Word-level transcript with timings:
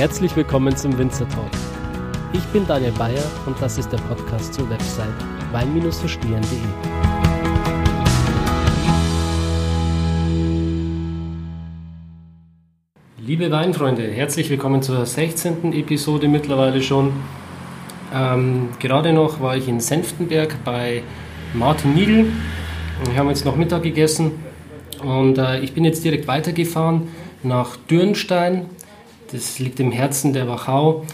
Herzlich 0.00 0.34
willkommen 0.34 0.74
zum 0.74 0.96
Winzer 0.96 1.28
Talk. 1.28 1.50
Ich 2.32 2.42
bin 2.54 2.66
Daniel 2.66 2.92
Bayer 2.92 3.22
und 3.44 3.60
das 3.60 3.76
ist 3.76 3.92
der 3.92 3.98
Podcast 3.98 4.54
zur 4.54 4.70
Website 4.70 5.12
wein-verstehen.de. 5.52 6.58
Liebe 13.18 13.50
Weinfreunde, 13.50 14.10
herzlich 14.10 14.48
willkommen 14.48 14.80
zur 14.80 15.04
16. 15.04 15.74
Episode 15.74 16.28
mittlerweile 16.28 16.82
schon. 16.82 17.12
Ähm, 18.14 18.70
gerade 18.78 19.12
noch 19.12 19.42
war 19.42 19.58
ich 19.58 19.68
in 19.68 19.80
Senftenberg 19.80 20.64
bei 20.64 21.02
Martin 21.52 21.92
Niedl. 21.92 22.32
Wir 23.04 23.18
haben 23.18 23.28
jetzt 23.28 23.44
noch 23.44 23.56
Mittag 23.56 23.82
gegessen 23.82 24.42
und 25.04 25.36
äh, 25.36 25.60
ich 25.60 25.74
bin 25.74 25.84
jetzt 25.84 26.02
direkt 26.02 26.26
weitergefahren 26.26 27.08
nach 27.42 27.76
Dürnstein. 27.76 28.64
Das 29.32 29.60
liegt 29.60 29.78
im 29.78 29.92
Herzen 29.92 30.32
der 30.32 30.48
Wachau. 30.48 31.04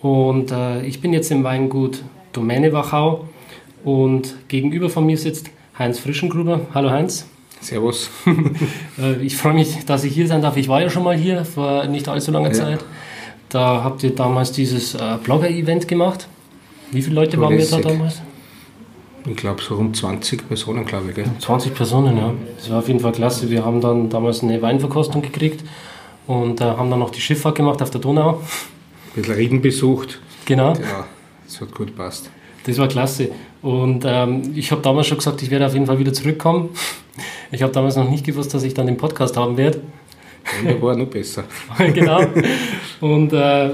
Und 0.00 0.52
äh, 0.52 0.86
ich 0.86 1.00
bin 1.00 1.12
jetzt 1.12 1.30
im 1.30 1.44
Weingut 1.44 2.02
Domäne 2.32 2.72
Wachau. 2.72 3.28
Und 3.84 4.36
gegenüber 4.48 4.88
von 4.88 5.04
mir 5.04 5.18
sitzt 5.18 5.50
Heinz 5.78 5.98
Frischengruber. 5.98 6.60
Hallo 6.72 6.90
Heinz. 6.90 7.26
Servus. 7.60 8.10
Äh, 9.00 9.22
ich 9.22 9.36
freue 9.36 9.54
mich, 9.54 9.84
dass 9.84 10.02
ich 10.02 10.12
hier 10.12 10.26
sein 10.26 10.42
darf. 10.42 10.56
Ich 10.56 10.68
war 10.68 10.80
ja 10.80 10.90
schon 10.90 11.04
mal 11.04 11.16
hier 11.16 11.44
vor 11.44 11.84
nicht 11.86 12.08
allzu 12.08 12.32
langer 12.32 12.48
ja. 12.48 12.54
Zeit. 12.54 12.84
Da 13.48 13.84
habt 13.84 14.02
ihr 14.02 14.12
damals 14.12 14.50
dieses 14.50 14.94
äh, 14.94 15.18
Blogger-Event 15.22 15.86
gemacht. 15.86 16.26
Wie 16.90 17.00
viele 17.00 17.14
Leute 17.14 17.40
waren 17.40 17.56
wir 17.56 17.64
da 17.64 17.78
damals? 17.78 18.20
Ich 19.24 19.36
glaube 19.36 19.62
so 19.62 19.76
rund 19.76 19.96
20 19.96 20.48
Personen, 20.48 20.84
glaube 20.84 21.10
ich. 21.10 21.14
Gell? 21.14 21.26
20 21.38 21.74
Personen, 21.74 22.16
ja. 22.16 22.34
Das 22.56 22.70
war 22.70 22.80
auf 22.80 22.88
jeden 22.88 22.98
Fall 22.98 23.12
klasse. 23.12 23.50
Wir 23.50 23.64
haben 23.64 23.80
dann 23.80 24.08
damals 24.08 24.42
eine 24.42 24.60
Weinverkostung 24.60 25.22
gekriegt 25.22 25.62
und 26.28 26.60
äh, 26.60 26.64
haben 26.64 26.90
dann 26.90 27.00
noch 27.00 27.10
die 27.10 27.20
Schifffahrt 27.20 27.56
gemacht 27.56 27.82
auf 27.82 27.90
der 27.90 28.00
Donau. 28.00 28.34
Ein 28.34 28.42
bisschen 29.14 29.34
Rieden 29.34 29.60
besucht. 29.60 30.20
Genau. 30.44 30.74
Ja, 30.74 31.06
das 31.44 31.60
hat 31.60 31.74
gut 31.74 31.96
passt. 31.96 32.30
Das 32.64 32.78
war 32.78 32.86
klasse. 32.86 33.30
Und 33.62 34.04
ähm, 34.06 34.52
ich 34.54 34.70
habe 34.70 34.82
damals 34.82 35.06
schon 35.08 35.18
gesagt, 35.18 35.42
ich 35.42 35.50
werde 35.50 35.66
auf 35.66 35.72
jeden 35.72 35.86
Fall 35.86 35.98
wieder 35.98 36.12
zurückkommen. 36.12 36.70
Ich 37.50 37.62
habe 37.62 37.72
damals 37.72 37.96
noch 37.96 38.10
nicht 38.10 38.26
gewusst, 38.26 38.52
dass 38.52 38.62
ich 38.62 38.74
dann 38.74 38.86
den 38.86 38.98
Podcast 38.98 39.38
haben 39.38 39.56
werde. 39.56 39.80
Wunderbar, 40.60 40.94
noch 40.96 41.06
besser. 41.10 41.44
genau. 41.94 42.20
Und 43.00 43.32
äh, 43.32 43.70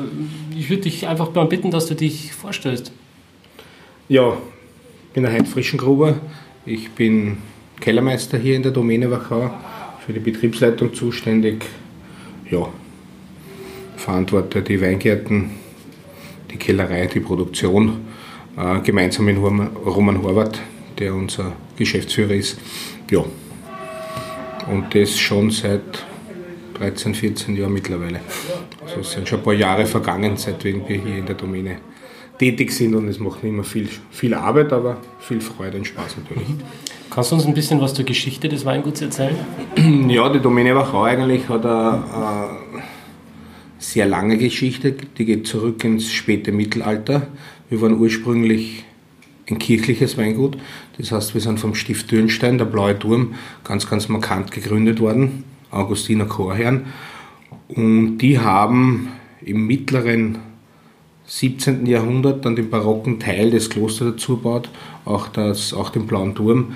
ich 0.56 0.70
würde 0.70 0.82
dich 0.82 1.08
einfach 1.08 1.34
mal 1.34 1.46
bitten, 1.46 1.72
dass 1.72 1.86
du 1.86 1.96
dich 1.96 2.32
vorstellst. 2.32 2.92
Ja, 4.08 4.36
bin 5.12 5.24
der 5.24 5.32
Heinz 5.32 5.50
Frischengruber. 5.50 6.14
Ich 6.64 6.88
bin 6.92 7.38
Kellermeister 7.80 8.38
hier 8.38 8.54
in 8.54 8.62
der 8.62 8.70
Domäne 8.70 9.10
Wachau, 9.10 9.50
für 10.06 10.12
die 10.12 10.20
Betriebsleitung 10.20 10.94
zuständig. 10.94 11.64
Ja, 12.54 12.68
verantworte 13.96 14.62
die 14.62 14.80
Weingärten, 14.80 15.50
die 16.52 16.56
Kellerei, 16.56 17.06
die 17.06 17.18
Produktion, 17.18 18.02
äh, 18.56 18.78
gemeinsam 18.78 19.24
mit 19.24 19.36
Roman 19.38 20.22
Horvath, 20.22 20.60
der 20.96 21.14
unser 21.14 21.56
Geschäftsführer 21.76 22.34
ist. 22.34 22.60
Ja, 23.10 23.24
und 24.70 24.94
das 24.94 25.18
schon 25.18 25.50
seit 25.50 26.06
13, 26.74 27.16
14 27.16 27.56
Jahren 27.56 27.72
mittlerweile. 27.72 28.20
Also 28.84 29.00
es 29.00 29.10
sind 29.10 29.28
schon 29.28 29.40
ein 29.40 29.44
paar 29.44 29.54
Jahre 29.54 29.84
vergangen, 29.84 30.36
seitdem 30.36 30.88
wir 30.88 31.02
hier 31.02 31.18
in 31.18 31.26
der 31.26 31.34
Domäne 31.34 31.78
tätig 32.38 32.70
sind 32.70 32.94
und 32.94 33.08
es 33.08 33.18
macht 33.18 33.42
immer 33.42 33.64
viel, 33.64 33.88
viel 34.12 34.32
Arbeit, 34.32 34.72
aber 34.72 34.98
viel 35.18 35.40
Freude 35.40 35.78
und 35.78 35.88
Spaß 35.88 36.18
natürlich. 36.18 36.46
Kannst 37.14 37.30
du 37.30 37.36
uns 37.36 37.46
ein 37.46 37.54
bisschen 37.54 37.80
was 37.80 37.94
zur 37.94 38.04
Geschichte 38.04 38.48
des 38.48 38.64
Weinguts 38.64 39.00
erzählen? 39.00 39.36
Ja, 40.08 40.28
die 40.30 40.40
Domäne 40.40 40.74
Wachau 40.74 41.04
eigentlich 41.04 41.48
hat 41.48 41.64
eine, 41.64 42.02
eine 42.12 42.48
sehr 43.78 44.06
lange 44.06 44.36
Geschichte, 44.36 44.96
die 45.16 45.24
geht 45.24 45.46
zurück 45.46 45.84
ins 45.84 46.10
späte 46.10 46.50
Mittelalter. 46.50 47.28
Wir 47.70 47.80
waren 47.80 48.00
ursprünglich 48.00 48.82
ein 49.48 49.60
kirchliches 49.60 50.18
Weingut, 50.18 50.58
das 50.98 51.12
heißt, 51.12 51.34
wir 51.34 51.40
sind 51.40 51.60
vom 51.60 51.76
Stift 51.76 52.10
Dürnstein, 52.10 52.58
der 52.58 52.64
Blaue 52.64 52.98
Turm, 52.98 53.34
ganz, 53.62 53.88
ganz 53.88 54.08
markant 54.08 54.50
gegründet 54.50 54.98
worden, 54.98 55.44
Augustiner 55.70 56.24
Chorherren. 56.24 56.86
Und 57.68 58.18
die 58.18 58.40
haben 58.40 59.10
im 59.40 59.68
mittleren 59.68 60.38
17. 61.26 61.86
Jahrhundert 61.86 62.44
dann 62.44 62.56
den 62.56 62.70
barocken 62.70 63.20
Teil 63.20 63.52
des 63.52 63.70
Klosters 63.70 64.14
dazu 64.14 64.38
baut, 64.38 64.68
auch, 65.04 65.28
das, 65.28 65.72
auch 65.72 65.90
den 65.90 66.08
Blauen 66.08 66.34
Turm. 66.34 66.74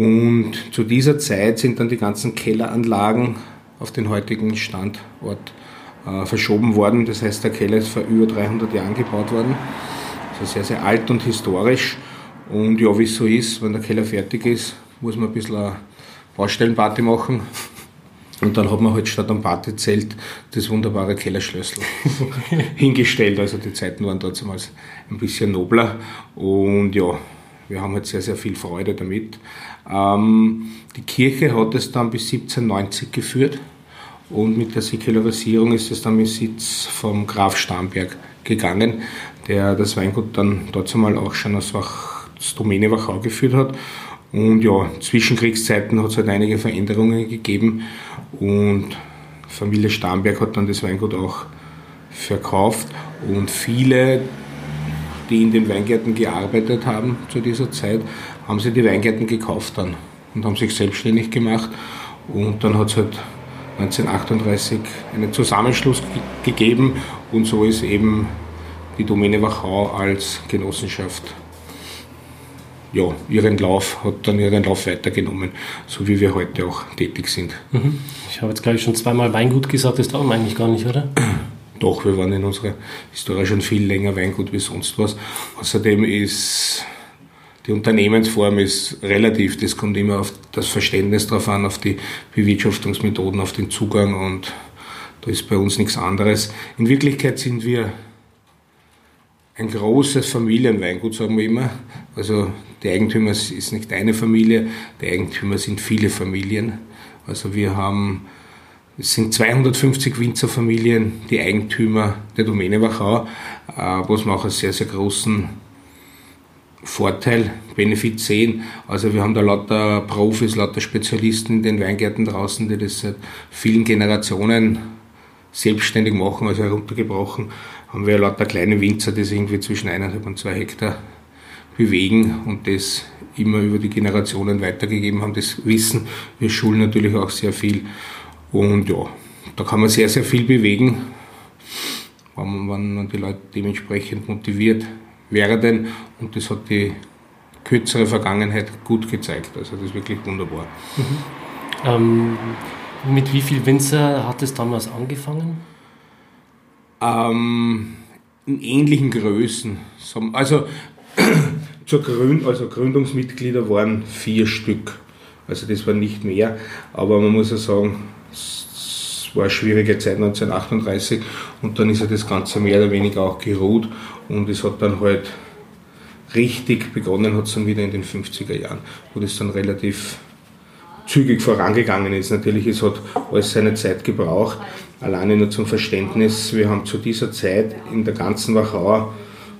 Und 0.00 0.54
zu 0.72 0.82
dieser 0.82 1.18
Zeit 1.18 1.58
sind 1.58 1.78
dann 1.78 1.90
die 1.90 1.98
ganzen 1.98 2.34
Kelleranlagen 2.34 3.36
auf 3.78 3.92
den 3.92 4.08
heutigen 4.08 4.56
Standort 4.56 5.52
äh, 6.06 6.24
verschoben 6.24 6.74
worden. 6.74 7.04
Das 7.04 7.20
heißt, 7.20 7.44
der 7.44 7.50
Keller 7.50 7.76
ist 7.76 7.88
vor 7.88 8.04
über 8.04 8.26
300 8.26 8.72
Jahren 8.72 8.94
gebaut 8.94 9.30
worden. 9.30 9.54
Also 10.32 10.50
sehr, 10.54 10.64
sehr 10.64 10.82
alt 10.82 11.10
und 11.10 11.22
historisch. 11.22 11.98
Und 12.48 12.80
ja, 12.80 12.98
wie 12.98 13.02
es 13.02 13.14
so 13.14 13.26
ist, 13.26 13.60
wenn 13.60 13.74
der 13.74 13.82
Keller 13.82 14.04
fertig 14.04 14.46
ist, 14.46 14.74
muss 15.02 15.16
man 15.16 15.28
ein 15.28 15.34
bisschen 15.34 15.56
eine 15.56 15.76
Baustellenparty 16.34 17.02
machen. 17.02 17.42
Und 18.40 18.56
dann 18.56 18.70
hat 18.70 18.80
man 18.80 18.94
halt 18.94 19.06
statt 19.06 19.30
am 19.30 19.42
Partyzelt 19.42 20.16
das 20.52 20.70
wunderbare 20.70 21.14
Kellerschlössl 21.14 21.82
hingestellt. 22.76 23.38
Also 23.38 23.58
die 23.58 23.74
Zeiten 23.74 24.06
waren 24.06 24.18
damals 24.18 24.72
ein 25.10 25.18
bisschen 25.18 25.52
nobler. 25.52 25.96
Und 26.36 26.94
ja, 26.94 27.18
wir 27.70 27.80
haben 27.80 27.94
halt 27.94 28.06
sehr, 28.06 28.20
sehr 28.20 28.34
viel 28.34 28.56
Freude 28.56 28.94
damit. 28.94 29.38
Ähm, 29.92 30.70
die 30.96 31.02
Kirche 31.02 31.56
hat 31.56 31.74
es 31.74 31.92
dann 31.92 32.10
bis 32.10 32.32
1790 32.32 33.12
geführt. 33.12 33.58
Und 34.30 34.56
mit 34.56 34.74
der 34.74 34.82
Säkularisierung 34.82 35.72
ist 35.72 35.90
es 35.90 36.02
dann 36.02 36.16
mit 36.16 36.28
Sitz 36.28 36.86
vom 36.86 37.26
Graf 37.26 37.56
Starnberg 37.56 38.16
gegangen, 38.44 39.02
der 39.48 39.74
das 39.74 39.96
Weingut 39.96 40.36
dann 40.36 40.68
dazu 40.72 40.98
mal 40.98 41.18
auch 41.18 41.34
schon 41.34 41.56
als, 41.56 41.74
Wach, 41.74 42.28
als 42.36 42.54
Domäne 42.54 42.90
Wachau 42.90 43.18
geführt 43.18 43.54
hat. 43.54 43.76
Und 44.32 44.62
ja, 44.62 44.88
zwischen 45.00 45.36
Kriegszeiten 45.36 46.00
hat 46.00 46.10
es 46.10 46.16
halt 46.16 46.28
einige 46.28 46.58
Veränderungen 46.58 47.28
gegeben 47.28 47.82
und 48.38 48.86
Familie 49.48 49.90
Starnberg 49.90 50.40
hat 50.40 50.56
dann 50.56 50.68
das 50.68 50.84
Weingut 50.84 51.14
auch 51.14 51.46
verkauft 52.10 52.86
und 53.28 53.50
viele, 53.50 54.22
die 55.28 55.42
in 55.42 55.50
den 55.50 55.68
Weingärten 55.68 56.14
gearbeitet 56.14 56.86
haben 56.86 57.16
zu 57.28 57.40
dieser 57.40 57.70
Zeit, 57.72 58.00
haben 58.50 58.58
sie 58.58 58.72
die 58.72 58.84
Weingärten 58.84 59.28
gekauft 59.28 59.74
dann 59.76 59.94
und 60.34 60.44
haben 60.44 60.56
sich 60.56 60.74
selbstständig 60.74 61.30
gemacht 61.30 61.70
und 62.34 62.64
dann 62.64 62.76
hat 62.76 62.88
es 62.88 62.96
halt 62.96 63.16
1938 63.78 64.80
einen 65.14 65.32
Zusammenschluss 65.32 66.02
gegeben 66.44 66.96
und 67.30 67.44
so 67.46 67.64
ist 67.64 67.84
eben 67.84 68.26
die 68.98 69.04
Domäne 69.04 69.40
Wachau 69.40 69.92
als 69.92 70.40
Genossenschaft 70.48 71.22
ja, 72.92 73.14
ihren 73.28 73.56
Lauf, 73.58 74.02
hat 74.02 74.26
dann 74.26 74.40
ihren 74.40 74.64
Lauf 74.64 74.84
weitergenommen, 74.88 75.52
so 75.86 76.08
wie 76.08 76.18
wir 76.18 76.34
heute 76.34 76.66
auch 76.66 76.82
tätig 76.96 77.28
sind. 77.28 77.54
Mhm. 77.70 78.00
Ich 78.28 78.42
habe 78.42 78.50
jetzt, 78.50 78.64
glaube 78.64 78.78
ich, 78.78 78.82
schon 78.82 78.96
zweimal 78.96 79.32
Weingut 79.32 79.68
gesagt, 79.68 80.00
das 80.00 80.08
dauert 80.08 80.32
eigentlich 80.32 80.56
gar 80.56 80.66
nicht, 80.66 80.86
oder? 80.86 81.08
Doch, 81.78 82.04
wir 82.04 82.18
waren 82.18 82.32
in 82.32 82.42
unserer 82.42 82.74
Historie 83.12 83.46
schon 83.46 83.60
viel 83.60 83.86
länger 83.86 84.16
Weingut 84.16 84.52
wie 84.52 84.58
sonst 84.58 84.98
was. 84.98 85.16
Außerdem 85.60 86.02
ist 86.02 86.84
die 87.66 87.72
Unternehmensform 87.72 88.58
ist 88.58 88.98
relativ, 89.02 89.58
das 89.58 89.76
kommt 89.76 89.96
immer 89.96 90.20
auf 90.20 90.32
das 90.52 90.68
Verständnis 90.68 91.26
drauf 91.26 91.48
an, 91.48 91.66
auf 91.66 91.78
die 91.78 91.96
Bewirtschaftungsmethoden, 92.34 93.40
auf 93.40 93.52
den 93.52 93.70
Zugang 93.70 94.14
und 94.14 94.52
da 95.20 95.30
ist 95.30 95.48
bei 95.48 95.56
uns 95.56 95.78
nichts 95.78 95.98
anderes. 95.98 96.52
In 96.78 96.88
Wirklichkeit 96.88 97.38
sind 97.38 97.64
wir 97.64 97.92
ein 99.56 99.70
großes 99.70 100.26
Familienweingut, 100.30 101.14
sagen 101.14 101.36
wir 101.36 101.44
immer. 101.44 101.70
Also 102.16 102.50
der 102.82 102.94
Eigentümer 102.94 103.32
ist 103.32 103.72
nicht 103.72 103.92
eine 103.92 104.14
Familie, 104.14 104.68
der 105.02 105.12
Eigentümer 105.12 105.58
sind 105.58 105.82
viele 105.82 106.08
Familien. 106.08 106.78
Also 107.26 107.54
wir 107.54 107.76
haben, 107.76 108.22
es 108.96 109.14
sind 109.14 109.34
250 109.34 110.18
Winzerfamilien, 110.18 111.20
die 111.28 111.40
Eigentümer 111.40 112.16
der 112.38 112.44
Domäne 112.44 112.80
Wachau, 112.80 113.26
äh, 113.68 113.76
was 113.76 114.24
wir 114.24 114.32
auch 114.32 114.44
einen 114.44 114.50
sehr, 114.50 114.72
sehr 114.72 114.86
großen 114.86 115.50
Vorteil, 116.82 117.52
Benefit 117.76 118.20
sehen. 118.20 118.64
Also 118.88 119.12
wir 119.12 119.22
haben 119.22 119.34
da 119.34 119.42
lauter 119.42 120.00
Profis, 120.02 120.56
lauter 120.56 120.80
Spezialisten 120.80 121.58
in 121.58 121.62
den 121.62 121.80
Weingärten 121.80 122.24
draußen, 122.24 122.68
die 122.68 122.78
das 122.78 123.00
seit 123.00 123.16
vielen 123.50 123.84
Generationen 123.84 124.78
selbstständig 125.52 126.14
machen, 126.14 126.48
also 126.48 126.62
heruntergebrochen, 126.62 127.50
haben 127.88 128.06
wir 128.06 128.18
lauter 128.18 128.46
kleine 128.46 128.80
Winzer, 128.80 129.12
die 129.12 129.24
sich 129.24 129.36
irgendwie 129.36 129.60
zwischen 129.60 129.88
eineinhalb 129.88 130.24
und 130.24 130.38
zwei 130.38 130.54
Hektar 130.54 130.98
bewegen 131.76 132.42
und 132.46 132.66
das 132.66 133.04
immer 133.36 133.58
über 133.58 133.78
die 133.78 133.90
Generationen 133.90 134.60
weitergegeben 134.60 135.22
haben, 135.22 135.34
das 135.34 135.64
Wissen. 135.64 136.06
Wir 136.38 136.50
schulen 136.50 136.80
natürlich 136.80 137.14
auch 137.14 137.30
sehr 137.30 137.52
viel 137.52 137.86
und 138.52 138.88
ja, 138.88 139.08
da 139.56 139.64
kann 139.64 139.80
man 139.80 139.88
sehr, 139.88 140.08
sehr 140.08 140.24
viel 140.24 140.44
bewegen, 140.44 141.02
wenn 142.36 142.66
man 142.66 143.08
die 143.08 143.16
Leute 143.16 143.40
dementsprechend 143.54 144.28
motiviert 144.28 144.86
werden 145.30 145.88
und 146.20 146.34
das 146.36 146.50
hat 146.50 146.68
die 146.68 146.92
kürzere 147.64 148.06
Vergangenheit 148.06 148.84
gut 148.84 149.10
gezeigt. 149.10 149.50
Also 149.56 149.76
das 149.76 149.86
ist 149.86 149.94
wirklich 149.94 150.18
wunderbar. 150.24 150.66
Mhm. 150.96 151.04
Ähm, 151.84 152.38
mit 153.08 153.32
wie 153.32 153.40
viel 153.40 153.64
Winzer 153.64 154.26
hat 154.26 154.42
es 154.42 154.52
damals 154.52 154.90
angefangen? 154.90 155.58
Ähm, 157.00 157.96
in 158.46 158.60
ähnlichen 158.60 159.10
Größen. 159.10 159.78
Also, 160.32 160.66
zur 161.86 162.02
Gründ, 162.02 162.46
also 162.46 162.68
Gründungsmitglieder 162.68 163.68
waren 163.70 164.02
vier 164.04 164.46
Stück. 164.46 164.98
Also 165.48 165.66
das 165.66 165.86
war 165.86 165.94
nicht 165.94 166.24
mehr. 166.24 166.58
Aber 166.92 167.20
man 167.20 167.32
muss 167.32 167.50
ja 167.50 167.56
sagen, 167.56 168.04
es 168.32 169.30
war 169.34 169.44
eine 169.44 169.50
schwierige 169.50 169.98
Zeit 169.98 170.16
1938 170.16 171.22
und 171.62 171.78
dann 171.78 171.90
ist 171.90 172.00
ja 172.00 172.06
das 172.06 172.26
Ganze 172.26 172.60
mehr 172.60 172.78
oder 172.78 172.90
weniger 172.90 173.22
auch 173.22 173.38
geruht 173.38 173.88
und 174.30 174.48
es 174.48 174.64
hat 174.64 174.80
dann 174.80 175.00
halt 175.00 175.30
richtig 176.34 176.92
begonnen 176.94 177.36
hat 177.36 177.46
es 177.46 177.54
dann 177.54 177.66
wieder 177.66 177.82
in 177.82 177.90
den 177.90 178.04
50er 178.04 178.56
Jahren, 178.58 178.78
wo 179.12 179.20
das 179.20 179.36
dann 179.36 179.50
relativ 179.50 180.18
zügig 181.06 181.42
vorangegangen 181.42 182.12
ist. 182.12 182.30
Natürlich, 182.30 182.66
es 182.68 182.82
hat 182.82 182.94
alles 183.32 183.52
seine 183.52 183.74
Zeit 183.74 184.04
gebraucht. 184.04 184.58
Alleine 185.00 185.36
nur 185.36 185.50
zum 185.50 185.66
Verständnis, 185.66 186.52
wir 186.52 186.68
haben 186.68 186.86
zu 186.86 186.98
dieser 186.98 187.32
Zeit 187.32 187.74
in 187.92 188.04
der 188.04 188.14
ganzen 188.14 188.54
Wachau 188.54 189.12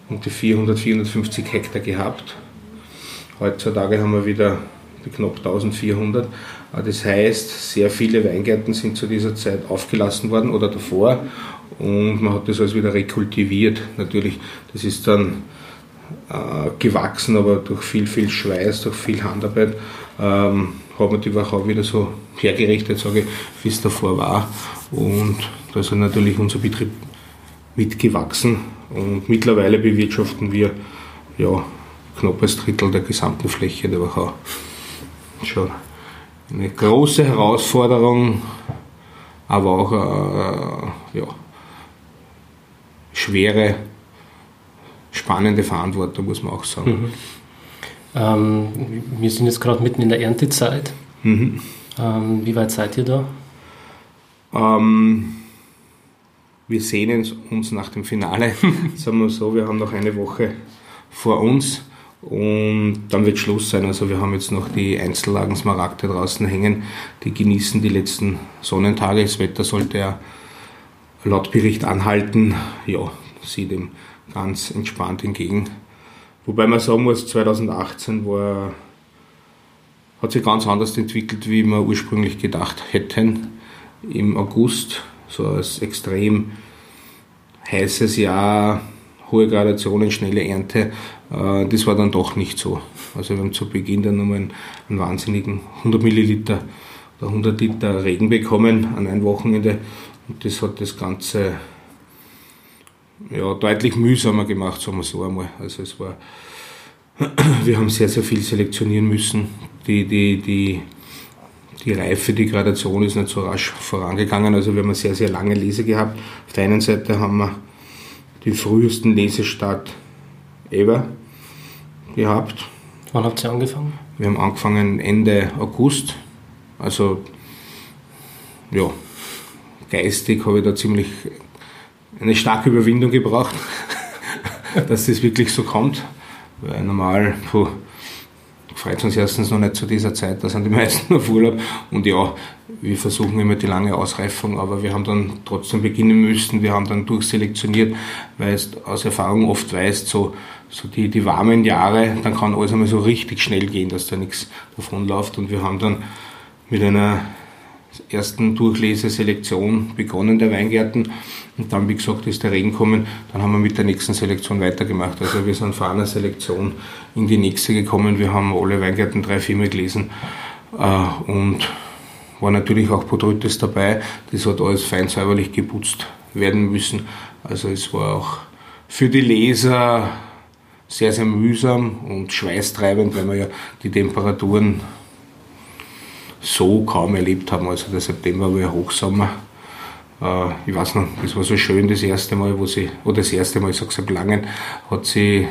um 0.08 0.20
die 0.20 0.30
400, 0.30 0.78
450 0.78 1.52
Hektar 1.52 1.80
gehabt. 1.80 2.36
Heutzutage 3.40 4.00
haben 4.00 4.12
wir 4.12 4.26
wieder 4.26 4.58
knapp 5.14 5.38
1400. 5.38 6.28
Das 6.84 7.04
heißt, 7.04 7.72
sehr 7.72 7.90
viele 7.90 8.24
Weingärten 8.24 8.74
sind 8.74 8.96
zu 8.96 9.06
dieser 9.06 9.34
Zeit 9.34 9.60
aufgelassen 9.68 10.30
worden 10.30 10.50
oder 10.50 10.68
davor 10.68 11.24
und 11.80 12.22
man 12.22 12.34
hat 12.34 12.48
das 12.48 12.60
alles 12.60 12.74
wieder 12.74 12.92
rekultiviert. 12.92 13.80
Natürlich, 13.96 14.38
das 14.72 14.84
ist 14.84 15.06
dann 15.06 15.42
äh, 16.28 16.70
gewachsen, 16.78 17.36
aber 17.36 17.56
durch 17.56 17.82
viel, 17.82 18.06
viel 18.06 18.28
Schweiß, 18.28 18.82
durch 18.82 18.96
viel 18.96 19.22
Handarbeit 19.22 19.76
ähm, 20.20 20.74
hat 20.98 21.10
man 21.10 21.20
die 21.20 21.34
Wachau 21.34 21.66
wieder 21.66 21.82
so 21.82 22.12
hergerichtet, 22.36 22.98
sage 22.98 23.20
ich, 23.20 23.26
wie 23.62 23.68
es 23.68 23.80
davor 23.80 24.18
war. 24.18 24.48
Und 24.90 25.36
da 25.72 25.80
ist 25.80 25.92
natürlich 25.92 26.38
unser 26.38 26.58
Betrieb 26.58 26.90
mitgewachsen 27.76 28.58
und 28.90 29.28
mittlerweile 29.28 29.78
bewirtschaften 29.78 30.52
wir 30.52 30.72
ja, 31.38 31.64
knapp 32.18 32.42
ein 32.42 32.48
Drittel 32.48 32.90
der 32.90 33.00
gesamten 33.00 33.48
Fläche 33.48 33.88
der 33.88 34.00
Wachau. 34.00 34.34
Schon 35.44 35.70
eine 36.52 36.68
große 36.68 37.24
Herausforderung, 37.24 38.42
aber 39.48 39.70
auch 39.70 39.92
äh, 39.92 41.18
ja, 41.18 41.24
schwere 43.20 43.74
spannende 45.12 45.62
Verantwortung, 45.62 46.26
muss 46.26 46.42
man 46.42 46.52
auch 46.52 46.64
sagen. 46.64 46.90
Mhm. 46.90 47.12
Ähm, 48.14 48.68
wir 49.20 49.30
sind 49.30 49.46
jetzt 49.46 49.60
gerade 49.60 49.82
mitten 49.82 50.02
in 50.02 50.08
der 50.08 50.20
Erntezeit. 50.20 50.92
Mhm. 51.22 51.60
Ähm, 51.98 52.40
wie 52.44 52.54
weit 52.56 52.70
seid 52.70 52.96
ihr 52.96 53.04
da? 53.04 53.24
Ähm, 54.52 55.36
wir 56.68 56.80
sehnen 56.80 57.26
uns 57.50 57.72
nach 57.72 57.88
dem 57.88 58.04
Finale, 58.04 58.54
sagen 58.94 59.20
wir 59.20 59.28
so. 59.28 59.54
Wir 59.54 59.66
haben 59.66 59.78
noch 59.78 59.92
eine 59.92 60.14
Woche 60.16 60.54
vor 61.10 61.40
uns 61.40 61.82
und 62.22 63.08
dann 63.08 63.26
wird 63.26 63.38
Schluss 63.38 63.70
sein. 63.70 63.84
Also 63.84 64.08
wir 64.08 64.20
haben 64.20 64.32
jetzt 64.34 64.52
noch 64.52 64.68
die 64.68 64.98
Einzellagen 64.98 65.56
Smaragde 65.56 66.06
draußen 66.08 66.46
hängen. 66.46 66.84
Die 67.24 67.34
genießen 67.34 67.82
die 67.82 67.88
letzten 67.88 68.38
Sonnentage. 68.60 69.22
Das 69.22 69.38
Wetter 69.38 69.64
sollte 69.64 69.98
ja 69.98 70.18
laut 71.24 71.50
Bericht 71.50 71.84
anhalten. 71.84 72.54
Ja, 72.86 73.10
sieht 73.42 73.70
dem 73.70 73.90
ganz 74.32 74.70
entspannt 74.70 75.24
entgegen. 75.24 75.68
Wobei 76.46 76.66
man 76.66 76.80
sagen 76.80 77.02
muss, 77.02 77.26
2018 77.26 78.24
war, 78.26 78.72
hat 80.22 80.32
sich 80.32 80.42
ganz 80.42 80.66
anders 80.66 80.96
entwickelt, 80.96 81.48
wie 81.48 81.64
wir 81.64 81.82
ursprünglich 81.82 82.38
gedacht 82.38 82.82
hätten. 82.92 83.48
Im 84.08 84.36
August, 84.36 85.02
so 85.28 85.46
als 85.46 85.80
extrem 85.80 86.52
heißes 87.70 88.16
Jahr, 88.16 88.82
hohe 89.30 89.48
Gradationen, 89.48 90.10
schnelle 90.10 90.44
Ernte, 90.44 90.92
äh, 91.30 91.66
das 91.66 91.86
war 91.86 91.94
dann 91.94 92.10
doch 92.10 92.36
nicht 92.36 92.58
so. 92.58 92.80
Also 93.14 93.34
wir 93.34 93.42
haben 93.42 93.52
zu 93.52 93.68
Beginn 93.68 94.02
dann 94.02 94.16
nochmal 94.16 94.38
einen, 94.38 94.52
einen 94.88 94.98
wahnsinnigen 94.98 95.60
100 95.78 96.02
Milliliter 96.02 96.64
oder 97.20 97.28
100 97.28 97.60
Liter 97.60 98.04
Regen 98.04 98.28
bekommen 98.28 98.94
an 98.96 99.06
einem 99.06 99.22
Wochenende 99.22 99.78
und 100.30 100.44
das 100.44 100.62
hat 100.62 100.80
das 100.80 100.96
Ganze 100.96 101.54
ja, 103.30 103.52
deutlich 103.54 103.96
mühsamer 103.96 104.44
gemacht, 104.44 104.80
sagen 104.80 104.98
wir 104.98 105.02
so 105.02 105.24
einmal. 105.24 105.50
Also 105.58 105.82
es 105.82 105.98
war, 105.98 106.16
wir 107.64 107.76
haben 107.76 107.90
sehr, 107.90 108.08
sehr 108.08 108.22
viel 108.22 108.40
selektionieren 108.40 109.08
müssen. 109.08 109.48
Die, 109.88 110.04
die, 110.04 110.40
die, 110.40 110.82
die 111.84 111.92
Reife, 111.94 112.32
die 112.32 112.46
Gradation 112.46 113.02
ist 113.02 113.16
nicht 113.16 113.28
so 113.28 113.40
rasch 113.40 113.70
vorangegangen. 113.70 114.54
Also 114.54 114.72
wir 114.72 114.82
haben 114.82 114.90
eine 114.90 114.94
sehr, 114.94 115.16
sehr 115.16 115.30
lange 115.30 115.54
Lese 115.54 115.82
gehabt. 115.82 116.16
Auf 116.46 116.52
der 116.52 116.64
einen 116.64 116.80
Seite 116.80 117.18
haben 117.18 117.38
wir 117.38 117.56
den 118.44 118.54
frühesten 118.54 119.16
Lesestart 119.16 119.90
ever 120.70 121.08
gehabt. 122.14 122.66
Wann 123.12 123.24
habt 123.24 123.42
ihr 123.42 123.50
angefangen? 123.50 123.94
Wir 124.16 124.28
haben 124.28 124.38
angefangen 124.38 125.00
Ende 125.00 125.50
August. 125.58 126.14
Also 126.78 127.20
ja, 128.70 128.92
geistig 129.90 130.44
habe 130.46 130.58
ich 130.58 130.64
da 130.64 130.74
ziemlich 130.74 131.08
eine 132.20 132.34
starke 132.34 132.70
Überwindung 132.70 133.10
gebraucht, 133.10 133.54
dass 134.88 135.06
das 135.06 135.22
wirklich 135.22 135.52
so 135.52 135.62
kommt. 135.62 136.04
Weil 136.62 136.82
normal, 136.82 137.34
puh, 137.50 137.68
freut 138.74 139.02
uns 139.04 139.16
erstens 139.16 139.50
noch 139.50 139.58
nicht 139.58 139.76
zu 139.76 139.86
dieser 139.86 140.14
Zeit, 140.14 140.42
da 140.42 140.48
sind 140.48 140.64
die 140.64 140.70
meisten 140.70 141.14
auf 141.16 141.28
Urlaub. 141.28 141.58
Und 141.90 142.06
ja, 142.06 142.34
wir 142.80 142.96
versuchen 142.96 143.38
immer 143.38 143.56
die 143.56 143.66
lange 143.66 143.94
Ausreifung, 143.94 144.58
aber 144.58 144.82
wir 144.82 144.92
haben 144.92 145.04
dann 145.04 145.32
trotzdem 145.44 145.82
beginnen 145.82 146.20
müssen. 146.20 146.62
Wir 146.62 146.72
haben 146.72 146.86
dann 146.86 147.06
durchselektioniert, 147.06 147.94
weil 148.38 148.54
es 148.54 148.70
aus 148.84 149.04
Erfahrung 149.04 149.48
oft 149.48 149.72
weißt, 149.72 150.08
so, 150.08 150.34
so 150.68 150.88
die, 150.88 151.08
die 151.08 151.24
warmen 151.24 151.64
Jahre, 151.64 152.16
dann 152.22 152.34
kann 152.34 152.54
alles 152.54 152.72
einmal 152.72 152.88
so 152.88 153.00
richtig 153.00 153.40
schnell 153.40 153.66
gehen, 153.66 153.88
dass 153.88 154.06
da 154.06 154.16
nichts 154.16 154.48
davonläuft. 154.76 155.36
Und 155.38 155.50
wir 155.50 155.62
haben 155.62 155.78
dann 155.78 156.04
mit 156.70 156.82
einer 156.82 157.24
ersten 158.12 158.56
Durchleseselektion 158.56 159.92
begonnen 159.96 160.38
der 160.38 160.50
Weingärten. 160.50 161.12
Und 161.56 161.72
dann, 161.72 161.88
wie 161.88 161.94
gesagt, 161.94 162.26
ist 162.26 162.42
der 162.42 162.52
Regen 162.52 162.72
gekommen, 162.72 163.06
dann 163.32 163.42
haben 163.42 163.52
wir 163.52 163.58
mit 163.58 163.78
der 163.78 163.84
nächsten 163.84 164.14
Selektion 164.14 164.60
weitergemacht. 164.60 165.20
Also 165.20 165.46
wir 165.46 165.54
sind 165.54 165.74
von 165.74 165.88
einer 165.88 166.06
Selektion 166.06 166.72
in 167.14 167.26
die 167.26 167.38
nächste 167.38 167.74
gekommen, 167.74 168.18
wir 168.18 168.32
haben 168.32 168.52
alle 168.56 168.80
Weingärten 168.80 169.22
drei, 169.22 169.38
viermal 169.38 169.68
gelesen. 169.68 170.10
Äh, 170.78 171.30
und 171.30 171.58
war 172.40 172.50
natürlich 172.50 172.90
auch 172.90 173.06
Podrüttes 173.06 173.58
dabei, 173.58 174.00
das 174.32 174.46
hat 174.46 174.60
alles 174.60 174.84
fein 174.84 175.08
säuberlich 175.08 175.52
geputzt 175.52 176.06
werden 176.32 176.70
müssen. 176.70 177.06
Also 177.44 177.68
es 177.68 177.92
war 177.92 178.16
auch 178.16 178.38
für 178.88 179.08
die 179.08 179.20
Leser 179.20 180.10
sehr, 180.88 181.12
sehr 181.12 181.24
mühsam 181.24 181.98
und 182.08 182.32
schweißtreibend, 182.32 183.14
weil 183.14 183.28
wir 183.28 183.34
ja 183.34 183.46
die 183.82 183.90
Temperaturen 183.90 184.80
so 186.40 186.82
kaum 186.84 187.14
erlebt 187.14 187.52
haben. 187.52 187.68
Also 187.68 187.90
der 187.90 188.00
September 188.00 188.52
war 188.52 188.60
ja 188.60 188.72
Hochsommer. 188.72 189.30
Äh, 190.20 190.50
ich 190.66 190.74
weiß 190.74 190.94
noch, 190.96 191.06
das 191.22 191.36
war 191.36 191.44
so 191.44 191.56
schön 191.56 191.88
das 191.88 192.02
erste 192.02 192.36
Mal, 192.36 192.58
wo 192.58 192.66
sie, 192.66 192.88
oder 193.04 193.18
das 193.18 193.32
erste 193.32 193.60
Mal, 193.60 193.70
ich 193.70 193.76
sage 193.76 193.92
seit 193.92 194.10
Langen, 194.10 194.46
hat 194.90 195.06
sie, 195.06 195.46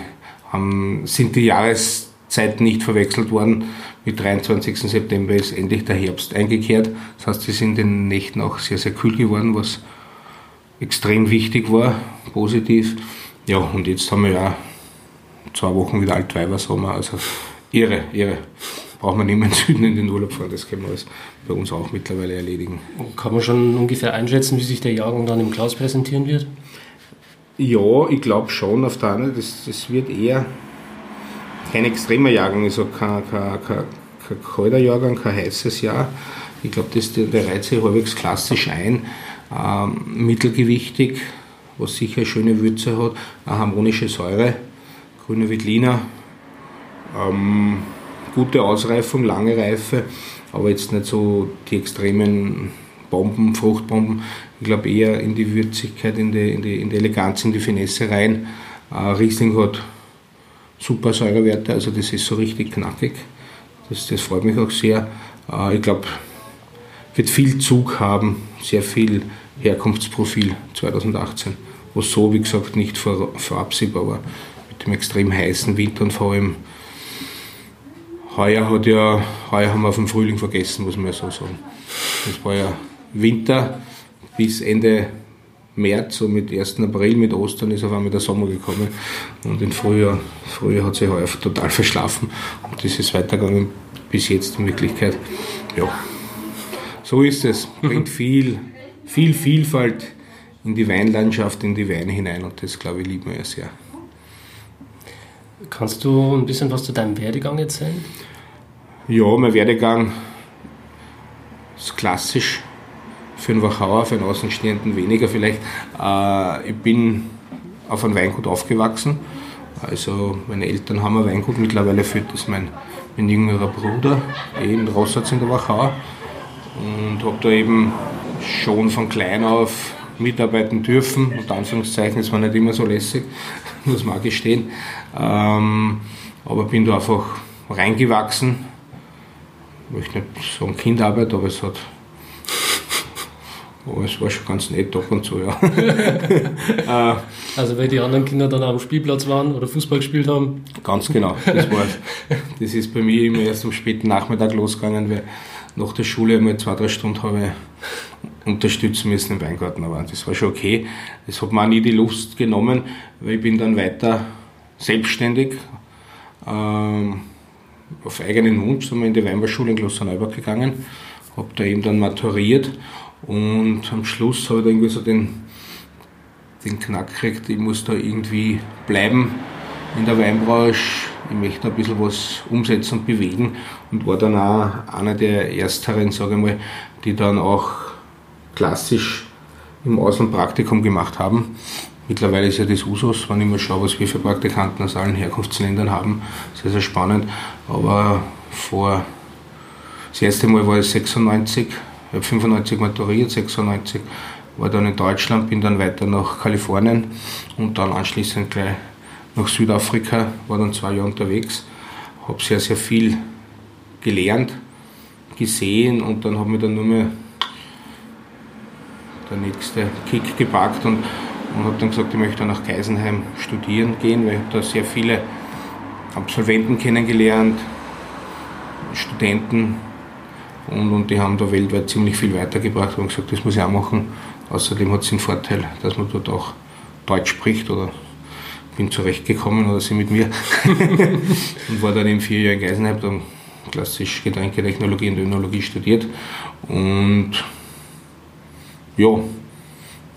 haben, 0.52 1.06
sind 1.06 1.36
die 1.36 1.46
Jahreszeiten 1.46 2.64
nicht 2.64 2.84
verwechselt 2.84 3.32
worden. 3.32 3.66
Mit 4.06 4.20
23. 4.20 4.78
September 4.80 5.34
ist 5.34 5.52
endlich 5.52 5.86
der 5.86 5.96
Herbst 5.96 6.34
eingekehrt. 6.34 6.90
Das 7.18 7.28
heißt, 7.28 7.50
es 7.50 7.58
sind 7.60 7.78
in 7.78 7.88
den 7.88 8.08
Nächten 8.08 8.42
auch 8.42 8.60
sehr, 8.60 8.78
sehr 8.78 8.94
kühl 8.94 9.16
geworden, 9.16 9.56
was 9.56 9.82
extrem 10.80 11.30
wichtig 11.30 11.72
war, 11.72 12.00
positiv. 12.34 12.96
Ja, 13.46 13.58
und 13.58 13.88
jetzt 13.88 14.12
haben 14.12 14.24
wir 14.24 14.32
ja 14.32 14.56
zwei 15.54 15.74
Wochen 15.76 16.02
wieder 16.02 16.16
Altweibersommer, 16.16 16.92
also 16.92 17.18
irre, 17.72 18.06
irre 18.14 18.38
braucht 19.00 19.18
man 19.18 19.28
nicht 19.28 19.38
mehr 19.38 19.48
in 19.48 19.54
Süden 19.54 19.84
in 19.84 19.96
den 19.96 20.10
Urlaub 20.10 20.34
fahren. 20.34 20.50
Das 20.52 20.68
können 20.68 20.84
wir 20.84 20.90
bei 21.48 21.54
uns 21.54 21.72
auch 21.72 21.92
mittlerweile 21.92 22.36
erledigen. 22.36 22.80
Kann 23.16 23.32
man 23.32 23.42
schon 23.42 23.76
ungefähr 23.76 24.14
einschätzen, 24.14 24.58
wie 24.58 24.64
sich 24.64 24.82
der 24.82 24.94
Jahrgang 24.94 25.26
dann 25.26 25.40
im 25.40 25.52
Klaus 25.52 25.76
präsentieren 25.76 26.28
wird? 26.28 26.46
Ja, 27.58 28.10
ich 28.10 28.22
glaube 28.22 28.50
schon. 28.50 28.86
Auf 28.86 28.98
der 28.98 29.10
anderen 29.10 29.36
das, 29.36 29.66
das 29.66 29.90
wird 29.90 30.10
eher 30.10 30.46
kein 31.72 31.86
extremer 31.86 32.30
Jahrgang, 32.30 32.64
also 32.64 32.86
kein, 32.86 33.30
kein, 33.30 33.64
kein, 33.64 33.84
kein 34.28 34.38
kalter 34.44 34.78
Jahrgang, 34.78 35.16
kein 35.16 35.36
heißes 35.36 35.82
Jahr. 35.82 36.10
Ich 36.62 36.72
glaube, 36.72 36.90
der, 36.94 37.26
der 37.26 37.48
reiht 37.48 37.64
sich 37.64 37.82
halbwegs 37.82 38.16
klassisch 38.16 38.68
ein. 38.68 39.06
Ähm, 39.56 40.04
mittelgewichtig, 40.06 41.22
was 41.78 41.96
sicher 41.96 42.26
schöne 42.26 42.60
Würze 42.60 42.98
hat, 43.02 43.14
eine 43.46 43.60
harmonische 43.60 44.10
Säure, 44.10 44.56
grüne 45.26 45.50
Wittliner. 45.50 46.02
Ähm, 47.18 47.78
gute 48.40 48.62
Ausreifung, 48.62 49.26
lange 49.26 49.58
Reife, 49.58 50.04
aber 50.54 50.70
jetzt 50.70 50.94
nicht 50.94 51.06
so 51.06 51.50
die 51.70 51.78
extremen 51.78 52.72
Bomben, 53.10 53.54
Fruchtbomben. 53.54 54.22
Ich 54.62 54.66
glaube 54.66 54.90
eher 54.90 55.20
in 55.20 55.36
die 55.36 55.54
Würzigkeit, 55.54 56.18
in 56.18 56.32
die, 56.32 56.52
in 56.52 56.62
die, 56.62 56.82
in 56.82 56.90
die 56.90 56.96
Eleganz, 56.96 57.44
in 57.44 57.52
die 57.52 57.60
Finesse 57.60 58.10
rein. 58.10 58.48
Äh, 58.92 58.96
Riesling 58.96 59.58
hat 59.58 59.84
super 60.78 61.12
Säurewerte, 61.12 61.74
also 61.74 61.92
das 61.92 62.14
ist 62.14 62.26
so 62.26 62.36
richtig 62.36 62.72
knackig. 62.72 63.14
Das, 63.90 64.08
das 64.08 64.22
freut 64.22 64.46
mich 64.46 64.58
auch 64.58 64.72
sehr. 64.72 65.08
Äh, 65.52 65.76
ich 65.76 65.82
glaube, 65.82 66.08
wird 67.16 67.30
viel 67.30 67.58
Zug 67.58 68.00
haben, 68.00 68.44
sehr 68.62 68.84
viel 68.84 69.24
Herkunftsprofil 69.60 70.56
2018 70.76 71.70
was 71.94 72.12
so, 72.12 72.32
wie 72.34 72.40
gesagt, 72.40 72.76
nicht 72.76 72.98
vor, 72.98 73.34
vorabsehbar 73.36 74.08
war. 74.08 74.20
Mit 74.70 74.86
dem 74.86 74.94
extrem 74.94 75.34
heißen 75.34 75.76
Winter 75.76 76.04
und 76.04 76.14
vor 76.14 76.34
allem 76.34 76.56
heuer 78.38 78.70
hat 78.70 78.86
ja, 78.86 79.22
heuer 79.52 79.70
haben 79.70 79.82
wir 79.82 79.90
auf 79.90 79.96
den 79.96 80.08
Frühling 80.08 80.38
vergessen, 80.38 80.86
muss 80.86 80.98
man 80.98 81.08
ja 81.08 81.14
so 81.14 81.30
sagen. 81.30 81.60
Das 82.26 82.44
war 82.44 82.56
ja 82.56 82.74
Winter 83.14 83.80
bis 84.38 84.62
Ende 84.62 85.08
März, 85.76 86.18
so 86.18 86.28
mit 86.28 86.52
1. 86.52 86.80
April, 86.80 87.16
mit 87.16 87.34
Ostern 87.34 87.72
ist 87.72 87.84
auf 87.84 87.92
einmal 87.92 88.12
der 88.12 88.20
Sommer 88.20 88.48
gekommen 88.48 88.90
und 89.46 89.62
im 89.62 89.72
Frühjahr, 89.72 90.20
Frühjahr 90.46 90.88
hat 90.88 90.96
sich 90.96 91.10
heuer 91.10 91.26
total 91.42 91.70
verschlafen 91.70 92.30
und 92.70 92.84
das 92.84 93.00
ist 93.00 93.14
weitergegangen 93.14 93.70
bis 94.12 94.30
jetzt 94.30 94.60
in 94.60 94.68
Wirklichkeit. 94.68 95.18
Ja, 95.78 95.88
so 97.04 97.24
ist 97.24 97.46
es. 97.46 97.68
Bringt 97.82 98.10
viel, 98.10 98.60
viel 99.06 99.34
Vielfalt 99.34 100.12
in 100.66 100.76
die 100.76 100.88
Weinlandschaft, 100.88 101.64
in 101.64 101.76
die 101.76 101.88
Weine 101.88 102.12
hinein 102.12 102.44
und 102.44 102.62
das, 102.62 102.78
glaube 102.78 103.02
ich, 103.02 103.08
lieben 103.08 103.32
wir 103.32 103.38
ja 103.38 103.46
sehr. 103.46 103.70
Kannst 105.70 106.06
du 106.06 106.36
ein 106.36 106.46
bisschen 106.46 106.72
was 106.72 106.84
zu 106.84 106.94
deinem 106.94 107.18
Werdegang 107.18 107.60
erzählen? 107.60 108.04
Ja, 109.10 109.26
mein 109.38 109.54
Werdegang 109.54 110.14
ist 111.78 111.98
klassisch 111.98 112.62
für 113.36 113.52
einen 113.52 113.62
Wachauer, 113.62 114.06
für 114.06 114.16
einen 114.16 114.24
Außenstehenden 114.24 114.96
weniger 114.96 115.28
vielleicht. 115.28 115.60
Äh, 116.02 116.70
ich 116.70 116.76
bin 116.76 117.30
auf 117.90 118.06
einem 118.06 118.16
Weingut 118.16 118.48
aufgewachsen. 118.48 119.20
Also 119.82 120.38
meine 120.48 120.66
Eltern 120.66 121.04
haben 121.04 121.18
ein 121.18 121.26
Weingut, 121.26 121.58
mittlerweile 121.58 122.04
führt 122.04 122.32
das 122.32 122.48
mein, 122.48 122.70
mein 123.18 123.28
jüngerer 123.28 123.68
Bruder 123.68 124.22
eh 124.62 124.74
in 124.74 124.88
Rossatz 124.88 125.34
in 125.34 125.40
der 125.40 125.50
Wachau. 125.50 125.92
Und 126.78 127.24
habe 127.24 127.38
da 127.42 127.50
eben 127.50 127.92
schon 128.42 128.90
von 128.90 129.10
klein 129.10 129.44
auf 129.44 129.94
mitarbeiten 130.20 130.84
dürfen. 130.84 131.34
Unter 131.38 131.56
Anführungszeichen, 131.56 132.20
es 132.20 132.32
war 132.32 132.40
nicht 132.40 132.56
immer 132.56 132.74
so 132.74 132.86
lässig, 132.86 133.24
muss 133.86 134.04
man 134.04 134.18
auch 134.18 134.24
gestehen. 134.24 134.72
Ähm, 135.18 136.02
aber 136.46 136.64
bin 136.66 136.86
da 136.86 136.96
einfach 136.96 137.26
reingewachsen. 137.70 138.66
Ich 139.90 139.98
möchte 139.98 140.24
nicht 140.36 140.60
sagen 140.60 140.78
Kindarbeit, 140.78 141.34
aber 141.34 141.48
es 141.48 141.62
hat 141.64 141.76
aber 143.86 144.04
es 144.06 144.20
war 144.22 144.30
schon 144.30 144.46
ganz 144.46 144.70
nett 144.70 144.96
ab 144.96 145.06
und 145.10 145.24
zu, 145.24 145.40
ja. 145.40 145.60
Äh, 146.90 147.16
also 147.56 147.78
weil 147.78 147.88
die 147.88 148.00
anderen 148.00 148.26
Kinder 148.26 148.48
dann 148.48 148.64
am 148.64 148.80
Spielplatz 148.80 149.28
waren 149.28 149.54
oder 149.56 149.68
Fußball 149.68 150.00
gespielt 150.00 150.28
haben? 150.28 150.64
Ganz 150.84 151.08
genau, 151.12 151.36
das 151.46 151.70
war 151.72 151.86
Das 152.60 152.74
ist 152.74 152.94
bei 152.94 153.02
mir 153.02 153.24
immer 153.24 153.40
erst 153.40 153.66
am 153.66 153.72
späten 153.72 154.08
Nachmittag 154.08 154.54
losgegangen, 154.54 155.10
weil 155.10 155.24
nach 155.76 155.94
der 155.94 156.04
Schule 156.04 156.38
einmal 156.38 156.58
zwei, 156.58 156.76
drei 156.76 156.88
Stunden 156.88 157.22
habe 157.24 157.38
ich 157.40 158.29
unterstützen 158.46 159.10
müssen 159.10 159.34
im 159.34 159.42
Weingarten, 159.42 159.84
aber 159.84 160.04
das 160.10 160.26
war 160.26 160.34
schon 160.34 160.50
okay. 160.50 160.86
Das 161.28 161.42
hat 161.42 161.52
mir 161.52 161.62
auch 161.62 161.68
nie 161.68 161.82
die 161.82 161.92
Lust 161.92 162.38
genommen, 162.38 162.84
weil 163.20 163.36
ich 163.36 163.42
bin 163.42 163.58
dann 163.58 163.76
weiter 163.76 164.26
selbstständig 164.78 165.58
ähm, 166.48 167.22
auf 168.04 168.22
eigenen 168.22 168.62
Wunsch 168.66 168.90
sind 168.90 169.00
wir 169.00 169.08
in 169.08 169.14
die 169.14 169.24
Weinbauschule 169.24 169.72
in 169.72 169.78
Klosterneuburg 169.78 170.36
gegangen, 170.36 170.86
habe 171.36 171.50
da 171.56 171.64
eben 171.64 171.82
dann 171.82 172.00
maturiert 172.00 172.72
und 173.24 173.82
am 173.92 174.06
Schluss 174.06 174.50
habe 174.50 174.60
ich 174.60 174.66
dann 174.66 174.74
irgendwie 174.74 174.90
so 174.90 175.02
den, 175.02 175.44
den 176.64 176.80
Knack 176.80 177.08
gekriegt, 177.08 177.50
ich 177.50 177.58
muss 177.58 177.84
da 177.84 177.94
irgendwie 177.94 178.60
bleiben 178.88 179.32
in 179.98 180.06
der 180.06 180.18
Weinbranche. 180.18 181.10
Ich 181.32 181.36
möchte 181.36 181.68
ein 181.68 181.76
bisschen 181.76 182.00
was 182.00 182.42
umsetzen 182.50 183.00
und 183.00 183.06
bewegen 183.06 183.56
und 183.92 184.08
war 184.08 184.18
dann 184.18 184.36
auch 184.36 184.92
einer 184.92 185.14
der 185.14 185.56
ersteren, 185.56 186.12
sage 186.12 186.36
ich 186.36 186.42
mal, 186.42 186.60
die 187.04 187.16
dann 187.16 187.38
auch 187.38 187.89
klassisch 188.60 189.26
im 189.86 189.98
Ausland 190.00 190.34
Praktikum 190.34 190.84
gemacht 190.84 191.18
haben. 191.18 191.56
Mittlerweile 192.10 192.48
ist 192.48 192.58
ja 192.58 192.66
das 192.66 192.84
Usus, 192.84 193.30
wenn 193.30 193.40
ich 193.40 193.48
mal 193.48 193.58
schaue, 193.58 193.84
was 193.86 193.98
wir 193.98 194.06
für 194.06 194.20
Praktikanten 194.20 194.84
aus 194.84 194.98
allen 194.98 195.16
Herkunftsländern 195.16 195.90
haben. 195.90 196.22
Sehr, 196.62 196.70
sehr 196.70 196.82
spannend. 196.82 197.30
Aber 197.70 198.22
vor, 198.52 199.06
das 200.12 200.22
erste 200.22 200.48
Mal 200.48 200.68
war 200.68 200.76
es 200.76 200.92
96, 200.92 201.68
ich 201.68 202.14
habe 202.14 202.22
95 202.22 202.80
maturiert, 202.82 203.32
96 203.32 204.02
war 204.58 204.70
dann 204.70 204.88
in 204.88 204.96
Deutschland, 204.98 205.50
bin 205.50 205.62
dann 205.62 205.80
weiter 205.80 206.06
nach 206.06 206.42
Kalifornien 206.42 207.06
und 207.56 207.78
dann 207.78 207.94
anschließend 207.94 208.52
gleich 208.52 208.76
nach 209.36 209.48
Südafrika, 209.48 210.34
war 210.50 210.58
dann 210.58 210.74
zwei 210.74 210.92
Jahre 210.96 211.08
unterwegs, 211.08 211.64
habe 212.28 212.44
sehr, 212.44 212.60
sehr 212.60 212.76
viel 212.76 213.18
gelernt, 214.02 214.52
gesehen 215.38 216.02
und 216.02 216.26
dann 216.26 216.38
habe 216.38 216.56
ich 216.56 216.60
dann 216.60 216.76
nur 216.76 216.84
mehr 216.84 217.10
der 219.30 219.38
nächste 219.38 219.88
Kick 220.10 220.38
gepackt 220.38 220.86
und, 220.86 221.04
und 221.56 221.64
habe 221.64 221.76
dann 221.80 221.90
gesagt, 221.90 222.14
ich 222.14 222.20
möchte 222.20 222.46
nach 222.46 222.64
Geisenheim 222.64 223.24
studieren 223.38 223.96
gehen, 224.02 224.26
weil 224.26 224.36
ich 224.36 224.54
da 224.54 224.62
sehr 224.62 224.84
viele 224.84 225.22
Absolventen 226.16 226.78
kennengelernt, 226.78 227.60
Studenten, 228.94 229.76
und, 230.72 230.92
und 230.92 231.10
die 231.10 231.20
haben 231.20 231.38
da 231.38 231.52
weltweit 231.52 231.90
ziemlich 231.90 232.16
viel 232.16 232.34
weitergebracht. 232.34 232.98
Und 232.98 233.08
gesagt, 233.08 233.32
das 233.32 233.44
muss 233.44 233.56
ich 233.56 233.62
auch 233.62 233.72
machen. 233.72 234.10
Außerdem 234.50 234.92
hat 234.92 235.04
es 235.04 235.10
den 235.10 235.20
Vorteil, 235.20 235.64
dass 235.82 235.98
man 235.98 236.08
dort 236.12 236.30
auch 236.30 236.54
Deutsch 237.06 237.32
spricht 237.32 237.70
oder 237.70 237.92
bin 238.78 238.92
zurechtgekommen 238.92 239.70
oder 239.70 239.80
sie 239.80 239.94
mit 239.94 240.12
mir. 240.12 240.30
Und 241.70 241.82
war 241.82 241.92
dann 241.92 242.08
in 242.08 242.22
vier 242.22 242.42
Jahren 242.42 242.60
in 242.60 242.68
Geisenheim, 242.68 243.02
dann 243.02 243.22
klassisch 243.72 244.24
Getränketechnologie 244.24 245.10
und 245.10 245.20
Önologie 245.20 245.62
studiert. 245.62 246.08
Und 246.68 247.32
ja, 249.00 249.18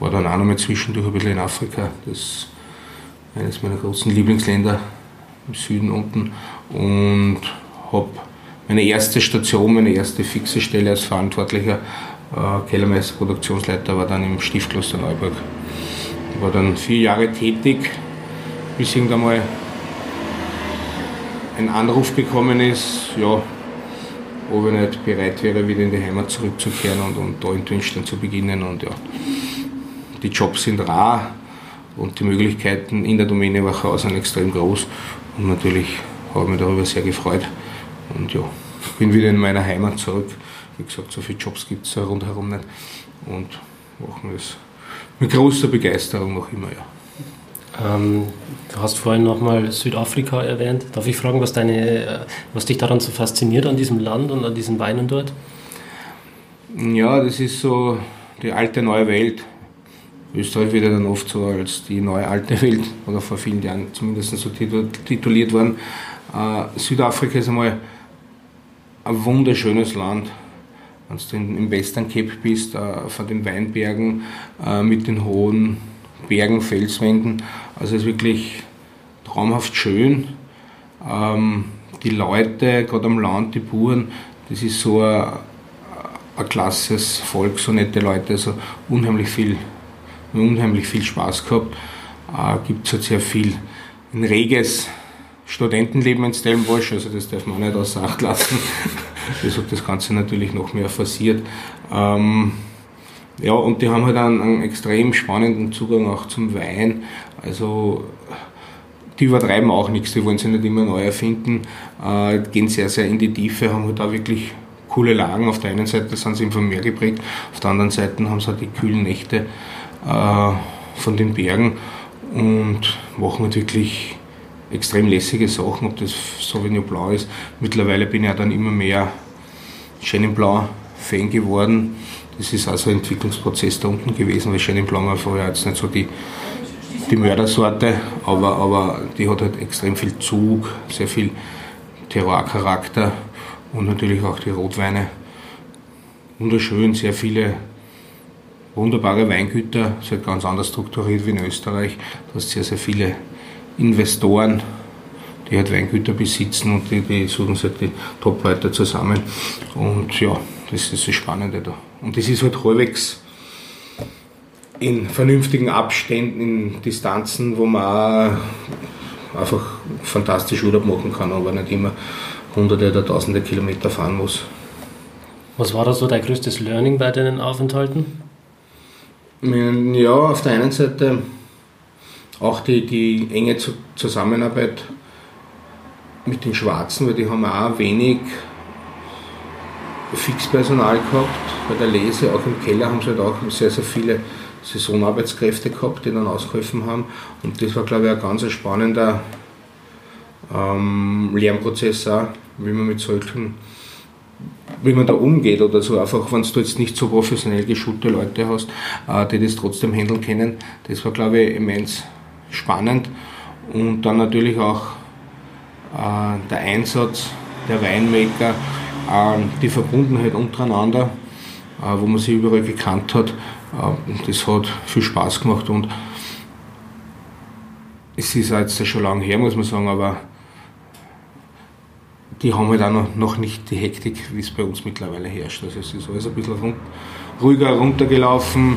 war 0.01 0.11
dann 0.11 0.27
auch 0.27 0.37
noch 0.37 0.45
mal 0.45 0.59
zwischendurch 0.59 1.07
ein 1.07 1.13
bisschen 1.13 1.33
in 1.33 1.39
Afrika, 1.39 1.89
das 2.05 2.19
ist 2.19 2.49
eines 3.37 3.63
meiner 3.63 3.77
großen 3.77 4.13
Lieblingsländer 4.13 4.81
im 5.47 5.55
Süden 5.55 5.91
unten 5.93 6.33
und 6.71 7.41
habe 7.93 8.09
meine 8.67 8.83
erste 8.83 9.21
Station, 9.21 9.75
meine 9.75 9.91
erste 9.91 10.25
fixe 10.25 10.61
Stelle 10.61 10.91
als 10.91 11.05
verantwortlicher 11.05 11.79
äh, 12.35 12.71
Kellermeister 12.71 13.15
Produktionsleiter 13.19 13.97
war 13.97 14.07
dann 14.07 14.25
im 14.25 14.41
Stiftkloster 14.41 14.99
Neuburg. 14.99 15.35
War 16.41 16.51
dann 16.51 16.77
vier 16.77 16.99
Jahre 16.99 17.31
tätig, 17.31 17.91
bis 18.79 18.97
irgendwann 18.97 19.21
mal 19.21 19.43
ein 21.57 21.69
Anruf 21.69 22.13
bekommen 22.13 22.61
ist, 22.61 23.11
ja, 23.21 23.43
ob 24.53 24.67
ich 24.67 24.73
nicht 24.73 25.05
bereit 25.05 25.43
wäre, 25.43 25.67
wieder 25.67 25.81
in 25.81 25.91
die 25.91 26.03
Heimat 26.03 26.31
zurückzukehren 26.31 27.01
und, 27.01 27.17
und 27.17 27.45
da 27.45 27.53
in 27.53 27.65
Dünstein 27.65 28.05
zu 28.05 28.17
beginnen. 28.17 28.63
Und 28.63 28.83
ja, 28.83 28.91
die 30.23 30.29
Jobs 30.29 30.65
sind 30.65 30.81
rar 30.81 31.35
und 31.97 32.19
die 32.19 32.25
Möglichkeiten 32.25 33.05
in 33.05 33.17
der 33.17 33.27
Domäne 33.27 33.65
Wachau 33.65 33.97
sind 33.97 34.17
extrem 34.17 34.53
groß. 34.53 34.87
Und 35.39 35.49
natürlich 35.49 35.99
habe 36.35 36.45
ich 36.45 36.51
mich 36.51 36.61
darüber 36.61 36.85
sehr 36.85 37.03
gefreut. 37.03 37.47
Und 38.15 38.33
ja, 38.33 38.43
bin 38.99 39.13
wieder 39.13 39.31
in 39.31 39.37
meiner 39.37 39.65
Heimat 39.65 39.99
zurück. 39.99 40.31
Wie 40.79 40.85
gesagt, 40.85 41.13
so 41.13 41.21
viele 41.21 41.39
Jobs 41.39 41.67
gibt 41.69 41.87
es 41.87 41.97
rundherum 41.97 42.51
nicht. 42.51 42.65
Und 43.27 43.49
machen 43.99 44.31
das 44.35 44.57
mit 45.19 45.31
großer 45.31 45.69
Begeisterung 45.69 46.35
noch 46.35 46.53
immer, 46.53 46.69
ja. 46.69 46.85
Ähm, 47.81 48.25
du 48.73 48.83
hast 48.83 48.99
vorhin 48.99 49.23
nochmal 49.23 49.73
Südafrika 49.73 50.43
erwähnt. 50.43 50.87
Darf 50.93 51.07
ich 51.07 51.17
fragen, 51.17 51.41
was, 51.41 51.53
deine, 51.53 52.05
äh, 52.05 52.19
was 52.53 52.67
dich 52.67 52.79
daran 52.79 53.01
so 53.01 53.11
fasziniert 53.11 53.67
an 53.67 53.77
diesem 53.77 53.99
Land 53.99 54.31
und 54.31 54.45
an 54.45 54.55
diesen 54.55 54.79
Weinen 54.79 55.09
dort? 55.09 55.33
Ja, 56.77 57.23
das 57.23 57.41
ist 57.41 57.61
so 57.61 57.99
die 58.43 58.53
alte 58.53 58.83
neue 58.83 59.07
Welt. 59.07 59.45
Österreich 60.35 60.73
wird 60.73 60.85
ja 60.85 60.91
dann 60.91 61.07
oft 61.07 61.29
so 61.29 61.47
als 61.47 61.85
die 61.85 62.01
neue 62.01 62.27
alte 62.27 62.61
Welt 62.63 62.85
oder 63.07 63.21
vor 63.21 63.37
vielen 63.37 63.63
Jahren 63.63 63.89
zumindest 63.93 64.37
so 64.37 64.49
tituliert 64.49 65.53
worden. 65.53 65.77
Äh, 66.35 66.79
Südafrika 66.79 67.39
ist 67.39 67.49
einmal 67.49 67.79
ein 69.05 69.25
wunderschönes 69.25 69.95
Land. 69.95 70.31
Wenn 71.09 71.55
du 71.55 71.59
im 71.59 71.71
Western 71.71 72.09
Cape 72.09 72.33
bist, 72.43 72.75
äh, 72.75 73.09
von 73.09 73.27
den 73.27 73.45
Weinbergen 73.45 74.23
äh, 74.65 74.83
mit 74.83 75.07
den 75.07 75.25
hohen 75.25 75.77
Bergen, 76.29 76.61
Felswänden. 76.63 77.43
Also 77.79 77.97
es 77.97 78.03
ist 78.03 78.07
wirklich 78.07 78.63
traumhaft 79.25 79.75
schön. 79.75 80.29
Ähm, 81.09 81.65
die 82.03 82.11
Leute, 82.11 82.85
gerade 82.85 83.07
am 83.07 83.19
Land, 83.19 83.55
die 83.55 83.61
Buren, 83.61 84.09
das 84.49 84.63
ist 84.63 84.81
so 84.81 85.03
ein, 85.03 85.33
ein 86.37 86.49
klasses 86.49 87.19
Volk, 87.19 87.59
so 87.59 87.73
nette 87.73 88.01
Leute, 88.01 88.33
also 88.33 88.55
unheimlich 88.89 89.29
viel, 89.29 89.57
unheimlich 90.33 90.87
viel 90.87 91.03
Spaß 91.03 91.49
gehabt. 91.49 91.75
Äh, 92.37 92.67
Gibt 92.67 92.87
es 92.87 92.93
halt 92.93 93.03
sehr 93.03 93.21
viel 93.21 93.55
ein 94.13 94.25
reges 94.25 94.89
Studentenleben 95.47 96.25
in 96.25 96.35
Stellenbosch, 96.35 96.93
also 96.93 97.09
das 97.09 97.29
darf 97.29 97.47
man 97.47 97.61
nicht 97.61 97.75
außer 97.75 98.03
Acht 98.03 98.23
lassen. 98.23 98.59
Das 99.41 99.57
hat 99.57 99.71
das 99.71 99.87
Ganze 99.87 100.15
natürlich 100.15 100.53
noch 100.53 100.75
mehr 100.75 100.89
forciert. 100.89 101.47
Ähm, 101.93 102.51
ja, 103.41 103.53
und 103.53 103.81
die 103.81 103.89
haben 103.89 104.05
halt 104.05 104.17
einen, 104.17 104.43
einen, 104.43 104.63
extrem 104.63 105.15
spannenden 105.15 105.73
Zugang 105.73 106.09
auch 106.09 106.27
zum 106.27 106.53
Wein. 106.55 107.05
Also 107.43 108.05
die 109.19 109.25
übertreiben 109.25 109.71
auch 109.71 109.89
nichts, 109.89 110.13
die 110.13 110.25
wollen 110.25 110.39
sich 110.39 110.51
nicht 110.51 110.65
immer 110.65 110.85
neu 110.85 111.03
erfinden, 111.03 111.63
äh, 112.05 112.39
gehen 112.51 112.69
sehr, 112.69 112.89
sehr 112.89 113.07
in 113.07 113.19
die 113.19 113.33
Tiefe, 113.33 113.73
haben 113.73 113.85
halt 113.85 113.99
da 113.99 114.11
wirklich 114.11 114.53
coole 114.89 115.13
Lagen. 115.13 115.49
Auf 115.49 115.59
der 115.59 115.71
einen 115.71 115.87
Seite 115.87 116.17
sind 116.17 116.37
sie 116.37 116.51
vom 116.51 116.69
Meer 116.69 116.81
geprägt, 116.81 117.21
auf 117.53 117.61
der 117.61 117.71
anderen 117.71 117.91
Seite 117.91 118.29
haben 118.29 118.41
sie 118.41 118.47
halt 118.49 118.61
die 118.61 118.67
kühlen 118.69 119.03
Nächte. 119.03 119.47
Äh, 120.07 120.53
von 120.95 121.17
den 121.17 121.35
Bergen 121.35 121.73
und 122.33 122.99
machen 123.19 123.45
halt 123.45 123.57
wirklich 123.57 124.17
extrem 124.71 125.07
lässige 125.07 125.49
Sachen, 125.49 125.89
ob 125.89 125.97
das 125.97 126.15
Sauvignon 126.41 126.85
Blau 126.85 127.11
ist. 127.11 127.29
Mittlerweile 127.61 128.07
bin 128.07 128.23
ich 128.23 128.29
ja 128.29 128.35
dann 128.35 128.51
immer 128.51 128.71
mehr 128.71 129.13
Chenin 130.01 130.35
Blanc 130.35 130.69
Fan 130.97 131.29
geworden. 131.29 131.97
Das 132.39 132.53
ist 132.53 132.67
also 132.69 132.91
ein 132.91 132.97
Entwicklungsprozess 132.97 133.81
da 133.81 133.89
unten 133.89 134.15
gewesen, 134.17 134.53
weil 134.53 134.59
Chenin 134.59 134.87
Blanc 134.87 135.07
war 135.07 135.17
vorher 135.17 135.49
jetzt 135.49 135.67
nicht 135.67 135.77
so 135.77 135.89
die, 135.89 136.09
die 137.11 137.17
Mördersorte, 137.17 137.95
aber, 138.25 138.57
aber 138.57 139.01
die 139.19 139.29
hat 139.29 139.43
halt 139.43 139.61
extrem 139.61 139.97
viel 139.97 140.19
Zug, 140.19 140.69
sehr 140.89 141.09
viel 141.09 141.31
Terroir-Charakter 142.09 143.13
und 143.73 143.87
natürlich 143.87 144.23
auch 144.23 144.39
die 144.39 144.51
Rotweine. 144.51 145.09
Wunderschön, 146.39 146.95
sehr 146.95 147.13
viele 147.13 147.55
wunderbare 148.75 149.29
Weingüter, 149.29 149.97
ist 150.01 150.25
ganz 150.25 150.45
anders 150.45 150.69
strukturiert 150.69 151.27
wie 151.27 151.31
in 151.31 151.45
Österreich. 151.45 151.97
Du 152.29 152.37
hast 152.37 152.51
sehr, 152.51 152.65
sehr 152.65 152.79
viele 152.79 153.17
Investoren, 153.79 154.63
die 155.51 155.57
halt 155.57 155.73
Weingüter 155.73 156.13
besitzen 156.13 156.75
und 156.75 156.91
die, 156.91 157.01
die 157.01 157.27
suchen 157.29 157.55
sich 157.55 157.65
halt 157.65 157.81
die 157.81 157.91
Top-Leute 158.21 158.73
zusammen. 158.73 159.21
Und 159.75 160.19
ja, 160.21 160.39
das 160.71 160.93
ist 160.93 161.07
das 161.07 161.15
Spannende 161.15 161.61
da. 161.61 161.75
Und 162.01 162.17
das 162.17 162.29
ist 162.29 162.43
halt 162.43 162.63
halbwegs 162.65 163.22
in 164.81 165.09
vernünftigen 165.09 165.69
Abständen, 165.69 166.41
in 166.41 166.83
Distanzen, 166.83 167.57
wo 167.57 167.67
man 167.67 168.37
auch 169.35 169.41
einfach 169.41 169.65
fantastisch 170.03 170.63
Urlaub 170.65 170.85
machen 170.85 171.13
kann, 171.13 171.33
aber 171.33 171.53
nicht 171.53 171.71
immer 171.71 171.93
hunderte 172.55 172.91
oder 172.91 173.05
tausende 173.05 173.41
Kilometer 173.41 173.91
fahren 173.91 174.17
muss. 174.17 174.45
Was 175.57 175.75
war 175.75 175.85
da 175.85 175.93
so 175.93 176.07
dein 176.07 176.23
größtes 176.23 176.61
Learning 176.61 176.99
bei 176.99 177.11
deinen 177.11 177.41
Aufenthalten? 177.41 178.07
Ja, 179.43 180.13
auf 180.13 180.43
der 180.43 180.53
einen 180.53 180.71
Seite 180.71 181.19
auch 182.41 182.61
die, 182.61 182.87
die 182.87 183.29
enge 183.33 183.57
Zusammenarbeit 183.97 184.85
mit 186.27 186.45
den 186.45 186.55
Schwarzen, 186.55 187.07
weil 187.07 187.15
die 187.15 187.29
haben 187.29 187.45
auch 187.45 187.79
wenig 187.79 188.19
Fixpersonal 190.15 190.99
gehabt. 191.11 191.29
Bei 191.69 191.75
der 191.75 191.89
Lese, 191.89 192.33
auch 192.33 192.45
im 192.47 192.63
Keller, 192.65 192.87
haben 192.87 193.01
sie 193.01 193.09
halt 193.09 193.21
auch 193.21 193.35
sehr, 193.49 193.71
sehr 193.71 193.85
viele 193.85 194.21
Saisonarbeitskräfte 194.63 195.71
gehabt, 195.71 196.05
die 196.05 196.13
dann 196.13 196.27
ausgeholfen 196.27 196.87
haben. 196.87 197.05
Und 197.43 197.61
das 197.61 197.75
war, 197.75 197.85
glaube 197.85 198.07
ich, 198.07 198.13
ein 198.13 198.21
ganz 198.21 198.51
spannender 198.51 199.21
ähm, 200.55 201.31
Lernprozess 201.35 202.07
auch, 202.09 202.29
wie 202.59 202.73
man 202.73 202.87
mit 202.87 203.01
solchen, 203.01 203.55
wie 204.83 204.93
man 204.93 205.07
da 205.07 205.15
umgeht 205.15 205.61
oder 205.61 205.83
so. 205.83 205.99
Einfach, 205.99 206.31
wenn 206.33 206.43
du 206.43 206.61
jetzt 206.61 206.79
nicht 206.79 206.97
so 206.97 207.09
professionell 207.09 207.65
geschulte 207.65 208.09
Leute 208.09 208.49
hast, 208.49 208.69
äh, 209.09 209.27
die 209.27 209.41
das 209.41 209.57
trotzdem 209.57 209.93
handeln 209.95 210.21
können. 210.21 210.57
Das 210.89 211.05
war, 211.05 211.13
glaube 211.13 211.41
ich, 211.41 211.57
immens 211.57 212.05
spannend. 212.51 213.09
Und 213.73 214.03
dann 214.03 214.19
natürlich 214.19 214.59
auch 214.59 214.83
äh, 215.95 216.39
der 216.51 216.59
Einsatz 216.59 217.31
der 217.69 217.81
Weinmaker, 217.81 218.51
äh, 218.51 219.39
die 219.61 219.69
Verbundenheit 219.69 220.35
untereinander, 220.35 221.11
äh, 221.81 221.99
wo 221.99 222.07
man 222.07 222.19
sich 222.19 222.35
überall 222.35 222.63
gekannt 222.63 223.15
hat. 223.15 223.33
Äh, 223.73 224.27
das 224.27 224.47
hat 224.47 224.67
viel 224.87 225.03
Spaß 225.03 225.41
gemacht 225.41 225.69
und 225.71 225.89
es 228.17 228.35
ist 228.35 228.51
jetzt 228.51 228.87
schon 228.87 229.03
lange 229.03 229.25
her, 229.25 229.39
muss 229.39 229.57
man 229.57 229.65
sagen, 229.65 229.89
aber 229.89 230.19
die 232.43 232.53
haben 232.53 232.69
halt 232.69 232.83
auch 232.83 233.15
noch, 233.15 233.39
nicht 233.39 233.71
die 233.71 233.77
Hektik, 233.77 234.17
wie 234.35 234.41
es 234.41 234.51
bei 234.51 234.65
uns 234.65 234.85
mittlerweile 234.85 235.29
herrscht. 235.29 235.63
Also 235.65 235.81
es 235.81 235.95
ist 235.95 236.09
alles 236.11 236.27
ein 236.27 236.35
bisschen 236.35 236.75
ruhiger 237.41 237.71
runtergelaufen. 237.71 238.77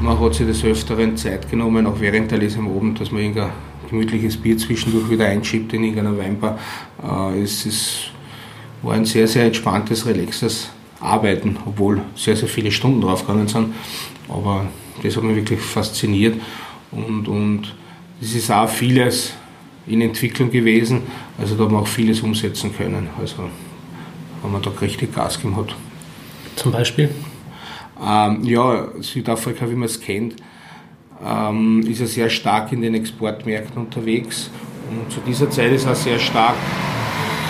Man 0.00 0.18
hat 0.20 0.34
sich 0.34 0.46
des 0.46 0.64
Öfteren 0.64 1.16
Zeit 1.16 1.50
genommen, 1.50 1.86
auch 1.86 1.98
während 1.98 2.30
der 2.30 2.38
Lesung 2.38 2.74
oben, 2.74 2.94
dass 2.94 3.10
man 3.10 3.22
irgendein 3.22 3.50
gemütliches 3.90 4.36
Bier 4.36 4.56
zwischendurch 4.56 5.10
wieder 5.10 5.26
einschiebt 5.26 5.72
in 5.72 5.82
irgendeiner 5.82 6.16
Weinbar. 6.16 6.58
Äh, 7.02 7.42
es 7.42 7.66
ist, 7.66 8.10
war 8.82 8.94
ein 8.94 9.04
sehr, 9.04 9.26
sehr 9.26 9.46
entspanntes, 9.46 10.06
relaxes 10.06 10.70
Arbeiten, 11.00 11.56
obwohl 11.64 12.02
sehr, 12.14 12.36
sehr 12.36 12.48
viele 12.48 12.70
Stunden 12.70 13.00
draufgegangen 13.00 13.48
sind. 13.48 13.74
Aber 14.28 14.66
das 15.02 15.16
hat 15.16 15.22
mich 15.22 15.36
wirklich 15.36 15.60
fasziniert 15.60 16.40
und, 16.90 17.28
und 17.28 17.74
es 18.20 18.34
ist 18.34 18.50
auch 18.50 18.68
vieles 18.68 19.34
in 19.86 20.00
Entwicklung 20.00 20.50
gewesen. 20.50 21.02
Also 21.38 21.54
da 21.54 21.64
haben 21.64 21.72
wir 21.72 21.80
auch 21.80 21.86
vieles 21.86 22.20
umsetzen 22.20 22.76
können. 22.76 23.08
Also 23.18 23.44
haben 24.42 24.52
wir 24.52 24.60
da 24.60 24.70
richtig 24.80 25.14
Gas 25.14 25.36
gegeben 25.36 25.56
hat. 25.56 25.74
Zum 26.56 26.72
Beispiel? 26.72 27.10
Ähm, 28.04 28.44
ja, 28.44 28.88
Südafrika, 29.00 29.68
wie 29.70 29.74
man 29.74 29.86
es 29.86 30.00
kennt, 30.00 30.36
ähm, 31.24 31.82
ist 31.88 32.00
ja 32.00 32.06
sehr 32.06 32.30
stark 32.30 32.72
in 32.72 32.82
den 32.82 32.94
Exportmärkten 32.94 33.80
unterwegs. 33.80 34.50
Und 34.90 35.12
zu 35.12 35.20
dieser 35.20 35.50
Zeit 35.50 35.72
ist 35.72 35.86
auch 35.86 35.94
sehr 35.94 36.18
stark 36.18 36.54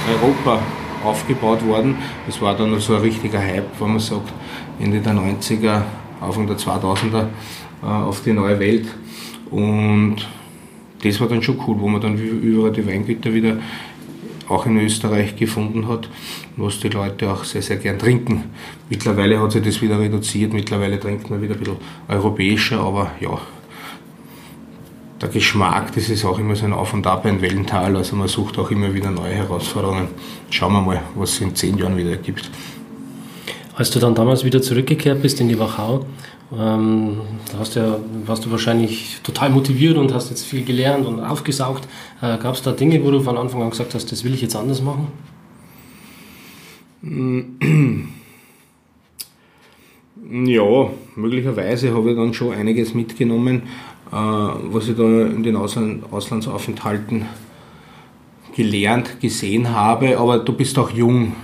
Europa 0.09 0.63
aufgebaut 1.05 1.65
worden. 1.67 1.97
Das 2.27 2.41
war 2.41 2.57
dann 2.57 2.79
so 2.81 2.95
ein 2.95 3.03
richtiger 3.03 3.41
Hype, 3.41 3.81
wenn 3.81 3.89
man 3.89 4.01
sagt, 4.01 4.33
Ende 4.81 5.01
der 5.01 5.15
90er, 5.15 5.83
Anfang 6.21 6.47
der 6.47 6.57
2000er 6.57 7.27
äh, 7.83 7.87
auf 7.87 8.23
die 8.23 8.33
neue 8.33 8.59
Welt. 8.59 8.87
Und 9.51 10.17
das 11.03 11.21
war 11.21 11.29
dann 11.29 11.43
schon 11.43 11.61
cool, 11.67 11.77
wo 11.79 11.89
man 11.89 12.01
dann 12.01 12.17
überall 12.19 12.73
die 12.73 12.87
Weingüter 12.87 13.33
wieder 13.33 13.59
auch 14.49 14.67
in 14.67 14.79
Österreich 14.79 15.37
gefunden 15.37 15.89
hat, 15.89 16.09
was 16.57 16.81
die 16.81 16.89
Leute 16.89 17.31
auch 17.31 17.45
sehr, 17.45 17.63
sehr 17.63 17.77
gern 17.77 17.99
trinken. 17.99 18.45
Mittlerweile 18.89 19.41
hat 19.41 19.53
sich 19.53 19.63
das 19.63 19.83
wieder 19.83 19.99
reduziert, 19.99 20.53
mittlerweile 20.53 20.99
trinkt 20.99 21.31
man 21.31 21.43
wieder 21.43 21.55
ein 21.55 21.61
bisschen 21.61 21.77
europäischer, 22.09 22.81
aber 22.81 23.13
ja, 23.21 23.39
der 25.21 25.29
Geschmack, 25.29 25.93
das 25.95 26.09
ist 26.09 26.25
auch 26.25 26.39
immer 26.39 26.55
so 26.55 26.65
ein 26.65 26.73
Auf 26.73 26.95
und 26.95 27.07
Ab, 27.07 27.27
ein 27.27 27.43
Wellental, 27.43 27.97
also 27.97 28.15
man 28.15 28.29
sucht 28.29 28.59
auch 28.59 28.71
immer 28.71 28.95
wieder 28.95 29.11
neue 29.11 29.35
Herausforderungen. 29.35 30.09
Schauen 30.51 30.73
wir 30.73 30.81
mal, 30.81 31.03
was 31.17 31.31
es 31.31 31.41
in 31.41 31.55
zehn 31.55 31.77
Jahren 31.77 31.97
wieder 31.97 32.17
gibt. 32.17 32.51
Als 33.75 33.91
du 33.91 33.99
dann 33.99 34.15
damals 34.15 34.45
wieder 34.45 34.63
zurückgekehrt 34.63 35.23
bist 35.23 35.41
in 35.41 35.49
die 35.49 35.59
Wachau, 35.59 36.07
ähm, 36.57 37.19
da 37.53 37.59
hast 37.59 37.75
ja, 37.75 37.99
warst 38.25 38.45
du 38.45 38.51
wahrscheinlich 38.51 39.21
total 39.23 39.51
motiviert 39.51 39.97
und 39.97 40.15
hast 40.15 40.31
jetzt 40.31 40.47
viel 40.47 40.65
gelernt 40.65 41.07
und 41.07 41.21
aufgesaugt. 41.21 41.87
Äh, 42.23 42.39
Gab 42.39 42.55
es 42.55 42.63
da 42.63 42.73
Dinge, 42.73 43.05
wo 43.05 43.11
du 43.11 43.21
von 43.21 43.37
Anfang 43.37 43.63
an 43.63 43.71
gesagt 43.71 43.95
hast, 43.95 44.11
das 44.11 44.25
will 44.25 44.35
ich 44.35 44.41
jetzt 44.41 44.57
anders 44.57 44.81
machen? 44.83 45.09
Ja, 50.31 50.91
möglicherweise 51.17 51.95
habe 51.95 52.11
ich 52.11 52.17
dann 52.17 52.35
schon 52.35 52.53
einiges 52.53 52.93
mitgenommen, 52.93 53.63
was 54.11 54.89
ich 54.89 54.97
da 54.97 55.03
in 55.03 55.43
den 55.43 55.57
Auslandsaufenthalten 55.57 57.27
gelernt, 58.55 59.21
gesehen 59.21 59.75
habe. 59.75 60.19
Aber 60.19 60.39
du 60.39 60.53
bist 60.53 60.79
auch 60.79 60.91
jung 60.91 61.35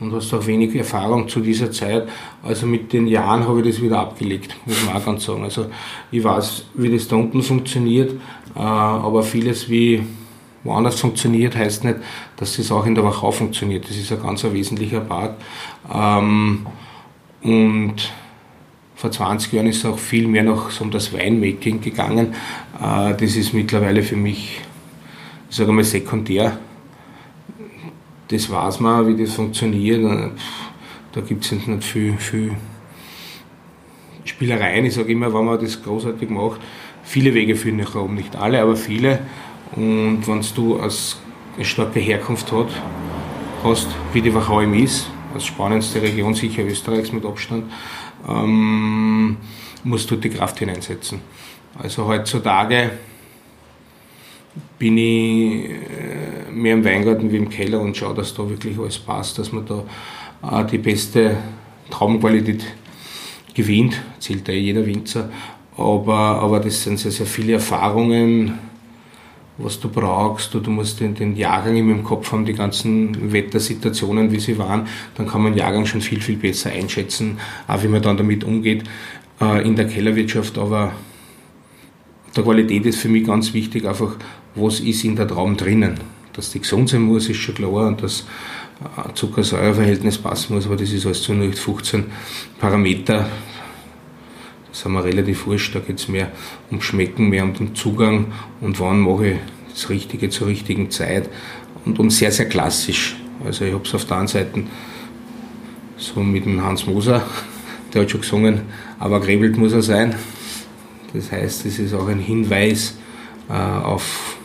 und 0.00 0.12
hast 0.12 0.32
auch 0.34 0.46
wenig 0.46 0.74
Erfahrung 0.74 1.28
zu 1.28 1.40
dieser 1.40 1.70
Zeit. 1.70 2.08
Also 2.42 2.66
mit 2.66 2.92
den 2.92 3.06
Jahren 3.06 3.46
habe 3.46 3.60
ich 3.60 3.74
das 3.74 3.82
wieder 3.82 4.00
abgelegt, 4.00 4.56
muss 4.64 4.84
man 4.84 4.96
auch 4.96 5.04
ganz 5.04 5.24
sagen. 5.24 5.44
Also 5.44 5.66
ich 6.10 6.24
weiß, 6.24 6.66
wie 6.74 6.90
das 6.90 7.06
da 7.06 7.16
unten 7.16 7.42
funktioniert, 7.42 8.12
äh, 8.56 8.58
aber 8.58 9.22
vieles 9.22 9.68
wie 9.68 10.02
woanders 10.64 11.00
funktioniert, 11.00 11.56
heißt 11.56 11.84
nicht, 11.84 11.96
dass 12.36 12.58
es 12.58 12.70
auch 12.70 12.84
in 12.84 12.94
der 12.94 13.04
Wachau 13.04 13.30
funktioniert. 13.30 13.88
Das 13.88 13.96
ist 13.96 14.12
ein 14.12 14.22
ganz 14.22 14.44
wesentlicher 14.44 15.00
Part. 15.00 15.36
Ähm, 15.92 16.66
und 17.42 17.94
vor 19.00 19.10
20 19.10 19.52
Jahren 19.52 19.66
ist 19.66 19.78
es 19.78 19.86
auch 19.86 19.98
viel 19.98 20.28
mehr 20.28 20.42
noch 20.42 20.70
so 20.70 20.84
um 20.84 20.90
das 20.90 21.12
Weinmaking 21.12 21.80
gegangen. 21.80 22.34
Äh, 22.78 23.14
das 23.14 23.36
ist 23.36 23.54
mittlerweile 23.54 24.02
für 24.02 24.16
mich, 24.16 24.60
ich 25.48 25.56
sage 25.56 25.72
mal, 25.72 25.84
sekundär 25.84 26.58
das 28.30 28.48
weiß 28.48 28.78
man, 28.80 29.08
wie 29.08 29.20
das 29.20 29.34
funktioniert. 29.34 30.02
Da 31.12 31.20
gibt 31.20 31.44
es 31.44 31.52
nicht 31.52 31.84
viel, 31.84 32.16
viel 32.16 32.52
Spielereien. 34.24 34.84
Ich 34.84 34.94
sage 34.94 35.10
immer, 35.10 35.34
wenn 35.34 35.44
man 35.44 35.60
das 35.60 35.82
großartig 35.82 36.30
macht, 36.30 36.60
viele 37.02 37.34
Wege 37.34 37.56
führen 37.56 37.78
nach 37.78 37.94
oben, 37.96 38.14
nicht 38.14 38.36
alle, 38.36 38.62
aber 38.62 38.76
viele. 38.76 39.18
Und 39.74 40.22
wenn 40.26 40.44
du 40.54 40.78
als 40.78 41.18
eine 41.56 41.64
starke 41.64 41.98
Herkunft 41.98 42.52
hat, 42.52 42.68
hast, 43.64 43.88
wie 44.12 44.22
die 44.22 44.32
Wachau 44.32 44.60
ist, 44.60 45.10
als 45.34 45.46
spannendste 45.46 46.00
Region 46.00 46.34
sicher 46.34 46.64
Österreichs 46.64 47.12
mit 47.12 47.24
Abstand, 47.24 47.64
ähm, 48.28 49.36
musst 49.84 50.10
du 50.10 50.16
die 50.16 50.30
Kraft 50.30 50.58
hineinsetzen. 50.58 51.20
Also 51.78 52.06
heutzutage 52.06 52.90
bin 54.78 54.98
ich 54.98 55.70
äh, 55.70 56.50
mehr 56.50 56.74
im 56.74 56.84
Weingarten 56.84 57.30
wie 57.30 57.36
im 57.36 57.48
Keller 57.48 57.80
und 57.80 57.96
schaue, 57.96 58.14
dass 58.14 58.34
da 58.34 58.48
wirklich 58.48 58.78
alles 58.78 58.98
passt, 58.98 59.38
dass 59.38 59.52
man 59.52 59.64
da 59.66 59.84
äh, 60.62 60.64
die 60.66 60.78
beste 60.78 61.36
Traumqualität 61.90 62.64
gewinnt, 63.54 64.00
zählt 64.18 64.48
ja 64.48 64.54
jeder 64.54 64.84
Winzer. 64.84 65.30
Aber, 65.76 66.16
aber 66.16 66.60
das 66.60 66.82
sind 66.82 66.98
sehr, 66.98 67.12
sehr 67.12 67.26
viele 67.26 67.54
Erfahrungen, 67.54 68.58
was 69.62 69.80
du 69.80 69.88
brauchst. 69.88 70.54
Du 70.54 70.70
musst 70.70 71.00
den, 71.00 71.14
den 71.14 71.36
Jahrgang 71.36 71.76
im 71.76 72.04
Kopf 72.04 72.32
haben, 72.32 72.44
die 72.44 72.52
ganzen 72.52 73.32
Wettersituationen, 73.32 74.32
wie 74.32 74.40
sie 74.40 74.58
waren. 74.58 74.86
Dann 75.16 75.26
kann 75.26 75.42
man 75.42 75.54
Jahrgang 75.54 75.86
schon 75.86 76.00
viel, 76.00 76.20
viel 76.20 76.36
besser 76.36 76.70
einschätzen, 76.70 77.38
auch 77.68 77.82
wie 77.82 77.88
man 77.88 78.02
dann 78.02 78.16
damit 78.16 78.44
umgeht 78.44 78.84
äh, 79.40 79.66
in 79.66 79.76
der 79.76 79.86
Kellerwirtschaft. 79.86 80.58
Aber 80.58 80.92
der 82.36 82.44
Qualität 82.44 82.86
ist 82.86 82.98
für 82.98 83.08
mich 83.08 83.26
ganz 83.26 83.52
wichtig 83.54 83.86
einfach, 83.86 84.16
was 84.54 84.80
ist 84.80 85.04
in 85.04 85.16
der 85.16 85.28
Traum 85.28 85.56
drinnen. 85.56 85.94
Dass 86.32 86.50
die 86.50 86.60
gesund 86.60 86.88
sein 86.88 87.02
muss, 87.02 87.28
ist 87.28 87.38
schon 87.38 87.54
klar 87.54 87.88
und 87.88 88.02
dass 88.02 88.24
Zucker-Säure-Verhältnis 89.14 90.18
passen 90.18 90.54
muss, 90.54 90.66
aber 90.66 90.76
das 90.76 90.90
ist 90.92 91.04
alles 91.04 91.22
zu 91.22 91.34
15 91.34 92.04
Parameter. 92.58 93.28
Haben 94.84 94.94
wir 94.94 95.04
relativ 95.04 95.46
wurscht, 95.46 95.74
da 95.74 95.80
geht 95.80 95.98
es 95.98 96.08
mehr 96.08 96.30
um 96.70 96.80
Schmecken, 96.80 97.28
mehr 97.28 97.44
um 97.44 97.54
den 97.54 97.74
Zugang 97.74 98.32
und 98.60 98.80
wann 98.80 99.00
mache 99.00 99.28
ich 99.28 99.36
das 99.70 99.90
Richtige 99.90 100.30
zur 100.30 100.48
richtigen 100.48 100.90
Zeit 100.90 101.28
und, 101.84 101.98
und 101.98 102.10
sehr, 102.10 102.32
sehr 102.32 102.48
klassisch. 102.48 103.16
Also 103.44 103.64
ich 103.64 103.72
habe 103.72 103.84
es 103.84 103.94
auf 103.94 104.04
der 104.04 104.18
einen 104.18 104.28
Seite 104.28 104.64
so 105.96 106.20
mit 106.20 106.44
dem 106.44 106.62
Hans 106.62 106.86
Moser, 106.86 107.26
der 107.94 108.02
hat 108.02 108.10
schon 108.10 108.20
gesungen, 108.20 108.62
aber 108.98 109.20
grebelt 109.20 109.56
muss 109.56 109.72
er 109.72 109.82
sein. 109.82 110.14
Das 111.12 111.32
heißt, 111.32 111.66
es 111.66 111.78
ist 111.78 111.94
auch 111.94 112.08
ein 112.08 112.20
Hinweis 112.20 112.96
äh, 113.48 113.52
auf 113.52 114.36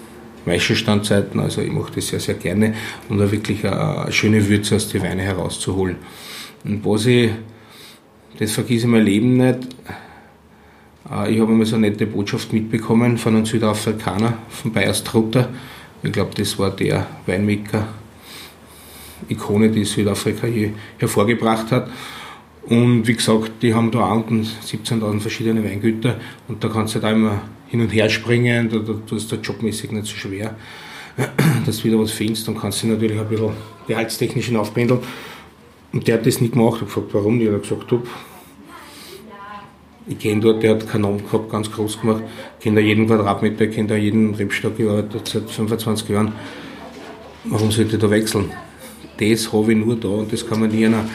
Maischenstandzeiten, 0.45 1.39
also 1.39 1.61
ich 1.61 1.71
mache 1.71 1.91
das 1.95 2.07
sehr, 2.07 2.19
sehr 2.19 2.35
gerne, 2.35 2.73
um 3.09 3.17
da 3.17 3.31
wirklich 3.31 3.65
eine, 3.65 4.11
schöne 4.11 4.47
Würze 4.47 4.75
aus 4.75 4.89
den 4.89 5.01
Weine 5.01 5.23
herauszuholen. 5.23 5.97
Und 6.63 6.85
was 6.85 7.05
ich, 7.05 7.31
das 8.39 8.51
vergesse 8.51 8.85
ich 8.85 8.85
mein 8.85 9.03
Leben 9.03 9.37
nicht, 9.37 9.63
äh, 9.87 10.04
ich 11.05 11.39
habe 11.39 11.51
einmal 11.51 11.65
so 11.65 11.75
eine 11.75 11.91
nette 11.91 12.07
Botschaft 12.07 12.51
mitbekommen 12.51 13.17
von 13.19 13.35
einem 13.35 13.45
Südafrikaner, 13.45 14.39
von 14.49 14.73
Bayers 14.73 15.03
Trutter. 15.03 15.49
Ich 16.01 16.11
glaube, 16.11 16.31
das 16.35 16.57
war 16.57 16.71
der 16.71 17.05
Weinmaker, 17.27 17.87
Ikone, 19.29 19.69
die 19.69 19.85
Südafrika 19.85 20.47
hier 20.47 20.71
hervorgebracht 20.97 21.71
hat. 21.71 21.89
Und 22.63 23.07
wie 23.07 23.13
gesagt, 23.13 23.51
die 23.61 23.75
haben 23.75 23.91
da 23.91 24.11
unten 24.11 24.41
17.000 24.41 25.19
verschiedene 25.19 25.63
Weingüter 25.63 26.15
und 26.47 26.63
da 26.63 26.69
kannst 26.69 26.95
du 26.95 26.99
da 26.99 27.11
immer 27.11 27.41
hin 27.67 27.81
und 27.81 27.89
her 27.89 28.09
springen, 28.09 28.69
da, 28.69 28.79
da 28.79 29.15
ist 29.15 29.31
da 29.31 29.35
jobmäßig 29.35 29.91
nicht 29.91 30.07
so 30.07 30.15
schwer, 30.15 30.55
dass 31.65 31.77
du 31.77 31.83
wieder 31.83 31.99
was 31.99 32.11
findest 32.11 32.47
und 32.49 32.59
kannst 32.59 32.81
dich 32.81 32.89
natürlich 32.89 33.19
ein 33.19 33.27
bisschen 33.27 33.51
gehaltstechnisch 33.87 34.51
aufpendeln. 34.55 35.01
Und 35.93 36.07
der 36.07 36.15
hat 36.15 36.25
das 36.25 36.41
nicht 36.41 36.53
gemacht. 36.53 36.77
Ich 36.77 36.81
habe 36.81 36.85
gefragt, 36.87 37.13
warum? 37.13 37.39
Die 37.39 37.47
hat 37.47 37.61
gesagt, 37.61 37.91
du, 37.91 38.01
ich 40.07 40.19
kenne 40.19 40.41
dort, 40.41 40.61
der 40.61 40.75
hat 40.75 40.99
Namen 40.99 41.23
gehabt, 41.23 41.49
ganz 41.49 41.71
groß 41.71 42.01
gemacht, 42.01 42.23
ich 42.59 42.63
kenne 42.63 42.81
da 42.81 42.85
jeden 42.85 43.07
Quadratmeter, 43.07 43.65
ich 43.65 43.75
kenne 43.75 43.87
da 43.87 43.95
jeden 43.95 44.35
Rebstock 44.35 44.77
gearbeitet 44.77 45.27
seit 45.27 45.49
25 45.49 46.09
Jahren. 46.09 46.33
Warum 47.45 47.71
sollte 47.71 47.95
ich 47.95 48.01
da 48.01 48.09
wechseln? 48.09 48.51
Das 49.17 49.51
habe 49.51 49.71
ich 49.71 49.77
nur 49.77 49.95
da 49.95 50.09
und 50.09 50.31
das 50.31 50.47
kann 50.47 50.59
man 50.59 50.69
nie 50.69 50.85
einer 50.85 51.05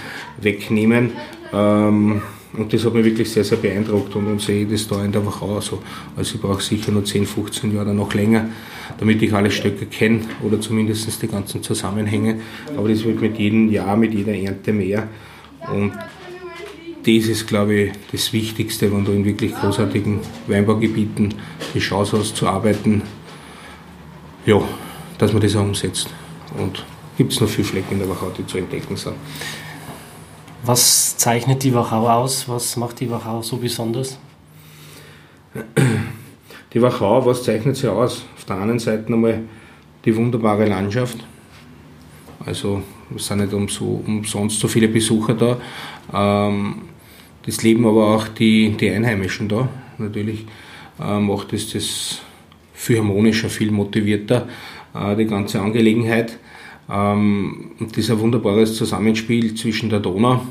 wegnehmen. 0.40 1.12
Ähm, 1.52 2.22
und 2.52 2.72
das 2.72 2.84
hat 2.84 2.94
mich 2.94 3.04
wirklich 3.04 3.30
sehr, 3.30 3.44
sehr 3.44 3.58
beeindruckt 3.58 4.14
und 4.16 4.26
dann 4.26 4.38
sehe 4.40 4.64
ich 4.64 4.70
das 4.70 4.88
da 4.88 5.04
in 5.04 5.12
der 5.12 5.24
Wachau 5.24 5.60
so. 5.60 5.80
Also 6.16 6.34
ich 6.34 6.40
brauche 6.40 6.62
sicher 6.62 6.90
noch 6.90 7.04
10, 7.04 7.26
15 7.26 7.74
Jahre, 7.74 7.94
noch 7.94 8.12
länger, 8.12 8.48
damit 8.98 9.22
ich 9.22 9.32
alle 9.32 9.52
Stöcke 9.52 9.86
kenne 9.86 10.22
oder 10.42 10.60
zumindest 10.60 11.22
die 11.22 11.28
ganzen 11.28 11.62
Zusammenhänge. 11.62 12.40
Aber 12.76 12.88
das 12.88 13.04
wird 13.04 13.20
mit 13.20 13.38
jedem 13.38 13.70
Jahr, 13.70 13.96
mit 13.96 14.14
jeder 14.14 14.34
Ernte 14.34 14.72
mehr. 14.72 15.06
Und 15.72 15.92
das 17.04 17.26
ist, 17.26 17.46
glaube 17.46 17.74
ich, 17.74 17.92
das 18.12 18.32
Wichtigste, 18.32 18.92
wenn 18.92 19.04
du 19.04 19.12
in 19.12 19.24
wirklich 19.24 19.54
großartigen 19.54 20.20
Weinbaugebieten 20.46 21.34
die 21.74 21.78
Chance 21.78 22.18
hast 22.18 22.36
zu 22.36 22.46
arbeiten, 22.46 23.02
ja, 24.44 24.60
dass 25.18 25.32
man 25.32 25.42
das 25.42 25.56
auch 25.56 25.62
umsetzt. 25.62 26.08
Und 26.58 26.84
gibt 27.16 27.32
es 27.32 27.40
noch 27.40 27.48
viele 27.48 27.66
Flecken 27.66 27.94
in 27.94 27.98
der 28.00 28.08
Wachau, 28.08 28.30
die 28.36 28.46
zu 28.46 28.58
entdecken 28.58 28.96
sind. 28.96 29.14
Was 30.64 31.16
zeichnet 31.16 31.62
die 31.62 31.74
Wachau 31.74 32.08
aus? 32.08 32.48
Was 32.48 32.76
macht 32.76 33.00
die 33.00 33.10
Wachau 33.10 33.42
so 33.42 33.56
besonders? 33.56 34.18
Die 36.72 36.82
Wachau, 36.82 37.24
was 37.24 37.42
zeichnet 37.42 37.76
sie 37.76 37.90
aus? 37.90 38.24
Auf 38.36 38.44
der 38.44 38.58
einen 38.58 38.78
Seite 38.78 39.12
einmal 39.12 39.40
die 40.04 40.14
wunderbare 40.14 40.66
Landschaft. 40.66 41.18
Also 42.44 42.82
es 43.16 43.26
sind 43.26 43.38
nicht 43.38 43.52
umsonst 43.52 44.60
so 44.60 44.68
viele 44.68 44.88
Besucher 44.88 45.34
da. 45.34 45.60
Ähm, 46.12 46.82
das 47.46 47.62
leben 47.62 47.86
aber 47.86 48.14
auch 48.14 48.28
die, 48.28 48.76
die 48.78 48.90
Einheimischen 48.90 49.48
da. 49.48 49.68
Natürlich 49.98 50.46
äh, 51.00 51.18
macht 51.18 51.52
es 51.52 51.72
das 51.72 52.20
viel 52.74 52.98
harmonischer, 52.98 53.48
viel 53.48 53.70
motivierter, 53.70 54.48
äh, 54.94 55.16
die 55.16 55.26
ganze 55.26 55.60
Angelegenheit. 55.60 56.38
Ähm, 56.90 57.72
und 57.78 57.92
das 57.92 57.98
ist 58.04 58.10
ein 58.10 58.20
wunderbares 58.20 58.74
Zusammenspiel 58.76 59.54
zwischen 59.54 59.90
der 59.90 60.00
Donau, 60.00 60.42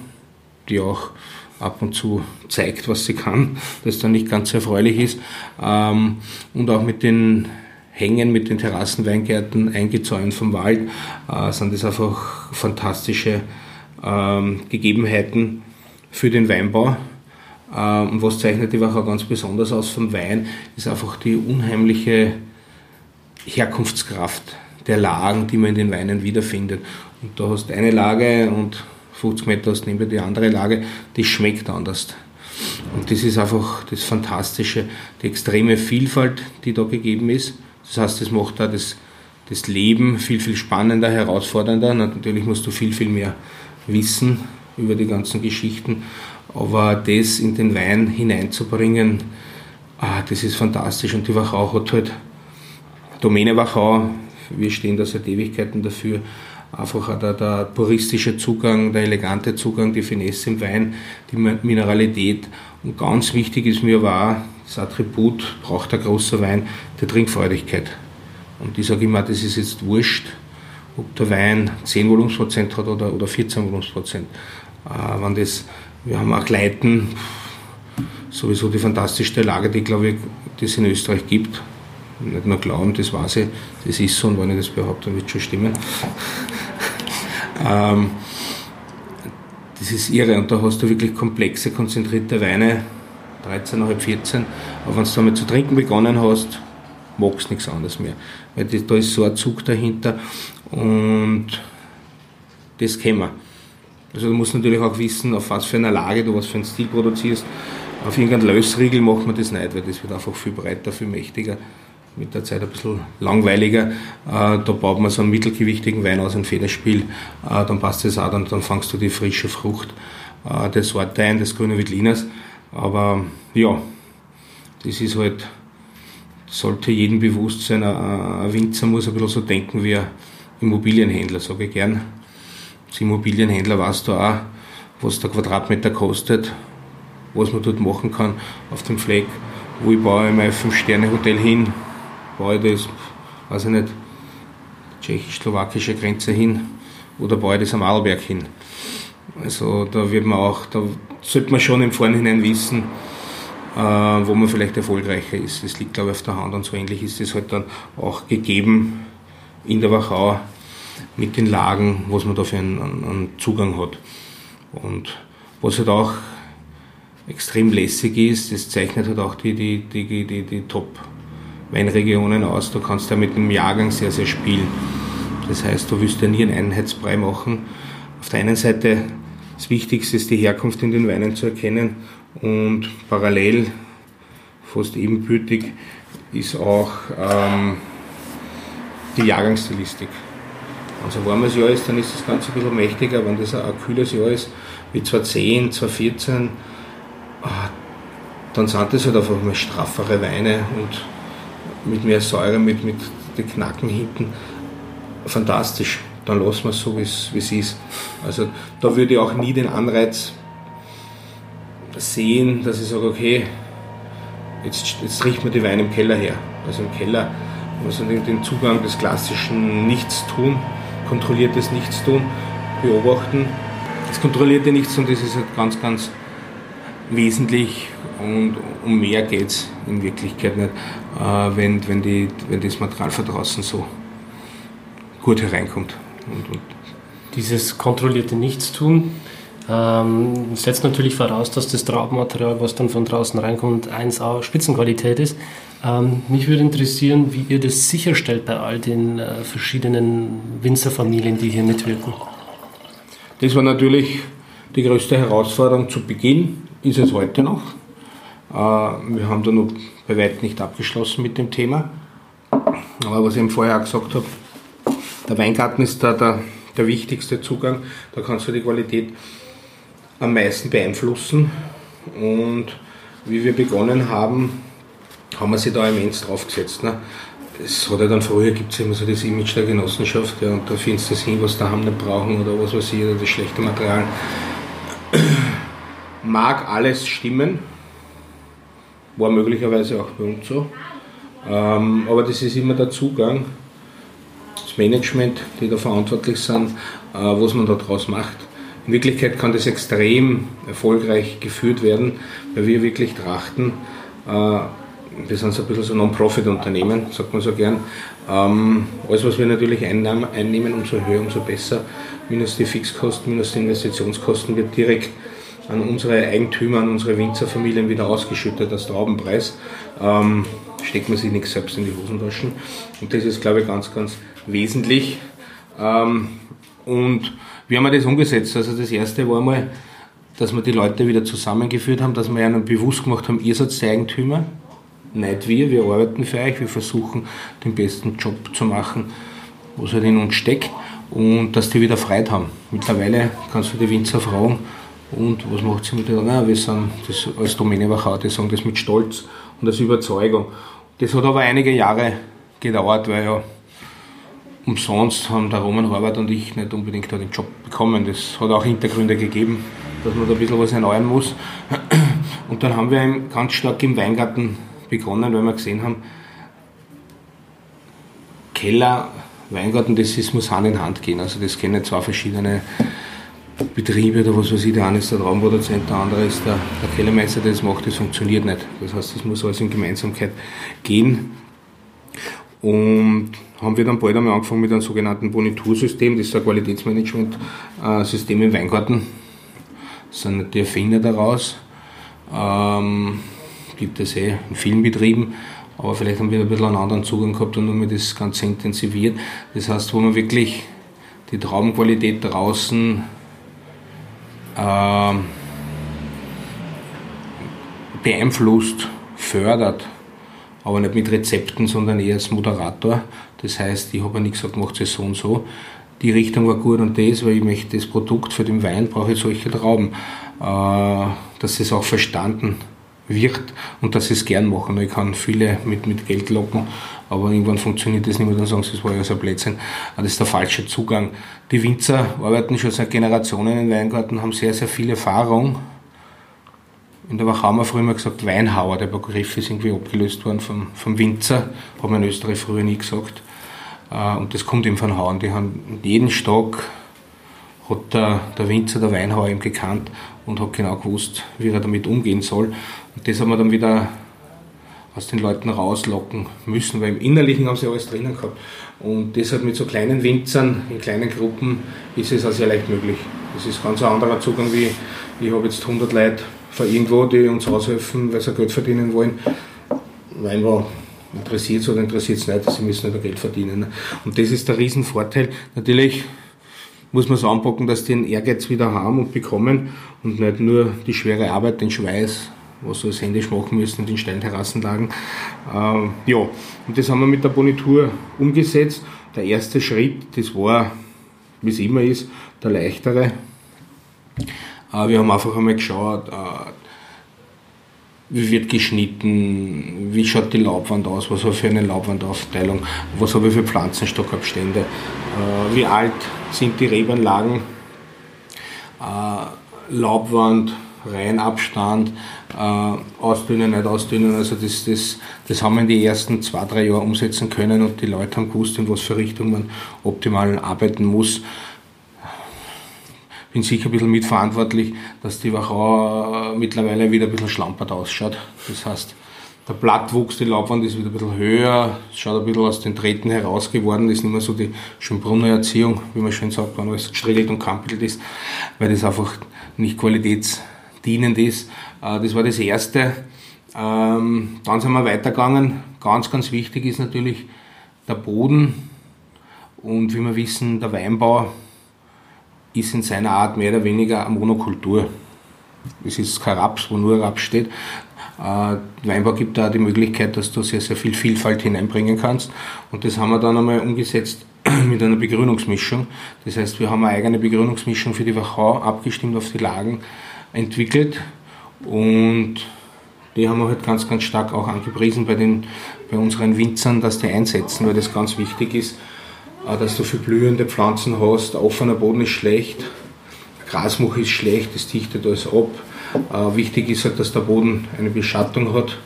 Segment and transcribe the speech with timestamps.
[0.67, 1.11] die auch
[1.59, 5.19] ab und zu zeigt, was sie kann, das dann nicht ganz erfreulich ist,
[5.61, 6.17] ähm,
[6.53, 7.47] und auch mit den
[7.99, 10.89] Hängen, mit den Terrassenweingärten eingezäunt vom Wald,
[11.29, 13.41] äh, sind das einfach fantastische
[14.01, 15.63] ähm, Gegebenheiten
[16.09, 16.95] für den Weinbau.
[17.75, 22.33] Ähm, und was zeichnet die Wachau ganz besonders aus vom Wein, ist einfach die unheimliche
[23.45, 24.55] Herkunftskraft
[24.87, 26.79] der Lagen, die man in den Weinen wiederfindet.
[27.21, 28.81] Und da hast du eine Lage und
[29.13, 30.83] 50 Meter hast neben die andere Lage,
[31.17, 32.07] die schmeckt anders.
[32.95, 34.85] Und das ist einfach das Fantastische,
[35.21, 37.55] die extreme Vielfalt, die da gegeben ist.
[37.89, 38.95] Das heißt, das macht da das,
[39.49, 41.93] das Leben viel, viel spannender, herausfordernder.
[41.93, 43.35] Natürlich musst du viel, viel mehr
[43.87, 44.39] wissen
[44.77, 46.03] über die ganzen Geschichten,
[46.53, 49.19] aber das in den Wein hineinzubringen,
[49.99, 51.13] ah, das ist fantastisch.
[51.13, 52.11] Und die Wachau hat halt,
[53.21, 54.09] Domäne Wachau,
[54.49, 56.21] wir stehen da seit Ewigkeiten dafür,
[56.71, 60.93] einfach der, der puristische Zugang, der elegante Zugang, die Finesse im Wein,
[61.31, 62.47] die Mineralität.
[62.83, 66.67] Und ganz wichtig ist mir war, das Attribut braucht ein großer Wein,
[67.01, 67.89] der Trinkfreudigkeit.
[68.59, 70.27] Und ich sage immer, das ist jetzt wurscht,
[70.95, 74.27] ob der Wein 10 Volumensprozent hat oder, oder 14 Volumensprozent.
[74.85, 75.65] Äh, wenn das,
[76.05, 77.07] wir haben auch Leiten,
[78.29, 80.15] sowieso die fantastischste Lage, die, glaube ich,
[80.59, 81.61] die es in Österreich gibt.
[82.19, 83.47] Nicht nur glauben, das weiß ich,
[83.85, 85.73] das ist so und wenn ich das behaupte, dann wird es schon stimmen.
[87.67, 88.11] ähm,
[89.79, 92.83] das ist irre und da hast du wirklich komplexe, konzentrierte Weine,
[93.47, 94.45] 13,5, 14.
[94.85, 96.59] Aber wenn du damit zu trinken begonnen hast,
[97.17, 98.13] magst du nichts anderes mehr.
[98.55, 100.19] Weil da ist so ein Zug dahinter
[100.71, 101.47] und
[102.79, 103.31] das kennen wir.
[104.13, 106.65] Also du musst natürlich auch wissen, auf was für einer Lage du was für einen
[106.65, 107.45] Stil produzierst.
[108.07, 111.57] Auf irgendeinen Lösriegel macht man das nicht, weil das wird einfach viel breiter, viel mächtiger,
[112.15, 113.89] mit der Zeit ein bisschen langweiliger.
[113.89, 113.91] Äh,
[114.25, 117.01] da baut man so einen mittelgewichtigen Wein aus, ein Federspiel,
[117.47, 119.93] äh, dann passt das auch, dann, dann fangst du die frische Frucht
[120.49, 122.25] äh, der Sorte ein, des grünen Wittliners.
[122.71, 123.81] Aber ja,
[124.83, 125.47] das ist halt,
[126.47, 130.07] sollte jedem bewusst sein, ein Winzer muss ein bisschen so denken wie ein
[130.61, 132.01] Immobilienhändler, sage ich gern
[132.89, 134.37] als Immobilienhändler weißt du auch,
[135.01, 136.51] was der Quadratmeter kostet,
[137.33, 138.33] was man dort machen kann
[138.71, 139.27] auf dem Fleck,
[139.81, 141.71] wo ich baue mein 5-Sterne-Hotel hin,
[142.37, 142.89] baue ich das,
[143.49, 143.87] weiß ich nicht,
[145.01, 146.61] tschechisch-slowakische Grenze hin
[147.19, 148.45] oder baue ich das am Arlberg hin.
[149.41, 150.81] Also da wird man auch, da
[151.21, 152.83] sollte man schon im Vorhinein wissen,
[153.75, 155.63] äh, wo man vielleicht erfolgreicher ist.
[155.63, 157.65] Das liegt, glaube ich, auf der Hand und so ähnlich ist es halt dann
[157.97, 159.05] auch gegeben
[159.65, 160.39] in der Wachau
[161.17, 163.97] mit den Lagen, was man da für einen, einen Zugang hat.
[164.71, 165.17] Und
[165.61, 166.13] was halt auch
[167.27, 172.71] extrem lässig ist, das zeichnet halt auch die, die, die, die, die Top-Weinregionen aus.
[172.71, 174.67] Da kannst du ja mit dem Jahrgang sehr, sehr spielen.
[175.47, 177.65] Das heißt, du willst ja nie einen Einheitsbrei machen.
[178.19, 179.03] Auf der einen Seite
[179.59, 181.97] das Wichtigste ist die Herkunft in den Weinen zu erkennen
[182.41, 183.67] und parallel,
[184.63, 185.73] fast ebenbürtig,
[186.31, 187.75] ist auch ähm,
[189.17, 190.07] die Jahrgangsstilistik.
[191.01, 193.25] Wenn es ein warmes Jahr ist, dann ist das Ganze ein bisschen mächtiger.
[193.25, 194.49] Wenn das ein kühles Jahr ist,
[194.93, 196.49] wie 2010, 2014,
[197.41, 197.49] ah,
[198.53, 202.95] dann sind das halt einfach mal straffere Weine und mit mehr Säure, mit, mit
[203.37, 204.31] den Knacken hinten.
[205.25, 205.99] Fantastisch.
[206.29, 207.79] Dann lassen wir es so, wie es ist.
[208.23, 210.31] Also da würde ich auch nie den Anreiz
[211.97, 213.47] sehen, dass ich sage, okay,
[214.63, 216.35] jetzt, jetzt riecht man die Weine im Keller her.
[216.67, 217.31] Also im Keller
[217.83, 220.59] also den Zugang des klassischen Nichtstun,
[221.07, 222.21] kontrolliertes Nichtstun
[222.83, 223.47] beobachten.
[224.07, 226.11] Das kontrollierte Nichtstun, das ist halt ganz, ganz
[227.09, 227.87] wesentlich
[228.19, 230.69] und um mehr geht es in Wirklichkeit nicht,
[231.19, 233.83] äh, wenn, wenn, die, wenn das Material von draußen so
[235.23, 235.95] gut hereinkommt.
[236.31, 236.61] Und, und
[237.35, 239.11] Dieses kontrollierte Nichtstun
[239.69, 245.37] ähm, setzt natürlich voraus, dass das Traubenmaterial, was dann von draußen reinkommt, 1A Spitzenqualität ist.
[245.83, 251.49] Ähm, mich würde interessieren, wie ihr das sicherstellt bei all den äh, verschiedenen Winzerfamilien, die
[251.49, 252.13] hier mitwirken.
[253.41, 254.19] Das war natürlich
[254.75, 257.61] die größte Herausforderung zu Beginn, ist es heute noch.
[258.51, 259.67] Äh, wir haben da noch
[260.07, 261.89] bei weitem nicht abgeschlossen mit dem Thema.
[262.51, 264.25] Aber was ich eben vorher auch gesagt habe,
[265.29, 266.39] der Weingarten ist da der,
[266.75, 267.83] der wichtigste Zugang.
[268.13, 269.13] Da kannst du die Qualität
[270.19, 271.51] am meisten beeinflussen.
[272.19, 272.65] Und
[273.25, 274.61] wie wir begonnen haben,
[275.39, 276.83] haben wir sich da immens draufgesetzt.
[276.83, 276.97] Ne?
[277.63, 280.69] Es hat ja dann früher gibt es immer so das Image der Genossenschaft ja, und
[280.69, 283.15] da findest du das hin, was da haben nicht brauchen oder was weiß ich, oder
[283.15, 284.05] das schlechte Material.
[286.23, 287.59] Mag alles stimmen,
[289.17, 290.67] war möglicherweise auch bei uns so.
[291.47, 293.58] Ähm, aber das ist immer der Zugang, das
[294.79, 296.71] Management, die da verantwortlich sind,
[297.13, 298.37] äh, was man da draus macht.
[298.87, 302.13] In Wirklichkeit kann das extrem erfolgreich geführt werden,
[302.55, 303.73] weil wir wirklich trachten,
[304.27, 304.59] äh,
[305.27, 307.81] wir sind so ein bisschen so Non-Profit-Unternehmen, sagt man so gern.
[308.29, 311.81] Ähm, alles, was wir natürlich einnehmen, umso höher, umso besser.
[312.29, 315.09] Minus die Fixkosten, minus die Investitionskosten wird direkt
[315.67, 319.57] an unsere Eigentümer, an unsere Winzerfamilien wieder ausgeschüttet als Traubenpreis.
[320.01, 320.45] Ähm,
[320.83, 322.53] steckt man sich nichts selbst in die Hosentaschen.
[323.01, 324.17] Und das ist, glaube ich, ganz, ganz
[324.51, 325.17] wesentlich.
[325.79, 326.29] Ähm,
[326.85, 327.33] und
[327.67, 328.55] wie haben wir das umgesetzt?
[328.55, 329.69] Also das erste war mal,
[330.37, 333.71] dass wir die Leute wieder zusammengeführt haben, dass wir ihnen bewusst gemacht haben, ihr seid
[333.83, 334.45] Eigentümer,
[335.13, 337.27] nicht wir, wir arbeiten für euch, wir versuchen
[337.63, 339.05] den besten Job zu machen,
[339.75, 340.69] was halt in uns steckt
[341.11, 342.45] und dass die wieder Freude haben.
[342.71, 344.59] Mittlerweile kannst du die Winzer fragen,
[345.11, 346.47] und was macht sie mit der?
[346.47, 349.25] Wir sind das als Domäne Wachau, die sagen das mit Stolz
[349.59, 350.45] und als Überzeugung.
[350.99, 352.13] Das hat aber einige Jahre
[352.59, 353.43] gedauert, weil ja
[354.69, 358.05] umsonst haben der Roman Horvath und ich nicht unbedingt den Job bekommen.
[358.05, 359.63] Das hat auch Hintergründe gegeben,
[360.03, 361.35] dass man da ein bisschen was erneuern muss.
[362.49, 364.57] Und dann haben wir ganz stark im Weingarten
[364.89, 365.97] begonnen, weil wir gesehen haben,
[368.53, 369.07] Keller,
[369.49, 371.19] Weingarten, das ist, muss Hand in Hand gehen.
[371.19, 372.61] Also das kennen zwei verschiedene
[373.75, 376.89] Betriebe oder was weiß ich, der eine ist der Traumproduzent, der andere ist der, der
[376.95, 378.65] Kellermeister, der das macht, das funktioniert nicht.
[378.81, 380.31] Das heißt, das muss alles in Gemeinsamkeit
[380.83, 381.31] gehen.
[382.61, 388.41] Und haben wir dann bald einmal angefangen mit einem sogenannten Bonitursystem, das ist ein Qualitätsmanagement-System
[388.41, 389.05] im Weingarten.
[390.09, 391.57] Das sind nicht die Erfinder daraus.
[392.33, 393.19] Ähm,
[393.77, 395.33] gibt es eh in vielen Betrieben,
[395.77, 399.17] aber vielleicht haben wir ein bisschen einen anderen Zugang gehabt und haben das Ganze intensiviert.
[399.53, 400.63] Das heißt, wo man wirklich
[401.31, 403.03] die Traubenqualität draußen
[404.55, 405.13] äh,
[408.03, 409.85] beeinflusst, fördert
[410.63, 413.03] aber nicht mit Rezepten, sondern eher als Moderator.
[413.41, 415.45] Das heißt, ich habe ja nicht gesagt, macht es so und so.
[416.01, 419.13] Die Richtung war gut und das, weil ich möchte das Produkt für den Wein, brauche
[419.13, 419.93] ich solche Trauben.
[420.39, 421.05] Äh,
[421.39, 422.57] dass es auch verstanden
[423.07, 423.41] wird
[423.81, 424.79] und dass sie es gern machen.
[424.79, 426.67] Ich kann viele mit, mit Geld locken,
[427.09, 429.57] aber irgendwann funktioniert das nicht mehr, dann sagen sie, das war ja so ein Blödsinn.
[429.97, 431.11] Das ist der falsche Zugang.
[431.51, 435.57] Die Winzer arbeiten schon seit Generationen im Weingarten, haben sehr, sehr viel Erfahrung
[437.09, 440.39] in der Wachau haben wir früher immer gesagt Weinhauer, der Begriff ist irgendwie abgelöst worden
[440.39, 441.49] vom, vom Winzer,
[441.81, 443.23] haben wir in Österreich früher nie gesagt.
[443.91, 445.19] Äh, und das kommt eben von Hauen.
[445.19, 446.63] Die haben jeden Stock
[447.69, 449.91] hat der, der Winzer, der Weinhauer eben gekannt
[450.25, 452.47] und hat genau gewusst, wie er damit umgehen soll.
[452.95, 453.89] Und das haben wir dann wieder
[454.95, 458.37] aus den Leuten rauslocken müssen, weil im Innerlichen haben sie alles drinnen gehabt.
[458.79, 461.59] Und deshalb mit so kleinen Winzern, in kleinen Gruppen,
[461.95, 462.97] ist es auch sehr leicht möglich.
[463.35, 464.71] Das ist ganz ein anderer Zugang wie,
[465.21, 469.19] ich habe jetzt 100 Leute von irgendwo, die uns aushelfen, weil sie Geld verdienen wollen.
[470.15, 470.65] Weinbau
[471.13, 473.67] interessiert es oder interessiert es nicht, sie müssen nicht Geld verdienen.
[474.05, 475.29] Und das ist der Riesenvorteil.
[475.55, 476.03] Natürlich
[476.91, 479.69] muss man es anpacken, dass die den Ehrgeiz wieder haben und bekommen
[480.03, 482.29] und nicht nur die schwere Arbeit, den Schweiß,
[482.61, 484.89] was sie als händisch machen müssen in den Steinterrassenlagen.
[485.53, 488.83] Ähm, ja, und das haben wir mit der Bonitur umgesetzt.
[489.15, 490.71] Der erste Schritt, das war,
[491.41, 492.09] wie es immer ist,
[492.43, 493.11] der leichtere.
[494.73, 496.51] Äh, wir haben einfach einmal geschaut, äh,
[498.09, 502.61] wie wird geschnitten, wie schaut die Laubwand aus, was habe ich für eine Laubwandaufteilung,
[502.97, 505.93] was habe ich für Pflanzenstockabstände, äh, wie alt
[506.31, 507.41] sind die Rebanlagen,
[509.69, 510.53] Laubwand,
[510.85, 511.91] Reihenabstand,
[513.01, 514.15] ausdünnen, nicht ausdünnen.
[514.15, 517.81] Also das, das, das haben wir in den ersten zwei, drei Jahren umsetzen können und
[517.81, 519.49] die Leute haben gewusst, in was für Richtung man
[519.83, 521.21] optimal arbeiten muss
[523.31, 528.17] bin sicher ein bisschen mitverantwortlich, dass die Wachau mittlerweile wieder ein bisschen schlampert ausschaut.
[528.47, 528.95] Das heißt,
[529.47, 533.09] der Blattwuchs, die Laubwand ist wieder ein bisschen höher, schaut ein bisschen aus den Drähten
[533.09, 536.89] heraus geworden, ist nicht mehr so die Schönbrunner Erziehung, wie man schön sagt, wenn alles
[536.89, 537.99] gestriegelt und kampelt ist,
[538.59, 539.13] weil das einfach
[539.57, 541.49] nicht qualitätsdienend ist.
[541.81, 542.95] Äh, das war das Erste.
[543.55, 545.63] Ähm, dann sind wir weitergegangen.
[545.79, 547.25] Ganz, ganz wichtig ist natürlich
[547.87, 548.69] der Boden
[549.63, 551.31] und wie wir wissen, der Weinbau
[552.53, 554.89] ist in seiner Art mehr oder weniger eine Monokultur.
[555.85, 557.47] Es ist kein Raps, wo nur Raps steht.
[558.19, 562.31] Äh, Weinbau gibt da die Möglichkeit, dass du sehr, sehr viel Vielfalt hineinbringen kannst.
[562.71, 564.25] Und das haben wir dann einmal umgesetzt
[564.67, 565.87] mit einer Begrünungsmischung.
[566.25, 569.79] Das heißt, wir haben eine eigene Begrünungsmischung für die Wachau abgestimmt auf die Lagen
[570.33, 570.99] entwickelt.
[571.65, 572.35] Und
[573.15, 575.45] die haben wir halt ganz, ganz stark auch angepriesen bei, den,
[575.91, 578.77] bei unseren Winzern, dass die einsetzen, weil das ganz wichtig ist
[579.45, 581.35] dass du für blühende Pflanzen hast.
[581.35, 582.63] Offener Boden ist schlecht,
[583.49, 585.49] Grasmuch ist schlecht, das dichtet alles ab.
[586.13, 588.77] Äh, wichtig ist halt, dass der Boden eine Beschattung hat.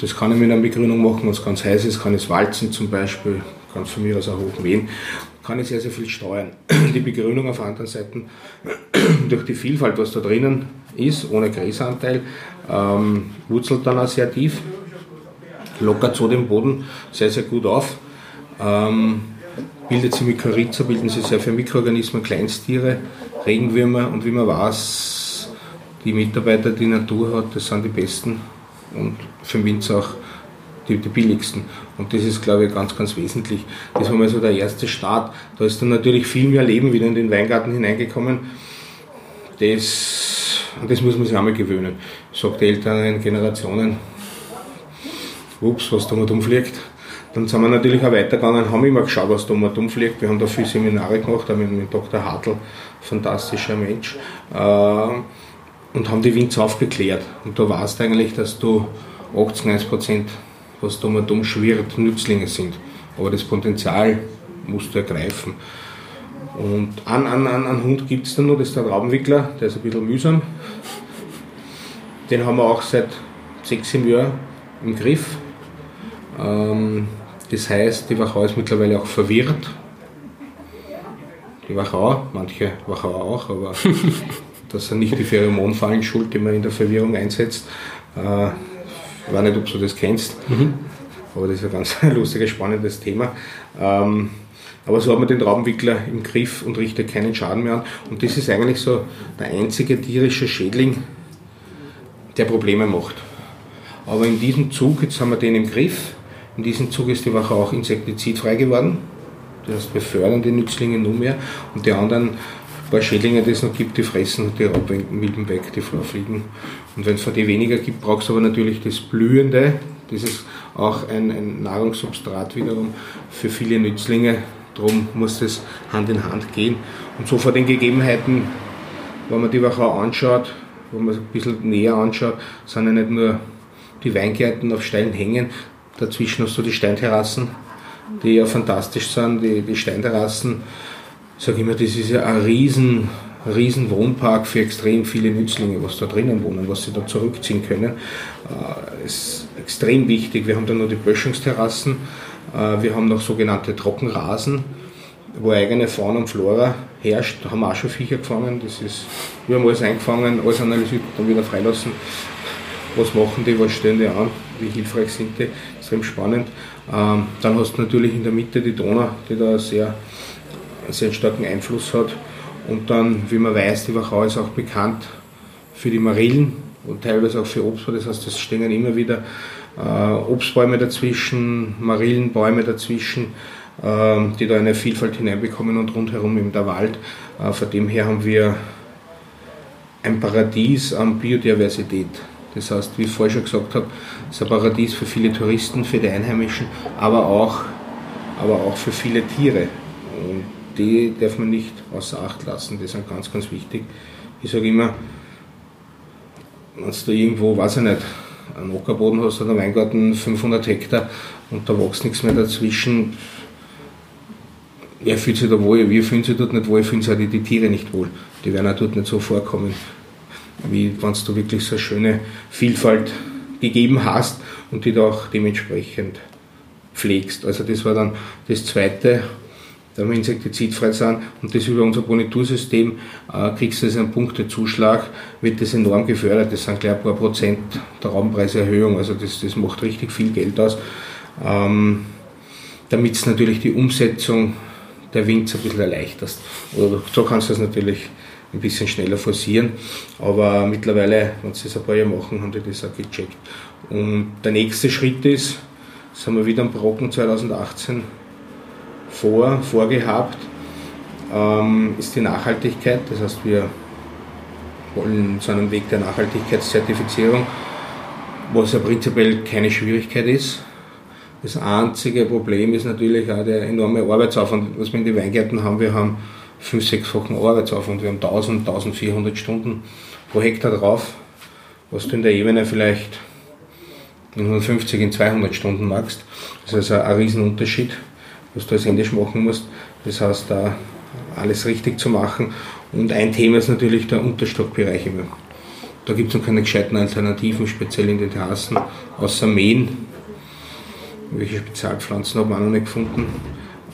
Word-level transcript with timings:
Das 0.00 0.16
kann 0.16 0.30
ich 0.30 0.38
mit 0.38 0.50
einer 0.50 0.60
Begrünung 0.60 1.02
machen, 1.02 1.22
wenn 1.24 1.30
es 1.30 1.44
ganz 1.44 1.64
heiß 1.64 1.84
ist, 1.84 2.00
kann 2.00 2.14
es 2.14 2.30
walzen 2.30 2.70
zum 2.70 2.88
Beispiel, 2.88 3.42
kann 3.74 3.82
es 3.82 3.90
von 3.90 4.04
mir 4.04 4.16
aus 4.16 4.28
auch 4.28 4.38
hochmähen, 4.38 4.88
kann 5.42 5.58
ich 5.58 5.66
sehr, 5.66 5.80
sehr 5.80 5.90
viel 5.90 6.08
steuern. 6.08 6.52
Die 6.94 7.00
Begrünung 7.00 7.48
auf 7.48 7.60
anderen 7.60 7.88
Seiten, 7.88 8.26
durch 9.28 9.44
die 9.44 9.54
Vielfalt, 9.54 9.98
was 9.98 10.12
da 10.12 10.20
drinnen 10.20 10.66
ist, 10.96 11.28
ohne 11.30 11.50
Gräseranteil, 11.50 12.22
ähm, 12.70 13.30
wurzelt 13.48 13.84
dann 13.84 13.98
auch 13.98 14.06
sehr 14.06 14.30
tief, 14.30 14.60
lockert 15.80 16.14
so 16.14 16.28
den 16.28 16.46
Boden 16.46 16.84
sehr, 17.10 17.30
sehr 17.30 17.44
gut 17.44 17.66
auf. 17.66 17.96
Ähm, 18.60 19.22
bildet 19.88 20.14
sie 20.14 20.24
Mykorrhiza, 20.24 20.84
bilden 20.84 21.08
sie 21.08 21.22
sehr 21.22 21.40
viele 21.40 21.56
Mikroorganismen, 21.56 22.22
Kleinstiere, 22.22 22.98
Regenwürmer 23.46 24.10
und 24.12 24.24
wie 24.24 24.30
man 24.30 24.46
weiß, 24.46 25.50
die 26.04 26.12
Mitarbeiter, 26.12 26.70
die 26.70 26.86
Natur 26.86 27.36
hat, 27.36 27.54
das 27.54 27.66
sind 27.66 27.84
die 27.84 27.88
besten 27.88 28.40
und 28.94 29.16
für 29.42 29.58
den 29.58 29.66
Winzer 29.66 29.98
auch 29.98 30.10
die, 30.88 30.96
die, 30.98 31.08
billigsten. 31.08 31.64
Und 31.98 32.12
das 32.12 32.22
ist, 32.22 32.42
glaube 32.42 32.66
ich, 32.66 32.74
ganz, 32.74 32.96
ganz 32.96 33.16
wesentlich. 33.16 33.64
Das 33.94 34.08
war 34.08 34.16
mal 34.16 34.28
so 34.28 34.40
der 34.40 34.52
erste 34.52 34.88
Start. 34.88 35.34
Da 35.58 35.66
ist 35.66 35.82
dann 35.82 35.90
natürlich 35.90 36.26
viel 36.26 36.48
mehr 36.48 36.62
Leben 36.62 36.92
wieder 36.92 37.06
in 37.06 37.14
den 37.14 37.30
Weingarten 37.30 37.72
hineingekommen. 37.72 38.40
Das, 39.60 40.60
das 40.88 41.02
muss 41.02 41.16
man 41.18 41.26
sich 41.26 41.36
einmal 41.36 41.52
gewöhnen. 41.52 41.96
Sagt 42.32 42.60
die 42.60 42.66
älteren 42.66 43.20
Generationen, 43.20 43.98
ups, 45.60 45.92
was 45.92 46.06
da 46.06 46.14
mal 46.14 46.30
umfliegt. 46.30 46.74
Dann 47.34 47.46
sind 47.46 47.60
wir 47.60 47.68
natürlich 47.68 48.04
auch 48.04 48.12
weitergegangen, 48.12 48.70
haben 48.70 48.84
immer 48.84 49.02
geschaut, 49.02 49.28
was 49.28 49.46
da 49.46 49.54
mal 49.54 49.70
umfliegt. 49.70 50.20
Wir 50.20 50.28
haben 50.28 50.38
da 50.38 50.46
viele 50.46 50.66
Seminare 50.66 51.20
gemacht, 51.20 51.48
mit, 51.50 51.70
mit 51.70 51.92
Dr. 51.92 52.24
Hartl, 52.24 52.54
fantastischer 53.00 53.76
Mensch, 53.76 54.16
äh, 54.52 54.58
und 55.94 56.10
haben 56.10 56.22
die 56.22 56.34
Winzer 56.34 56.64
aufgeklärt. 56.64 57.22
Und 57.44 57.58
da 57.58 57.68
du 58.00 58.04
eigentlich, 58.04 58.34
dass 58.34 58.58
du 58.58 58.86
80, 59.36 59.66
90 59.66 59.88
Prozent, 59.88 60.30
was 60.80 61.00
da 61.00 61.08
mal 61.08 61.22
dumm 61.22 61.44
schwirrt, 61.44 61.98
Nützlinge 61.98 62.46
sind. 62.46 62.74
Aber 63.18 63.30
das 63.30 63.44
Potenzial 63.44 64.18
musst 64.66 64.94
du 64.94 64.98
ergreifen. 64.98 65.54
Und 66.56 66.94
einen, 67.04 67.26
einen, 67.26 67.66
einen 67.66 67.84
Hund 67.84 68.08
gibt 68.08 68.26
es 68.26 68.36
dann 68.36 68.46
noch, 68.46 68.58
das 68.58 68.68
ist 68.68 68.76
der 68.76 68.86
Raubenwickler, 68.86 69.50
der 69.60 69.68
ist 69.68 69.76
ein 69.76 69.82
bisschen 69.82 70.06
mühsam. 70.06 70.42
Den 72.30 72.44
haben 72.44 72.56
wir 72.56 72.64
auch 72.64 72.82
seit 72.82 73.08
sechs, 73.62 73.90
sieben 73.90 74.08
Jahren 74.08 74.32
im 74.84 74.96
Griff. 74.96 75.36
Ähm, 76.38 77.08
das 77.50 77.70
heißt, 77.70 78.10
die 78.10 78.18
Wachau 78.18 78.44
ist 78.44 78.56
mittlerweile 78.56 79.00
auch 79.00 79.06
verwirrt. 79.06 79.70
Die 81.68 81.76
Wachau, 81.76 82.26
manche 82.32 82.72
Wachau 82.86 83.14
auch, 83.14 83.50
aber 83.50 83.74
das 84.68 84.88
sind 84.88 85.00
nicht 85.00 85.18
die 85.18 85.24
Pheromonfallen 85.24 86.02
schuld, 86.02 86.32
die 86.32 86.38
man 86.38 86.54
in 86.54 86.62
der 86.62 86.70
Verwirrung 86.70 87.16
einsetzt. 87.16 87.66
Äh, 88.16 88.48
ich 89.26 89.34
weiß 89.34 89.42
nicht, 89.42 89.56
ob 89.56 89.64
du 89.66 89.78
das 89.78 89.94
kennst, 89.94 90.36
mhm. 90.48 90.74
aber 91.34 91.48
das 91.48 91.56
ist 91.56 91.64
ein 91.64 91.72
ganz 91.72 91.96
lustiges, 92.14 92.50
spannendes 92.50 93.00
Thema. 93.00 93.32
Ähm, 93.78 94.30
aber 94.86 95.02
so 95.02 95.12
hat 95.12 95.18
man 95.18 95.28
den 95.28 95.42
Raubenwickler 95.42 95.98
im 96.06 96.22
Griff 96.22 96.62
und 96.62 96.78
richtet 96.78 97.12
keinen 97.12 97.34
Schaden 97.34 97.62
mehr 97.62 97.74
an. 97.74 97.82
Und 98.08 98.22
das 98.22 98.38
ist 98.38 98.48
eigentlich 98.48 98.80
so 98.80 99.04
der 99.38 99.48
einzige 99.48 100.00
tierische 100.00 100.48
Schädling, 100.48 101.02
der 102.38 102.46
Probleme 102.46 102.86
macht. 102.86 103.16
Aber 104.06 104.26
in 104.26 104.40
diesem 104.40 104.70
Zug, 104.70 105.02
jetzt 105.02 105.20
haben 105.20 105.28
wir 105.28 105.36
den 105.36 105.54
im 105.54 105.70
Griff, 105.70 106.14
in 106.58 106.64
diesem 106.64 106.90
Zug 106.90 107.08
ist 107.08 107.24
die 107.24 107.32
Wache 107.32 107.54
auch 107.54 107.72
insektizidfrei 107.72 108.56
geworden. 108.56 108.98
Das 109.66 109.76
heißt, 109.76 109.94
wir 109.94 110.00
fördern 110.00 110.42
die 110.42 110.50
Nützlinge 110.50 110.98
nur 110.98 111.14
mehr 111.14 111.36
und 111.74 111.86
die 111.86 111.92
anderen 111.92 112.30
paar 112.90 113.02
Schädlinge, 113.02 113.42
die 113.42 113.50
es 113.50 113.62
noch 113.62 113.72
gibt, 113.72 113.96
die 113.96 114.02
fressen 114.02 114.52
die 114.58 114.64
Raubmilben 114.64 115.48
weg, 115.48 115.72
die 115.74 115.80
Florfliegen. 115.80 116.42
Und 116.96 117.06
wenn 117.06 117.14
es 117.14 117.22
von 117.22 117.34
die 117.34 117.46
weniger 117.46 117.76
gibt, 117.76 118.00
brauchst 118.00 118.28
du 118.28 118.32
aber 118.32 118.40
natürlich 118.40 118.82
das 118.82 118.98
Blühende. 118.98 119.74
Das 120.10 120.22
ist 120.22 120.44
auch 120.74 121.08
ein, 121.08 121.30
ein 121.30 121.62
Nahrungssubstrat 121.62 122.56
wiederum 122.56 122.94
für 123.30 123.48
viele 123.48 123.78
Nützlinge. 123.78 124.38
Darum 124.74 125.08
muss 125.14 125.40
das 125.40 125.62
Hand 125.92 126.08
in 126.08 126.24
Hand 126.24 126.52
gehen. 126.54 126.76
Und 127.18 127.28
so 127.28 127.36
vor 127.36 127.52
den 127.52 127.66
Gegebenheiten, 127.66 128.42
wenn 129.28 129.40
man 129.40 129.50
die 129.50 129.62
Wachau 129.62 130.00
anschaut, 130.00 130.54
wenn 130.92 131.04
man 131.04 131.14
es 131.14 131.20
ein 131.20 131.26
bisschen 131.32 131.68
näher 131.68 131.94
anschaut, 131.94 132.34
sind 132.64 132.86
ja 132.86 132.92
nicht 132.92 133.10
nur 133.10 133.40
die 134.02 134.14
Weingärten 134.14 134.72
auf 134.72 134.82
steilen 134.82 135.12
Hängen, 135.12 135.50
Dazwischen 135.98 136.44
hast 136.44 136.56
du 136.56 136.62
die 136.62 136.72
Steinterrassen, 136.72 137.48
die 138.22 138.34
ja 138.34 138.46
fantastisch 138.46 139.08
sind. 139.08 139.42
Die, 139.42 139.62
die 139.62 139.76
Steinterrassen, 139.76 140.62
ich 141.38 141.44
sage 141.44 141.60
immer, 141.60 141.72
das 141.72 141.96
ist 141.96 142.10
ja 142.10 142.24
ein 142.24 142.42
riesen, 142.42 143.08
riesen 143.46 143.90
Wohnpark 143.90 144.46
für 144.46 144.60
extrem 144.60 145.04
viele 145.04 145.30
Nützlinge, 145.30 145.82
was 145.82 145.98
da 145.98 146.06
drinnen 146.06 146.42
wohnen, 146.44 146.68
was 146.68 146.84
sie 146.84 146.92
da 146.92 147.06
zurückziehen 147.06 147.66
können. 147.66 147.94
Äh, 148.48 149.06
ist 149.06 149.48
extrem 149.58 150.08
wichtig. 150.08 150.46
Wir 150.46 150.56
haben 150.56 150.66
da 150.66 150.74
nur 150.74 150.88
die 150.88 150.94
Böschungsterrassen, 150.94 151.96
äh, 152.54 152.82
wir 152.82 152.94
haben 152.94 153.08
noch 153.08 153.20
sogenannte 153.20 153.74
Trockenrasen, 153.74 154.64
wo 155.40 155.50
eigene 155.50 155.88
Fauna 155.88 156.20
und 156.20 156.28
Flora 156.28 156.74
herrscht. 157.02 157.38
Da 157.42 157.50
haben 157.50 157.60
wir 157.60 157.70
auch 157.70 157.74
schon 157.74 157.90
Viecher 157.90 158.18
gefangen. 158.18 158.60
Das 158.62 158.80
ist, 158.80 159.06
wir 159.46 159.56
haben 159.56 159.66
alles 159.66 159.82
eingefangen, 159.82 160.40
alles 160.40 160.60
analysiert, 160.60 161.02
dann 161.16 161.28
wieder 161.28 161.42
freilassen. 161.42 161.92
Was 162.96 163.14
machen 163.14 163.44
die, 163.44 163.58
was 163.58 163.72
stellen 163.72 163.98
die 163.98 164.06
an, 164.06 164.30
wie 164.60 164.68
hilfreich 164.68 165.12
sind 165.12 165.38
die, 165.38 165.48
extrem 165.88 166.02
spannend. 166.02 166.48
Ähm, 166.92 167.24
dann 167.40 167.58
hast 167.58 167.76
du 167.76 167.82
natürlich 167.82 168.14
in 168.14 168.22
der 168.22 168.32
Mitte 168.32 168.60
die 168.60 168.74
Donau, 168.74 169.10
die 169.28 169.36
da 169.36 169.58
sehr, 169.58 169.94
sehr 170.90 171.12
starken 171.12 171.46
Einfluss 171.46 171.94
hat. 171.94 172.14
Und 172.68 172.90
dann, 172.90 173.22
wie 173.30 173.38
man 173.38 173.54
weiß, 173.54 173.86
die 173.86 173.94
Wachau 173.94 174.24
ist 174.24 174.36
auch 174.36 174.48
bekannt 174.48 175.06
für 175.74 175.90
die 175.90 175.98
Marillen 175.98 176.52
und 176.86 177.02
teilweise 177.02 177.40
auch 177.40 177.46
für 177.46 177.64
Obstbäume. 177.64 177.98
Das 177.98 178.06
heißt, 178.06 178.26
es 178.26 178.38
stehen 178.38 178.70
immer 178.70 178.94
wieder 178.94 179.24
äh, 179.78 179.80
Obstbäume 179.80 180.76
dazwischen, 180.76 181.74
Marillenbäume 181.80 182.64
dazwischen, 182.64 183.28
äh, 183.82 184.16
die 184.38 184.46
da 184.46 184.56
eine 184.56 184.74
Vielfalt 184.74 185.16
hineinbekommen 185.16 185.78
und 185.78 185.94
rundherum 185.94 186.36
eben 186.36 186.52
der 186.52 186.66
Wald. 186.66 186.98
Äh, 187.40 187.52
von 187.52 187.70
dem 187.70 187.88
her 187.88 188.04
haben 188.04 188.24
wir 188.24 188.56
ein 190.02 190.20
Paradies 190.20 190.92
an 190.92 191.18
Biodiversität. 191.18 192.08
Das 192.58 192.72
heißt, 192.72 192.98
wie 192.98 193.02
ich 193.02 193.10
vorher 193.10 193.32
schon 193.32 193.44
gesagt 193.44 193.72
habe, 193.76 193.86
es 194.28 194.36
ist 194.36 194.42
ein 194.42 194.48
Paradies 194.48 194.92
für 194.92 195.06
viele 195.06 195.32
Touristen, 195.32 195.84
für 195.84 195.98
die 195.98 196.08
Einheimischen, 196.08 196.66
aber 196.98 197.24
auch, 197.24 197.60
aber 198.42 198.54
auch 198.54 198.76
für 198.76 198.90
viele 198.90 199.22
Tiere. 199.24 199.68
Und 200.28 200.42
die 200.76 201.14
darf 201.20 201.38
man 201.38 201.50
nicht 201.50 201.72
außer 201.94 202.20
Acht 202.20 202.44
lassen. 202.46 202.78
Die 202.80 202.88
sind 202.88 203.08
ganz, 203.08 203.32
ganz 203.32 203.50
wichtig. 203.52 203.84
Ich 204.42 204.50
sage 204.50 204.66
immer, 204.66 204.94
wenn 206.74 206.92
du 207.06 207.12
irgendwo, 207.12 207.56
weiß 207.56 207.76
ich 207.76 207.82
nicht, 207.84 208.02
einen 208.56 208.74
Ockerboden 208.74 209.22
hast 209.22 209.40
oder 209.40 209.50
einen 209.50 209.60
Weingarten, 209.60 210.14
500 210.14 210.66
Hektar 210.66 211.10
und 211.52 211.68
da 211.68 211.78
wächst 211.78 212.04
nichts 212.04 212.24
mehr 212.24 212.32
dazwischen, 212.32 213.16
wer 214.98 215.16
fühlt 215.16 215.36
sich 215.36 215.48
da 215.48 215.62
wohl, 215.62 215.88
wir 215.88 216.02
fühlen 216.02 216.24
sich 216.24 216.36
dort 216.36 216.52
nicht 216.52 216.66
wohl, 216.66 216.82
fühlen 216.82 217.02
sich 217.02 217.12
auch 217.12 217.18
die, 217.18 217.28
die 217.28 217.42
Tiere 217.42 217.70
nicht 217.70 217.92
wohl. 217.92 218.08
Die 218.44 218.52
werden 218.52 218.66
auch 218.66 218.76
dort 218.76 218.96
nicht 218.96 219.06
so 219.06 219.20
vorkommen, 219.20 219.74
wie 220.70 220.92
wenn 221.00 221.12
du 221.12 221.36
wirklich 221.36 221.64
so 221.64 221.76
eine 221.76 221.80
schöne 221.80 222.20
Vielfalt 222.50 223.12
gegeben 223.60 224.04
hast 224.04 224.40
und 224.70 224.84
die 224.84 224.92
da 224.92 225.02
auch 225.02 225.28
dementsprechend 225.28 226.20
pflegst. 226.94 227.44
Also 227.44 227.64
das 227.64 227.84
war 227.84 227.94
dann 227.94 228.12
das 228.48 228.66
Zweite, 228.66 229.22
da 229.94 230.04
wir 230.04 230.14
insektizidfrei 230.14 230.92
sind 230.92 231.18
und 231.42 231.54
das 231.54 231.66
über 231.66 231.82
unser 231.82 232.02
Bonitursystem 232.02 232.98
äh, 233.32 233.50
kriegst 233.56 233.82
du 233.82 233.86
also 233.86 234.00
einen 234.00 234.12
Punktezuschlag, 234.12 235.10
wird 235.40 235.60
das 235.60 235.74
enorm 235.74 236.06
gefördert. 236.06 236.52
Das 236.52 236.64
sind 236.64 236.80
gleich 236.80 236.94
ein 236.94 237.02
paar 237.02 237.14
Prozent 237.14 237.58
der 238.02 238.10
Raumpreiserhöhung, 238.10 238.96
also 238.96 239.14
das, 239.14 239.40
das 239.40 239.56
macht 239.56 239.82
richtig 239.82 240.12
viel 240.12 240.30
Geld 240.30 240.58
aus. 240.60 240.78
Ähm, 241.44 242.06
damit 242.90 243.14
es 243.14 243.26
natürlich 243.26 243.60
die 243.60 243.72
Umsetzung 243.72 244.54
der 245.14 245.26
Winzer 245.26 245.58
ein 245.58 245.62
bisschen 245.62 245.80
erleichterst. 245.80 246.40
Oder 246.76 247.02
so 247.12 247.24
kannst 247.24 247.48
du 247.48 247.54
es 247.54 247.58
natürlich 247.58 248.08
ein 248.52 248.60
bisschen 248.60 248.88
schneller 248.88 249.16
forcieren. 249.16 249.72
Aber 250.18 250.66
mittlerweile, 250.66 251.32
wenn 251.42 251.54
sie 251.54 251.64
das 251.64 251.76
ein 251.76 251.84
paar 251.84 251.94
Jahre 251.94 252.08
machen, 252.08 252.40
haben 252.40 252.52
die 252.52 252.60
das 252.60 252.84
auch 252.84 252.96
gecheckt. 252.96 253.36
Und 253.90 254.32
der 254.44 254.52
nächste 254.52 254.90
Schritt 254.90 255.24
ist, 255.24 255.58
das 256.14 256.26
haben 256.26 256.36
wir 256.36 256.46
wieder 256.46 256.62
am 256.62 256.70
Brocken 256.70 257.12
2018 257.12 258.02
vor, 259.10 259.60
vorgehabt, 259.62 260.38
ähm, 261.34 261.94
ist 261.98 262.16
die 262.16 262.20
Nachhaltigkeit. 262.20 263.00
Das 263.10 263.20
heißt, 263.20 263.44
wir 263.44 263.68
wollen 264.94 265.38
zu 265.40 265.52
einem 265.52 265.70
Weg 265.70 265.88
der 265.90 266.00
Nachhaltigkeitszertifizierung, 266.00 267.46
was 268.52 268.72
ja 268.72 268.78
prinzipiell 268.78 269.44
keine 269.44 269.70
Schwierigkeit 269.70 270.26
ist. 270.26 270.62
Das 271.42 271.56
einzige 271.56 272.24
Problem 272.24 272.74
ist 272.74 272.84
natürlich 272.84 273.30
auch 273.30 273.44
der 273.44 273.62
enorme 273.62 274.02
Arbeitsaufwand, 274.02 274.70
was 274.78 274.92
wir 274.92 274.98
in 274.98 275.06
den 275.06 275.16
Weingärten 275.16 275.62
haben. 275.62 275.78
Wir 275.78 275.94
haben 275.94 276.16
fünf, 276.60 276.86
sechsfachen 276.86 277.36
Arbeitsaufwand. 277.36 278.02
Wir 278.02 278.08
haben 278.08 278.16
1000, 278.16 278.68
1400 278.68 279.38
Stunden 279.38 279.82
pro 280.32 280.40
Hektar 280.42 280.72
drauf, 280.72 281.14
was 281.90 282.08
du 282.08 282.16
in 282.16 282.22
der 282.22 282.32
Ebene 282.32 282.64
vielleicht 282.64 283.18
in 284.36 284.42
150, 284.42 285.00
in 285.00 285.12
200 285.12 285.54
Stunden 285.54 285.86
machst. 285.86 286.24
Das 286.64 286.74
ist 286.74 286.92
also 286.92 287.02
ein 287.02 287.16
Riesenunterschied 287.16 287.96
was 288.54 288.66
du 288.66 288.74
als 288.74 288.86
Englisch 288.86 289.12
machen 289.12 289.44
musst. 289.44 289.64
Das 290.04 290.20
heißt, 290.20 290.46
da 290.48 290.74
alles 291.36 291.66
richtig 291.66 291.98
zu 291.98 292.10
machen. 292.10 292.52
Und 292.92 293.12
ein 293.12 293.32
Thema 293.32 293.58
ist 293.58 293.68
natürlich 293.68 294.06
der 294.06 294.20
Unterstockbereich 294.20 295.06
immer. 295.06 295.24
Da 296.06 296.14
gibt 296.14 296.28
es 296.28 296.34
noch 296.34 296.44
keine 296.44 296.62
gescheiten 296.62 296.96
Alternativen, 296.96 297.66
speziell 297.66 298.08
in 298.08 298.18
den 298.18 298.30
Terrassen, 298.30 298.78
außer 299.18 299.46
Mähen. 299.46 300.06
Welche 301.30 301.58
Spezialpflanzen 301.58 302.40
haben 302.40 302.50
wir 302.50 302.58
noch 302.58 302.70
nicht 302.70 302.86
gefunden. 302.86 303.26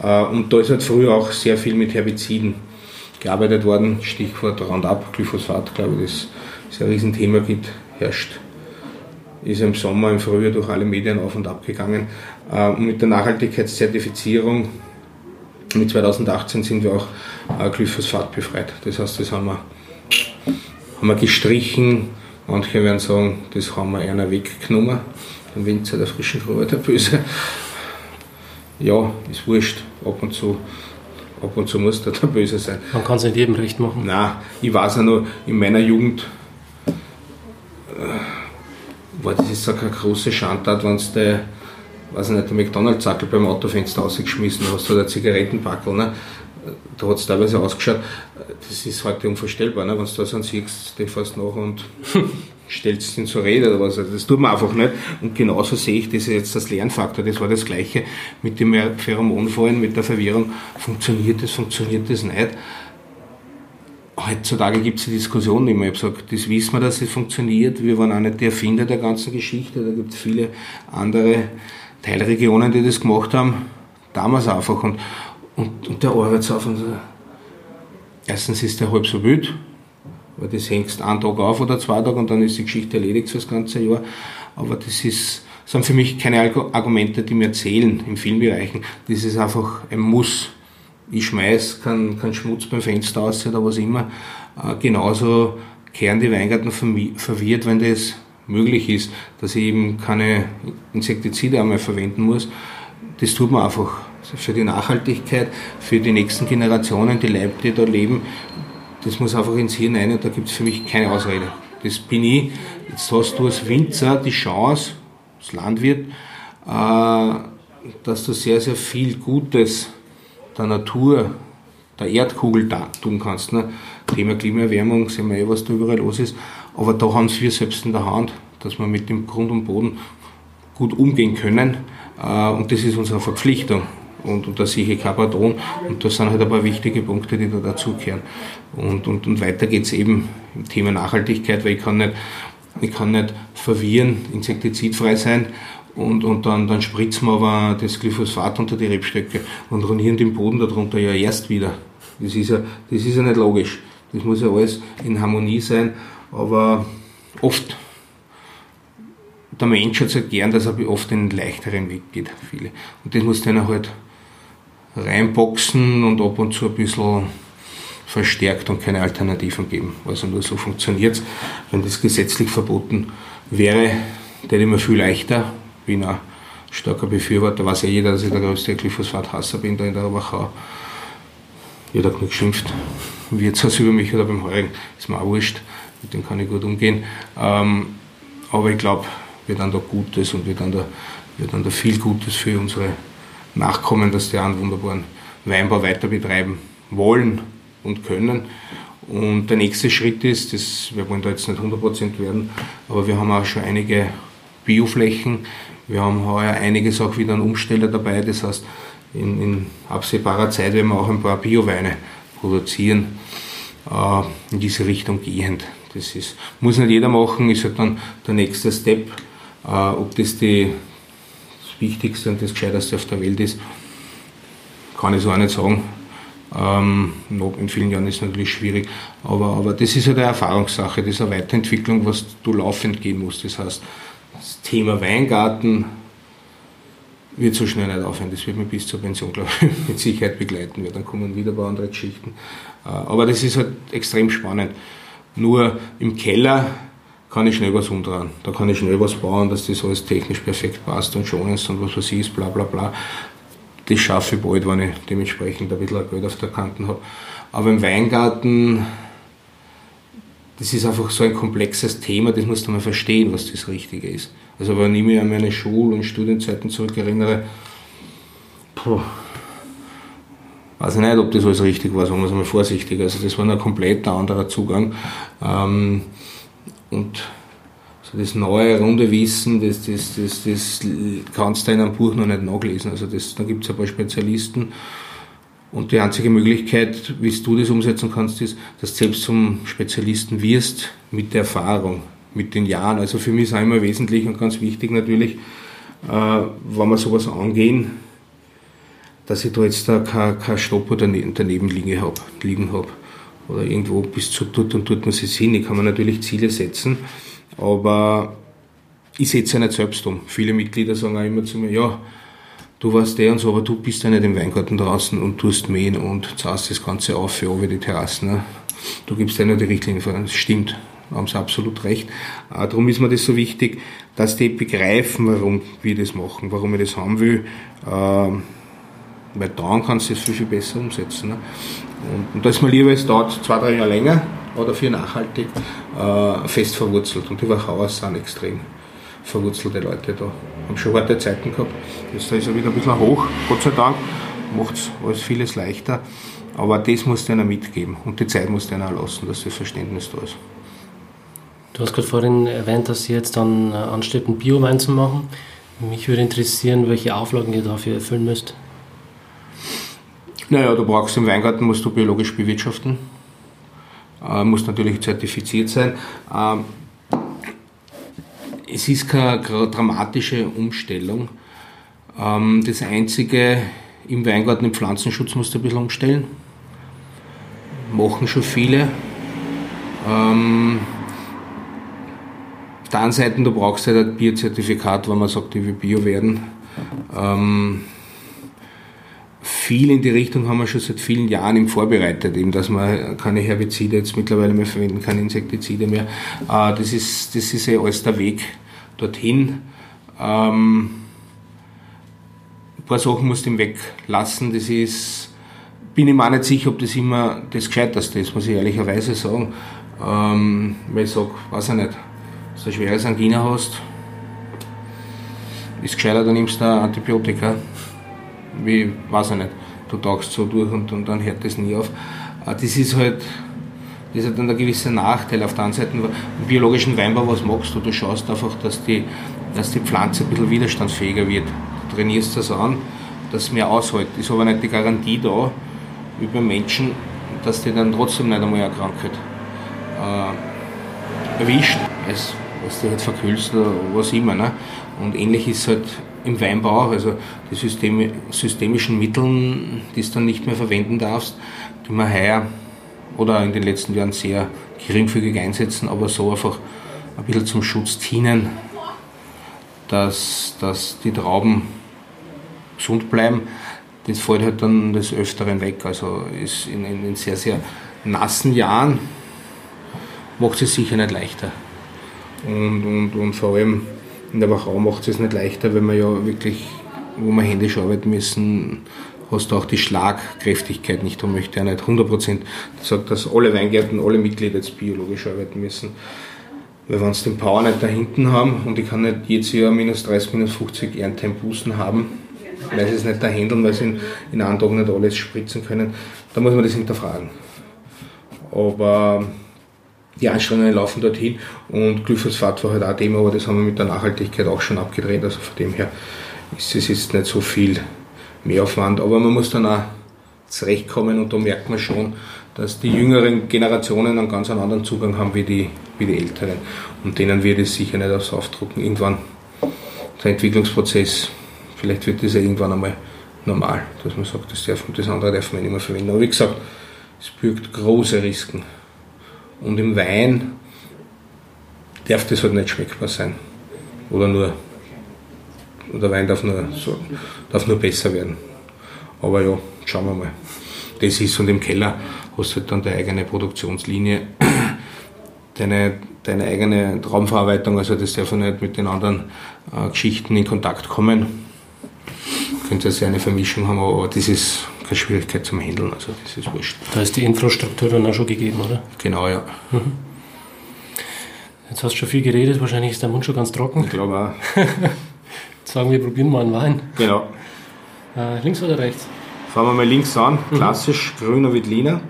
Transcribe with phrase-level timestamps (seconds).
[0.05, 2.55] Äh, und da ist halt früher auch sehr viel mit Herbiziden
[3.21, 3.99] gearbeitet worden.
[4.03, 6.11] Stichwort Roundup, Glyphosat, glaube ich,
[6.67, 8.41] das ist ein Riesenthema gibt, herrscht
[9.45, 12.07] ist im Sommer, im Frühjahr durch alle Medien auf und ab gegangen.
[12.51, 14.69] Äh, und mit der Nachhaltigkeitszertifizierung
[15.75, 17.07] mit 2018 sind wir auch
[17.59, 18.73] äh, Glyphosat befreit.
[18.85, 19.59] Das heißt, das haben wir,
[21.01, 22.11] haben wir gestrichen.
[22.47, 25.01] Manche werden sagen, das haben wir einer weggenommen.
[25.55, 26.41] Den Winzer der frischen
[26.71, 27.21] der Böse.
[28.85, 29.79] Ja, ist wurscht.
[30.05, 30.59] Ab und zu
[31.41, 32.81] ab und zu muss da der Böse sein.
[32.93, 34.03] Man kann es nicht jedem recht machen.
[34.05, 36.27] Nein, ich weiß auch noch, in meiner Jugend
[39.23, 41.41] war das ist so eine große Schandtat, wenn du
[42.13, 45.95] weiß nicht, der McDonalds-Sackel beim Autofenster rausgeschmissen hast oder Zigarettenpackel.
[45.95, 46.13] Ne?
[46.99, 48.01] Da hat es teilweise ausgeschaut,
[48.69, 49.99] das ist heute unvorstellbar, ne?
[49.99, 51.85] wenn du da so siehst, den fährst nach und
[52.69, 53.99] stellst ihn zur Rede oder was.
[53.99, 54.91] Also das tut man einfach nicht.
[55.21, 57.25] Und genauso sehe ich das jetzt als Lernfaktor.
[57.25, 58.05] Das war das Gleiche
[58.43, 60.53] mit dem Pheromonfallen, mit der Verwirrung.
[60.79, 62.51] Funktioniert das, funktioniert das nicht?
[64.17, 65.93] heutzutage gibt es die Diskussion nicht mehr.
[65.93, 67.83] Ich habe gesagt, das wissen wir, dass es funktioniert.
[67.83, 69.85] Wir waren auch nicht die Erfinder der ganzen Geschichte.
[69.85, 70.51] Da gibt es viele
[70.93, 71.49] andere
[72.03, 73.67] Teilregionen, die das gemacht haben.
[74.13, 74.83] Damals einfach.
[74.83, 74.99] Und,
[75.57, 76.79] und, und der Arbeitsaufwand,
[78.27, 79.53] erstens ist der halb so wild,
[80.37, 83.29] weil das hängst einen Tag auf oder zwei Tage und dann ist die Geschichte erledigt
[83.29, 84.03] für das ganze Jahr.
[84.57, 86.41] Aber das ist, sind für mich keine
[86.73, 88.83] Argumente, die mir zählen in vielen Bereichen.
[89.09, 90.51] Das ist einfach ein Muss
[91.11, 94.11] ich schmeiß keinen kein Schmutz beim Fenster aus oder was immer.
[94.63, 95.59] Äh, genauso
[95.93, 98.15] kehren die Weingärten verwirrt, wenn das
[98.47, 99.11] möglich ist,
[99.41, 100.47] dass ich eben keine
[100.93, 102.49] Insektizide einmal verwenden muss.
[103.21, 105.49] Das tut man einfach für die Nachhaltigkeit,
[105.81, 108.23] für die nächsten Generationen, die Leute, die da leben.
[109.05, 111.49] Das muss einfach ins Hirn rein und da gibt es für mich keine Ausrede.
[111.83, 112.51] Das bin ich.
[112.89, 114.93] Jetzt hast du als Winzer die Chance,
[115.39, 116.07] als Landwirt,
[116.67, 117.35] äh,
[118.03, 119.91] dass du sehr, sehr viel Gutes
[120.57, 121.35] der Natur,
[121.99, 122.69] der Erdkugel
[123.03, 123.53] tun kannst.
[123.53, 123.71] Ne?
[124.07, 126.35] Thema Klimaerwärmung, sehen wir eh, was da überall los ist.
[126.77, 129.65] Aber da haben es wir selbst in der Hand, dass wir mit dem Grund und
[129.65, 129.99] Boden
[130.75, 131.77] gut umgehen können.
[132.23, 133.83] Äh, und das ist unsere Verpflichtung.
[134.25, 135.55] Und, und ich kein Pardon.
[135.87, 138.23] Und das sind halt ein paar wichtige Punkte, die da dazugehören.
[138.75, 142.13] Und, und, und weiter geht es eben im Thema Nachhaltigkeit, weil ich kann nicht,
[142.81, 145.47] ich kann nicht verwirren, insektizidfrei sein
[145.97, 150.35] und, und dann, dann spritzen wir aber das Glyphosat unter die Rebstöcke und ruinieren den
[150.35, 151.75] Boden darunter ja erst wieder.
[152.19, 152.59] Das ist ja,
[152.91, 153.81] das ist ja nicht logisch.
[154.13, 155.95] Das muss ja alles in Harmonie sein,
[156.31, 156.85] aber
[157.41, 157.77] oft,
[159.61, 162.71] der Mensch hat es halt gern, dass er oft den leichteren Weg geht, viele.
[163.05, 163.91] Und das muss dann halt
[164.97, 167.25] reinboxen und ab und zu ein bisschen
[168.07, 169.97] verstärkt und keine Alternativen geben.
[170.05, 171.23] Also nur so funktioniert es.
[171.71, 173.13] Wenn das gesetzlich verboten
[173.51, 173.91] wäre,
[174.51, 175.53] der immer viel leichter.
[175.87, 176.19] Bin ein
[176.71, 180.51] starker Befürworter, weiß ja jeder, dass ich der größte Glyphosat-Hasser bin da in der Wachau.
[181.93, 182.73] Jeder hat mir geschimpft.
[183.31, 185.61] Wirtshaus über mich oder beim Heurigen, ist mir auch wurscht.
[186.03, 187.05] Mit dem kann ich gut umgehen.
[187.41, 187.87] Ähm,
[188.53, 189.07] aber ich glaube,
[189.47, 190.85] wir dann da Gutes und wir dann da,
[191.39, 192.91] wir dann da viel Gutes für unsere
[193.55, 195.05] Nachkommen, dass die einen wunderbaren
[195.45, 196.59] Weinbau weiter betreiben
[196.91, 197.41] wollen
[197.83, 198.43] und können.
[199.09, 202.51] Und der nächste Schritt ist, das, wir wollen da jetzt nicht 100% werden,
[202.89, 204.09] aber wir haben auch schon einige
[204.65, 205.41] Bioflächen.
[205.87, 208.23] Wir haben heuer einiges auch wieder an Umsteller dabei.
[208.23, 208.65] Das heißt,
[209.13, 211.97] in, in absehbarer Zeit werden wir auch ein paar Bioweine
[212.41, 213.19] produzieren,
[213.91, 215.65] äh, in diese Richtung gehend.
[215.93, 219.09] Das ist, muss nicht jeder machen, ist halt dann der nächste Step.
[219.67, 220.73] Äh, ob das die,
[221.81, 223.59] Wichtigste und das Gescheiterste auf der Welt ist,
[224.99, 225.83] kann ich so auch nicht sagen.
[226.57, 228.89] Ähm, in vielen Jahren ist es natürlich schwierig,
[229.25, 233.01] aber, aber das ist ja halt eine Erfahrungssache, das ist eine Weiterentwicklung, was du laufend
[233.01, 233.45] gehen musst.
[233.45, 233.83] Das heißt,
[234.35, 235.87] das Thema Weingarten
[237.37, 238.31] wird so schnell nicht aufhören.
[238.31, 240.87] Das wird mich bis zur Pension, glaube ich, mit Sicherheit begleiten.
[240.93, 242.35] Dann kommen wieder ein paar andere Geschichten.
[242.85, 244.73] Äh, aber das ist halt extrem spannend.
[245.37, 246.71] Nur im Keller
[247.35, 248.31] kann ich schnell was umdrehen.
[248.45, 251.83] Da kann ich schnell was bauen, dass das alles technisch perfekt passt und schonend und
[251.83, 252.95] was weiß ich ist, bla bla bla.
[253.87, 257.01] Das schaffe ich bald, wenn ich dementsprechend ein bisschen Geld auf der Kante habe.
[257.51, 258.87] Aber im Weingarten
[260.59, 264.33] das ist einfach so ein komplexes Thema, das muss man verstehen, was das Richtige ist.
[264.59, 267.43] Also wenn ich mich an meine Schul- und Studienzeiten zurückerinnere,
[268.77, 269.01] puh,
[270.79, 273.01] weiß ich nicht, ob das alles richtig war, sagen wir es mal vorsichtig.
[273.01, 274.95] Also das war ein komplett anderer Zugang.
[275.43, 276.03] Ähm,
[276.91, 277.23] und
[278.03, 280.81] so das neue, runde Wissen, das, das, das, das
[281.35, 282.91] kannst du in einem Buch noch nicht nachlesen.
[282.91, 284.73] Also das, da gibt es ein paar Spezialisten
[285.75, 290.41] und die einzige Möglichkeit, wie du das umsetzen kannst, ist, dass du selbst zum Spezialisten
[290.41, 292.99] wirst mit der Erfahrung, mit den Jahren.
[292.99, 295.33] Also für mich ist auch immer wesentlich und ganz wichtig natürlich,
[296.09, 297.91] äh, wenn wir sowas angehen,
[299.27, 302.21] dass ich da jetzt da kein, kein Stopper daneben, daneben liegen habe.
[302.43, 302.87] Liegen hab.
[303.49, 305.55] Oder irgendwo bis zu dort und dort muss es hin.
[305.55, 306.99] Ich kann mir natürlich Ziele setzen,
[307.59, 308.37] aber
[309.19, 310.21] ich setze ja nicht selbst um.
[310.27, 312.01] Viele Mitglieder sagen auch immer zu mir, ja,
[312.81, 315.69] du warst der und so, aber du bist ja nicht im Weingarten draußen und tust
[315.69, 318.33] mähen und zahlst das Ganze auf für oben die Terrassen.
[318.33, 318.45] Ne?
[319.07, 320.13] Du gibst ja nur die Richtlinien vor.
[320.13, 320.77] Das stimmt,
[321.11, 322.09] haben sie absolut recht.
[322.51, 323.81] Äh, darum ist mir das so wichtig,
[324.17, 327.45] dass die begreifen, warum wir das machen, warum ich das haben will.
[327.87, 328.31] Äh,
[329.37, 331.31] weil dann kannst du es viel, viel besser umsetzen.
[331.31, 331.39] Ne?
[332.13, 334.23] Und, und da ist mir lieber, es dauert zwei, drei Jahre länger
[334.57, 335.49] oder für nachhaltig
[335.99, 337.31] äh, fest verwurzelt.
[337.31, 338.61] Und die Wachauer sind extrem
[339.23, 340.27] verwurzelte Leute da.
[340.69, 341.71] Haben schon harte Zeiten gehabt.
[342.13, 343.97] Jetzt ist er wieder ein bisschen hoch, Gott sei Dank.
[344.57, 346.01] Macht es alles vieles leichter.
[346.57, 350.23] Aber das muss einer mitgeben und die Zeit muss einer lassen, dass das Verständnis da
[350.23, 350.37] ist.
[351.73, 355.29] Du hast gerade vorhin erwähnt, dass ihr jetzt dann äh, anstrebt, einen Biowein zu machen.
[355.81, 358.55] Mich würde interessieren, welche Auflagen ihr dafür erfüllen müsst.
[360.51, 362.99] Naja, du brauchst im Weingarten, musst du biologisch bewirtschaften.
[364.27, 365.95] Äh, muss natürlich zertifiziert sein.
[366.33, 366.57] Äh,
[368.73, 371.29] es ist keine dramatische Umstellung.
[372.19, 373.63] Ähm, das Einzige,
[374.07, 376.25] im Weingarten im Pflanzenschutz musst du ein bisschen umstellen.
[377.93, 378.89] Machen schon viele.
[380.07, 380.81] Ähm,
[382.83, 386.05] auf der einen Seite, du brauchst halt ein Bierzertifikat, wenn man sagt, die will Bio
[386.05, 386.41] werden.
[387.17, 387.85] Ähm,
[389.65, 393.17] viel in die Richtung haben wir schon seit vielen Jahren im vorbereitet, eben, dass man
[393.17, 396.03] keine Herbizide jetzt mittlerweile mehr verwenden, keine Insektizide mehr.
[396.03, 398.43] Äh, das ist, das ist ja alles der Weg
[398.99, 399.63] dorthin.
[400.21, 400.91] Ähm,
[402.77, 404.53] ein paar Sachen musst du ihm weglassen.
[404.53, 405.33] Das ist,
[405.95, 409.15] bin ich mir auch nicht sicher, ob das immer das Gescheiterste ist, muss ich ehrlicherweise
[409.15, 409.55] sagen.
[410.05, 411.95] Ähm, weil ich sage, weiß ich nicht, wenn
[412.57, 413.81] du eine schwere Angina hast,
[415.83, 417.55] ist gescheiter, dann nimmst du Antibiotika.
[418.63, 419.51] Wie, weiß ich nicht,
[419.89, 421.91] du tauchst so durch und, und dann hört das nie auf.
[422.47, 423.23] Äh, das ist halt
[424.15, 425.43] das ist dann ein gewisser Nachteil.
[425.43, 426.09] Auf der anderen Seite, im
[426.47, 427.81] biologischen Weinbau, was machst du?
[427.81, 429.03] Du schaust einfach, dass die,
[429.57, 431.49] dass die Pflanze ein bisschen widerstandsfähiger wird.
[431.91, 432.79] Du trainierst das an,
[433.33, 434.07] dass es mehr aushält.
[434.17, 435.51] Ist aber nicht die Garantie da,
[436.21, 436.93] wie beim Menschen,
[437.45, 439.11] dass die dann trotzdem nicht einmal eine Krankheit
[440.01, 442.35] äh, erwischt, als
[442.65, 444.37] was du halt verkühlst oder was immer.
[444.37, 444.53] Ne?
[445.03, 445.85] Und ähnlich ist es halt
[446.25, 447.17] im Weinbau, also
[447.51, 451.37] die Systeme, systemischen Mitteln, die du dann nicht mehr verwenden darfst,
[451.87, 452.47] die man heuer
[453.17, 454.49] oder in den letzten Jahren sehr
[454.87, 456.59] geringfügig einsetzen, aber so einfach
[457.17, 458.49] ein bisschen zum Schutz dienen,
[459.89, 461.63] dass, dass die Trauben
[462.77, 463.43] gesund bleiben.
[464.07, 465.85] Das fällt halt dann des Öfteren weg.
[465.85, 467.61] Also ist in, in, in sehr, sehr
[468.05, 468.99] nassen Jahren
[470.39, 471.53] macht es sicher nicht leichter.
[472.47, 473.87] Und, und, und vor allem
[474.35, 476.67] in der Wachau macht es nicht leichter, wenn wir ja wirklich,
[477.17, 478.81] wo wir händisch arbeiten müssen,
[479.31, 481.23] hast du auch die Schlagkräftigkeit nicht.
[481.23, 482.39] Da möchte ja nicht 100%
[482.83, 485.91] sagt, dass alle Weingärten, alle Mitglieder jetzt biologisch arbeiten müssen.
[486.89, 489.71] Weil wenn sie den Power nicht da hinten haben und ich kann nicht jedes Jahr
[489.71, 492.07] minus 30, minus 50 Erntembußen haben,
[492.75, 494.01] weil sie es nicht da handeln, weil sie in,
[494.33, 495.95] in einem Tag nicht alles spritzen können,
[496.35, 497.31] dann muss man das hinterfragen.
[498.51, 499.25] Aber
[500.21, 501.39] die Anstrengungen laufen dorthin
[501.69, 504.79] und Glyphosat war halt auch Thema, aber das haben wir mit der Nachhaltigkeit auch schon
[504.79, 505.25] abgedreht.
[505.25, 505.91] Also von dem her
[506.57, 507.81] ist es jetzt nicht so viel
[508.45, 509.83] Mehraufwand, aber man muss dann auch
[510.49, 512.13] zurechtkommen und da merkt man schon,
[512.55, 516.59] dass die jüngeren Generationen einen ganz anderen Zugang haben wie die, wie die älteren.
[517.03, 518.83] Und denen wird es sicher nicht aufs Aufdrucken.
[518.83, 519.19] Irgendwann
[520.23, 521.31] der Entwicklungsprozess,
[521.77, 522.97] vielleicht wird das ja irgendwann einmal
[523.45, 526.11] normal, dass man sagt, das, darf, das andere darf man nicht mehr verwenden.
[526.11, 526.55] Aber wie gesagt,
[527.21, 528.63] es birgt große Risiken.
[529.65, 530.53] Und im Wein
[532.07, 533.35] darf das halt nicht schmeckbar sein.
[534.11, 534.53] Oder nur,
[535.93, 536.99] der Wein darf nur, so,
[537.51, 538.37] darf nur besser werden.
[539.23, 540.31] Aber ja, schauen wir mal.
[541.01, 541.99] Das ist und im Keller
[542.37, 544.29] hast du halt dann deine eigene Produktionslinie,
[545.55, 549.31] deine, deine eigene Traumverarbeitung, also das darf nicht mit den anderen
[549.73, 551.45] äh, Geschichten in Kontakt kommen.
[552.69, 556.53] Könnte ja eine Vermischung haben, aber das ist keine Schwierigkeit zum Handeln, also das ist
[556.53, 556.77] wurscht.
[556.95, 558.83] Da ist die Infrastruktur dann auch schon gegeben, oder?
[558.99, 559.45] Genau, ja.
[559.73, 559.93] Mhm.
[561.71, 563.85] Jetzt hast du schon viel geredet, wahrscheinlich ist der Mund schon ganz trocken.
[563.85, 564.57] Ich glaube auch.
[564.57, 564.69] Jetzt
[565.73, 566.83] sagen wir, probieren mal einen Wein.
[566.97, 567.27] Genau.
[568.17, 569.07] Äh, links oder rechts?
[569.53, 570.57] Fangen wir mal links an, mhm.
[570.57, 572.01] klassisch grüner Wittliner.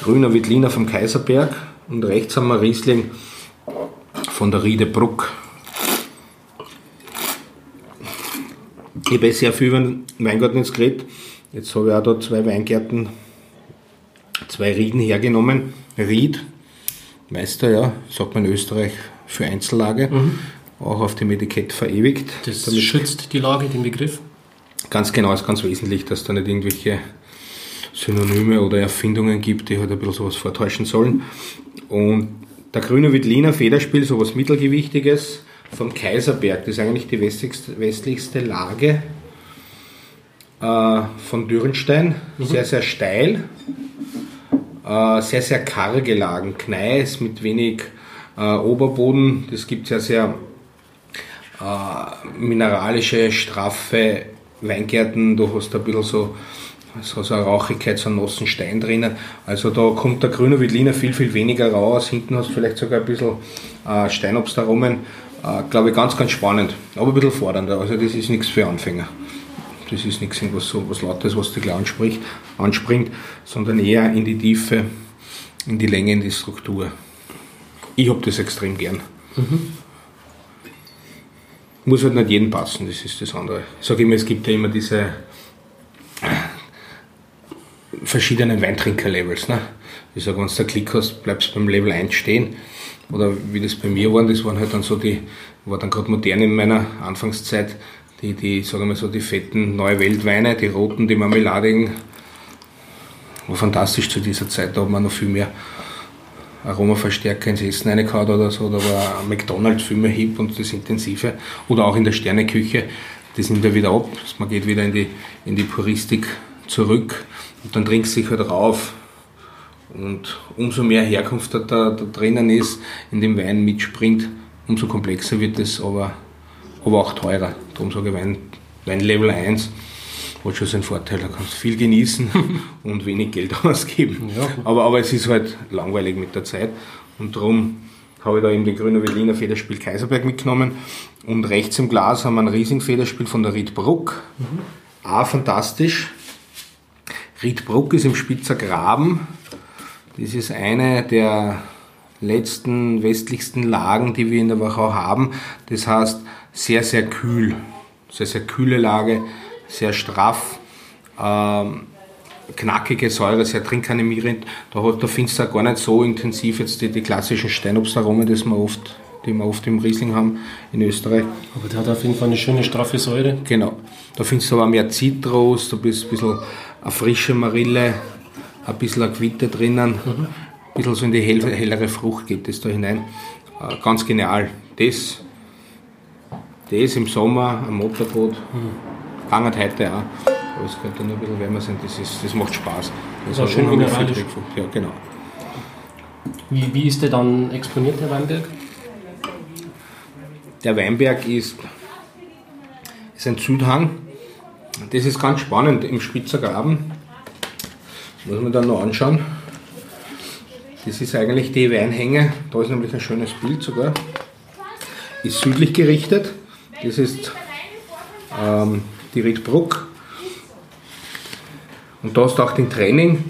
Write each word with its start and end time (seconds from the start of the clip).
Grüner 0.00 0.32
Wittliner 0.32 0.70
vom 0.70 0.86
Kaiserberg 0.86 1.54
und 1.88 2.04
rechts 2.04 2.36
haben 2.36 2.48
wir 2.48 2.60
Riesling 2.60 3.10
von 4.30 4.50
der 4.50 4.62
Riede 4.62 4.86
Ich 9.06 9.16
habe 9.16 9.32
sehr 9.32 9.52
viel 9.52 9.68
über 9.68 9.80
den 9.80 10.04
Weingarten 10.18 10.58
jetzt 10.58 10.74
geredet. 10.74 11.04
Jetzt 11.52 11.74
habe 11.74 11.88
ich 11.88 11.94
auch 11.94 12.02
da 12.02 12.20
zwei 12.20 12.44
Weingärten, 12.44 13.08
zwei 14.48 14.72
Rieden 14.72 15.00
hergenommen. 15.00 15.74
Ried, 15.98 16.44
Meister, 17.28 17.70
ja, 17.70 17.92
sagt 18.08 18.34
man 18.34 18.44
in 18.44 18.52
Österreich 18.52 18.92
für 19.26 19.44
Einzellage, 19.44 20.08
mhm. 20.08 20.38
auch 20.78 21.00
auf 21.00 21.14
dem 21.14 21.30
Etikett 21.30 21.72
verewigt. 21.72 22.30
Das 22.46 22.64
Damit 22.64 22.82
schützt 22.82 23.32
die 23.32 23.38
Lage, 23.38 23.68
den 23.68 23.82
Begriff? 23.82 24.20
Ganz 24.90 25.12
genau, 25.12 25.32
ist 25.32 25.46
ganz 25.46 25.62
wesentlich, 25.62 26.04
dass 26.04 26.24
da 26.24 26.32
nicht 26.32 26.48
irgendwelche 26.48 26.98
Synonyme 27.92 28.60
oder 28.60 28.78
Erfindungen 28.78 29.40
gibt, 29.40 29.68
die 29.68 29.78
halt 29.78 29.90
ein 29.90 29.98
bisschen 29.98 30.14
sowas 30.14 30.36
vortäuschen 30.36 30.86
sollen. 30.86 31.22
Und 31.88 32.28
der 32.72 32.80
grüne 32.80 33.12
Wittliner 33.12 33.52
Federspiel, 33.52 34.04
sowas 34.04 34.34
Mittelgewichtiges, 34.34 35.42
vom 35.72 35.94
Kaiserberg. 35.94 36.60
Das 36.60 36.76
ist 36.76 36.78
eigentlich 36.80 37.06
die 37.06 37.20
westlichste, 37.20 37.78
westlichste 37.78 38.40
Lage 38.40 39.02
äh, 40.60 41.00
von 41.18 41.48
Dürrenstein. 41.48 42.16
Mhm. 42.38 42.44
Sehr, 42.44 42.64
sehr 42.64 42.82
steil. 42.82 43.44
Äh, 44.86 45.22
sehr, 45.22 45.42
sehr 45.42 45.64
karge 45.64 46.14
Lagen. 46.14 46.54
Gneis 46.58 47.20
mit 47.20 47.42
wenig 47.42 47.82
äh, 48.36 48.42
Oberboden. 48.42 49.48
Das 49.50 49.66
gibt 49.66 49.86
sehr, 49.86 50.00
sehr 50.00 50.34
mineralische, 52.38 53.30
straffe 53.32 54.22
Weingärten. 54.62 55.36
Du 55.36 55.54
hast 55.54 55.74
ein 55.74 55.84
bisschen 55.84 56.02
so 56.02 56.34
so, 57.02 57.22
so 57.22 57.34
eine 57.34 57.44
Rauchigkeit, 57.44 57.98
so 57.98 58.08
einen 58.08 58.20
nassen 58.20 58.46
Stein 58.46 58.80
drinnen. 58.80 59.16
Also 59.46 59.70
da 59.70 59.90
kommt 59.90 60.22
der 60.22 60.30
grüne 60.30 60.60
Wittliner 60.60 60.92
viel, 60.92 61.12
viel 61.12 61.32
weniger 61.34 61.72
raus. 61.72 62.08
Hinten 62.08 62.36
hast 62.36 62.50
du 62.50 62.54
vielleicht 62.54 62.78
sogar 62.78 63.00
ein 63.00 63.06
bisschen 63.06 63.34
äh, 63.86 64.08
Steinobstaromen. 64.08 64.98
Äh, 65.42 65.62
Glaube 65.70 65.90
ich, 65.90 65.94
ganz, 65.94 66.16
ganz 66.16 66.30
spannend, 66.30 66.74
aber 66.96 67.08
ein 67.08 67.14
bisschen 67.14 67.32
fordernder. 67.32 67.80
Also 67.80 67.96
das 67.96 68.14
ist 68.14 68.28
nichts 68.28 68.48
für 68.48 68.66
Anfänger. 68.66 69.08
Das 69.90 70.04
ist 70.04 70.20
nichts 70.20 70.40
was 70.52 70.68
so 70.68 70.88
was 70.88 71.02
Lautes, 71.02 71.36
was 71.36 71.52
dich 71.52 71.62
gleich 71.62 71.74
anspricht, 71.74 72.20
anspringt, 72.58 73.10
sondern 73.44 73.78
eher 73.80 74.12
in 74.12 74.24
die 74.24 74.38
Tiefe, 74.38 74.84
in 75.66 75.78
die 75.78 75.86
Länge, 75.86 76.12
in 76.12 76.20
die 76.20 76.30
Struktur. 76.30 76.92
Ich 77.96 78.08
habe 78.08 78.20
das 78.24 78.38
extrem 78.38 78.78
gern. 78.78 79.00
Mhm. 79.36 79.72
Muss 81.86 82.04
halt 82.04 82.14
nicht 82.14 82.30
jedem 82.30 82.50
passen, 82.50 82.86
das 82.86 83.04
ist 83.04 83.20
das 83.20 83.34
andere. 83.34 83.62
Ich 83.80 83.86
sage 83.86 84.02
immer, 84.02 84.14
es 84.14 84.24
gibt 84.24 84.46
ja 84.46 84.52
immer 84.52 84.68
diese 84.68 85.12
verschiedenen 88.04 88.62
Weintrinker-Levels. 88.62 89.48
Ne? 89.48 89.58
Ich 90.14 90.24
sage, 90.24 90.38
wenn 90.38 90.46
du 90.46 90.54
da 90.54 90.64
Klick 90.64 90.94
hast, 90.94 91.22
bleibst 91.24 91.50
du 91.50 91.54
beim 91.54 91.68
Level 91.68 91.90
1 91.90 92.14
stehen 92.14 92.54
oder 93.12 93.32
wie 93.52 93.60
das 93.60 93.74
bei 93.74 93.88
mir 93.88 94.12
war, 94.12 94.24
das 94.24 94.44
waren 94.44 94.58
halt 94.58 94.72
dann 94.72 94.82
so 94.82 94.96
die, 94.96 95.20
war 95.64 95.78
dann 95.78 95.90
gerade 95.90 96.10
modern 96.10 96.40
in 96.40 96.54
meiner 96.54 96.86
Anfangszeit, 97.02 97.76
die, 98.22 98.34
die, 98.34 98.62
sagen 98.62 98.88
wir 98.88 98.96
so, 98.96 99.08
die 99.08 99.20
fetten 99.20 99.76
Neue 99.76 99.98
Weltweine, 99.98 100.54
die 100.54 100.66
roten, 100.66 101.08
die 101.08 101.16
marmeladigen, 101.16 101.90
war 103.48 103.56
fantastisch 103.56 104.08
zu 104.08 104.20
dieser 104.20 104.48
Zeit, 104.48 104.76
da 104.76 104.82
hat 104.82 104.90
man 104.90 105.02
noch 105.02 105.10
viel 105.10 105.28
mehr 105.28 105.50
Aromaverstärker 106.64 107.50
ins 107.50 107.62
Essen 107.62 107.88
reingehauen 107.88 108.28
oder 108.28 108.50
so, 108.50 108.68
da 108.68 108.76
war 108.76 109.24
McDonalds 109.26 109.82
viel 109.82 109.96
mehr 109.96 110.10
hip 110.10 110.38
und 110.38 110.58
das 110.58 110.72
Intensive. 110.72 111.34
Oder 111.68 111.86
auch 111.86 111.96
in 111.96 112.04
der 112.04 112.12
Sterneküche, 112.12 112.84
das 113.36 113.48
nimmt 113.48 113.64
ja 113.64 113.72
wieder 113.74 113.90
ab, 113.90 114.08
man 114.38 114.48
geht 114.48 114.66
wieder 114.66 114.84
in 114.84 114.92
die, 114.92 115.06
in 115.46 115.56
die 115.56 115.62
Puristik 115.62 116.26
zurück. 116.66 117.24
Und 117.64 117.74
dann 117.74 117.84
trinkst 117.84 118.14
du 118.14 118.20
dich 118.20 118.30
halt 118.30 118.48
rauf 118.50 118.92
und 119.94 120.38
umso 120.56 120.82
mehr 120.82 121.02
Herkunft 121.02 121.54
da, 121.54 121.58
da, 121.60 121.90
da 121.90 122.04
drinnen 122.04 122.50
ist, 122.50 122.80
in 123.10 123.20
dem 123.20 123.36
Wein 123.36 123.64
mitspringt, 123.64 124.28
umso 124.68 124.86
komplexer 124.86 125.40
wird 125.40 125.58
es, 125.58 125.80
aber, 125.80 126.12
aber 126.84 127.00
auch 127.00 127.12
teurer. 127.14 127.54
Darum 127.74 127.90
sage 127.90 128.10
ich 128.10 128.14
Wein, 128.14 128.38
Wein 128.84 129.00
Level 129.00 129.30
1 129.30 129.70
hat 130.44 130.56
schon 130.56 130.66
seinen 130.66 130.82
Vorteil. 130.82 131.18
Da 131.18 131.28
kannst 131.28 131.52
du 131.52 131.56
viel 131.56 131.76
genießen 131.76 132.30
und 132.82 133.06
wenig 133.06 133.32
Geld 133.32 133.54
ausgeben. 133.64 134.30
Ja. 134.36 134.48
Aber, 134.64 134.84
aber 134.84 135.00
es 135.00 135.12
ist 135.12 135.28
halt 135.28 135.56
langweilig 135.70 136.16
mit 136.16 136.34
der 136.34 136.44
Zeit 136.44 136.70
und 137.18 137.36
darum 137.36 137.76
habe 138.24 138.38
ich 138.38 138.42
da 138.42 138.50
eben 138.50 138.64
den 138.64 138.76
grünen 138.76 139.02
Berliner 139.02 139.34
Federspiel 139.34 139.78
Kaiserberg 139.78 140.26
mitgenommen. 140.26 140.72
Und 141.26 141.44
rechts 141.46 141.78
im 141.78 141.88
Glas 141.88 142.24
haben 142.24 142.34
wir 142.34 142.42
ein 142.42 142.48
Riesing-Federspiel 142.48 143.26
von 143.26 143.42
der 143.42 143.54
Riedbruck. 143.54 144.22
Mhm. 144.38 145.10
Auch 145.10 145.26
fantastisch. 145.26 146.10
Riedbruck 147.42 147.94
ist 147.94 148.04
im 148.04 148.14
Spitzer 148.14 148.54
Graben 148.54 149.20
das 150.20 150.34
ist 150.34 150.52
eine 150.52 151.02
der 151.02 151.62
letzten 152.20 153.02
westlichsten 153.02 153.62
Lagen, 153.62 154.12
die 154.12 154.30
wir 154.30 154.40
in 154.40 154.48
der 154.48 154.60
Wachau 154.60 154.92
haben. 154.92 155.30
Das 155.70 155.86
heißt, 155.86 156.20
sehr, 156.52 156.82
sehr 156.82 157.06
kühl. 157.06 157.54
Sehr, 158.10 158.26
sehr 158.26 158.42
kühle 158.42 158.76
Lage, 158.76 159.22
sehr 159.68 159.92
straff, 159.92 160.58
ähm, 161.18 161.82
knackige 162.56 163.08
Säure, 163.08 163.44
sehr 163.44 163.64
trinkanimierend. 163.64 164.44
Da, 164.74 164.80
da 164.92 165.06
findest 165.06 165.38
du 165.38 165.44
auch 165.44 165.52
gar 165.52 165.62
nicht 165.62 165.78
so 165.78 166.02
intensiv 166.02 166.58
jetzt 166.58 166.82
die, 166.82 166.90
die 166.90 167.02
klassischen 167.02 167.48
Steinobstaromen, 167.48 168.26
die 168.26 168.44
man 168.44 168.58
oft 168.58 168.96
die 169.26 169.34
wir 169.34 169.44
oft 169.44 169.66
im 169.66 169.78
Riesling 169.78 170.14
haben 170.14 170.38
in 170.72 170.80
Österreich. 170.80 171.24
Aber 171.54 171.68
der 171.68 171.80
hat 171.80 171.88
auf 171.88 172.02
jeden 172.02 172.14
Fall 172.14 172.28
eine 172.28 172.38
schöne 172.38 172.64
straffe 172.64 172.98
Säure. 172.98 173.36
Genau. 173.44 173.74
Da 174.16 174.24
findest 174.24 174.50
du 174.50 174.56
aber 174.56 174.66
mehr 174.66 174.88
Zitrus, 174.88 175.68
da 175.68 175.76
bist 175.76 176.04
ein 176.04 176.10
bisschen 176.10 176.38
eine 176.80 176.90
frische 176.90 177.34
Marille, 177.34 177.94
ein 178.66 178.74
bisschen 178.76 179.12
Quitte 179.12 179.48
drinnen, 179.48 179.90
mhm. 180.04 180.26
ein 180.26 180.28
bisschen 180.74 180.94
so 180.94 181.04
in 181.04 181.12
die 181.12 181.20
hell, 181.20 181.42
hellere 181.54 181.88
Frucht 181.88 182.26
geht 182.26 182.46
das 182.48 182.60
da 182.60 182.68
hinein. 182.68 183.04
Äh, 183.60 183.76
ganz 183.82 184.06
genial. 184.06 184.50
Das, 184.76 185.22
das 186.70 186.96
im 186.96 187.06
Sommer, 187.06 187.64
ein 187.66 187.74
Motorboot, 187.74 188.32
mhm. 188.32 189.34
heute 189.34 189.92
auch. 189.92 190.02
Aber 190.56 190.66
es 190.66 190.76
könnte 190.80 191.02
nur 191.04 191.16
ein 191.16 191.20
bisschen 191.20 191.40
wärmer 191.40 191.60
sein, 191.60 191.76
das, 191.82 191.98
ist, 191.98 192.22
das 192.22 192.34
macht 192.34 192.54
Spaß. 192.54 192.92
Das 193.26 193.38
ist 193.38 193.40
auch 193.40 193.48
schön 193.48 193.68
mineralisch. 193.68 194.18
Ja, 194.56 194.64
genau. 194.72 194.92
Wie, 196.50 196.72
wie 196.74 196.86
ist 196.86 197.00
der 197.02 197.10
dann 197.10 197.50
exponiert, 197.50 198.00
der 198.00 198.10
Weinberg? 198.10 198.48
Der 200.64 200.76
Weinberg 200.76 201.26
ist, 201.26 201.56
ist 203.16 203.26
ein 203.26 203.38
Südhang. 203.38 203.90
Das 204.90 205.04
ist 205.04 205.18
ganz 205.18 205.40
spannend 205.40 205.84
im 205.84 206.00
Spitzer 206.00 206.38
Graben. 206.38 206.92
Muss 208.26 208.40
man 208.40 208.52
dann 208.52 208.66
noch 208.66 208.82
anschauen. 208.82 209.20
Das 210.84 211.00
ist 211.00 211.14
eigentlich 211.14 211.52
die 211.52 211.70
Weinhänge. 211.70 212.32
Da 212.50 212.62
ist 212.62 212.70
nämlich 212.70 212.92
ein 212.92 213.00
schönes 213.00 213.30
Bild 213.32 213.62
sogar. 213.62 213.92
Ist 215.22 215.40
südlich 215.40 215.72
gerichtet. 215.72 216.32
Das 216.82 216.98
ist 216.98 217.32
ähm, 218.38 218.82
die 219.14 219.20
Riedbruck. 219.20 219.88
Und 222.02 222.16
da 222.16 222.26
du 222.26 222.42
auch 222.42 222.52
den 222.52 222.70
Training. 222.70 223.24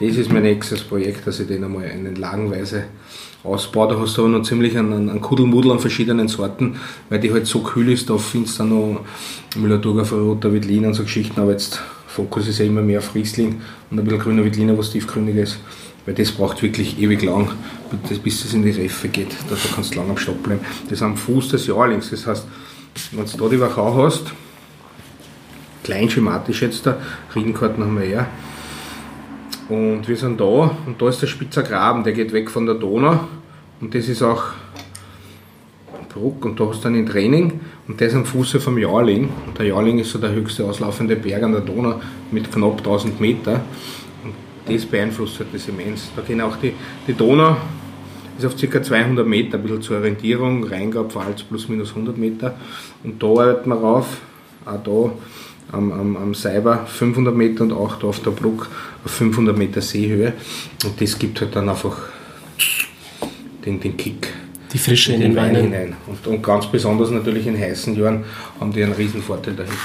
Das 0.00 0.16
ist 0.16 0.32
mein 0.32 0.42
nächstes 0.42 0.82
Projekt, 0.82 1.26
dass 1.26 1.40
ich 1.40 1.46
den 1.46 1.64
einmal 1.64 1.84
einen 1.84 2.16
lagenweise 2.16 2.84
ausbaue. 3.42 3.88
Da 3.88 4.00
hast 4.00 4.16
du 4.16 4.22
aber 4.22 4.30
noch 4.30 4.42
ziemlich 4.42 4.76
einen, 4.76 5.08
einen 5.08 5.20
Kuddelmuddel 5.20 5.72
an 5.72 5.78
verschiedenen 5.78 6.28
Sorten, 6.28 6.78
weil 7.08 7.20
die 7.20 7.32
halt 7.32 7.46
so 7.46 7.60
kühl 7.60 7.90
ist. 7.90 8.10
Da 8.10 8.18
findest 8.18 8.58
du 8.58 8.64
dann 8.64 8.68
noch 8.70 9.00
Müller-Thurgau, 9.56 10.02
Roter 10.16 10.52
Wittlin 10.52 10.84
und 10.86 10.94
so 10.94 11.04
Geschichten. 11.04 11.40
Aber 11.40 11.52
jetzt 11.52 11.80
Fokus 12.16 12.48
ist 12.48 12.58
ja 12.58 12.64
immer 12.64 12.80
mehr 12.80 13.00
auf 13.00 13.14
Riesling 13.14 13.60
und 13.90 13.98
ein 13.98 14.04
bisschen 14.04 14.20
grüner 14.20 14.42
Wittliner, 14.42 14.78
was 14.78 14.90
tiefgründig 14.90 15.36
ist. 15.36 15.58
Weil 16.06 16.14
das 16.14 16.32
braucht 16.32 16.62
wirklich 16.62 16.98
ewig 16.98 17.22
lang, 17.22 17.50
bis 18.24 18.42
das 18.42 18.54
in 18.54 18.62
die 18.62 18.70
Reffe 18.70 19.08
geht. 19.08 19.36
Da, 19.50 19.56
kannst 19.74 19.94
du 19.94 19.98
lang 19.98 20.08
am 20.08 20.16
Stopp 20.16 20.42
bleiben. 20.42 20.60
Das 20.84 20.92
ist 20.92 21.02
am 21.02 21.16
Fuß 21.16 21.50
des 21.50 21.66
Jahrlings. 21.66 22.08
Das 22.10 22.26
heißt, 22.26 22.46
wenn 23.12 23.26
du 23.26 23.36
da 23.36 23.48
die 23.50 23.60
Wachau 23.60 24.02
hast, 24.02 24.32
klein 25.84 26.08
schematisch 26.08 26.62
jetzt 26.62 26.86
da, 26.86 26.96
Riedenkarten 27.34 27.84
haben 27.84 27.98
wir 27.98 28.08
ja, 28.08 28.26
und 29.68 30.08
wir 30.08 30.16
sind 30.16 30.40
da 30.40 30.74
und 30.86 30.94
da 30.98 31.08
ist 31.08 31.20
der 31.20 31.26
Spitzer 31.26 31.64
Graben, 31.64 32.02
der 32.02 32.14
geht 32.14 32.32
weg 32.32 32.50
von 32.50 32.64
der 32.64 32.76
Donau 32.76 33.20
und 33.80 33.94
das 33.94 34.08
ist 34.08 34.22
auch 34.22 34.44
Bruck 36.14 36.44
und 36.46 36.58
da 36.58 36.68
hast 36.68 36.78
du 36.78 36.84
dann 36.84 36.94
ein 36.94 37.06
Training 37.06 37.60
und 37.88 38.00
ist 38.00 38.14
am 38.14 38.24
Fuße 38.24 38.60
vom 38.60 38.78
Jarling 38.78 39.28
und 39.46 39.58
der 39.58 39.66
Jarling 39.66 39.98
ist 39.98 40.10
so 40.10 40.18
der 40.18 40.32
höchste 40.32 40.64
auslaufende 40.64 41.16
Berg 41.16 41.42
an 41.42 41.52
der 41.52 41.60
Donau 41.60 42.00
mit 42.30 42.50
knapp 42.50 42.78
1000 42.78 43.20
Meter 43.20 43.62
und 44.24 44.34
das 44.66 44.84
beeinflusst 44.86 45.38
halt 45.38 45.48
das 45.52 45.68
immens. 45.68 46.10
Da 46.16 46.22
gehen 46.22 46.40
auch 46.40 46.56
die, 46.56 46.72
die 47.06 47.14
Donau 47.14 47.56
ist 48.38 48.44
auf 48.44 48.56
ca. 48.56 48.82
200 48.82 49.26
Meter, 49.26 49.56
ein 49.56 49.62
bisschen 49.62 49.82
zur 49.82 49.98
Orientierung, 49.98 50.64
Rheingau, 50.64 51.04
Pfalz 51.04 51.42
plus 51.42 51.68
minus 51.68 51.90
100 51.90 52.18
Meter 52.18 52.56
und 53.04 53.22
da 53.22 53.26
arbeiten 53.26 53.70
wir 53.70 53.76
rauf, 53.76 54.20
auch 54.64 54.82
da 54.82 55.12
am, 55.72 55.92
am, 55.92 56.16
am 56.16 56.34
Seiber 56.34 56.86
500 56.86 57.34
Meter 57.34 57.64
und 57.64 57.72
auch 57.72 57.96
da 57.96 58.08
auf 58.08 58.20
der 58.20 58.30
Bruck 58.30 58.68
auf 59.04 59.10
500 59.10 59.56
Meter 59.56 59.80
Seehöhe. 59.80 60.32
Und 60.84 61.00
das 61.00 61.18
gibt 61.18 61.40
halt 61.40 61.56
dann 61.56 61.68
einfach 61.68 61.96
den, 63.64 63.80
den 63.80 63.96
Kick. 63.96 64.32
Die 64.72 64.78
Frische 64.78 65.12
in, 65.12 65.22
in 65.22 65.30
den, 65.30 65.36
Wein 65.36 65.54
Weinen. 65.54 65.72
hinein. 65.72 65.96
Und, 66.06 66.26
und, 66.26 66.42
ganz 66.42 66.66
besonders 66.66 67.10
natürlich 67.10 67.46
in 67.46 67.58
heißen 67.58 67.96
Jahren 67.96 68.24
haben 68.60 68.72
die 68.72 68.82
einen 68.82 68.92
riesen 68.92 69.22
Vorteil 69.22 69.54
da 69.54 69.62
hinten. 69.62 69.78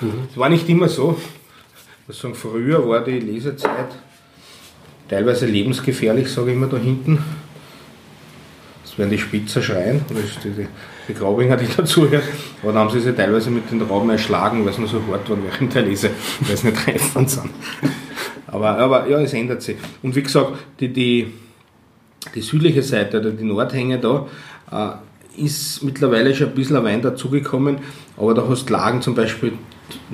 Mhm. 0.00 0.28
Es 0.30 0.36
war 0.36 0.48
nicht 0.48 0.68
immer 0.68 0.88
so. 0.88 1.18
Ich 2.08 2.16
sagen, 2.16 2.34
früher 2.34 2.86
war 2.86 3.02
die 3.02 3.18
Lesezeit 3.18 3.88
teilweise 5.08 5.46
lebensgefährlich, 5.46 6.28
sage 6.28 6.50
ich 6.50 6.56
immer 6.56 6.66
da 6.66 6.76
hinten. 6.76 7.18
Das 8.82 8.98
werden 8.98 9.10
die 9.10 9.18
Spitzer 9.18 9.62
schreien, 9.62 10.02
oder 10.10 10.20
die, 10.20 10.66
die 11.08 11.14
Graubinger, 11.14 11.56
die 11.56 11.66
dazuhören. 11.76 12.22
Aber 12.62 12.72
dann 12.72 12.82
haben 12.82 12.90
sie 12.90 13.00
sich 13.00 13.14
teilweise 13.14 13.50
mit 13.50 13.70
den 13.70 13.82
Rauben 13.82 14.10
erschlagen, 14.10 14.64
weil 14.64 14.72
nur 14.78 14.88
so 14.88 15.02
hart 15.10 15.28
war 15.28 15.38
während 15.42 15.74
der 15.74 15.82
Lese, 15.82 16.10
weil 16.40 16.56
sie 16.56 16.68
nicht 16.68 16.78
treffen 16.84 17.26
sind. 17.26 17.50
Aber, 18.46 18.78
aber 18.78 19.08
ja, 19.08 19.20
es 19.20 19.32
ändert 19.32 19.62
sich. 19.62 19.76
Und 20.02 20.14
wie 20.14 20.22
gesagt, 20.22 20.52
die, 20.78 20.88
die, 20.92 21.32
die 22.34 22.40
südliche 22.40 22.82
Seite 22.82 23.20
oder 23.20 23.30
die 23.30 23.44
Nordhänge 23.44 23.98
da 23.98 24.26
äh, 24.70 25.42
ist 25.42 25.82
mittlerweile 25.82 26.34
schon 26.34 26.48
ein 26.48 26.54
bisschen 26.54 26.76
ein 26.76 26.84
Wein 26.84 27.02
dazugekommen, 27.02 27.78
aber 28.16 28.34
da 28.34 28.44
hast 28.48 28.70
Lagen 28.70 29.02
zum 29.02 29.14
Beispiel 29.14 29.52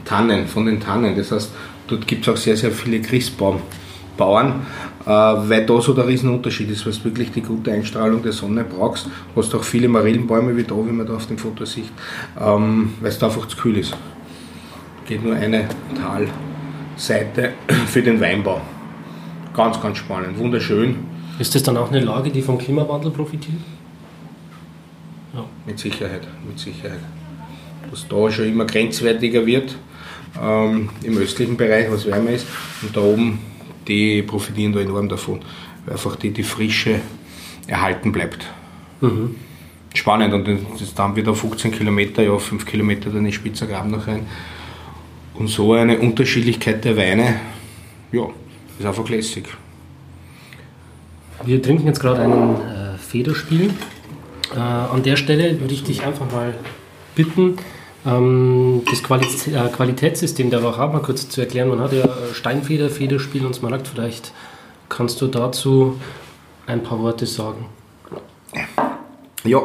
Tannen, 0.04 0.46
von 0.46 0.66
den 0.66 0.80
Tannen. 0.80 1.16
Das 1.16 1.30
heißt, 1.30 1.52
dort 1.88 2.06
gibt 2.06 2.26
es 2.26 2.32
auch 2.32 2.36
sehr, 2.36 2.56
sehr 2.56 2.70
viele 2.70 3.00
Christbaumbauern, 3.00 4.66
äh, 5.04 5.08
weil 5.08 5.66
da 5.66 5.80
so 5.80 5.92
der 5.92 6.06
Riesenunterschied 6.06 6.70
ist, 6.70 6.86
weil 6.86 6.92
du 6.92 7.04
wirklich 7.04 7.32
die 7.32 7.42
gute 7.42 7.72
Einstrahlung 7.72 8.22
der 8.22 8.32
Sonne 8.32 8.64
brauchst. 8.64 9.06
Du 9.06 9.40
hast 9.40 9.54
auch 9.54 9.64
viele 9.64 9.88
Marillenbäume 9.88 10.56
wie 10.56 10.64
da, 10.64 10.74
wie 10.74 10.92
man 10.92 11.06
da 11.06 11.14
auf 11.14 11.26
dem 11.26 11.38
Foto 11.38 11.64
sieht, 11.64 11.92
ähm, 12.40 12.94
weil 13.00 13.10
es 13.10 13.18
da 13.18 13.26
einfach 13.26 13.46
zu 13.46 13.56
kühl 13.56 13.76
ist. 13.76 13.96
Geht 15.06 15.24
nur 15.24 15.34
eine 15.34 15.68
Talseite 16.96 17.52
für 17.86 18.02
den 18.02 18.20
Weinbau. 18.20 18.60
Ganz, 19.54 19.80
ganz 19.80 19.98
spannend, 19.98 20.38
wunderschön. 20.38 21.09
Ist 21.40 21.54
das 21.54 21.62
dann 21.62 21.78
auch 21.78 21.90
eine 21.90 22.00
Lage, 22.00 22.30
die 22.30 22.42
vom 22.42 22.58
Klimawandel 22.58 23.10
profitiert? 23.10 23.56
Ja. 25.32 25.42
Mit 25.64 25.78
Sicherheit, 25.78 26.28
mit 26.46 26.58
Sicherheit. 26.58 27.00
Dass 27.90 28.06
da 28.06 28.30
schon 28.30 28.44
immer 28.44 28.66
grenzwertiger 28.66 29.46
wird 29.46 29.74
ähm, 30.38 30.90
im 31.02 31.16
östlichen 31.16 31.56
Bereich, 31.56 31.90
was 31.90 32.04
wärmer 32.04 32.32
ist, 32.32 32.46
und 32.82 32.94
da 32.94 33.00
oben 33.00 33.38
die 33.88 34.20
profitieren 34.22 34.74
da 34.74 34.80
enorm 34.80 35.08
davon, 35.08 35.40
weil 35.86 35.94
einfach 35.94 36.16
die, 36.16 36.30
die 36.30 36.42
Frische 36.42 37.00
erhalten 37.66 38.12
bleibt. 38.12 38.44
Mhm. 39.00 39.36
Spannend 39.94 40.34
und 40.34 40.46
das 40.78 40.92
dann 40.94 41.16
wieder 41.16 41.34
15 41.34 41.72
Kilometer, 41.72 42.22
ja 42.22 42.36
5 42.36 42.66
Kilometer 42.66 43.08
dann 43.08 43.24
in 43.24 43.32
Spitzer 43.32 43.66
Graben 43.66 43.90
noch 43.90 44.06
rein. 44.06 44.26
Und 45.32 45.48
so 45.48 45.72
eine 45.72 45.98
Unterschiedlichkeit 46.00 46.84
der 46.84 46.98
Weine, 46.98 47.40
ja, 48.12 48.26
ist 48.78 48.84
einfach 48.84 49.08
lässig. 49.08 49.46
Wir 51.42 51.62
trinken 51.62 51.86
jetzt 51.86 52.00
gerade 52.00 52.22
einen 52.22 52.56
äh, 52.56 52.98
Federspiel. 52.98 53.72
Äh, 54.54 54.58
an 54.58 55.02
der 55.02 55.16
Stelle 55.16 55.58
würde 55.60 55.72
ich 55.72 55.84
dich 55.84 56.04
einfach 56.04 56.30
mal 56.30 56.54
bitten, 57.14 57.56
ähm, 58.06 58.82
das 58.90 59.02
Quali 59.02 59.24
äh, 59.24 59.68
Qualitätssystem 59.68 60.50
der 60.50 60.62
Wachau 60.62 60.88
mal 60.88 61.00
kurz 61.00 61.28
zu 61.28 61.40
erklären. 61.40 61.68
Man 61.68 61.80
hat 61.80 61.92
ja 61.92 62.04
äh, 62.04 62.34
Steinfeder, 62.34 62.90
Federspiel 62.90 63.46
und 63.46 63.54
Smaragd. 63.54 63.88
Vielleicht 63.88 64.32
kannst 64.88 65.20
du 65.20 65.28
dazu 65.28 65.98
ein 66.66 66.82
paar 66.82 67.00
Worte 67.00 67.26
sagen. 67.26 67.66
Ja. 69.44 69.62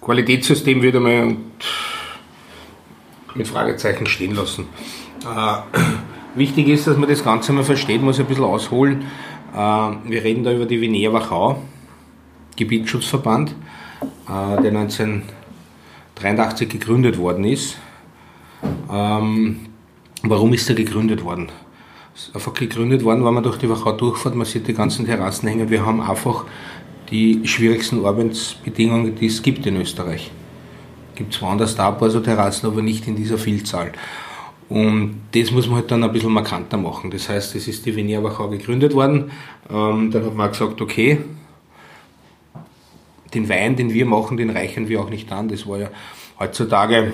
Qualitätssystem 0.00 0.82
würde 0.82 1.00
man 1.00 1.36
mit 3.34 3.46
Fragezeichen 3.48 4.06
stehen 4.06 4.34
lassen. 4.34 4.66
Äh, 5.24 5.78
wichtig 6.34 6.68
ist, 6.68 6.86
dass 6.86 6.96
man 6.96 7.08
das 7.08 7.24
Ganze 7.24 7.52
mal 7.52 7.64
versteht, 7.64 8.02
muss 8.02 8.20
ein 8.20 8.26
bisschen 8.26 8.44
ausholen. 8.44 9.02
Äh, 9.54 9.58
wir 9.58 10.24
reden 10.24 10.44
da 10.44 10.52
über 10.52 10.66
die 10.66 10.80
Vinea 10.80 11.12
Wachau, 11.12 11.62
Gebietsschutzverband 12.56 13.54
äh, 14.28 14.62
der 14.62 14.70
1983 14.70 16.68
gegründet 16.68 17.18
worden 17.18 17.44
ist. 17.44 17.76
Ähm, 18.90 19.60
warum 20.22 20.52
ist 20.52 20.68
er 20.68 20.74
gegründet 20.74 21.24
worden? 21.24 21.50
Ist 22.14 22.34
einfach 22.34 22.54
gegründet 22.54 23.04
worden, 23.04 23.24
weil 23.24 23.32
man 23.32 23.42
durch 23.42 23.58
die 23.58 23.68
Wachau 23.68 23.92
durchfährt, 23.92 24.34
man 24.34 24.46
sieht 24.46 24.68
die 24.68 24.74
ganzen 24.74 25.04
Terrassen 25.04 25.48
hängen. 25.48 25.70
Wir 25.70 25.84
haben 25.84 26.00
einfach 26.00 26.44
die 27.10 27.46
schwierigsten 27.46 28.04
Arbeitsbedingungen, 28.04 29.14
die 29.14 29.26
es 29.26 29.42
gibt 29.42 29.66
in 29.66 29.76
Österreich. 29.76 30.30
Gibt 31.14 31.34
zwar 31.34 31.52
anders 31.52 31.76
da 31.76 31.90
ein 31.90 31.98
paar 31.98 32.10
so 32.10 32.20
Terrassen, 32.20 32.66
aber 32.66 32.82
nicht 32.82 33.06
in 33.06 33.14
dieser 33.14 33.38
Vielzahl. 33.38 33.92
Und 34.68 35.20
das 35.32 35.50
muss 35.50 35.66
man 35.66 35.76
halt 35.76 35.90
dann 35.90 36.02
ein 36.02 36.12
bisschen 36.12 36.32
markanter 36.32 36.76
machen. 36.76 37.10
Das 37.10 37.28
heißt, 37.28 37.54
es 37.54 37.68
ist 37.68 37.84
die 37.84 37.94
Venia 37.94 38.22
Wachau 38.22 38.48
gegründet 38.48 38.94
worden. 38.94 39.30
Ähm, 39.70 40.10
dann 40.10 40.24
hat 40.24 40.34
man 40.34 40.50
gesagt, 40.50 40.80
okay, 40.80 41.18
den 43.34 43.48
Wein, 43.48 43.76
den 43.76 43.92
wir 43.92 44.06
machen, 44.06 44.36
den 44.36 44.50
reichen 44.50 44.88
wir 44.88 45.00
auch 45.00 45.10
nicht 45.10 45.30
an. 45.32 45.48
Das 45.48 45.66
war 45.66 45.78
ja 45.78 45.88
heutzutage 46.38 47.12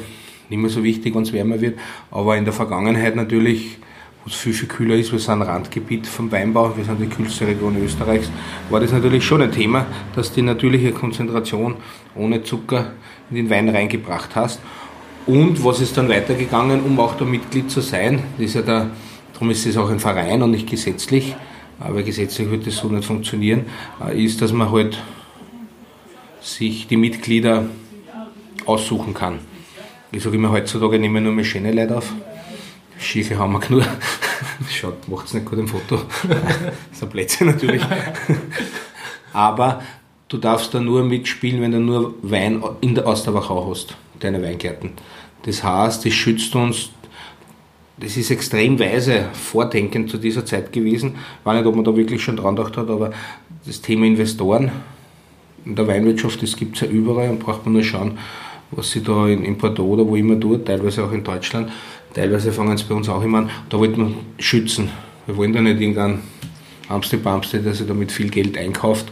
nicht 0.48 0.58
mehr 0.58 0.70
so 0.70 0.84
wichtig, 0.84 1.14
wenn 1.14 1.22
es 1.22 1.32
wärmer 1.32 1.60
wird. 1.60 1.78
Aber 2.10 2.36
in 2.36 2.44
der 2.44 2.52
Vergangenheit 2.52 3.16
natürlich, 3.16 3.78
wo 4.24 4.28
es 4.28 4.34
viel, 4.34 4.52
viel 4.52 4.68
kühler 4.68 4.96
ist, 4.96 5.12
wir 5.12 5.18
sind 5.18 5.42
Randgebiet 5.42 6.06
vom 6.06 6.30
Weinbau, 6.30 6.76
wir 6.76 6.84
sind 6.84 7.00
die 7.00 7.06
kühlste 7.06 7.46
Region 7.46 7.76
Österreichs, 7.82 8.30
war 8.68 8.80
das 8.80 8.92
natürlich 8.92 9.24
schon 9.24 9.42
ein 9.42 9.52
Thema, 9.52 9.86
dass 10.14 10.32
die 10.32 10.42
natürliche 10.42 10.92
Konzentration 10.92 11.76
ohne 12.14 12.42
Zucker 12.42 12.92
in 13.30 13.36
den 13.36 13.50
Wein 13.50 13.68
reingebracht 13.68 14.34
hast. 14.34 14.60
Und 15.30 15.64
was 15.64 15.80
ist 15.80 15.96
dann 15.96 16.08
weitergegangen, 16.08 16.82
um 16.82 16.98
auch 16.98 17.16
da 17.16 17.24
Mitglied 17.24 17.70
zu 17.70 17.80
sein? 17.80 18.20
Das 18.36 18.46
ist 18.46 18.54
ja 18.54 18.62
der, 18.62 18.90
darum 19.32 19.50
ist 19.50 19.64
es 19.64 19.76
auch 19.76 19.88
ein 19.88 20.00
Verein 20.00 20.42
und 20.42 20.50
nicht 20.50 20.68
gesetzlich, 20.68 21.36
aber 21.78 22.02
gesetzlich 22.02 22.50
wird 22.50 22.66
das 22.66 22.78
so 22.78 22.88
nicht 22.88 23.04
funktionieren, 23.04 23.66
äh, 24.04 24.24
ist, 24.24 24.42
dass 24.42 24.52
man 24.52 24.72
halt 24.72 25.00
sich 26.40 26.88
die 26.88 26.96
Mitglieder 26.96 27.66
aussuchen 28.66 29.14
kann. 29.14 29.38
Ich 30.10 30.24
sage 30.24 30.34
immer, 30.34 30.50
heutzutage 30.50 30.98
nehmen 30.98 31.14
wir 31.14 31.20
nur 31.20 31.32
mehr 31.32 31.44
schöne 31.44 31.70
Leute 31.70 31.98
auf. 31.98 32.12
Schiefe 32.98 33.38
haben 33.38 33.52
wir 33.52 33.60
genug. 33.60 33.84
Schaut, 34.68 35.06
macht 35.06 35.28
es 35.28 35.34
nicht 35.34 35.46
gut 35.46 35.60
im 35.60 35.68
Foto. 35.68 36.00
ein 37.00 37.08
Plätze 37.08 37.44
natürlich. 37.44 37.82
Aber 39.32 39.80
du 40.28 40.38
darfst 40.38 40.74
da 40.74 40.80
nur 40.80 41.04
mitspielen, 41.04 41.60
wenn 41.60 41.70
du 41.70 41.78
nur 41.78 42.14
Wein 42.22 42.64
in 42.80 42.96
der, 42.96 43.06
aus 43.06 43.22
der 43.22 43.32
Wachau 43.32 43.70
hast, 43.70 43.96
deine 44.18 44.42
Weingärten. 44.42 44.90
Das 45.42 45.64
heißt, 45.64 46.04
das 46.04 46.12
schützt 46.12 46.54
uns, 46.54 46.90
das 47.98 48.16
ist 48.16 48.30
extrem 48.30 48.78
weise 48.78 49.26
vordenkend 49.32 50.10
zu 50.10 50.18
dieser 50.18 50.44
Zeit 50.44 50.72
gewesen. 50.72 51.16
Ich 51.40 51.46
weiß 51.46 51.58
nicht, 51.58 51.66
ob 51.66 51.76
man 51.76 51.84
da 51.84 51.94
wirklich 51.94 52.22
schon 52.22 52.36
dran 52.36 52.56
gedacht 52.56 52.76
hat, 52.76 52.88
aber 52.88 53.12
das 53.66 53.80
Thema 53.80 54.06
Investoren 54.06 54.70
in 55.64 55.76
der 55.76 55.86
Weinwirtschaft, 55.86 56.42
das 56.42 56.56
gibt 56.56 56.76
es 56.76 56.82
ja 56.82 56.88
überall 56.88 57.28
und 57.28 57.40
braucht 57.40 57.64
man 57.66 57.74
nur 57.74 57.84
schauen, 57.84 58.18
was 58.70 58.90
sie 58.90 59.02
da 59.02 59.28
in, 59.28 59.44
in 59.44 59.58
Bordeaux 59.58 59.88
oder 59.88 60.06
wo 60.06 60.16
immer 60.16 60.38
tut, 60.38 60.66
teilweise 60.66 61.04
auch 61.04 61.12
in 61.12 61.24
Deutschland. 61.24 61.70
Teilweise 62.14 62.52
fangen 62.52 62.72
es 62.72 62.82
bei 62.82 62.94
uns 62.94 63.08
auch 63.08 63.22
immer 63.22 63.38
an. 63.38 63.50
Da 63.68 63.78
wollten 63.78 63.98
wir 63.98 64.14
schützen. 64.38 64.90
Wir 65.26 65.36
wollen 65.36 65.52
da 65.52 65.60
nicht 65.60 65.80
irgendeinen 65.80 66.20
Amste-Bamste, 66.88 67.60
der 67.60 67.74
sich 67.74 67.86
da 67.86 67.94
mit 67.94 68.10
viel 68.10 68.30
Geld 68.30 68.56
einkauft. 68.56 69.06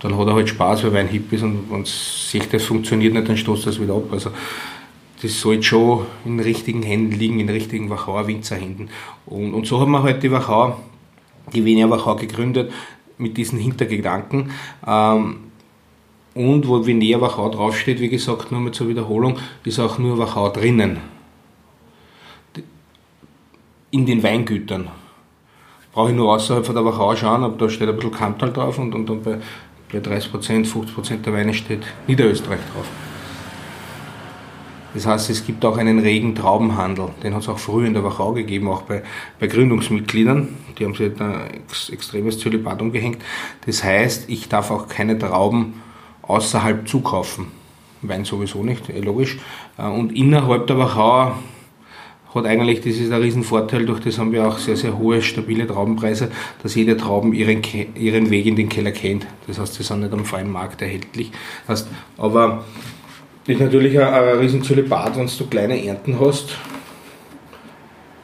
Dann 0.00 0.16
hat 0.16 0.26
er 0.28 0.34
halt 0.34 0.48
Spaß, 0.48 0.84
weil 0.84 0.92
Wein 0.92 1.08
hip 1.08 1.32
ist 1.32 1.42
und 1.42 1.70
wenn 1.70 1.84
sich 1.84 2.48
das 2.48 2.64
funktioniert 2.64 3.14
nicht, 3.14 3.28
dann 3.28 3.36
stoßt 3.36 3.66
es 3.66 3.80
wieder 3.80 3.94
ab. 3.94 4.04
Also 4.12 4.30
das 5.22 5.40
sollte 5.40 5.64
schon 5.64 6.06
in 6.24 6.40
richtigen 6.40 6.82
Händen 6.82 7.12
liegen, 7.12 7.40
in 7.40 7.48
richtigen 7.48 7.90
Wachauer 7.90 8.26
Winzerhänden. 8.26 8.88
Und, 9.26 9.54
und 9.54 9.66
so 9.66 9.80
haben 9.80 9.90
wir 9.90 10.02
halt 10.02 10.22
die 10.22 10.30
Wachau, 10.30 10.78
die 11.52 11.64
Wiener 11.64 11.90
Wachau 11.90 12.16
gegründet, 12.16 12.72
mit 13.16 13.36
diesen 13.36 13.58
Hintergedanken. 13.58 14.50
Ähm, 14.86 15.36
und 16.34 16.68
wo 16.68 16.86
Wiener 16.86 17.20
Wachau 17.20 17.48
draufsteht, 17.48 18.00
wie 18.00 18.08
gesagt, 18.08 18.52
nur 18.52 18.60
mal 18.60 18.72
zur 18.72 18.88
Wiederholung, 18.88 19.38
ist 19.64 19.80
auch 19.80 19.98
nur 19.98 20.18
Wachau 20.18 20.50
drinnen 20.50 20.98
in 23.90 24.06
den 24.06 24.22
Weingütern. 24.22 24.88
Brauche 25.92 26.10
ich 26.10 26.16
nur 26.16 26.32
außerhalb 26.32 26.64
von 26.64 26.74
der 26.74 26.84
Wachau 26.84 27.16
schauen, 27.16 27.42
aber 27.42 27.56
da 27.56 27.68
steht 27.68 27.88
ein 27.88 27.96
bisschen 27.96 28.12
Kamptal 28.12 28.52
drauf 28.52 28.78
und, 28.78 28.94
und 28.94 29.08
dann 29.08 29.22
bei, 29.22 29.38
bei 29.90 29.98
30%, 29.98 30.66
50% 30.66 31.22
der 31.22 31.32
Weine 31.32 31.54
steht 31.54 31.82
Niederösterreich 32.06 32.60
drauf. 32.72 32.86
Das 34.94 35.06
heißt, 35.06 35.30
es 35.30 35.44
gibt 35.44 35.64
auch 35.64 35.76
einen 35.76 35.98
regen 35.98 36.34
Traubenhandel. 36.34 37.10
Den 37.22 37.34
hat 37.34 37.42
es 37.42 37.48
auch 37.48 37.58
früher 37.58 37.86
in 37.86 37.94
der 37.94 38.04
Wachau 38.04 38.32
gegeben, 38.32 38.68
auch 38.68 38.82
bei, 38.82 39.02
bei 39.38 39.46
Gründungsmitgliedern. 39.46 40.48
Die 40.78 40.84
haben 40.84 40.94
sich 40.94 41.12
da 41.16 41.46
ex, 41.46 41.90
extremes 41.90 42.38
Zölibat 42.38 42.80
umgehängt. 42.80 43.18
Das 43.66 43.84
heißt, 43.84 44.30
ich 44.30 44.48
darf 44.48 44.70
auch 44.70 44.88
keine 44.88 45.18
Trauben 45.18 45.74
außerhalb 46.22 46.88
zukaufen. 46.88 47.48
Wein 48.02 48.24
sowieso 48.24 48.62
nicht, 48.62 48.88
eh 48.88 49.00
logisch. 49.00 49.38
Äh, 49.76 49.82
und 49.88 50.12
innerhalb 50.12 50.66
der 50.66 50.78
Wachau 50.78 51.32
hat 52.34 52.46
eigentlich, 52.46 52.80
das 52.80 52.96
ist 52.96 53.10
ein 53.10 53.20
Riesenvorteil, 53.20 53.86
durch 53.86 54.00
das 54.00 54.18
haben 54.18 54.32
wir 54.32 54.46
auch 54.46 54.58
sehr, 54.58 54.76
sehr 54.76 54.98
hohe, 54.98 55.22
stabile 55.22 55.66
Traubenpreise, 55.66 56.30
dass 56.62 56.74
jede 56.74 56.96
Trauben 56.96 57.32
ihren, 57.32 57.62
ihren 57.94 58.30
Weg 58.30 58.46
in 58.46 58.56
den 58.56 58.68
Keller 58.68 58.92
kennt. 58.92 59.26
Das 59.46 59.58
heißt, 59.58 59.74
sie 59.74 59.82
sind 59.82 60.00
nicht 60.00 60.12
am 60.12 60.24
freien 60.24 60.50
Markt 60.50 60.82
erhältlich. 60.82 61.32
Das 61.66 61.80
heißt, 61.80 61.88
aber 62.18 62.64
ist 63.48 63.60
natürlich 63.60 63.98
ein, 63.98 64.06
ein 64.06 64.38
Riesenzölibat, 64.38 65.16
wenn 65.16 65.26
du 65.26 65.46
kleine 65.46 65.84
Ernten 65.84 66.18
hast, 66.20 66.54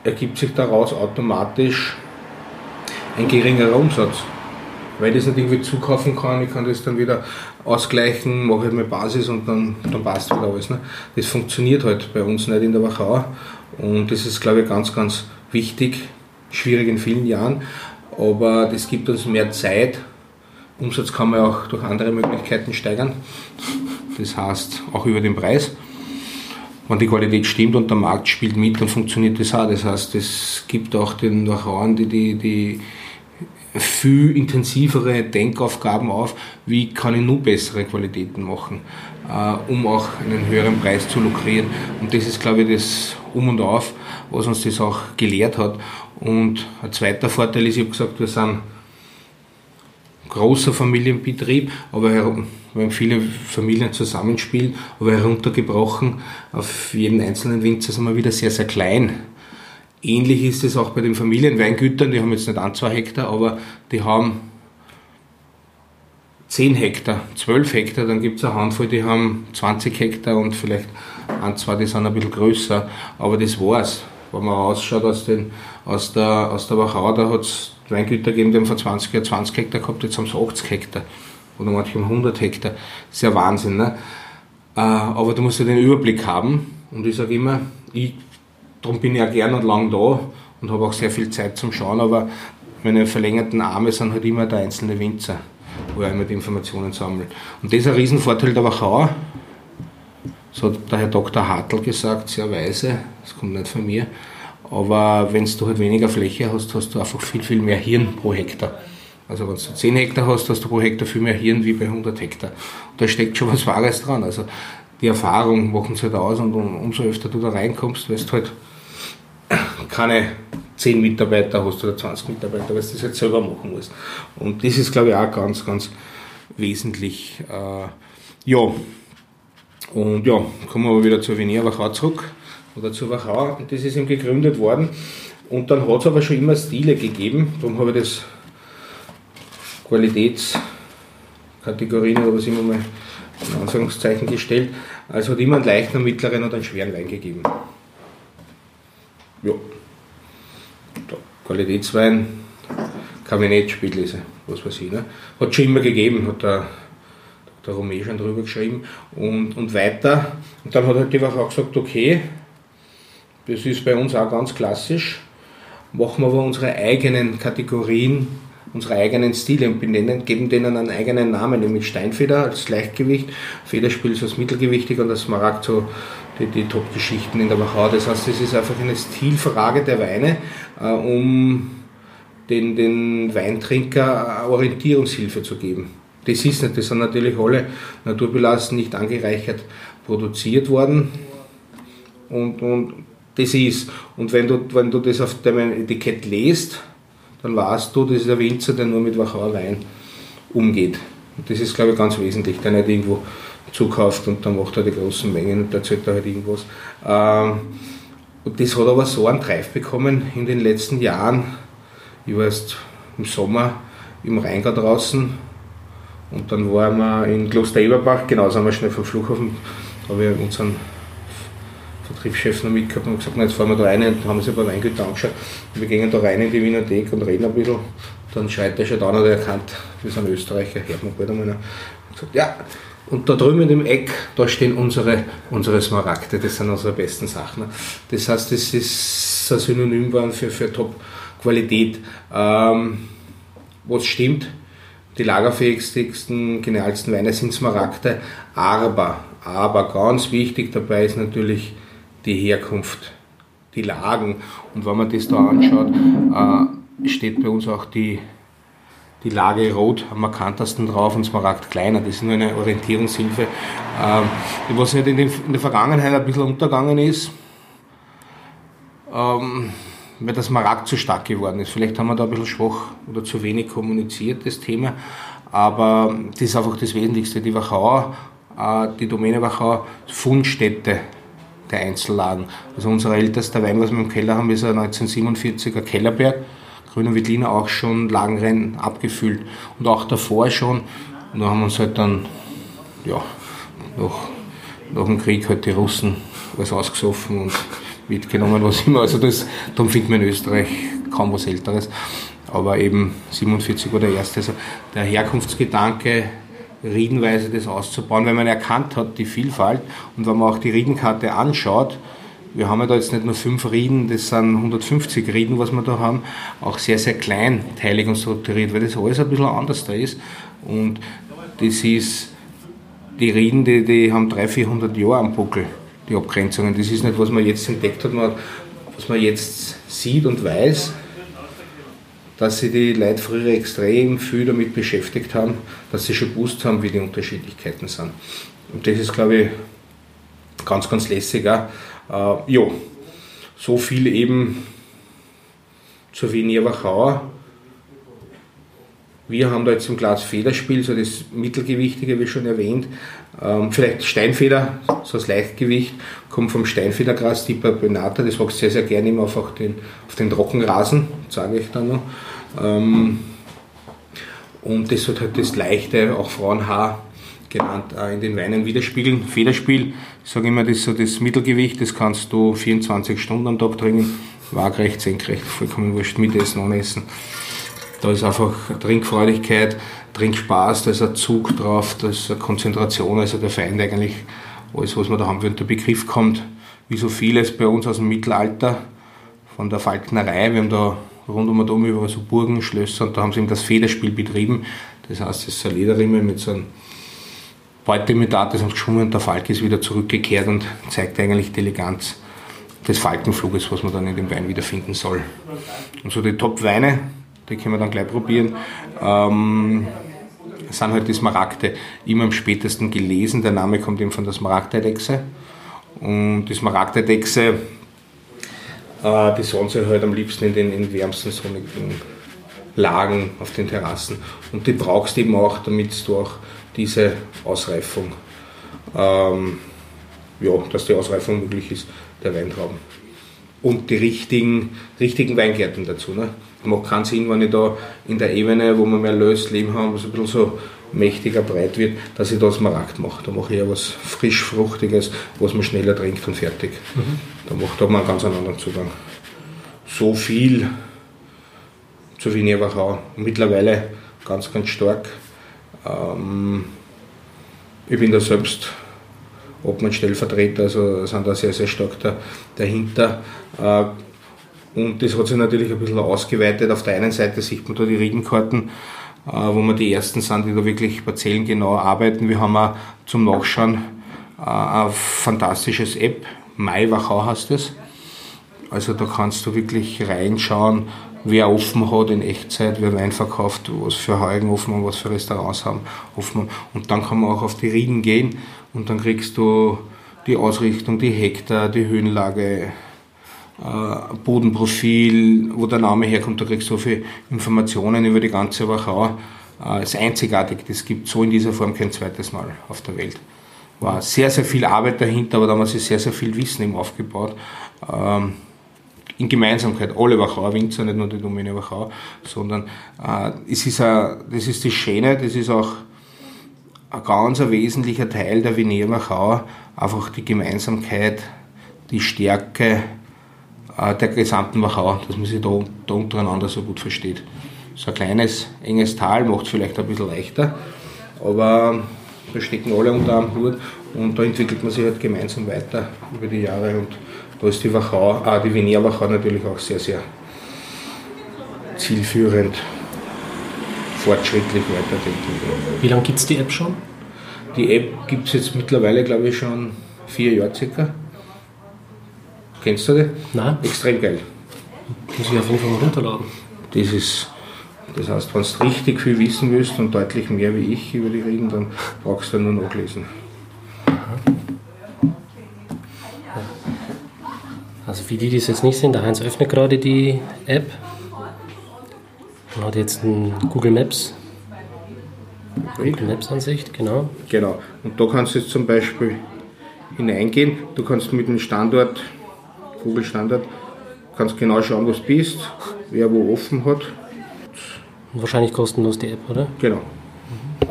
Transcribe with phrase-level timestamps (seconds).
[0.05, 1.97] ergibt sich daraus automatisch
[3.17, 4.19] ein geringerer Umsatz.
[4.99, 7.25] Weil ich das nicht irgendwie zukaufen kann, ich kann das dann wieder
[7.65, 10.71] ausgleichen, mache halt meine Basis und dann, dann passt wieder alles.
[10.71, 10.79] Ne?
[11.17, 13.25] Das funktioniert halt bei uns nicht in der Wachau
[13.79, 16.09] und das ist, glaube ich, ganz, ganz wichtig,
[16.51, 17.63] schwierig in vielen Jahren,
[18.17, 19.99] aber das gibt uns mehr Zeit.
[20.79, 23.13] Umsatz kann man auch durch andere Möglichkeiten steigern.
[24.19, 25.73] Das heißt, auch über den Preis.
[26.89, 29.69] Wenn die Qualität stimmt und der Markt spielt mit, dann funktioniert das auch.
[29.69, 32.81] Das heißt, es gibt auch den Wachauern, die, die, die
[33.75, 36.35] viel intensivere Denkaufgaben auf,
[36.67, 38.83] wie kann ich nur bessere Qualitäten machen,
[39.29, 41.67] äh, um auch einen höheren Preis zu lukrieren.
[42.01, 43.93] Und das ist, glaube ich, das Um und Auf,
[44.31, 45.79] was uns das auch gelehrt hat.
[46.21, 48.61] Und ein zweiter Vorteil ist, ich habe gesagt, wir sind
[50.35, 56.17] großer Familienbetrieb, aber haben viele Familien zusammenspielen, aber heruntergebrochen
[56.53, 59.21] auf jeden einzelnen Winzer sind wir wieder sehr, sehr klein.
[60.03, 63.59] Ähnlich ist es auch bei den Familienweingütern, die haben jetzt nicht ein, zwei Hektar, aber
[63.93, 64.41] die haben
[66.49, 70.89] 10 Hektar, 12 Hektar, dann gibt es eine Handvoll, die haben 20 Hektar und vielleicht
[71.43, 74.03] ein, zwei, die sind ein bisschen größer, aber das war's.
[74.33, 75.53] Wenn man rausschaut aus, den,
[75.85, 79.25] aus, der, aus der Wachau, da hat es Weingüter gegeben, die haben vor 20 Jahren
[79.25, 81.03] 20 Hektar gehabt, jetzt haben sie 80 Hektar
[81.59, 82.73] oder manche haben 100 Hektar.
[82.73, 83.77] Das ist ja Wahnsinn.
[83.77, 83.97] Ne?
[84.77, 87.61] Äh, aber du musst ja den Überblick haben und ich sage immer,
[87.93, 88.15] ich
[88.85, 90.21] Darum bin ich auch gern und lang da
[90.61, 92.29] und habe auch sehr viel Zeit zum Schauen, aber
[92.83, 95.39] meine verlängerten Arme sind halt immer der einzelne Winzer,
[95.95, 97.29] wo er immer die Informationen sammelt.
[97.63, 99.09] Und das ist ein Riesenvorteil der Wachau.
[100.53, 101.49] So hat der Herr Dr.
[101.49, 104.07] Hartl gesagt, sehr weise, das kommt nicht von mir.
[104.71, 108.33] Aber wenn du halt weniger Fläche hast, hast du einfach viel, viel mehr Hirn pro
[108.33, 108.79] Hektar.
[109.29, 111.87] Also wenn du 10 Hektar hast, hast du pro Hektar viel mehr Hirn wie bei
[111.87, 112.51] 100 Hektar.
[112.91, 114.23] Und da steckt schon was Wahres dran.
[114.23, 114.45] Also
[115.01, 118.53] die Erfahrung machen es halt aus und umso öfter du da reinkommst, weißt du halt,
[119.89, 120.33] keine
[120.77, 123.93] 10 Mitarbeiter hast oder 20 Mitarbeiter, weil du das jetzt selber machen musst.
[124.37, 125.91] Und das ist, glaube ich, auch ganz, ganz
[126.57, 127.41] wesentlich.
[127.49, 127.89] Äh,
[128.45, 128.75] ja,
[129.93, 132.25] und ja, kommen wir aber wieder zur Veneer Wachau zurück,
[132.77, 134.89] oder zur Wachau, das ist eben gegründet worden.
[135.51, 138.25] Und dann hat es aber schon immer Stile gegeben, darum habe ich das
[139.87, 142.79] Qualitätskategorien oder was immer mal
[143.41, 144.71] in Anführungszeichen gestellt.
[145.09, 147.43] Also hat immer einen leichten, einen mittleren und einen schweren Wein gegeben.
[149.43, 149.53] Ja.
[151.47, 152.27] Qualitätswein,
[153.25, 153.77] Kabinett,
[154.47, 154.91] was weiß ich.
[154.91, 155.05] Ne?
[155.39, 156.67] Hat schon immer gegeben, hat der,
[157.67, 158.85] der Romé schon drüber geschrieben.
[159.15, 160.39] Und, und weiter.
[160.65, 162.23] Und dann hat halt die auch gesagt, okay,
[163.47, 165.21] das ist bei uns auch ganz klassisch,
[165.93, 168.27] machen wir aber unsere eigenen Kategorien,
[168.73, 173.29] unsere eigenen Stile und benennen, geben denen einen eigenen Namen, nämlich Steinfeder als Leichtgewicht,
[173.65, 175.87] Federspiel ist als Mittelgewichtig und das Smaragd so
[176.39, 177.89] die, die Top-Geschichten in der Wachau.
[177.89, 180.39] Das heißt, es ist einfach eine Stilfrage der Weine,
[180.81, 181.71] äh, um
[182.51, 185.91] den, den Weintrinker Orientierungshilfe zu geben.
[186.25, 187.67] Das ist nicht, das sind natürlich alle
[188.05, 189.63] naturbelassen, nicht angereichert
[190.07, 191.11] produziert worden.
[192.29, 192.95] Und, und
[193.35, 193.91] das ist.
[194.17, 196.81] Und wenn du, wenn du das auf deinem Etikett lest,
[197.43, 199.79] dann weißt du, das ist ein Winzer, der nur mit Wachauer Wein
[200.53, 200.99] umgeht.
[201.37, 203.23] Und das ist, glaube ich, ganz wesentlich, der nicht irgendwo
[203.73, 206.65] zukauft und dann macht er die großen Mengen und erzählt er halt irgendwas.
[207.05, 207.61] Ähm,
[208.45, 211.45] und das hat aber so einen Treif bekommen in den letzten Jahren.
[212.25, 212.77] Ich war erst
[213.19, 213.83] im Sommer
[214.23, 215.35] im Rheingau draußen
[216.31, 219.57] und dann waren wir in Kloster Eberbach, genau, sind wir schnell vom Flughafen,
[220.07, 220.77] da habe ich unseren
[222.07, 224.55] Vertriebschef noch mitgehabt und gesagt, na, jetzt fahren wir da rein und haben uns ein
[224.55, 225.33] paar Weingüter angeschaut.
[225.75, 227.79] Und wir gehen da rein in die Wienerthek und reden ein bisschen.
[228.35, 231.49] Dann schreit der schon da, hat er erkannt, wir sind Österreicher, hört man bald einmal.
[231.49, 231.57] Und
[232.13, 232.57] gesagt, ja,
[233.07, 237.27] und da drüben in dem Eck, da stehen unsere, unsere Smaragde, das sind unsere besten
[237.27, 237.65] Sachen.
[238.11, 242.01] Das heißt, das ist ein Synonym für, für Top-Qualität.
[242.33, 243.09] Ähm,
[243.85, 244.49] was stimmt,
[245.19, 248.21] die lagerfähigsten, genialsten Weine sind Smaragde,
[248.55, 251.75] aber, aber ganz wichtig dabei ist natürlich
[252.25, 253.13] die Herkunft,
[253.75, 254.37] die Lagen.
[254.75, 258.19] Und wenn man das da anschaut, äh, steht bei uns auch die,
[259.23, 262.01] die Lage rot am markantesten drauf und Smaragd kleiner.
[262.01, 263.47] Das ist nur eine Orientierungshilfe.
[264.03, 264.25] Ähm,
[264.71, 267.31] was halt in, den, in, der Vergangenheit ein bisschen untergegangen ist,
[269.13, 269.71] ähm,
[270.21, 271.71] weil das Smaragd zu stark geworden ist.
[271.71, 274.95] Vielleicht haben wir da ein bisschen schwach oder zu wenig kommuniziert, das Thema.
[275.53, 277.41] Aber das ist einfach das Wesentlichste.
[277.41, 278.15] Die Wachau,
[278.59, 281.01] äh, die Domäne Wachau, Fundstätte
[281.71, 282.47] der Einzellagen.
[282.77, 286.37] Also unser ältester Wein, was wir im Keller haben, ist ein 1947er Kellerberg.
[286.93, 289.41] Grüner Wittliner auch schon Lagenrennen abgefüllt
[289.79, 290.83] und auch davor schon.
[291.33, 292.27] Und da haben wir uns halt dann,
[293.05, 293.21] ja,
[293.97, 294.29] nach,
[294.95, 296.17] nach dem Krieg halt die Russen
[296.57, 297.53] alles ausgesoffen und
[298.09, 299.01] mitgenommen, was immer.
[299.01, 300.69] Also das, darum findet man in Österreich
[301.11, 301.89] kaum was Älteres.
[302.53, 304.41] Aber eben 47 war der erste.
[304.41, 304.53] Also
[304.95, 306.25] der Herkunftsgedanke,
[306.85, 309.81] riedenweise das auszubauen, weil man erkannt hat, die Vielfalt.
[310.17, 311.99] Und wenn man auch die Riedenkarte anschaut,
[312.53, 315.83] wir haben ja da jetzt nicht nur fünf Rieden, das sind 150 Rieden, was wir
[315.83, 316.23] da haben,
[316.61, 320.21] auch sehr, sehr kleinteilig und strukturiert, weil das alles ein bisschen anders da ist.
[320.65, 321.01] Und
[321.59, 322.29] das ist,
[323.19, 325.67] die Rieden, die, die haben 300, 400 Jahre am Buckel,
[326.09, 326.77] die Abgrenzungen.
[326.77, 330.93] Das ist nicht, was man jetzt entdeckt hat, was man jetzt sieht und weiß,
[332.39, 335.55] dass sich die Leute früher extrem viel damit beschäftigt haben,
[335.93, 338.11] dass sie schon gewusst haben, wie die Unterschiedlichkeiten sind.
[338.73, 339.51] Und das ist, glaube ich,
[340.65, 341.69] ganz, ganz lässig auch.
[342.09, 342.63] Äh, ja,
[343.57, 344.67] so viel eben
[346.13, 347.31] zur Wiener Wachauer.
[349.27, 352.87] Wir haben da jetzt im Glas Federspiel, so das Mittelgewichtige, wie schon erwähnt.
[353.41, 355.95] Ähm, vielleicht Steinfeder, so das Leichtgewicht,
[356.29, 358.23] kommt vom Steinfedergras Tipa Benata.
[358.23, 362.03] Das wächst sehr, sehr gerne immer auf, den, auf den Trockenrasen, sage ich dann noch.
[362.63, 363.21] Ähm,
[364.61, 367.03] und das hat halt das leichte, auch Frauenhaar
[367.49, 369.25] genannt, in den Weinen widerspiegeln.
[369.25, 369.95] Federspiel,
[370.25, 373.79] ich sage immer, das ist so das Mittelgewicht, das kannst du 24 Stunden am Tag
[373.79, 374.19] trinken,
[374.51, 377.03] waagrecht, senkrecht, vollkommen wurscht, mit Essen, ohne Essen.
[378.05, 379.79] Da ist einfach Trinkfreudigkeit,
[380.13, 384.13] Trinkspaß, da ist ein Zug drauf, da ist eine Konzentration, also der Feind eigentlich,
[384.77, 386.43] alles was wir da haben, wenn der Begriff kommt,
[386.91, 388.83] wie so vieles bei uns aus dem Mittelalter,
[389.57, 393.17] von der Falknerei, wir haben da rund um und um über so Burgen, Schlösser und
[393.17, 394.67] da haben sie eben das Federspiel betrieben.
[395.09, 396.67] Das heißt, es ist eine Lederrimme mit so einem
[397.87, 402.17] Beutemitat, das uns geschwungen und der Falk ist wieder zurückgekehrt und zeigt eigentlich die Eleganz
[402.87, 405.23] des Falkenfluges, was man dann in dem Wein wiederfinden soll.
[406.03, 406.99] Und so die Top-Weine,
[407.49, 408.57] die können wir dann gleich probieren,
[409.01, 409.87] ähm,
[410.71, 411.75] sind halt die Smaragde
[412.07, 413.43] immer am spätesten gelesen.
[413.43, 415.21] Der Name kommt eben von der Smaragdeidechse.
[416.01, 417.55] Und die Smaragdeidechse,
[419.03, 422.01] äh, die sollen sie halt am liebsten in den, in wärmsten sonnigen
[422.77, 424.19] Lagen auf den Terrassen.
[424.53, 426.33] Und die brauchst du eben auch, damit du auch
[426.77, 427.13] diese
[427.45, 428.13] Ausreifung,
[428.97, 429.59] ähm,
[430.41, 431.87] ja, dass die Ausreifung möglich ist
[432.23, 432.77] der Weintrauben.
[433.63, 436.13] Und die richtigen, richtigen Weingärten dazu.
[436.13, 436.31] Ne?
[436.67, 439.95] Macht keinen Sinn, wenn ich da in der Ebene, wo wir mehr Lös Leben haben,
[439.95, 440.59] was ein bisschen so
[440.93, 443.23] mächtiger, breit wird, dass ich da Smaragd mache.
[443.25, 445.11] Da mache ich ja was frisch, fruchtiges,
[445.41, 446.73] was man schneller trinkt und fertig.
[446.95, 447.19] Mhm.
[447.49, 448.91] Da macht da man einen ganz anderen Zugang.
[449.87, 450.69] So viel
[452.19, 452.99] zu Wiener Wachau.
[453.17, 453.91] Mittlerweile
[454.25, 455.09] ganz, ganz stark
[455.85, 456.65] ähm,
[457.89, 458.71] ich bin da selbst
[459.63, 462.17] Obmann-Stellvertreter, also sind da sehr, sehr stark da,
[462.57, 463.23] dahinter.
[463.59, 463.85] Äh,
[464.75, 466.71] und das hat sich natürlich ein bisschen ausgeweitet.
[466.71, 468.71] Auf der einen Seite sieht man da die Riedenkarten,
[469.27, 472.29] äh, wo wir die ersten sind, die da wirklich parzellengenau arbeiten.
[472.29, 473.79] Wir haben auch zum Nachschauen
[474.39, 477.73] äh, ein fantastisches App, Mai Wachau heißt es.
[478.71, 480.89] Also da kannst du wirklich reinschauen,
[481.25, 485.11] wer offen hat in Echtzeit, wer Wein verkauft, was für Heugen offen haben, was für
[485.11, 485.81] Restaurants haben
[486.17, 486.49] offen.
[486.73, 488.39] Und dann kann man auch auf die Rieden gehen
[488.73, 489.79] und dann kriegst du
[490.27, 492.73] die Ausrichtung, die Hektar, die Höhenlage,
[494.25, 499.17] Bodenprofil, wo der Name herkommt, da kriegst du so viele Informationen über die ganze Wachau.
[499.65, 503.19] Äh, ist einzigartig, das gibt so in dieser Form kein zweites Mal auf der Welt.
[503.79, 507.37] War sehr, sehr viel Arbeit dahinter, aber damals ist sehr, sehr viel Wissen eben aufgebaut.
[507.93, 508.35] Ähm,
[509.19, 511.93] in Gemeinsamkeit, alle Wachauer Winzer, nicht nur die Domäne Wachau,
[512.25, 512.65] sondern
[513.01, 515.75] äh, es ist a, das ist die Schöne, das ist auch
[516.91, 519.43] ein ganz ein wesentlicher Teil der Vinier Wachau,
[519.77, 521.23] einfach die Gemeinsamkeit,
[521.93, 522.83] die Stärke äh,
[523.77, 527.23] der gesamten Wachau, dass man sich da, da untereinander so gut versteht.
[527.75, 530.55] So ein kleines, enges Tal macht es vielleicht ein bisschen leichter,
[531.21, 531.83] aber
[532.33, 533.59] da stecken alle unter einem Hut
[533.95, 536.89] und da entwickelt man sich halt gemeinsam weiter über die Jahre und
[537.41, 540.01] da ist die Wachau, ah, die Wiener Wachau natürlich auch sehr, sehr
[541.77, 542.55] zielführend,
[543.99, 545.83] fortschrittlich weiterentwickelt.
[545.83, 546.75] Wie lange gibt es die App schon?
[547.57, 549.73] Die App gibt es jetzt mittlerweile, glaube ich, schon
[550.07, 550.95] vier Jahre circa.
[552.65, 553.11] Kennst du die?
[553.35, 553.59] Nein.
[553.63, 554.21] Extrem geil.
[555.19, 556.25] Muss ich auf jeden Fall mal runterladen.
[556.73, 557.31] Das ist,
[557.95, 561.21] das heißt, wenn du richtig viel wissen willst und deutlich mehr wie ich über die
[561.21, 561.67] Reden, dann
[562.03, 563.05] brauchst du nur nachlesen.
[567.87, 570.71] Also für die, die es jetzt nicht sehen, der Heinz öffnet gerade die App
[572.57, 574.15] und hat jetzt ein Google Maps,
[575.77, 577.11] Google Maps Ansicht, genau.
[577.29, 577.63] Genau.
[577.83, 579.17] Und da kannst du jetzt zum Beispiel
[579.99, 580.57] hineingehen.
[580.75, 582.01] Du kannst mit dem Standort,
[582.85, 583.45] Google Standort,
[584.17, 585.39] kannst genau schauen, wo du bist,
[585.91, 586.83] wer wo offen hat.
[588.13, 589.49] Und wahrscheinlich kostenlos die App, oder?
[589.59, 589.81] Genau.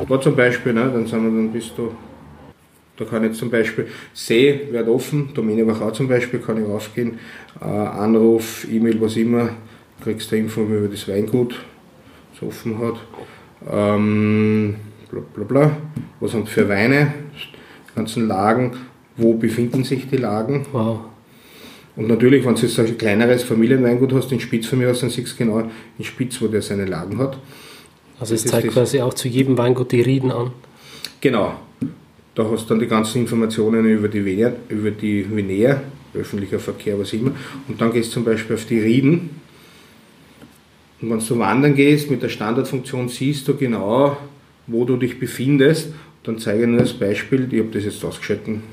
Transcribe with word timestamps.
Da 0.08 0.22
zum 0.22 0.36
Beispiel, 0.36 0.74
ne, 0.74 0.90
dann, 0.94 1.06
sind 1.06 1.24
wir, 1.24 1.30
dann 1.30 1.52
bist 1.52 1.74
du, 1.76 1.92
da 2.98 3.06
kann 3.06 3.24
ich 3.24 3.38
zum 3.38 3.50
Beispiel, 3.50 3.88
See 4.14 4.68
wird 4.72 4.88
offen, 4.88 5.34
Domäne 5.34 5.68
Wachau 5.68 5.92
zum 5.92 6.08
Beispiel, 6.08 6.40
kann 6.40 6.62
ich 6.62 6.70
raufgehen, 6.70 7.20
äh, 7.62 7.66
Anruf, 7.66 8.66
E-Mail, 8.70 9.02
was 9.02 9.18
immer, 9.18 9.50
kriegst 10.02 10.32
du 10.32 10.38
Info 10.38 10.62
über 10.62 10.88
das 10.88 11.08
Weingut, 11.08 11.56
das 12.34 12.48
offen 12.48 12.80
hat. 12.80 12.96
Ähm, 13.70 14.76
bla 15.10 15.22
bla 15.34 15.44
bla. 15.44 15.78
Was 16.20 16.34
haben 16.34 16.46
für 16.46 16.68
Weine, 16.68 17.14
die 17.90 17.96
ganzen 17.96 18.28
Lagen, 18.28 18.72
wo 19.16 19.34
befinden 19.34 19.84
sich 19.84 20.10
die 20.10 20.18
Lagen. 20.18 20.66
Wow. 20.72 21.00
Und 21.96 22.08
natürlich, 22.08 22.44
wenn 22.44 22.56
du 22.56 22.62
jetzt 22.62 22.80
ein 22.80 22.98
kleineres 22.98 23.44
Familienweingut 23.44 24.14
hast, 24.14 24.32
in 24.32 24.40
Spitz 24.40 24.68
von 24.68 24.80
mir 24.80 24.90
aus, 24.90 25.02
dann 25.02 25.10
siehst 25.10 25.34
du 25.34 25.38
genau 25.38 25.70
in 25.98 26.06
Spitz, 26.06 26.42
wo 26.42 26.48
der 26.48 26.62
seine 26.62 26.86
Lagen 26.86 27.20
hat. 27.20 27.38
Also 28.20 28.34
es 28.36 28.46
zeigt 28.46 28.70
quasi 28.70 29.02
auch 29.02 29.14
zu 29.14 29.28
jedem 29.28 29.58
Weingut 29.58 29.92
die 29.92 30.02
Rieden 30.02 30.32
an. 30.32 30.52
Genau. 31.22 31.56
Da 32.36 32.50
hast 32.50 32.66
du 32.66 32.70
dann 32.70 32.80
die 32.80 32.88
ganzen 32.88 33.22
Informationen 33.22 33.86
über 33.86 34.08
die 34.08 34.26
Vener, 34.26 34.54
über 34.70 34.90
die 34.90 35.26
Venär, 35.30 35.84
öffentlicher 36.16 36.60
Verkehr, 36.60 36.98
was 36.98 37.14
immer. 37.14 37.32
Und 37.68 37.80
dann 37.80 37.92
gehst 37.92 38.10
du 38.10 38.14
zum 38.14 38.24
Beispiel 38.24 38.56
auf 38.56 38.66
die 38.66 38.80
Rieden. 38.80 39.42
Und 41.02 41.12
wenn 41.12 41.20
du 41.20 41.40
wandern 41.40 41.76
gehst, 41.76 42.10
mit 42.10 42.24
der 42.24 42.30
Standardfunktion 42.30 43.10
siehst 43.10 43.48
du 43.48 43.56
genau, 43.56 44.18
wo 44.66 44.86
du 44.86 44.98
dich 44.98 45.20
befindest. 45.20 45.94
Dann 46.24 46.40
zeige 46.40 46.64
ich 46.64 46.70
nur 46.70 46.80
als 46.80 46.94
Beispiel, 46.94 47.48
ich 47.52 47.60
habe 47.60 47.70
das 47.72 47.84
jetzt 47.84 48.04
ausgeschalten. 48.04 48.64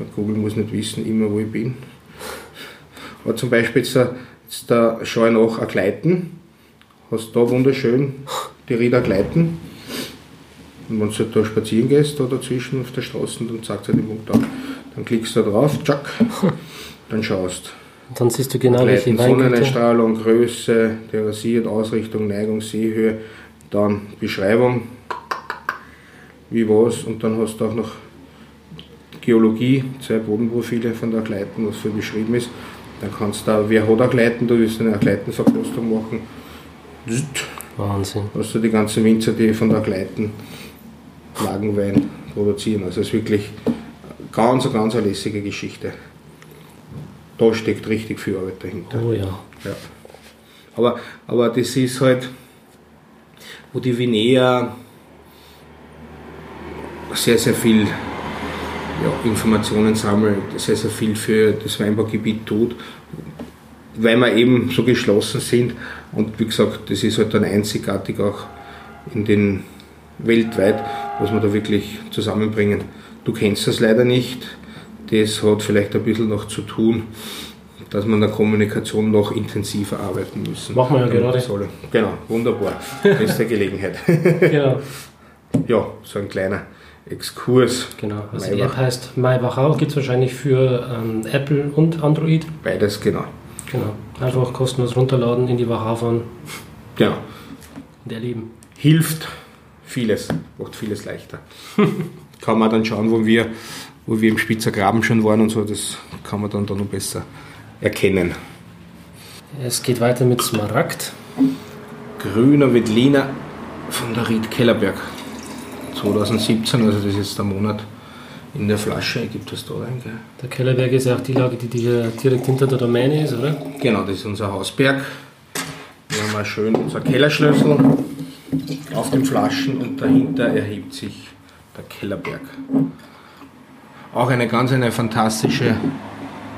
Der 0.00 0.06
Google 0.16 0.36
muss 0.36 0.56
nicht 0.56 0.72
wissen, 0.72 1.06
immer 1.06 1.30
wo 1.30 1.38
ich 1.40 1.50
bin. 1.52 1.74
Aber 3.24 3.36
zum 3.36 3.50
Beispiel 3.50 3.82
jetzt, 3.82 3.94
da- 3.94 4.14
jetzt 4.98 5.08
schaue 5.08 5.28
ich 5.28 5.34
nach 5.34 5.58
Agleiten. 5.60 6.38
Hast 7.10 7.36
da 7.36 7.48
wunderschön 7.48 8.14
die 8.68 8.74
Rieder 8.74 9.00
Gleiten. 9.02 9.58
Und 10.88 11.00
wenn 11.00 11.08
du 11.10 11.14
halt 11.18 11.36
da 11.36 11.44
spazieren 11.44 11.88
gehst, 11.88 12.18
da 12.18 12.24
dazwischen 12.24 12.80
auf 12.80 12.90
der 12.92 13.02
Straße, 13.02 13.44
dann 13.44 13.62
zeigt 13.62 13.82
es 13.82 13.86
dir 13.88 13.92
den 14.00 14.06
Punkt 14.08 14.30
an. 14.30 14.44
Dann 14.94 15.04
klickst 15.04 15.36
du 15.36 15.42
da 15.42 15.50
drauf, 15.50 15.78
tschack, 15.84 16.10
dann 17.10 17.22
schaust. 17.22 17.72
Und 18.08 18.18
dann 18.20 18.30
siehst 18.30 18.52
du 18.54 18.58
genau, 18.58 18.84
welche 18.86 19.10
Leiten, 19.10 19.18
Weingüter. 19.18 19.42
Sonneneinstrahlung, 19.44 20.14
Größe, 20.20 20.90
terrassiert, 21.12 21.66
Ausrichtung, 21.68 22.26
Neigung, 22.26 22.60
Seehöhe, 22.60 23.18
dann 23.70 24.02
Beschreibung, 24.18 24.82
wie 26.50 26.68
was, 26.68 27.04
und 27.04 27.22
dann 27.22 27.38
hast 27.38 27.58
du 27.60 27.66
auch 27.66 27.74
noch 27.74 27.90
Geologie, 29.20 29.84
zwei 30.00 30.18
Bodenprofile 30.18 30.92
von 30.92 31.10
der 31.10 31.20
Gleiten, 31.20 31.66
was 31.66 31.76
für 31.76 31.90
beschrieben 31.90 32.34
ist. 32.34 32.48
Dann 33.00 33.10
kannst 33.16 33.46
du 33.46 33.50
da, 33.50 33.64
wer 33.68 33.88
hat 33.88 34.00
auch 34.00 34.10
Gleiten, 34.10 34.46
du 34.46 34.58
willst 34.58 34.80
eine 34.80 34.92
Gleitenverkostung 34.92 35.94
machen. 35.94 36.20
Wahnsinn. 37.76 38.24
hast 38.36 38.54
du 38.54 38.58
die 38.58 38.70
ganzen 38.70 39.04
Winzer, 39.04 39.32
die 39.32 39.54
von 39.54 39.70
der 39.70 39.80
Gleiten 39.80 40.32
Lagenwein 41.42 42.10
produzieren. 42.34 42.84
Also 42.84 43.00
es 43.00 43.08
ist 43.08 43.12
wirklich 43.14 43.50
ganz, 44.32 44.70
ganz 44.72 44.94
eine 44.94 45.06
lässige 45.06 45.40
Geschichte. 45.40 45.92
Da 47.38 47.54
steckt 47.54 47.88
richtig 47.88 48.20
viel 48.20 48.36
Arbeit 48.36 48.62
dahinter. 48.62 49.02
Oh 49.02 49.12
ja. 49.12 49.38
Ja. 49.64 49.76
Aber, 50.76 51.00
aber 51.26 51.48
das 51.48 51.76
ist 51.76 52.00
halt, 52.00 52.28
wo 53.72 53.80
die 53.80 53.96
Vinea 53.96 54.76
sehr, 57.14 57.38
sehr 57.38 57.54
viel 57.54 57.86
ja, 59.04 59.30
Informationen 59.30 59.94
sammelt, 59.94 60.38
sehr, 60.56 60.76
sehr 60.76 60.90
viel 60.90 61.16
für 61.16 61.52
das 61.52 61.78
Weinbaugebiet 61.80 62.46
tut, 62.46 62.74
weil 63.96 64.16
wir 64.16 64.34
eben 64.34 64.70
so 64.70 64.82
geschlossen 64.84 65.40
sind. 65.40 65.74
Und 66.12 66.38
wie 66.38 66.46
gesagt, 66.46 66.90
das 66.90 67.02
ist 67.02 67.18
halt 67.18 67.32
dann 67.34 67.44
einzigartig 67.44 68.18
auch 68.20 68.46
in 69.14 69.24
den 69.24 69.64
weltweit, 70.18 70.82
was 71.18 71.32
wir 71.32 71.40
da 71.40 71.52
wirklich 71.52 71.98
zusammenbringen. 72.10 72.82
Du 73.24 73.32
kennst 73.32 73.66
das 73.66 73.80
leider 73.80 74.04
nicht. 74.04 74.46
Das 75.10 75.42
hat 75.42 75.62
vielleicht 75.62 75.94
ein 75.94 76.02
bisschen 76.02 76.28
noch 76.28 76.46
zu 76.46 76.62
tun, 76.62 77.04
dass 77.90 78.06
wir 78.06 78.14
in 78.14 78.20
der 78.20 78.30
Kommunikation 78.30 79.10
noch 79.10 79.32
intensiver 79.32 79.98
arbeiten 79.98 80.42
müssen. 80.48 80.74
Machen 80.76 80.94
wir 80.96 81.06
ja 81.06 81.12
gerade. 81.12 81.42
alle- 81.50 81.68
Genau, 81.90 82.12
wunderbar. 82.28 82.80
Beste 83.02 83.46
Gelegenheit. 83.46 83.98
Genau. 84.40 84.80
ja, 85.66 85.86
so 86.04 86.18
ein 86.20 86.28
kleiner 86.28 86.62
Exkurs. 87.10 87.88
genau. 88.00 88.22
Also 88.32 88.46
die 88.46 88.52
Maybach. 88.56 88.70
App 88.72 88.76
heißt 88.76 89.16
MyWachau, 89.16 89.74
gibt 89.76 89.90
es 89.90 89.96
wahrscheinlich 89.96 90.32
für 90.34 90.88
ähm, 90.92 91.26
Apple 91.30 91.70
und 91.74 92.02
Android. 92.02 92.46
Beides, 92.62 93.00
genau. 93.00 93.24
Genau. 93.70 93.94
Einfach 94.20 94.52
kostenlos 94.52 94.96
runterladen, 94.96 95.48
in 95.48 95.56
die 95.56 95.68
Wachau 95.68 95.96
fahren 95.96 96.22
Genau. 96.96 97.16
und 98.04 98.12
erleben. 98.12 98.50
Hilft 98.76 99.28
vieles, 99.84 100.28
macht 100.58 100.76
vieles 100.76 101.04
leichter. 101.04 101.38
kann 102.40 102.58
man 102.58 102.70
dann 102.70 102.84
schauen, 102.84 103.10
wo 103.10 103.24
wir, 103.24 103.46
wo 104.06 104.20
wir 104.20 104.28
im 104.30 104.38
Spitzer 104.38 104.70
Graben 104.70 105.02
schon 105.02 105.22
waren 105.24 105.40
und 105.40 105.50
so, 105.50 105.64
das 105.64 105.98
kann 106.24 106.40
man 106.40 106.50
dann 106.50 106.66
da 106.66 106.74
noch 106.74 106.86
besser 106.86 107.22
erkennen. 107.80 108.32
Es 109.64 109.82
geht 109.82 110.00
weiter 110.00 110.24
mit 110.24 110.42
Smaragd. 110.42 111.12
Grüner 112.18 112.72
Veltliner 112.72 113.28
von 113.90 114.14
der 114.14 114.28
Ried 114.28 114.50
Kellerberg. 114.50 114.96
2017, 115.94 116.84
also 116.84 116.98
das 116.98 117.06
ist 117.06 117.16
jetzt 117.16 117.38
der 117.38 117.44
Monat 117.44 117.82
in 118.54 118.66
der 118.66 118.78
Flasche, 118.78 119.26
gibt 119.26 119.52
es 119.52 119.64
da 119.64 119.74
rein, 119.74 120.00
gell? 120.02 120.12
Der 120.42 120.48
Kellerberg 120.48 120.92
ist 120.92 121.06
ja 121.06 121.16
auch 121.16 121.20
die 121.20 121.32
Lage, 121.32 121.56
die 121.56 121.68
dir 121.68 122.12
direkt 122.22 122.46
hinter 122.46 122.66
der 122.66 122.78
Domäne 122.78 123.24
ist, 123.24 123.34
oder? 123.34 123.56
Genau, 123.80 124.02
das 124.02 124.16
ist 124.16 124.26
unser 124.26 124.52
Hausberg. 124.52 125.04
Wir 126.08 126.22
haben 126.22 126.42
auch 126.42 126.44
schön 126.44 126.74
unser 126.74 127.00
Kellerschlüssel 127.00 127.78
auf 128.94 129.10
den 129.10 129.24
Flaschen 129.24 129.78
und 129.78 130.00
dahinter 130.00 130.48
erhebt 130.48 130.92
sich 130.92 131.28
der 131.76 131.84
Kellerberg. 131.84 132.40
Auch 134.12 134.28
eine 134.28 134.48
ganz 134.48 134.72
eine 134.72 134.90
fantastische 134.90 135.76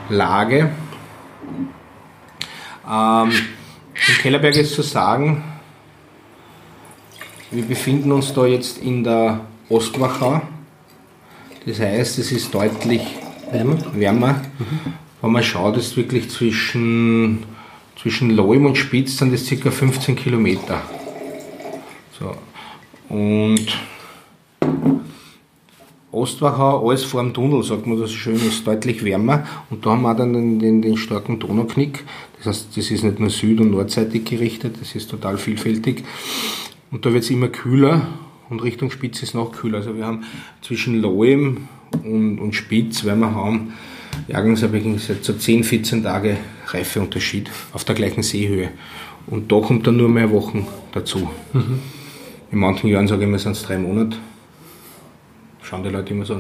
Lage. 0.09 0.71
Ähm, 2.91 3.31
Im 3.31 4.15
Kellerberg 4.23 4.57
ist 4.57 4.75
zu 4.75 4.83
sagen, 4.83 5.45
wir 7.53 7.65
befinden 7.65 8.11
uns 8.13 8.33
da 8.33 8.47
jetzt 8.47 8.79
in 8.79 9.05
der 9.05 9.41
Ostwachau. 9.69 10.41
Das 11.67 11.79
heißt, 11.79 12.19
es 12.19 12.33
ist 12.33 12.53
deutlich 12.53 13.03
wärmer. 13.51 13.77
wärmer. 13.95 14.33
Mhm. 14.59 14.93
Wenn 15.21 15.31
man 15.31 15.43
schaut, 15.43 15.77
ist 15.77 15.97
wirklich 15.97 16.31
zwischen, 16.31 17.45
zwischen 18.01 18.31
Leum 18.31 18.67
und 18.67 18.77
Spitz 18.77 19.19
sind 19.19 19.33
das 19.33 19.47
ca. 19.47 19.71
15 19.71 20.17
Kilometer. 20.17 20.83
So. 22.19 22.35
Und 23.15 23.67
Ostwachau, 26.11 26.89
alles 26.89 27.05
vor 27.05 27.23
dem 27.23 27.33
Tunnel, 27.33 27.63
sagt 27.63 27.87
man 27.87 28.01
das 28.01 28.11
schön, 28.13 28.37
ist 28.37 28.67
deutlich 28.67 29.05
wärmer. 29.05 29.47
Und 29.71 29.85
da 29.87 29.91
haben 29.91 30.03
wir 30.03 30.15
dann 30.15 30.33
den, 30.33 30.59
den, 30.59 30.83
den 30.83 30.97
starken 30.97 31.39
Donauknick. 31.39 32.05
Das 32.39 32.47
heißt, 32.47 32.77
das 32.77 32.91
ist 32.91 33.05
nicht 33.05 33.21
nur 33.21 33.31
süd- 33.31 33.61
und 33.61 33.71
nordseitig 33.71 34.25
gerichtet, 34.25 34.77
das 34.81 34.95
ist 34.95 35.11
total 35.11 35.39
vielfältig. 35.39 36.03
Und 36.93 37.07
da 37.07 37.13
wird 37.13 37.25
es 37.25 37.31
immer 37.31 37.49
kühler 37.49 38.07
und 38.51 38.63
Richtung 38.63 38.91
Spitze 38.91 39.23
ist 39.23 39.31
es 39.31 39.35
noch 39.35 39.51
kühler. 39.51 39.79
Also 39.79 39.97
wir 39.97 40.07
haben 40.07 40.25
zwischen 40.61 41.01
Lohem 41.01 41.69
und, 42.05 42.39
und 42.39 42.55
Spitz, 42.55 43.05
weil 43.07 43.17
wir 43.17 43.35
haben 43.35 43.73
Jahrgangsabwechslung 44.29 44.99
so 44.99 45.33
10, 45.33 45.65
14 45.65 46.03
Tage 46.03 46.37
Reifeunterschied 46.69 47.51
auf 47.73 47.85
der 47.85 47.95
gleichen 47.95 48.23
Seehöhe. 48.23 48.71
Und 49.27 49.51
da 49.51 49.61
kommt 49.61 49.87
dann 49.87 49.97
nur 49.97 50.11
mehr 50.11 50.31
Wochen 50.31 50.69
dazu. 50.93 51.31
Mhm. 51.55 51.79
In 52.51 52.59
manchen 52.59 52.91
Jahren 52.91 53.09
sage 53.09 53.23
ich 53.23 53.29
immer, 53.29 53.39
sind 53.39 53.53
es 53.53 53.63
drei 53.63 53.79
Monate. 53.79 54.19
Schauen 55.63 55.83
die 55.83 55.89
Leute 55.89 56.13
immer 56.13 56.27
so, 56.27 56.37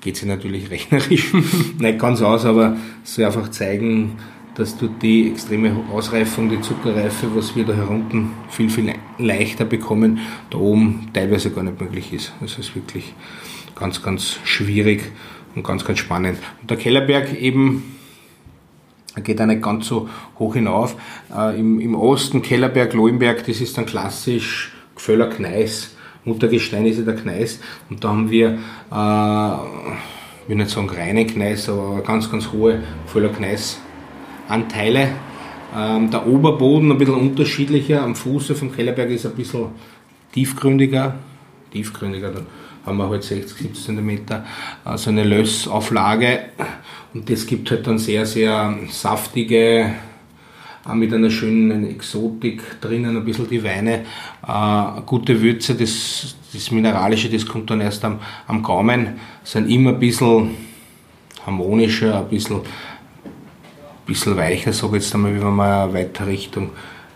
geht 0.00 0.16
sich 0.16 0.26
natürlich 0.26 0.68
rechnerisch 0.70 1.32
nicht 1.78 1.98
ganz 2.00 2.22
aus, 2.22 2.44
aber 2.44 2.76
es 3.04 3.14
soll 3.14 3.24
einfach 3.24 3.48
zeigen, 3.52 4.16
dass 4.54 4.76
du 4.76 4.88
die 4.88 5.30
extreme 5.30 5.74
Ausreifung, 5.90 6.50
die 6.50 6.60
Zuckerreife, 6.60 7.34
was 7.34 7.56
wir 7.56 7.64
da 7.64 7.72
herunten 7.72 8.32
viel, 8.50 8.68
viel 8.68 8.92
leichter 9.18 9.64
bekommen, 9.64 10.20
da 10.50 10.58
oben 10.58 11.08
teilweise 11.12 11.50
gar 11.50 11.62
nicht 11.62 11.80
möglich 11.80 12.12
ist. 12.12 12.32
Das 12.40 12.58
ist 12.58 12.74
wirklich 12.74 13.14
ganz, 13.74 14.02
ganz 14.02 14.38
schwierig 14.44 15.10
und 15.54 15.64
ganz, 15.64 15.84
ganz 15.84 15.98
spannend. 15.98 16.38
Und 16.60 16.70
der 16.70 16.76
Kellerberg 16.76 17.34
eben 17.40 17.96
geht 19.24 19.40
auch 19.40 19.46
nicht 19.46 19.62
ganz 19.62 19.86
so 19.86 20.08
hoch 20.38 20.54
hinauf. 20.54 20.96
Äh, 21.34 21.58
im, 21.58 21.80
Im 21.80 21.94
Osten 21.94 22.42
Kellerberg, 22.42 22.92
Lohenberg, 22.92 23.46
das 23.46 23.60
ist 23.60 23.76
dann 23.78 23.86
klassisch 23.86 24.72
Gföller 24.94 25.28
Gneis. 25.28 25.96
Muttergestein 26.24 26.86
ist 26.86 26.98
ja 26.98 27.04
der 27.04 27.14
Gneis. 27.14 27.58
Und 27.88 28.04
da 28.04 28.10
haben 28.10 28.30
wir, 28.30 28.58
äh, 28.92 29.54
ich 30.42 30.48
will 30.48 30.56
nicht 30.56 30.70
sagen 30.70 30.90
reine 30.90 31.24
Gneis, 31.24 31.68
aber 31.68 32.02
ganz, 32.02 32.30
ganz 32.30 32.52
hohe 32.52 32.82
Gföller 33.06 33.30
Gneis 33.30 33.80
Anteile. 34.52 35.08
Ähm, 35.74 36.10
der 36.10 36.26
Oberboden 36.26 36.92
ein 36.92 36.98
bisschen 36.98 37.14
unterschiedlicher, 37.14 38.02
am 38.02 38.14
Fuße 38.14 38.54
vom 38.54 38.72
Kellerberg 38.72 39.10
ist 39.10 39.24
ein 39.24 39.32
bisschen 39.32 39.68
tiefgründiger. 40.32 41.14
Tiefgründiger, 41.72 42.30
dann 42.30 42.46
haben 42.84 42.98
wir 42.98 43.08
halt 43.08 43.22
60, 43.22 43.56
70 43.56 43.84
cm, 43.84 44.18
also 44.84 45.10
eine 45.10 45.24
Lössauflage. 45.24 46.40
Und 47.14 47.30
das 47.30 47.46
gibt 47.46 47.70
halt 47.70 47.86
dann 47.86 47.98
sehr, 47.98 48.26
sehr 48.26 48.76
saftige, 48.90 49.94
auch 50.84 50.94
mit 50.94 51.14
einer 51.14 51.30
schönen 51.30 51.88
Exotik 51.88 52.80
drinnen, 52.80 53.16
ein 53.16 53.24
bisschen 53.24 53.48
die 53.48 53.62
Weine, 53.62 54.04
äh, 54.46 55.00
gute 55.06 55.40
Würze, 55.40 55.74
das, 55.74 56.34
das 56.52 56.70
Mineralische, 56.70 57.30
das 57.30 57.46
kommt 57.46 57.70
dann 57.70 57.80
erst 57.80 58.04
am, 58.04 58.18
am 58.46 58.62
Gaumen, 58.62 59.20
sind 59.44 59.70
immer 59.70 59.90
ein 59.90 59.98
bisschen 59.98 60.50
harmonischer, 61.46 62.18
ein 62.18 62.28
bisschen 62.28 62.60
bisschen 64.06 64.36
weicher, 64.36 64.72
sage 64.72 64.96
ich 64.96 65.04
jetzt 65.04 65.14
einmal, 65.14 65.34
wenn 65.34 65.54
man 65.54 65.92
weiter 65.94 66.26
Richtung 66.26 66.70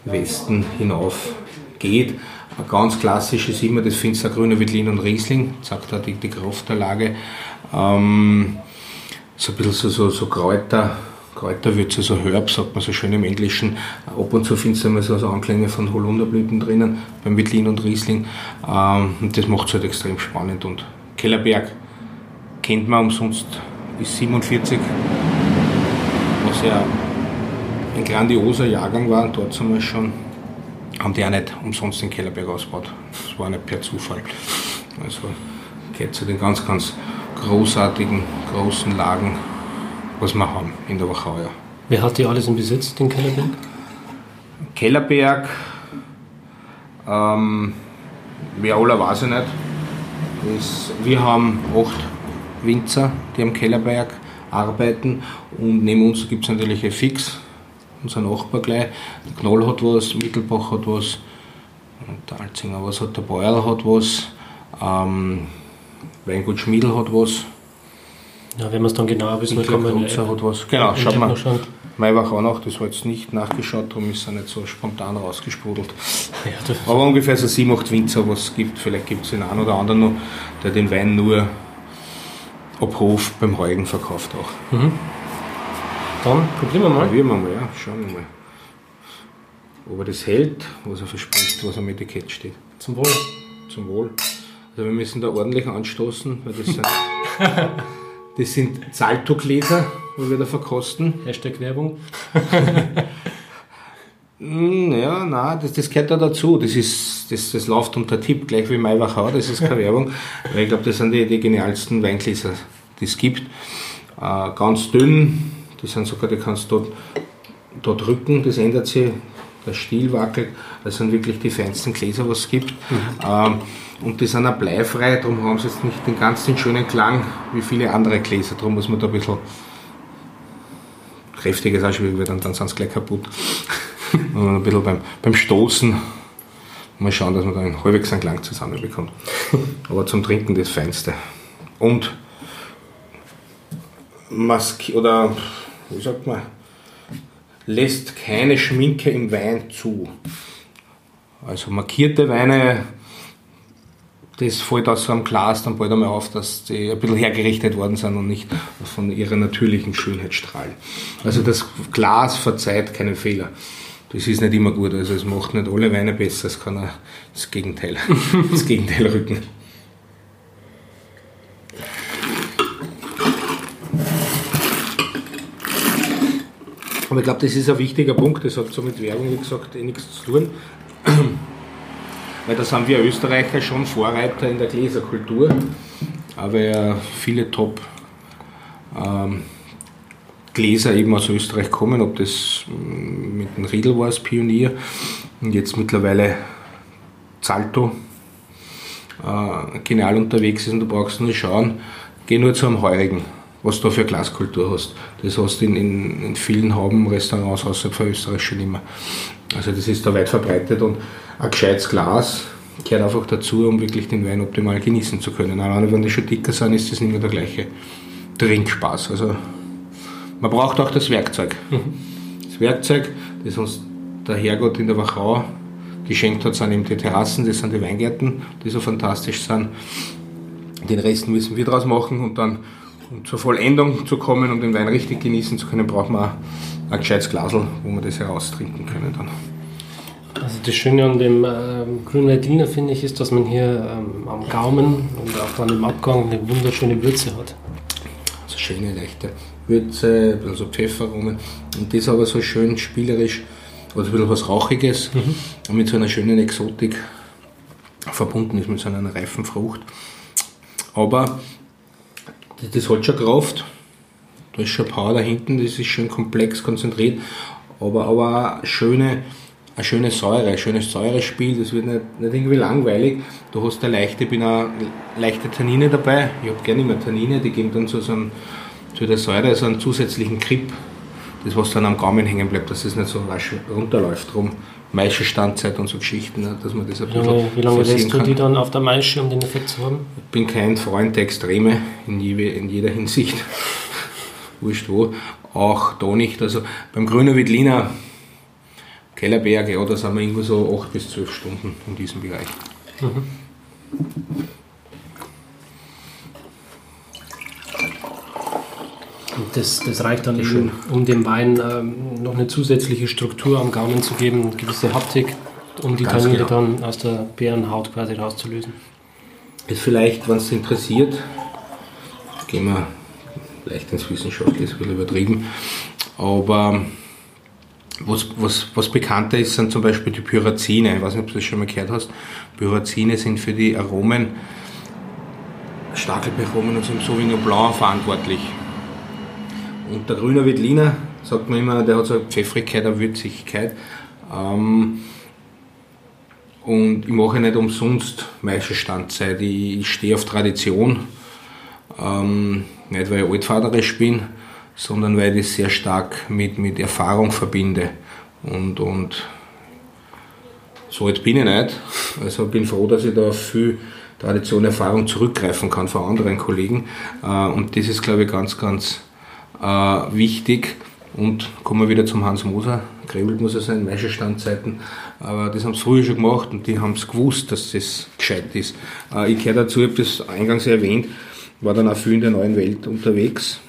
Westen 0.05 0.65
hinauf 0.79 1.35
geht. 1.79 2.15
Ein 2.59 2.69
ganz 2.69 2.99
klassisch 2.99 3.49
ist 3.49 3.63
immer 3.63 3.83
das 3.83 3.97
Finstergrüne 3.97 4.59
Veltlin 4.59 4.89
und 4.89 5.01
Riesling, 5.01 5.55
sagt 5.61 5.93
da 5.93 5.99
die, 5.99 6.15
die 6.15 6.31
Kraft. 6.31 6.71
Ähm, 6.71 8.57
so 9.37 9.53
ein 9.53 9.57
bisschen 9.57 9.73
so, 9.73 9.89
so, 9.89 10.11
so 10.11 10.27
Kräuter, 10.27 10.97
Kräuterwürze, 11.35 12.01
so 12.01 12.17
Herb, 12.17 12.51
sagt 12.51 12.75
man 12.75 12.83
so 12.83 12.93
schön 12.93 13.13
im 13.13 13.25
Englischen. 13.25 13.77
Ab 14.07 14.33
und 14.33 14.45
zu 14.45 14.57
findest 14.57 14.85
du 14.85 14.89
immer 14.89 15.03
so, 15.03 15.19
so 15.19 15.29
Anklänge 15.29 15.69
von 15.69 15.93
Holunderblüten 15.93 16.61
drinnen, 16.61 17.03
beim 17.23 17.37
Veltlin 17.37 17.67
und 17.67 17.85
Riesling. 17.85 18.25
Ähm, 18.67 19.17
und 19.21 19.37
das 19.37 19.47
macht 19.47 19.69
es 19.69 19.75
halt 19.75 19.85
extrem 19.85 20.19
spannend. 20.19 20.65
Und 20.65 20.87
Kellerberg 21.19 21.73
kennt 22.63 22.89
man 22.89 23.01
umsonst 23.07 23.47
bis 23.99 24.17
47 24.17 24.79
was 26.47 26.63
ja 26.63 26.83
ein 27.97 28.05
grandioser 28.05 28.67
Jahrgang 28.67 29.11
war. 29.11 29.29
Dort 29.29 29.53
sind 29.53 29.73
wir 29.73 29.81
schon, 29.81 30.13
haben 31.01 31.13
die 31.13 31.25
auch 31.25 31.31
nicht 31.31 31.53
umsonst 31.65 32.03
den 32.03 32.11
Kellerberg 32.11 32.49
ausgebaut. 32.49 32.93
Das 33.11 33.39
war 33.39 33.51
nicht 33.51 33.67
per 33.67 33.81
Zufall. 33.81 34.23
Also 35.03 35.23
geht 35.97 36.15
zu 36.15 36.25
den 36.25 36.39
ganz, 36.39 36.65
ganz 36.67 36.95
großartigen, 37.43 38.23
großen 38.53 38.97
Lagen, 38.97 39.37
was 40.21 40.35
wir 40.35 40.49
haben 40.49 40.73
in 40.89 40.99
der 40.99 41.09
Wachau. 41.09 41.37
Ja. 41.39 41.49
Wer 41.89 42.03
hat 42.03 42.19
die 42.19 42.27
alles 42.27 42.47
im 42.49 42.57
Besitz, 42.57 42.95
den 42.95 43.09
Kellerberg? 43.09 43.51
Kellerberg, 44.75 45.49
ähm, 47.09 47.73
wer 48.59 48.77
aller 48.77 48.99
weiß 48.99 49.23
ich 49.23 49.29
nicht. 49.29 49.45
Das, 50.55 50.93
wir 51.03 51.21
haben 51.21 51.59
acht 51.75 52.05
Winzer, 52.63 53.11
die 53.37 53.43
am 53.43 53.53
Kellerberg 53.53 54.15
arbeiten. 54.57 55.23
Und 55.59 55.85
neben 55.85 56.07
uns 56.09 56.29
gibt 56.29 56.45
es 56.45 56.51
natürlich 56.51 56.85
FX, 56.85 57.39
unser 58.03 58.21
Nachbar 58.21 58.61
gleich. 58.61 58.87
Der 59.27 59.37
Knoll 59.41 59.67
hat 59.67 59.83
was, 59.83 60.15
Mittelbach 60.15 60.71
hat 60.71 60.87
was, 60.87 61.19
der 62.31 62.41
Alzinger 62.41 62.83
was 62.83 63.01
hat, 63.01 63.17
der 63.17 63.23
Beuer 63.23 63.65
hat 63.65 63.85
was, 63.85 64.29
ähm, 64.81 65.47
Weingut 66.25 66.59
Schmiedl 66.59 66.97
hat 66.97 67.13
was. 67.13 67.45
Ja, 68.59 68.73
wenn 68.73 68.81
man 68.81 68.87
es 68.87 68.95
dann 68.95 69.07
genauer 69.07 69.41
wissen 69.41 69.65
kann, 69.65 69.83
man 69.83 70.07
ja, 70.07 70.29
hat 70.29 70.43
was. 70.43 70.67
Genau, 70.69 70.95
schaut 70.97 71.19
mal. 71.19 71.35
Maybach 71.99 72.31
auch 72.31 72.43
noch, 72.43 72.61
das 72.61 72.79
war 72.79 72.89
jetzt 72.89 73.07
nicht 73.07 73.33
nachgeschaut, 73.33 73.91
darum 73.91 74.11
ist 74.11 74.27
er 74.27 74.35
nicht 74.35 74.49
so 74.49 74.67
spontan 74.67 75.17
rausgesprudelt. 75.17 75.89
Ja, 76.45 76.53
Aber 76.87 77.03
ungefähr 77.03 77.37
so 77.37 77.49
sieben, 77.49 77.73
acht 77.73 77.91
Winzer, 77.91 78.29
was 78.29 78.45
es 78.45 78.55
gibt. 78.55 78.79
Vielleicht 78.79 79.07
gibt 79.07 79.25
es 79.25 79.31
den 79.31 79.43
einen 79.43 79.61
oder 79.61 79.75
anderen 79.75 80.01
noch, 80.01 80.13
der 80.63 80.71
den 80.71 80.89
Wein 80.93 81.17
nur 81.17 81.49
ob 82.81 82.99
Hof 83.01 83.33
beim 83.41 83.57
Heugen 83.59 83.87
verkauft 83.87 84.31
auch. 84.35 84.51
Mhm. 84.73 84.93
Dann 86.25 86.49
probieren 86.61 86.83
wir 86.83 86.91
mal. 86.91 87.07
Probieren 87.07 87.29
wir 87.29 87.37
mal, 87.37 87.53
ja. 87.53 87.69
Schauen 87.77 88.07
wir 88.07 88.13
mal. 88.15 88.27
Ob 89.91 90.01
er 90.01 90.05
das 90.07 90.27
hält, 90.27 90.65
was 90.85 91.01
er 91.01 91.07
verspricht, 91.07 91.65
was 91.65 91.79
am 91.79 91.89
Etikett 91.89 92.31
steht. 92.31 92.55
Zum 92.79 92.97
Wohl. 92.97 93.07
Zum 93.69 93.89
Wohl. 93.89 94.11
Also 94.73 94.85
wir 94.85 94.93
müssen 94.93 95.21
da 95.21 95.29
ordentlich 95.29 95.67
anstoßen, 95.67 96.43
weil 96.45 96.53
das 96.53 96.67
sind, 96.67 96.87
das 98.39 98.53
sind 98.53 98.95
Zalto-Gläser, 98.95 99.91
wo 100.17 100.29
wir 100.29 100.37
da 100.37 100.45
verkosten. 100.45 101.15
Hashtag 101.25 101.61
Werbung. 101.61 101.99
Hm, 104.39 104.93
ja, 104.93 105.25
nein, 105.25 105.59
das, 105.63 105.73
das 105.73 105.89
gehört 105.89 106.11
da 106.11 106.17
dazu. 106.17 106.59
Das, 106.59 106.77
ist, 106.77 107.31
das, 107.31 107.53
das 107.53 107.67
läuft 107.67 107.97
unter 107.97 108.21
Tipp, 108.21 108.47
gleich 108.47 108.69
wie 108.69 108.77
Maiwachau, 108.77 109.31
das 109.31 109.49
ist 109.49 109.61
keine 109.61 109.79
Werbung. 109.83 110.11
Weil 110.53 110.65
ich 110.65 110.69
glaube, 110.69 110.85
das 110.85 110.99
sind 110.99 111.13
die, 111.13 111.27
die 111.27 111.41
genialsten 111.41 112.03
Weingläser, 112.03 112.51
die 113.01 113.07
es 113.07 113.17
gibt. 113.17 113.43
Äh, 114.21 114.51
ganz 114.55 114.91
dünn, 114.91 115.53
die 115.81 115.87
sind 115.87 116.07
sogar, 116.07 116.29
die 116.29 116.37
kannst 116.37 116.71
du 116.71 116.87
da 117.83 117.95
drücken, 117.95 118.43
das 118.43 118.59
ändert 118.59 118.87
sich, 118.87 119.11
der 119.67 119.73
Stiel 119.73 120.13
wackelt. 120.13 120.51
Das 120.85 120.99
sind 120.99 121.13
wirklich 121.13 121.39
die 121.39 121.51
feinsten 121.51 121.93
Gläser, 121.95 122.29
was 122.29 122.41
es 122.41 122.49
gibt. 122.49 122.73
Mhm. 122.91 122.99
Ähm, 123.27 123.59
und 124.03 124.21
die 124.21 124.27
sind 124.27 124.47
auch 124.47 124.57
bleifrei, 124.57 125.17
darum 125.17 125.43
haben 125.45 125.59
sie 125.59 125.69
jetzt 125.69 125.83
nicht 125.83 126.07
den 126.07 126.21
ganzen 126.21 126.59
schönen 126.59 126.87
Klang 126.87 127.25
wie 127.55 127.63
viele 127.63 127.91
andere 127.91 128.21
Gläser. 128.21 128.55
Darum 128.55 128.75
muss 128.75 128.89
man 128.89 129.01
da 129.01 129.07
ein 129.07 129.13
bisschen 129.13 129.39
kräftiges 131.41 131.83
ausschwingen, 131.83 132.23
dann, 132.25 132.39
dann 132.41 132.53
sind 132.53 132.69
sie 132.69 132.77
gleich 132.77 132.93
kaputt 132.93 133.27
ein 134.13 134.63
bisschen 134.63 134.83
beim, 134.83 135.01
beim 135.23 135.35
Stoßen 135.35 135.95
mal 136.99 137.13
schauen, 137.13 137.35
dass 137.35 137.45
man 137.45 137.55
da 137.55 137.61
einen 137.61 137.85
halbwegs 137.85 138.13
einen 138.13 138.21
Klang 138.21 138.43
zusammenbekommt. 138.43 139.11
Aber 139.89 140.07
zum 140.07 140.23
Trinken 140.23 140.55
das 140.55 140.69
Feinste. 140.69 141.15
Und 141.79 142.17
Mask 144.31 144.91
oder 144.95 145.37
wie 145.91 146.03
sagt 146.03 146.27
man, 146.27 146.43
lässt 147.67 148.17
keine 148.17 148.59
Schminke 148.59 149.11
im 149.11 149.31
Wein 149.31 149.71
zu. 149.71 150.09
Also 151.47 151.71
markierte 151.71 152.29
Weine, 152.29 152.85
das 154.39 154.61
fällt 154.61 154.89
aus 154.89 155.05
so 155.05 155.13
einem 155.13 155.25
Glas 155.25 155.63
dann 155.63 155.79
bald 155.79 155.93
einmal 155.93 156.09
auf, 156.09 156.31
dass 156.31 156.65
die 156.65 156.91
ein 156.91 156.99
bisschen 156.99 157.17
hergerichtet 157.17 157.77
worden 157.77 157.97
sind 157.97 158.17
und 158.17 158.27
nicht 158.27 158.49
von 158.85 159.11
ihrer 159.11 159.37
natürlichen 159.37 159.95
Schönheit 159.95 160.35
strahlen. 160.35 160.75
Also 161.25 161.43
das 161.43 161.67
Glas 161.93 162.37
verzeiht 162.37 162.95
keine 162.95 163.15
Fehler 163.15 163.51
das 164.17 164.27
ist 164.27 164.41
nicht 164.41 164.55
immer 164.55 164.71
gut. 164.71 164.95
Also 164.95 165.13
es 165.13 165.27
macht 165.27 165.53
nicht 165.53 165.69
alle 165.69 165.93
Weine 165.93 166.15
besser, 166.15 166.47
es 166.47 166.59
kann 166.59 166.79
auch 166.79 166.89
das 167.35 167.51
Gegenteil, 167.51 167.99
das 168.51 168.65
Gegenteil 168.65 169.09
rücken. 169.09 169.43
Aber 177.11 177.21
ich 177.21 177.25
glaube, 177.25 177.41
das 177.41 177.55
ist 177.55 177.69
ein 177.69 177.79
wichtiger 177.79 178.15
Punkt, 178.15 178.43
das 178.43 178.57
hat 178.57 178.73
so 178.73 178.81
mit 178.81 179.01
Werbung, 179.03 179.31
wie 179.33 179.37
gesagt, 179.37 179.77
eh 179.77 179.83
nichts 179.83 180.11
zu 180.11 180.25
tun. 180.25 180.51
Weil 182.47 182.57
da 182.57 182.65
sind 182.65 182.89
wir 182.89 183.05
Österreicher 183.05 183.61
schon 183.61 183.85
Vorreiter 183.85 184.49
in 184.49 184.57
der 184.57 184.69
Gläserkultur, 184.69 185.55
aber 186.37 186.59
ja 186.59 186.97
viele 187.21 187.51
Top 187.51 187.83
ähm, 188.97 189.43
Gläser 190.57 190.95
eben 190.95 191.15
aus 191.15 191.29
Österreich 191.29 191.71
kommen, 191.71 192.01
ob 192.01 192.17
das 192.17 192.65
mm, 192.67 193.39
mit 193.39 193.49
dem 193.57 193.67
Riedel 193.67 193.99
war 193.99 194.07
als 194.07 194.19
Pionier 194.19 194.73
und 195.43 195.55
jetzt 195.55 195.77
mittlerweile 195.77 196.37
Zalto 197.43 197.93
äh, 199.23 199.79
genial 199.85 200.17
unterwegs 200.17 200.67
ist 200.67 200.73
und 200.73 200.81
du 200.81 200.87
brauchst 200.87 201.21
nur 201.21 201.35
schauen, 201.35 201.75
geh 202.27 202.39
nur 202.39 202.55
zu 202.55 202.67
einem 202.67 202.81
Heurigen, 202.81 203.21
was 203.63 203.83
du 203.83 203.91
für 203.91 204.07
Glaskultur 204.07 204.71
hast. 204.71 204.95
Das 205.23 205.37
hast 205.37 205.61
du 205.61 205.67
in, 205.67 205.77
in, 205.77 206.23
in 206.25 206.37
vielen 206.37 206.75
Haubenrestaurants 206.75 207.67
außerhalb 207.67 207.95
von 207.95 208.09
Österreich 208.09 208.41
schon 208.41 208.61
immer. 208.61 208.81
Also 209.55 209.73
das 209.73 209.87
ist 209.87 210.07
da 210.07 210.15
weit 210.15 210.31
verbreitet 210.31 210.81
und 210.81 210.97
ein 211.39 211.51
gescheites 211.51 211.89
Glas 211.91 212.45
gehört 212.83 213.03
einfach 213.03 213.27
dazu, 213.27 213.69
um 213.69 213.79
wirklich 213.79 214.09
den 214.09 214.27
Wein 214.27 214.41
optimal 214.41 214.81
genießen 214.81 215.21
zu 215.21 215.33
können. 215.33 215.61
Alleine 215.61 215.93
wenn 215.93 216.01
die 216.01 216.11
schon 216.11 216.27
dicker 216.27 216.53
sind, 216.53 216.73
ist 216.73 216.91
das 216.91 217.03
nicht 217.03 217.11
mehr 217.11 217.21
der 217.21 217.31
gleiche 217.31 217.67
Trinkspaß. 218.39 219.11
Also 219.11 219.37
man 220.41 220.51
braucht 220.51 220.81
auch 220.81 220.91
das 220.91 221.11
Werkzeug. 221.11 221.57
Das 222.49 222.61
Werkzeug, 222.61 223.13
das 223.45 223.59
uns 223.59 223.81
der 224.27 224.37
Herrgott 224.37 224.79
in 224.79 224.87
der 224.87 224.97
Wachau 224.97 225.45
geschenkt 226.07 226.45
hat, 226.45 226.55
sind 226.55 226.73
eben 226.73 226.85
die 226.85 226.97
Terrassen, 226.97 227.47
das 227.47 227.59
sind 227.59 227.73
die 227.73 227.81
Weingärten, 227.81 228.43
die 228.65 228.71
so 228.71 228.81
fantastisch 228.81 229.43
sind. 229.43 229.69
Den 230.89 231.01
Rest 231.01 231.29
müssen 231.29 231.57
wir 231.57 231.65
daraus 231.65 231.85
machen 231.85 232.21
und 232.21 232.39
dann, 232.39 232.61
um 233.11 233.25
zur 233.25 233.39
Vollendung 233.39 234.07
zu 234.07 234.17
kommen, 234.17 234.51
um 234.53 234.61
den 234.61 234.73
Wein 234.73 234.89
richtig 234.89 235.21
genießen 235.21 235.59
zu 235.59 235.67
können, 235.67 235.87
braucht 235.87 236.11
man 236.11 236.25
auch 236.25 236.31
ein 236.91 236.99
gescheites 236.99 237.29
Glasl, 237.29 237.67
wo 237.83 237.91
wir 237.91 238.01
das 238.01 238.19
heraustrinken 238.21 238.87
können 238.87 239.15
dann. 239.17 239.29
Also 240.43 240.59
das 240.65 240.75
Schöne 240.75 241.05
an 241.05 241.19
dem 241.19 241.45
ähm, 241.45 242.05
Grünen 242.05 242.29
Veltliner 242.29 242.67
finde 242.67 242.93
ich 242.93 243.03
ist, 243.03 243.19
dass 243.21 243.31
man 243.31 243.47
hier 243.47 243.99
ähm, 243.99 244.29
am 244.29 244.49
Gaumen 244.49 245.09
und 245.23 245.41
auch 245.41 245.57
dann 245.57 245.71
im 245.71 245.85
Abgang 245.85 246.31
eine 246.31 246.49
wunderschöne 246.49 247.03
Würze 247.03 247.37
hat. 247.37 247.55
Also 248.47 248.59
schöne, 248.59 248.95
leichte 248.95 249.31
Würze, 249.69 250.39
also 250.47 250.67
Pfefferungen 250.67 251.39
und 251.79 251.93
das 251.93 252.09
aber 252.09 252.27
so 252.27 252.41
schön 252.41 252.79
spielerisch 252.79 253.43
also 253.97 254.11
ein 254.11 254.13
bisschen 254.13 254.29
was 254.29 254.49
Rauchiges 254.49 255.11
mhm. 255.15 255.35
und 255.69 255.77
mit 255.77 255.89
so 255.89 255.97
einer 255.97 256.09
schönen 256.09 256.39
Exotik 256.39 256.97
verbunden 258.01 258.59
ist, 258.59 258.69
mit 258.69 258.79
so 258.79 258.89
einer 258.89 259.15
reifen 259.15 259.45
Frucht. 259.45 259.81
Aber 260.95 261.41
das 262.73 262.89
hat 262.89 263.05
schon 263.05 263.17
Kraft, 263.17 263.65
da 264.55 264.63
ist 264.63 264.71
schon 264.71 264.87
Power 264.87 265.15
da 265.15 265.21
hinten, 265.21 265.59
das 265.59 265.79
ist 265.79 265.87
schön 265.87 266.09
komplex, 266.09 266.63
konzentriert, 266.63 267.21
aber, 267.81 268.05
aber 268.07 268.61
auch 268.61 268.67
schöne, 268.67 269.23
eine 269.77 269.85
schöne 269.85 270.11
Säure, 270.11 270.49
ein 270.49 270.59
schönes 270.59 270.91
Säurespiel, 270.91 271.59
das 271.59 271.73
wird 271.73 271.87
nicht, 271.87 272.21
nicht 272.21 272.35
irgendwie 272.35 272.57
langweilig. 272.57 273.19
Du 273.53 273.63
hast 273.63 273.85
eine 273.85 273.93
leichte, 273.99 274.25
bin 274.25 274.43
auch 274.43 274.69
leichte 275.19 275.51
Tannine 275.51 275.91
dabei, 275.91 276.31
ich 276.43 276.49
habe 276.49 276.63
gerne 276.63 276.83
immer 276.83 276.99
Tannine, 276.99 277.41
die 277.41 277.51
geben 277.51 277.71
dann 277.73 277.87
so, 277.87 278.01
so 278.01 278.13
einen, 278.13 278.31
zu 278.97 279.07
der 279.07 279.19
Säure 279.19 279.55
so 279.55 279.67
einen 279.67 279.79
zusätzlichen 279.79 280.39
Grip 280.39 280.73
das, 281.45 281.55
was 281.55 281.71
dann 281.71 281.87
am 281.87 281.97
Gaumen 281.97 282.27
hängen 282.27 282.49
bleibt, 282.49 282.71
dass 282.71 282.85
es 282.85 282.97
nicht 282.97 283.09
so 283.09 283.21
rasch 283.21 283.53
runterläuft. 283.73 284.35
Drum 284.35 284.51
Maischestandzeit 284.93 285.79
und 285.79 285.89
so 285.89 285.99
Geschichten, 285.99 286.41
ne, 286.41 286.59
dass 286.63 286.75
man 286.75 286.89
das 286.89 287.01
ein 287.01 287.09
bisschen 287.09 287.55
Wie 287.55 287.61
lange 287.61 287.83
lässt 287.83 288.13
du 288.13 288.19
die 288.19 288.35
dann 288.35 288.57
auf 288.57 288.71
der 288.71 288.81
Maische, 288.81 289.23
um 289.23 289.31
den 289.31 289.43
Effekt 289.43 289.69
zu 289.69 289.85
haben? 289.85 290.07
Ich 290.17 290.25
bin 290.25 290.47
kein 290.47 290.77
Freund 290.77 291.15
der 291.15 291.23
Extreme 291.25 291.81
in, 292.07 292.21
je, 292.21 292.49
in 292.49 292.69
jeder 292.69 292.91
Hinsicht. 292.91 293.37
Wurscht 294.61 294.89
wo. 294.89 295.15
Auch 295.55 295.95
da 295.99 296.07
nicht. 296.17 296.43
Also 296.43 296.63
beim 296.93 297.07
Grüner 297.07 297.37
Wittliner 297.37 297.91
Kellerberg, 299.15 299.69
ja, 299.69 299.85
da 299.85 299.97
sind 299.97 300.15
wir 300.15 300.23
irgendwo 300.23 300.43
so 300.43 300.79
8 300.83 300.93
bis 300.93 301.11
12 301.11 301.33
Stunden 301.33 301.75
in 301.87 301.97
diesem 301.97 302.21
Bereich. 302.21 302.47
Mhm. 303.01 303.23
Das, 309.55 309.81
das 309.81 310.03
reicht 310.03 310.27
dann 310.27 310.39
eben, 310.39 310.71
um 310.91 311.05
dem 311.05 311.25
Wein 311.27 311.61
ähm, 311.61 312.23
noch 312.23 312.35
eine 312.35 312.47
zusätzliche 312.47 313.07
Struktur 313.07 313.61
am 313.61 313.71
Gaumen 313.71 314.03
zu 314.03 314.15
geben, 314.15 314.43
eine 314.43 314.57
gewisse 314.57 314.93
Haptik, 314.95 315.35
um 315.83 315.97
die 315.97 316.05
Ganz 316.05 316.23
Tannine 316.23 316.45
genau. 316.45 316.49
dann 316.49 316.85
aus 316.85 316.99
der 316.99 317.27
Bärenhaut 317.37 317.93
quasi 317.93 318.15
rauszulösen. 318.15 318.73
Ist 319.67 319.83
vielleicht, 319.83 320.29
wenn 320.29 320.37
es 320.39 320.51
interessiert, 320.53 321.23
gehen 322.47 322.65
wir 322.65 322.87
leicht 323.67 323.93
ins 323.93 324.09
Wissenschaftliche, 324.09 324.65
ist 324.65 324.73
ein 324.73 324.79
bisschen 324.79 324.95
übertrieben, 324.95 325.47
aber 326.19 326.83
was, 328.01 328.27
was, 328.37 328.67
was 328.75 328.91
bekannter 328.91 329.39
ist, 329.39 329.55
sind 329.55 329.73
zum 329.73 329.83
Beispiel 329.83 330.13
die 330.13 330.21
Pyrazine. 330.21 330.97
Ich 330.97 331.03
weiß 331.03 331.15
nicht, 331.15 331.23
ob 331.23 331.29
du 331.29 331.35
das 331.35 331.45
schon 331.45 331.59
mal 331.59 331.67
gehört 331.67 331.91
hast. 331.91 332.11
Pyrazine 332.59 333.17
sind 333.17 333.41
für 333.41 333.53
die 333.53 333.77
Aromen, 333.77 334.29
Stachelbeeromen 335.95 336.77
und 336.77 336.85
so 336.85 336.93
im 336.93 337.01
Sauvignon 337.01 337.41
Blanc 337.41 337.75
verantwortlich. 337.75 338.41
Und 339.91 340.09
der 340.09 340.17
grüne 340.17 340.45
Wettliner, 340.45 340.97
sagt 341.23 341.49
man 341.49 341.59
immer, 341.59 341.83
der 341.83 341.97
hat 341.97 342.07
so 342.07 342.15
eine 342.15 342.25
Pfeffrigkeit, 342.25 342.85
eine 342.85 342.99
Würzigkeit. 342.99 343.77
Ähm, 344.35 345.01
und 346.65 347.05
ich 347.05 347.13
mache 347.13 347.39
nicht 347.39 347.55
umsonst 347.55 348.27
Meisterstandzeit. 348.43 349.41
Ich, 349.41 349.81
ich 349.81 349.89
stehe 349.89 350.15
auf 350.15 350.25
Tradition. 350.25 351.01
Ähm, 351.99 352.65
nicht 352.91 353.11
weil 353.11 353.25
ich 353.25 353.31
altvaterisch 353.31 353.99
bin, 353.99 354.23
sondern 354.75 355.17
weil 355.17 355.37
ich 355.37 355.47
das 355.47 355.55
sehr 355.55 355.71
stark 355.71 356.29
mit, 356.29 356.59
mit 356.59 356.79
Erfahrung 356.79 357.31
verbinde. 357.31 357.91
Und, 358.43 358.81
und 358.81 359.27
so 360.91 361.07
alt 361.07 361.23
bin 361.23 361.37
ich 361.37 361.45
nicht. 361.45 361.81
Also 362.23 362.47
bin 362.47 362.65
froh, 362.65 362.87
dass 362.87 363.05
ich 363.05 363.15
da 363.15 363.29
auf 363.29 363.51
viel 363.51 363.79
Tradition, 364.19 364.65
Erfahrung 364.65 365.07
zurückgreifen 365.07 365.71
kann 365.71 365.89
von 365.89 366.05
anderen 366.05 366.39
Kollegen. 366.39 366.85
Äh, 367.23 367.47
und 367.47 367.77
das 367.77 367.89
ist, 367.89 368.03
glaube 368.03 368.25
ich, 368.25 368.31
ganz, 368.31 368.59
ganz 368.59 369.01
wichtig. 369.61 370.77
Und 371.15 371.49
kommen 371.65 371.81
wir 371.81 371.89
wieder 371.89 372.05
zum 372.05 372.25
Hans 372.25 372.45
Moser, 372.45 372.83
Gräbelt 373.07 373.41
muss 373.41 373.55
er 373.55 373.63
sein, 373.63 373.85
Meisterstandzeiten. 373.85 374.81
Aber 375.19 375.49
das 375.49 375.65
haben 375.65 375.75
sie 375.75 375.81
früher 375.81 376.05
schon 376.05 376.17
gemacht 376.17 376.51
und 376.51 376.67
die 376.67 376.79
haben 376.79 376.93
es 376.93 377.09
gewusst, 377.09 377.51
dass 377.53 377.73
das 377.73 378.07
gescheit 378.19 378.55
ist. 378.55 378.75
Äh, 379.15 379.33
ich 379.33 379.43
gehöre 379.43 379.65
dazu, 379.65 379.81
ich 379.81 379.89
habe 379.89 379.97
das 379.97 380.29
eingangs 380.29 380.67
erwähnt, 380.67 381.07
war 381.61 381.73
dann 381.73 381.89
auch 381.89 381.97
viel 381.97 382.15
in 382.15 382.21
der 382.21 382.31
neuen 382.31 382.55
Welt 382.57 382.87
unterwegs. 382.87 383.61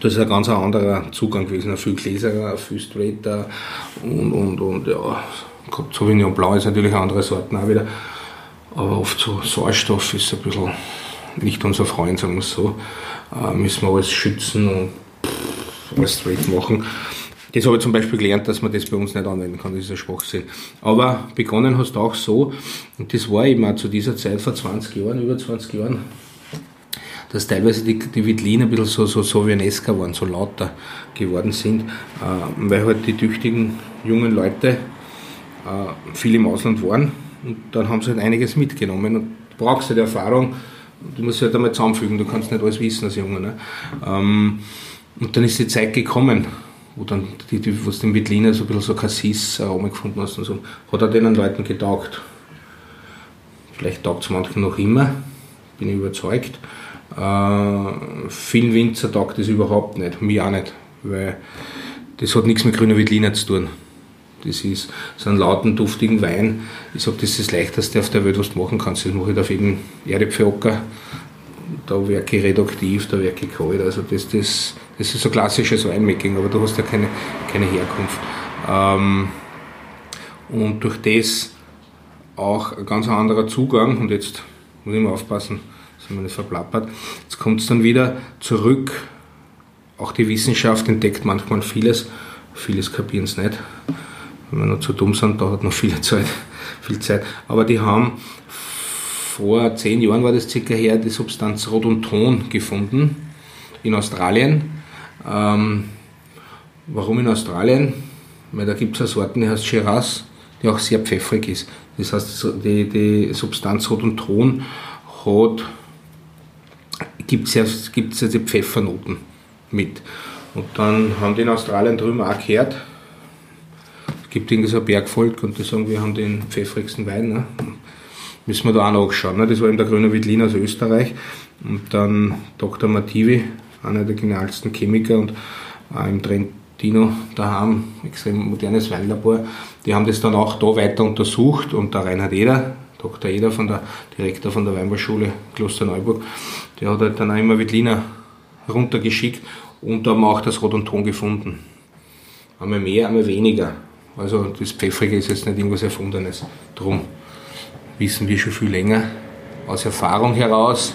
Das 0.00 0.12
ist 0.12 0.18
ein 0.18 0.28
ganz 0.28 0.48
anderer 0.48 1.10
Zugang 1.12 1.46
gewesen, 1.46 1.70
ein 1.70 1.76
viel 1.76 1.94
Gläserer, 1.94 2.56
viel 2.56 2.80
straighter 2.80 3.46
und, 4.02 4.32
und, 4.32 4.60
und 4.60 4.86
ja, 4.86 5.24
Sauvignon 5.92 6.34
Blanc 6.34 6.56
ist 6.56 6.64
natürlich 6.64 6.92
eine 6.92 7.02
andere 7.02 7.22
Sorten 7.22 7.56
auch 7.56 7.68
wieder. 7.68 7.86
Aber 8.74 8.98
oft 8.98 9.18
so 9.18 9.40
Sauerstoff 9.42 10.14
ist 10.14 10.32
ein 10.32 10.40
bisschen 10.40 10.70
nicht 11.36 11.64
unser 11.64 11.84
Freund, 11.84 12.18
sagen 12.18 12.34
wir 12.34 12.40
es 12.40 12.50
so 12.50 12.76
äh, 13.32 13.54
müssen 13.54 13.82
wir 13.82 13.94
alles 13.94 14.10
schützen 14.10 14.68
und 14.68 14.88
alles 15.96 16.18
straight 16.18 16.48
machen. 16.48 16.84
Das 17.52 17.64
habe 17.66 17.76
ich 17.76 17.82
zum 17.82 17.92
Beispiel 17.92 18.18
gelernt, 18.18 18.48
dass 18.48 18.62
man 18.62 18.72
das 18.72 18.84
bei 18.86 18.96
uns 18.96 19.14
nicht 19.14 19.26
anwenden 19.26 19.58
kann, 19.58 19.76
das 19.76 19.84
ist 19.84 19.90
ein 19.92 19.96
Schwachsinn. 19.96 20.42
Aber 20.82 21.28
begonnen 21.36 21.78
hast 21.78 21.92
du 21.92 22.00
auch 22.00 22.16
so, 22.16 22.52
und 22.98 23.14
das 23.14 23.30
war 23.30 23.46
eben 23.46 23.64
auch 23.64 23.76
zu 23.76 23.86
dieser 23.86 24.16
Zeit 24.16 24.40
vor 24.40 24.54
20 24.56 24.96
Jahren, 24.96 25.22
über 25.22 25.38
20 25.38 25.72
Jahren, 25.74 26.00
dass 27.30 27.46
teilweise 27.46 27.84
die, 27.84 27.98
die 27.98 28.26
Wittliner 28.26 28.64
ein 28.64 28.70
bisschen 28.70 28.86
so, 28.86 29.06
so 29.06 29.22
sowjenesker 29.22 29.96
waren, 29.98 30.14
so 30.14 30.24
lauter 30.24 30.72
geworden 31.14 31.52
sind, 31.52 31.82
äh, 31.82 31.88
weil 32.56 32.86
halt 32.86 33.06
die 33.06 33.16
tüchtigen 33.16 33.78
jungen 34.04 34.34
Leute 34.34 34.68
äh, 34.68 36.14
viel 36.14 36.34
im 36.34 36.46
Ausland 36.48 36.82
waren. 36.82 37.12
Und 37.44 37.56
dann 37.72 37.88
haben 37.88 38.02
sie 38.02 38.10
halt 38.10 38.20
einiges 38.20 38.56
mitgenommen. 38.56 39.16
Und 39.16 39.56
brauchst 39.58 39.90
halt 39.90 39.98
Erfahrung, 39.98 40.54
du 41.16 41.22
musst 41.22 41.42
halt 41.42 41.54
einmal 41.54 41.72
zusammenfügen, 41.72 42.18
du 42.18 42.24
kannst 42.24 42.50
nicht 42.50 42.62
alles 42.62 42.80
wissen 42.80 43.04
als 43.04 43.16
Junge. 43.16 43.40
Ne? 43.40 43.58
Ähm, 44.06 44.60
und 45.20 45.36
dann 45.36 45.44
ist 45.44 45.58
die 45.58 45.68
Zeit 45.68 45.92
gekommen, 45.92 46.46
wo 46.96 47.04
dann 47.04 47.28
die, 47.50 47.60
die 47.60 47.86
was 47.86 47.98
den 48.00 48.14
Wittliner 48.14 48.54
so 48.54 48.64
ein 48.64 48.66
bisschen 48.66 48.82
so 48.82 48.94
Cassis-Aroma 48.94 49.88
gefunden 49.88 50.20
hast 50.20 50.38
und 50.38 50.44
so, 50.44 50.58
hat 50.90 51.02
er 51.02 51.08
den 51.08 51.34
Leuten 51.34 51.64
getaugt. 51.64 52.20
Vielleicht 53.72 54.02
taugt 54.04 54.24
es 54.24 54.30
manchen 54.30 54.62
noch 54.62 54.78
immer, 54.78 55.14
bin 55.78 55.88
ich 55.88 55.96
überzeugt. 55.96 56.58
Äh, 57.16 58.28
vielen 58.28 58.72
Winzer 58.72 59.10
taugt 59.10 59.38
das 59.38 59.48
überhaupt 59.48 59.98
nicht, 59.98 60.22
mir 60.22 60.44
auch 60.44 60.50
nicht, 60.50 60.72
weil 61.02 61.36
das 62.16 62.34
hat 62.34 62.46
nichts 62.46 62.64
mit 62.64 62.76
grüner 62.76 62.96
Wittliner 62.96 63.32
zu 63.32 63.46
tun. 63.46 63.68
Das 64.44 64.62
ist 64.62 64.90
so 65.16 65.30
einen 65.30 65.38
lauten, 65.38 65.76
duftigen 65.76 66.20
Wein. 66.22 66.62
Ich 66.94 67.02
sage, 67.02 67.16
das 67.20 67.30
ist 67.30 67.40
das 67.40 67.52
Leichteste 67.52 68.00
auf 68.00 68.10
der 68.10 68.24
Welt, 68.24 68.38
was 68.38 68.52
du 68.52 68.58
machen 68.58 68.78
kannst. 68.78 69.06
Das 69.06 69.12
mache 69.14 69.32
ich 69.32 69.38
auf 69.38 69.50
jedem 69.50 69.78
Erdäpfelocker. 70.06 70.82
Da 71.86 72.08
werke 72.08 72.36
ich 72.36 72.44
reduktiv, 72.44 73.08
da 73.08 73.18
werke 73.20 73.46
ich 73.46 73.54
kalt. 73.54 73.80
Also 73.80 74.02
das, 74.02 74.28
das, 74.28 74.74
das 74.98 75.14
ist 75.14 75.20
so 75.20 75.30
klassisches 75.30 75.88
Weinmaking, 75.88 76.36
aber 76.36 76.48
du 76.48 76.60
hast 76.60 76.76
ja 76.76 76.84
keine, 76.84 77.08
keine 77.52 77.66
Herkunft. 77.66 78.18
Ähm, 78.68 79.28
und 80.50 80.80
durch 80.80 81.00
das 81.00 81.50
auch 82.36 82.76
ein 82.76 82.86
ganz 82.86 83.08
anderer 83.08 83.46
Zugang. 83.46 83.98
Und 83.98 84.10
jetzt 84.10 84.42
muss 84.84 84.94
ich 84.94 85.00
mal 85.00 85.10
aufpassen, 85.10 85.60
dass 85.98 86.10
man 86.10 86.24
nicht 86.24 86.34
verplappert. 86.34 86.88
Jetzt 87.22 87.38
kommt 87.38 87.60
es 87.60 87.66
dann 87.66 87.82
wieder 87.82 88.18
zurück. 88.40 88.92
Auch 89.96 90.12
die 90.12 90.28
Wissenschaft 90.28 90.88
entdeckt 90.88 91.24
manchmal 91.24 91.62
vieles 91.62 92.08
Vieles 92.54 92.92
kapieren 92.92 93.24
es 93.24 93.36
nicht. 93.36 93.58
Wenn 94.54 94.68
wir 94.68 94.74
noch 94.74 94.80
zu 94.80 94.92
dumm 94.92 95.14
sind, 95.14 95.40
dauert 95.40 95.64
noch 95.64 95.72
viele 95.72 96.00
Zeit, 96.00 96.26
viel 96.80 97.00
Zeit. 97.00 97.24
Aber 97.48 97.64
die 97.64 97.80
haben 97.80 98.12
vor 99.36 99.74
zehn 99.74 100.00
Jahren 100.00 100.22
war 100.22 100.30
das 100.30 100.48
circa 100.48 100.74
her, 100.74 100.96
die 100.96 101.08
Substanz 101.08 101.68
Rhodonton 101.68 102.48
gefunden 102.50 103.16
in 103.82 103.96
Australien. 103.96 104.70
Ähm, 105.28 105.88
warum 106.86 107.18
in 107.18 107.26
Australien? 107.26 107.94
Weil 108.52 108.66
da 108.66 108.74
gibt 108.74 108.94
es 108.94 109.00
eine 109.00 109.08
Sorte, 109.08 109.40
die 109.40 109.48
heißt 109.48 109.66
Shiraz, 109.66 110.22
die 110.62 110.68
auch 110.68 110.78
sehr 110.78 111.00
pfeffrig 111.00 111.48
ist. 111.48 111.68
Das 111.98 112.12
heißt, 112.12 112.46
die, 112.62 112.88
die 112.88 113.34
Substanz 113.34 113.90
Rhodonton 113.90 114.62
hat, 115.24 115.64
gibt 117.26 117.56
es 117.56 117.90
gibt's 117.90 118.20
die 118.20 118.38
Pfeffernoten 118.38 119.16
mit. 119.72 120.00
Und 120.54 120.66
dann 120.74 121.10
haben 121.20 121.34
die 121.34 121.42
in 121.42 121.48
Australien 121.48 121.98
drüben 121.98 122.20
auch 122.20 122.38
gehört, 122.46 122.76
gibt 124.34 124.50
irgendwie 124.50 124.68
so 124.68 124.78
ein 124.78 124.84
Bergvolk 124.84 125.44
und 125.44 125.56
die 125.56 125.62
sagen, 125.62 125.88
wir 125.88 126.02
haben 126.02 126.12
den 126.12 126.42
pfeffrigsten 126.42 127.06
Wein. 127.06 127.28
Ne? 127.28 127.44
Müssen 128.46 128.66
wir 128.66 128.72
da 128.72 128.88
auch 128.88 129.06
nachschauen. 129.06 129.36
Ne? 129.36 129.46
Das 129.46 129.60
war 129.60 129.68
eben 129.68 129.76
der 129.76 129.86
Grüne 129.86 130.12
Wittlin 130.12 130.42
aus 130.42 130.54
Österreich. 130.54 131.14
Und 131.62 131.94
dann 131.94 132.34
Dr. 132.58 132.90
Mativi, 132.90 133.44
einer 133.84 134.02
der 134.02 134.16
genialsten 134.16 134.72
Chemiker 134.72 135.18
und 135.18 135.32
auch 135.94 136.06
im 136.06 136.20
Trentino 136.20 137.12
daheim, 137.36 137.84
extrem 138.04 138.38
modernes 138.38 138.90
Weinlabor. 138.90 139.46
Die 139.86 139.94
haben 139.94 140.04
das 140.04 140.20
dann 140.20 140.34
auch 140.34 140.58
da 140.58 140.66
weiter 140.74 141.04
untersucht 141.04 141.72
und 141.72 141.94
der 141.94 142.04
Reinhard 142.04 142.32
Eder, 142.32 142.76
Dr. 142.98 143.30
Eder, 143.30 143.52
von 143.52 143.68
der 143.68 143.82
Direktor 144.18 144.50
von 144.50 144.64
der 144.64 144.74
Weinbauschule 144.74 145.32
Klosterneuburg, 145.54 146.22
der 146.80 146.90
hat 146.90 146.98
halt 146.98 147.20
dann 147.20 147.30
auch 147.30 147.36
immer 147.36 147.56
Wittliner 147.56 148.02
runtergeschickt 148.68 149.42
und 149.80 150.04
da 150.04 150.10
haben 150.10 150.22
wir 150.22 150.28
auch 150.28 150.40
das 150.40 150.60
Rot 150.60 150.74
und 150.74 150.86
Ton 150.86 151.04
gefunden. 151.04 151.60
Einmal 152.58 152.80
mehr, 152.80 153.06
einmal 153.06 153.26
weniger. 153.28 153.74
Also 154.16 154.44
das 154.44 154.72
Pfeffrige 154.72 155.16
ist 155.16 155.28
jetzt 155.28 155.46
nicht 155.46 155.58
irgendwas 155.58 155.82
Erfundenes. 155.82 156.44
Drum 156.74 157.02
wissen 157.98 158.28
wir 158.28 158.38
schon 158.38 158.52
viel 158.52 158.70
länger. 158.70 159.10
Aus 159.66 159.84
Erfahrung 159.84 160.34
heraus 160.34 160.94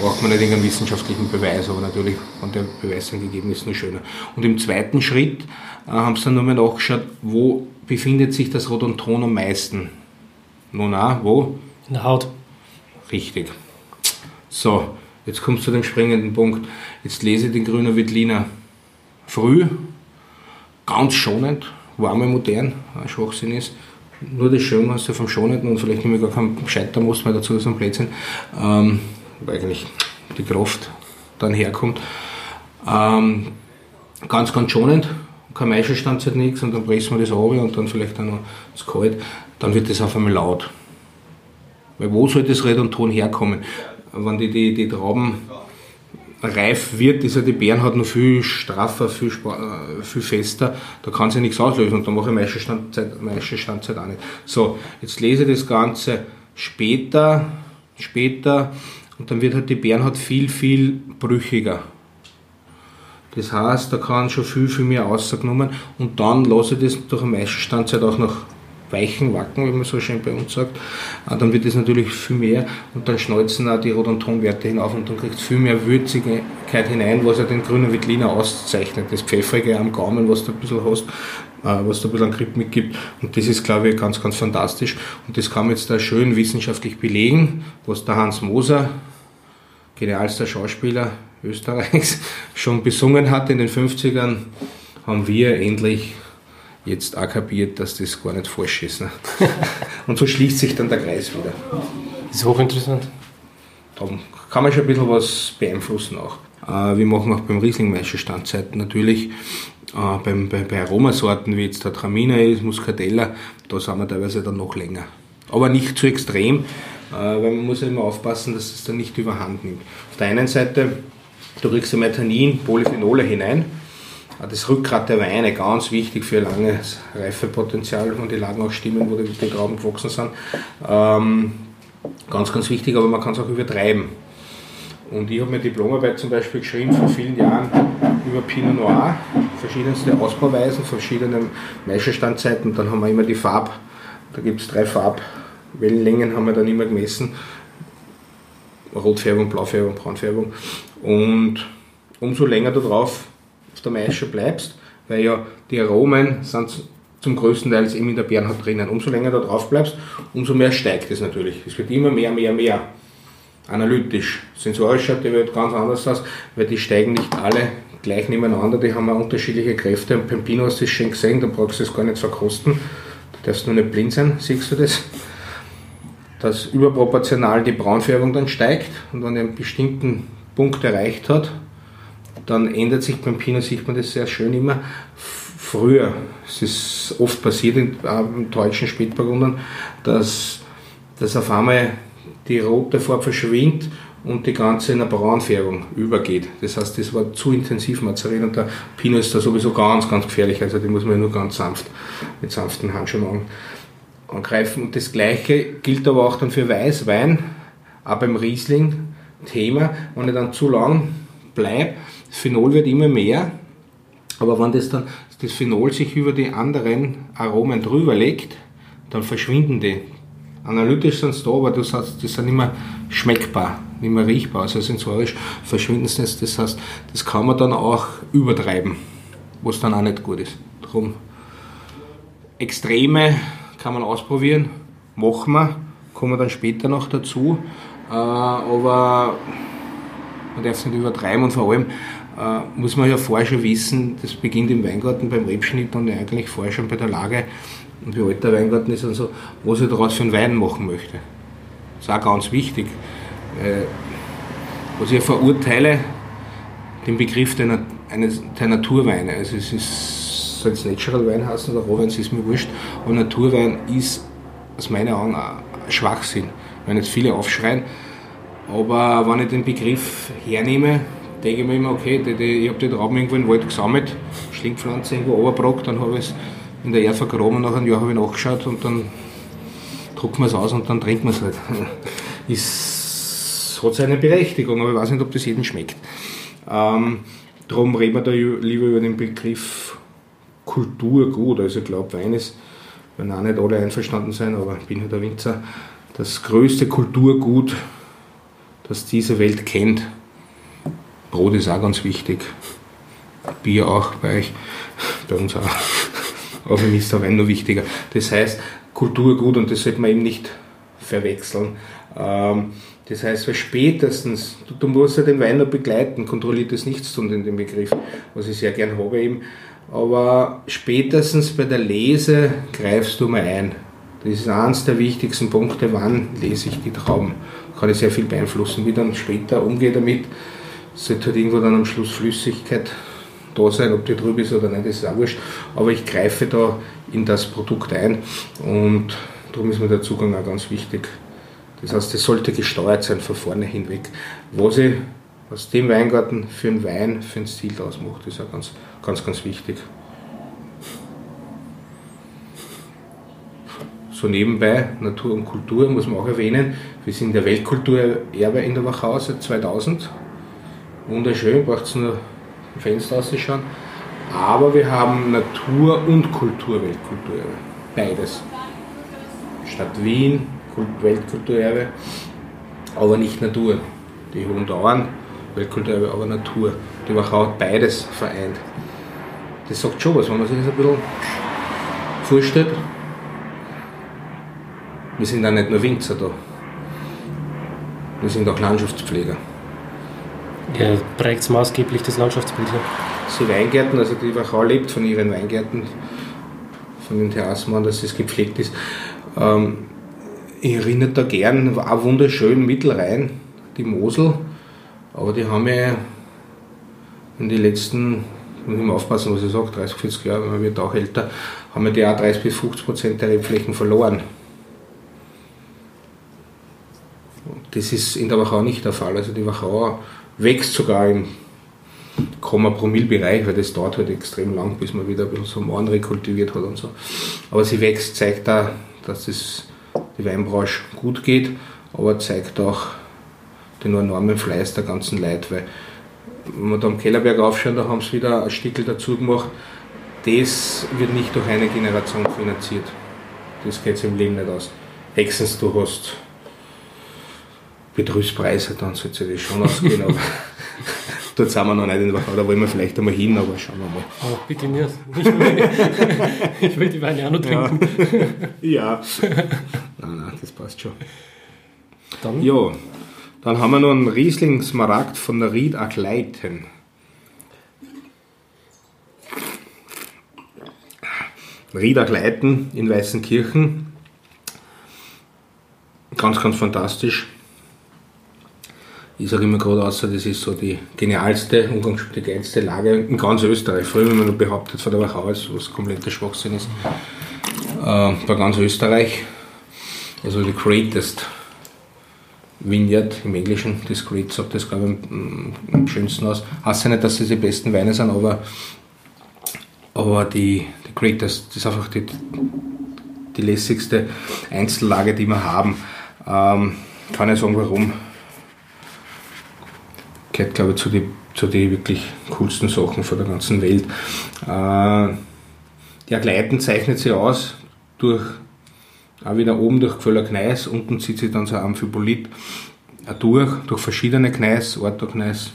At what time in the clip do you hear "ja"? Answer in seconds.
47.36-47.42, 77.38-77.44, 117.80-117.88, 121.92-121.98, 155.20-155.46, 243.10-243.16, 315.16-315.22, 390.76-390.96, 392.68-392.80, 405.68-405.94, 458.60-458.70, 458.70-459.00, 462.40-462.70, 496.84-496.90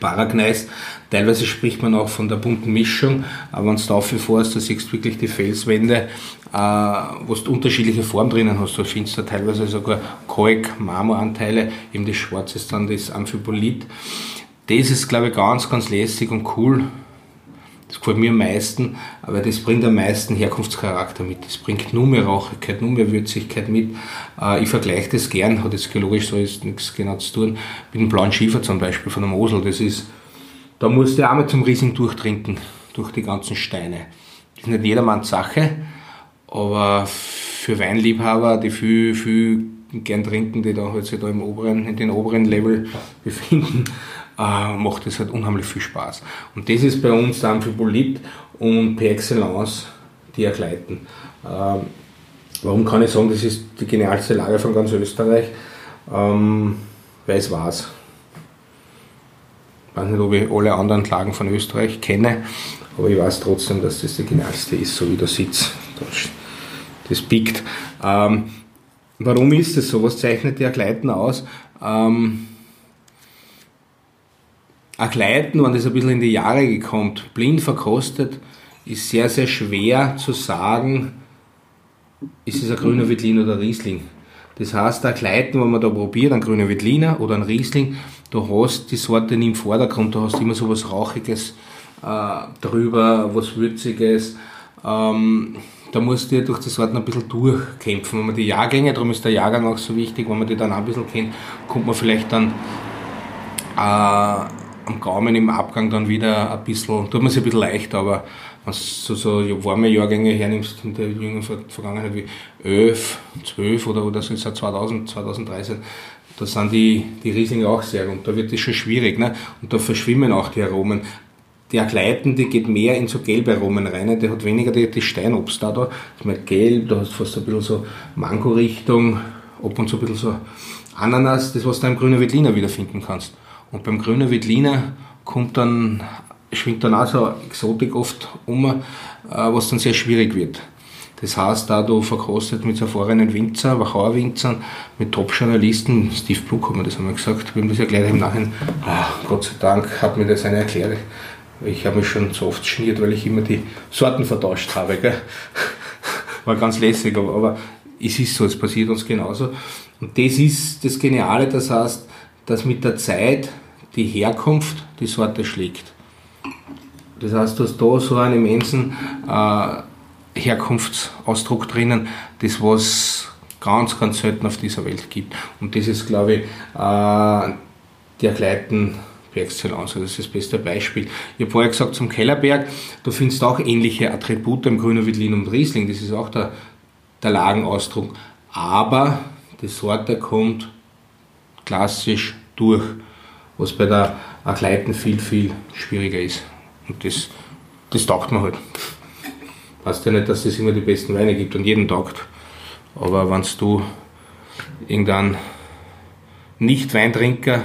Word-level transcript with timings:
Paragneis. 0.00 0.68
Teilweise 1.10 1.46
spricht 1.46 1.82
man 1.82 1.94
auch 1.94 2.08
von 2.08 2.28
der 2.28 2.36
bunten 2.36 2.72
Mischung, 2.72 3.24
aber 3.50 3.68
wenn 3.68 3.76
du 3.76 3.82
da 3.86 4.00
fährst, 4.00 4.56
da 4.56 4.60
siehst 4.60 4.88
du 4.88 4.92
wirklich 4.92 5.18
die 5.18 5.28
Felswände, 5.28 6.08
äh, 6.52 6.56
wo 7.26 7.34
du 7.34 7.52
unterschiedliche 7.52 8.02
Formen 8.02 8.30
drinnen 8.30 8.58
hast. 8.58 8.76
Du 8.76 8.84
findest 8.84 9.18
da 9.18 9.22
teilweise 9.22 9.66
sogar 9.66 10.00
Kalk, 10.28 10.80
Marmoranteile, 10.80 11.70
eben 11.92 12.06
das 12.06 12.16
Schwarze 12.16 12.56
ist 12.56 12.72
dann 12.72 12.86
das 12.86 13.10
Amphibolit. 13.10 13.86
Das 14.66 14.90
ist, 14.90 15.08
glaube 15.08 15.28
ich, 15.28 15.34
ganz, 15.34 15.68
ganz 15.68 15.90
lässig 15.90 16.30
und 16.30 16.46
cool. 16.56 16.84
Das 17.92 18.00
gefällt 18.00 18.16
mir 18.16 18.30
am 18.30 18.38
meisten, 18.38 18.96
aber 19.20 19.40
das 19.40 19.60
bringt 19.60 19.84
am 19.84 19.96
meisten 19.96 20.34
Herkunftscharakter 20.34 21.24
mit. 21.24 21.44
Das 21.44 21.58
bringt 21.58 21.92
nur 21.92 22.06
mehr 22.06 22.24
Rauchigkeit, 22.24 22.80
nur 22.80 22.90
mehr 22.90 23.12
Würzigkeit 23.12 23.68
mit. 23.68 23.94
Äh, 24.40 24.62
ich 24.62 24.70
vergleiche 24.70 25.10
das 25.10 25.28
gern, 25.28 25.62
hat 25.62 25.74
jetzt 25.74 25.92
geologisch 25.92 26.28
so 26.28 26.38
ist 26.38 26.64
nichts 26.64 26.94
genau 26.94 27.18
zu 27.18 27.34
tun, 27.34 27.58
mit 27.92 28.00
dem 28.00 28.08
blauen 28.08 28.32
Schiefer 28.32 28.62
zum 28.62 28.78
Beispiel 28.78 29.12
von 29.12 29.22
der 29.22 29.30
Mosel. 29.30 29.60
Das 29.60 29.78
ist, 29.78 30.06
da 30.78 30.88
musst 30.88 31.18
du 31.18 31.28
einmal 31.28 31.46
zum 31.46 31.64
Riesing 31.64 31.92
durchtrinken, 31.92 32.56
durch 32.94 33.10
die 33.12 33.22
ganzen 33.22 33.56
Steine. 33.56 34.06
Das 34.54 34.64
ist 34.64 34.70
nicht 34.70 34.84
jedermanns 34.84 35.28
Sache, 35.28 35.72
aber 36.48 37.04
für 37.06 37.78
Weinliebhaber, 37.78 38.56
die 38.56 38.70
viel, 38.70 39.14
viel 39.14 39.66
gern 39.92 40.24
trinken, 40.24 40.62
die 40.62 40.72
da 40.72 40.90
halt 40.94 41.04
sich 41.04 41.20
da 41.20 41.28
im 41.28 41.42
oberen, 41.42 41.86
in 41.86 41.96
den 41.96 42.08
oberen 42.08 42.46
Level 42.46 42.88
befinden, 43.22 43.84
äh, 44.42 44.76
macht 44.76 45.06
das 45.06 45.18
halt 45.18 45.30
unheimlich 45.30 45.66
viel 45.66 45.82
Spaß. 45.82 46.22
Und 46.56 46.68
das 46.68 46.82
ist 46.82 47.00
bei 47.00 47.12
uns 47.12 47.44
Amphibolit 47.44 48.20
und 48.58 48.96
per 48.96 49.10
excellence 49.10 49.86
die 50.36 50.44
Ergleiten. 50.44 51.06
Ähm, 51.44 51.80
warum 52.62 52.84
kann 52.84 53.02
ich 53.02 53.10
sagen, 53.10 53.30
das 53.30 53.44
ist 53.44 53.64
die 53.78 53.86
genialste 53.86 54.34
Lage 54.34 54.58
von 54.58 54.74
ganz 54.74 54.92
Österreich? 54.92 55.46
Ähm, 56.12 56.76
weil 57.26 57.38
es 57.38 57.50
war's. 57.50 57.88
Ich 59.90 59.96
weiß 59.96 60.08
nicht, 60.08 60.20
ob 60.20 60.32
ich 60.32 60.50
alle 60.50 60.74
anderen 60.74 61.04
Lagen 61.04 61.34
von 61.34 61.48
Österreich 61.48 62.00
kenne, 62.00 62.44
aber 62.96 63.10
ich 63.10 63.18
weiß 63.18 63.40
trotzdem, 63.40 63.82
dass 63.82 64.00
das 64.00 64.16
die 64.16 64.24
genialste 64.24 64.74
ist, 64.76 64.96
so 64.96 65.08
wie 65.08 65.16
der 65.16 65.28
Sitz. 65.28 65.70
Das 67.08 67.20
biegt. 67.20 67.62
Ähm, 68.02 68.44
warum 69.18 69.52
ist 69.52 69.76
das 69.76 69.88
so? 69.88 70.02
Was 70.02 70.18
zeichnet 70.18 70.58
die 70.58 70.64
Ergleiten 70.64 71.10
aus? 71.10 71.44
Ähm, 71.80 72.48
Agleiten, 74.98 75.62
wenn 75.62 75.72
das 75.72 75.86
ein 75.86 75.92
bisschen 75.92 76.10
in 76.10 76.20
die 76.20 76.32
Jahre 76.32 76.78
kommt, 76.78 77.32
blind 77.34 77.60
verkostet, 77.60 78.38
ist 78.84 79.08
sehr, 79.08 79.28
sehr 79.28 79.46
schwer 79.46 80.16
zu 80.16 80.32
sagen, 80.32 81.12
ist 82.44 82.62
es 82.62 82.70
ein 82.70 82.76
grüner 82.76 83.08
Wittlin 83.08 83.42
oder 83.42 83.58
Riesling. 83.58 84.02
Das 84.56 84.74
heißt, 84.74 85.04
ein 85.06 85.14
Gleiten, 85.14 85.60
wenn 85.60 85.70
man 85.70 85.80
da 85.80 85.88
probiert, 85.88 86.32
ein 86.32 86.40
grüner 86.40 86.68
Wittliner 86.68 87.20
oder 87.20 87.36
ein 87.36 87.42
Riesling, 87.42 87.96
du 88.30 88.46
hast 88.48 88.90
die 88.90 88.96
Sorte 88.96 89.36
nie 89.36 89.48
im 89.48 89.54
Vordergrund, 89.54 90.14
du 90.14 90.20
hast 90.20 90.40
immer 90.40 90.54
so 90.54 90.68
was 90.68 90.90
Rauchiges 90.90 91.54
äh, 92.02 92.40
drüber, 92.60 93.30
was 93.34 93.56
Würziges. 93.56 94.36
Ähm, 94.84 95.56
da 95.90 96.00
musst 96.00 96.30
du 96.30 96.36
ja 96.36 96.42
durch 96.42 96.58
die 96.60 96.68
Sorten 96.68 96.96
ein 96.96 97.04
bisschen 97.04 97.28
durchkämpfen. 97.28 98.18
Wenn 98.18 98.26
man 98.26 98.34
die 98.34 98.46
Jahrgänge, 98.46 98.92
darum 98.92 99.10
ist 99.10 99.24
der 99.24 99.32
Jahrgang 99.32 99.66
auch 99.66 99.78
so 99.78 99.96
wichtig, 99.96 100.28
wenn 100.28 100.38
man 100.38 100.46
die 100.46 100.56
dann 100.56 100.72
auch 100.72 100.78
ein 100.78 100.84
bisschen 100.84 101.06
kennt, 101.06 101.34
kommt 101.68 101.86
man 101.86 101.94
vielleicht 101.94 102.30
dann 102.32 102.52
äh, 103.76 104.61
am 104.86 105.00
Gaumen 105.00 105.34
im 105.34 105.50
Abgang 105.50 105.90
dann 105.90 106.08
wieder 106.08 106.52
ein 106.52 106.64
bisschen, 106.64 107.10
tut 107.10 107.22
man 107.22 107.30
sich 107.30 107.40
ein 107.40 107.44
bisschen 107.44 107.60
leichter, 107.60 107.98
aber 107.98 108.24
wenn 108.64 108.72
du 108.72 108.78
so, 108.78 109.14
so 109.14 109.64
warme 109.64 109.88
Jahrgänge 109.88 110.32
hernimmst 110.32 110.84
in 110.84 110.94
der 110.94 111.08
jüngeren 111.08 111.42
Vergangenheit 111.68 112.14
wie 112.14 112.24
11, 112.62 113.18
12 113.44 113.86
oder, 113.86 114.04
oder 114.04 114.22
so 114.22 114.36
seit 114.36 114.56
2000, 114.56 115.08
2013, 115.08 115.76
da 116.38 116.46
sind 116.46 116.72
die, 116.72 117.04
die 117.22 117.30
Rieslinge 117.30 117.68
auch 117.68 117.82
sehr 117.82 118.08
und 118.08 118.26
da 118.26 118.34
wird 118.34 118.52
es 118.52 118.60
schon 118.60 118.74
schwierig 118.74 119.18
ne? 119.18 119.34
und 119.60 119.72
da 119.72 119.78
verschwimmen 119.78 120.32
auch 120.32 120.48
die 120.48 120.62
Aromen. 120.62 121.02
Der 121.72 121.84
Gleitende 121.86 122.44
geht 122.44 122.68
mehr 122.68 122.96
in 122.96 123.08
so 123.08 123.20
gelbe 123.20 123.54
Aromen 123.54 123.86
rein, 123.86 124.20
der 124.20 124.30
hat 124.30 124.44
weniger 124.44 124.72
die, 124.72 124.90
die 124.90 125.02
Steinobst 125.02 125.62
da, 125.62 125.72
da 125.72 125.88
ist 126.16 126.24
mal 126.24 126.38
gelb, 126.38 126.88
da 126.88 127.00
hast 127.00 127.12
du 127.12 127.24
fast 127.24 127.38
ein 127.38 127.44
bisschen 127.44 127.60
so 127.60 127.86
Mango-Richtung, 128.14 129.18
ab 129.62 129.78
und 129.78 129.88
zu 129.88 129.96
ein 129.96 130.00
bisschen 130.00 130.16
so 130.16 130.34
Ananas, 130.94 131.52
das 131.52 131.64
was 131.64 131.80
du 131.80 131.86
im 131.86 131.96
grünen 131.96 132.20
Veltliner 132.20 132.54
wiederfinden 132.54 133.02
kannst. 133.04 133.32
Und 133.72 133.82
beim 133.84 133.98
grünen 133.98 134.30
Veltliner 134.30 134.92
kommt 135.24 135.56
dann, 135.56 136.02
schwingt 136.52 136.84
dann 136.84 136.94
auch 136.94 137.06
so 137.06 137.32
Exotik 137.46 137.94
oft 137.94 138.28
um, 138.46 138.66
äh, 138.66 138.74
was 139.28 139.70
dann 139.70 139.78
sehr 139.78 139.94
schwierig 139.94 140.34
wird. 140.34 140.60
Das 141.22 141.36
heißt, 141.36 141.70
da 141.70 141.82
du 141.82 142.02
verkostet 142.02 142.64
mit 142.64 142.80
erfahrenen 142.80 143.32
Winzer, 143.32 143.78
Wachauer 143.78 144.14
Winzern, 144.14 144.56
mit 144.98 145.12
Top-Journalisten, 145.12 146.10
Steve 146.12 146.40
Blue 146.40 146.60
hat 146.68 146.76
mir 146.76 146.82
das 146.82 146.96
einmal 146.96 147.14
gesagt, 147.14 147.54
wir 147.54 147.62
haben 147.62 147.68
das 147.68 147.78
erklärt 147.78 148.10
im 148.10 148.18
Nachhinein, 148.18 148.52
ach, 148.84 149.24
Gott 149.28 149.44
sei 149.44 149.52
Dank 149.60 150.02
hat 150.02 150.16
mir 150.16 150.26
das 150.26 150.44
einer 150.44 150.58
erklärt. 150.58 150.98
Ich 151.64 151.86
habe 151.86 151.98
mich 151.98 152.08
schon 152.08 152.34
so 152.34 152.48
oft 152.48 152.66
schniert, 152.66 153.00
weil 153.00 153.12
ich 153.12 153.24
immer 153.24 153.40
die 153.40 153.62
Sorten 153.88 154.24
vertauscht 154.24 154.74
habe. 154.74 154.96
Gell? 154.96 155.14
War 156.44 156.56
ganz 156.56 156.80
lässig, 156.80 157.16
aber, 157.16 157.34
aber 157.36 157.58
es 158.00 158.18
ist 158.18 158.34
so, 158.34 158.44
es 158.44 158.58
passiert 158.58 158.88
uns 158.90 159.06
genauso. 159.06 159.50
Und 160.00 160.18
das 160.18 160.32
ist 160.38 160.84
das 160.84 160.98
Geniale, 160.98 161.46
das 161.46 161.70
heißt, 161.70 162.08
dass 162.46 162.64
mit 162.64 162.82
der 162.82 162.96
Zeit 162.96 163.48
die 163.96 164.06
Herkunft 164.06 164.84
die 165.00 165.06
Sorte 165.06 165.44
schlägt. 165.44 165.92
Das 167.20 167.32
heißt, 167.32 167.58
du 167.58 167.64
hast 167.64 167.76
da 167.76 168.00
so 168.00 168.16
einen 168.16 168.36
immensen 168.36 168.96
äh, 169.28 170.40
Herkunftsausdruck 170.40 171.68
drinnen, 171.68 172.08
das 172.40 172.60
was 172.60 173.28
ganz, 173.60 173.98
ganz 173.98 174.18
selten 174.20 174.46
auf 174.46 174.56
dieser 174.56 174.84
Welt 174.84 175.08
gibt. 175.08 175.34
Und 175.60 175.76
das 175.76 175.86
ist, 175.86 176.06
glaube 176.06 176.34
ich, 176.34 176.40
äh, 176.74 177.54
der 178.20 178.32
Gleiten 178.34 178.96
Excellence. 179.34 179.92
Also 179.94 180.00
das 180.00 180.10
ist 180.10 180.18
das 180.18 180.28
beste 180.28 180.58
Beispiel. 180.58 181.08
Ich 181.38 181.44
habe 181.44 181.50
vorher 181.50 181.70
gesagt, 181.70 181.94
zum 181.94 182.08
Kellerberg, 182.08 182.68
du 183.02 183.10
findest 183.10 183.42
auch 183.44 183.58
ähnliche 183.58 184.12
Attribute 184.12 184.66
im 184.66 184.78
Grüner 184.78 185.06
Wittlin 185.06 185.34
und 185.34 185.48
Riesling. 185.48 185.88
Das 185.88 186.02
ist 186.02 186.12
auch 186.12 186.28
der, 186.28 186.52
der 187.22 187.30
Lagenausdruck. 187.30 188.14
Aber 188.52 189.20
die 189.60 189.68
Sorte 189.68 190.18
kommt 190.18 190.68
klassisch 191.64 192.34
durch 192.56 192.82
was 193.58 193.72
bei 193.72 193.86
der 193.86 194.16
Agleiten 194.44 194.94
viel, 194.94 195.18
viel 195.18 195.52
schwieriger 195.74 196.20
ist. 196.20 196.42
Und 196.88 197.04
das, 197.04 197.28
das 197.90 198.06
taugt 198.06 198.32
man 198.32 198.42
halt. 198.42 198.54
Weißt 199.84 200.06
ja 200.06 200.12
nicht, 200.12 200.28
dass 200.28 200.44
es 200.44 200.58
immer 200.58 200.72
die 200.72 200.80
besten 200.80 201.14
Weine 201.14 201.34
gibt 201.34 201.54
und 201.54 201.64
jeden 201.64 201.88
taugt. 201.88 202.24
Aber 202.94 203.30
wenn 203.30 203.44
du 203.58 203.82
irgendeinen 204.86 205.36
Nicht-Weintrinker 206.58 207.62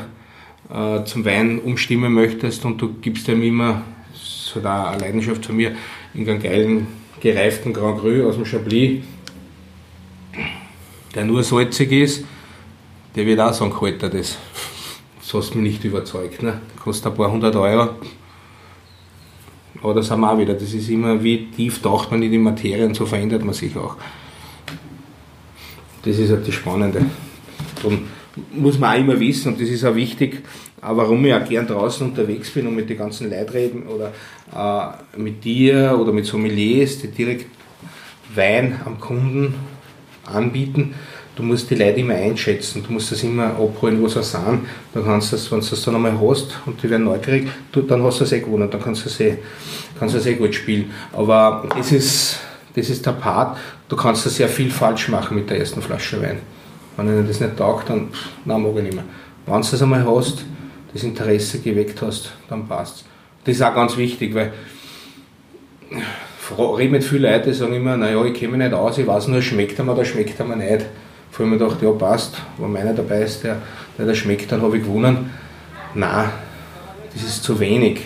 äh, 0.70 1.04
zum 1.04 1.26
Wein 1.26 1.60
umstimmen 1.60 2.14
möchtest 2.14 2.66
und 2.66 2.82
du 2.82 2.94
gibst 2.94 3.28
ihm 3.28 3.42
immer, 3.42 3.84
das 4.12 4.22
ist 4.22 4.56
halt 4.56 4.66
eine 4.66 5.02
Leidenschaft 5.02 5.46
von 5.46 5.56
mir, 5.56 5.76
irgendeinen 6.14 6.42
geilen, 6.42 6.88
gereiften 7.20 7.74
Grand 7.74 8.00
Cru 8.00 8.28
aus 8.28 8.36
dem 8.36 8.46
Chablis, 8.46 9.04
der 11.14 11.26
nur 11.26 11.44
salzig 11.44 11.92
ist, 11.92 12.26
der 13.16 13.26
wird 13.26 13.40
auch 13.40 13.54
sagen, 13.54 13.74
halt 13.80 14.02
das 14.04 14.38
das 15.28 15.34
hast 15.34 15.56
mich 15.56 15.74
nicht 15.74 15.84
überzeugt. 15.84 16.42
Ne? 16.42 16.62
Kostet 16.82 17.12
ein 17.12 17.18
paar 17.18 17.30
hundert 17.30 17.54
Euro. 17.58 17.90
Aber 19.84 19.94
das 19.94 20.10
haben 20.10 20.22
wir 20.22 20.32
auch 20.32 20.38
wieder. 20.38 20.54
Das 20.54 20.74
ist 20.74 20.90
immer, 20.90 21.22
wie 21.22 21.52
tief 21.52 21.82
taucht 21.82 22.12
man 22.12 22.24
in 22.24 22.32
die 22.32 22.38
Materie 22.38 22.86
und 22.86 22.96
so 22.96 23.06
verändert 23.06 23.44
man 23.44 23.54
sich 23.54 23.76
auch. 23.76 23.98
Das 26.04 26.18
ist 26.18 26.32
halt 26.32 26.48
das 26.48 26.56
Spannende. 26.56 27.06
Darum 27.76 28.04
muss 28.54 28.80
man 28.80 28.96
auch 28.96 29.00
immer 29.02 29.20
wissen, 29.20 29.52
und 29.52 29.62
das 29.62 29.68
ist 29.68 29.84
auch 29.84 29.96
wichtig, 29.96 30.44
warum 30.82 31.26
ich 31.26 31.34
auch 31.34 31.44
gern 31.44 31.68
draußen 31.68 32.08
unterwegs 32.08 32.50
bin 32.52 32.66
und 32.66 32.76
mit 32.76 32.90
den 32.90 32.98
ganzen 32.98 33.30
Leuten 33.30 33.50
reden 33.50 33.84
oder 33.88 34.14
äh, 34.56 35.20
mit 35.20 35.44
dir 35.44 35.98
oder 36.00 36.14
mit 36.14 36.26
Sommeliers, 36.26 37.00
die 37.00 37.10
direkt 37.10 37.48
Wein 38.34 38.80
am 38.86 38.98
Kunden 38.98 39.56
anbieten 40.26 40.94
du 41.38 41.44
musst 41.44 41.70
die 41.70 41.76
Leute 41.76 42.00
immer 42.00 42.16
einschätzen, 42.16 42.84
du 42.86 42.92
musst 42.92 43.12
das 43.12 43.24
immer 43.24 43.46
abholen, 43.46 44.02
wo 44.02 44.08
sie 44.08 44.24
sind. 44.24 44.66
Dann 44.94 45.06
kannst 45.06 45.32
du 45.32 45.36
das, 45.36 45.52
wenn 45.52 45.60
du 45.60 45.68
das 45.68 45.82
dann 45.84 45.96
einmal 45.96 46.20
hast 46.20 46.48
und 46.66 46.82
die 46.82 46.90
werden 46.90 47.06
neugierig, 47.06 47.48
du, 47.72 47.82
dann 47.82 48.02
hast 48.04 48.20
du 48.20 48.24
es 48.24 48.32
eh 48.32 48.40
gewonnen, 48.40 48.70
dann 48.70 48.82
kannst 48.82 49.06
du 49.06 49.10
es 49.10 49.20
eh, 49.20 49.38
kannst 50.00 50.16
du 50.16 50.20
es 50.20 50.26
eh 50.26 50.34
gut 50.34 50.56
spielen. 50.56 50.92
Aber 51.14 51.64
es 51.80 51.92
ist, 51.92 52.40
das 52.76 52.90
ist 52.90 53.06
der 53.06 53.12
Part, 53.12 53.58
du 53.88 53.96
kannst 53.96 54.26
da 54.26 54.32
sehr 54.32 54.50
viel 54.50 54.72
falsch 54.72 55.10
machen 55.10 55.38
mit 55.38 55.50
der 55.50 55.60
ersten 55.60 55.82
Flasche 55.82 56.20
Wein. 56.22 56.40
Wenn 56.98 57.06
dir 57.06 57.22
das 57.22 57.40
nicht 57.40 57.56
taugt, 57.56 57.90
dann 57.90 58.10
pff, 58.10 58.30
nein, 58.44 58.64
mag 58.64 58.76
ich 58.78 58.84
nicht 58.84 58.96
mehr. 58.96 59.06
Wenn 59.46 59.62
du 59.62 59.68
das 59.70 59.82
einmal 59.82 60.06
hast, 60.08 60.44
das 60.92 61.04
Interesse 61.04 61.60
geweckt 61.60 62.02
hast, 62.02 62.32
dann 62.50 62.68
passt 62.68 63.06
Das 63.46 63.56
ist 63.56 63.62
auch 63.62 63.76
ganz 63.76 63.96
wichtig, 63.96 64.34
weil 64.34 64.54
ich 65.92 66.58
rede 66.58 66.92
mit 66.92 67.04
vielen 67.04 67.24
Leuten, 67.24 67.50
die 67.52 67.54
sagen 67.54 67.74
immer, 67.74 67.96
naja, 67.96 68.24
ich 68.26 68.34
kenne 68.34 68.58
mich 68.58 68.68
nicht 68.68 68.74
aus, 68.74 68.98
ich 68.98 69.06
weiß 69.06 69.28
nur, 69.28 69.42
schmeckt 69.44 69.78
er 69.78 69.86
mir 69.86 69.94
oder 69.94 70.06
schmeckt 70.06 70.40
er 70.40 70.46
mir 70.46 70.56
nicht. 70.56 70.86
Vor 71.32 71.46
allem 71.46 71.58
gedacht, 71.58 71.82
ja 71.82 71.92
passt, 71.92 72.42
wenn 72.58 72.72
meiner 72.72 72.94
dabei 72.94 73.22
ist, 73.22 73.44
der, 73.44 73.62
der 73.98 74.06
das 74.06 74.18
schmeckt, 74.18 74.52
dann 74.52 74.62
habe 74.62 74.78
ich 74.78 74.84
gewonnen. 74.84 75.30
Nein, 75.94 76.30
das 77.14 77.24
ist 77.24 77.44
zu 77.44 77.60
wenig. 77.60 78.02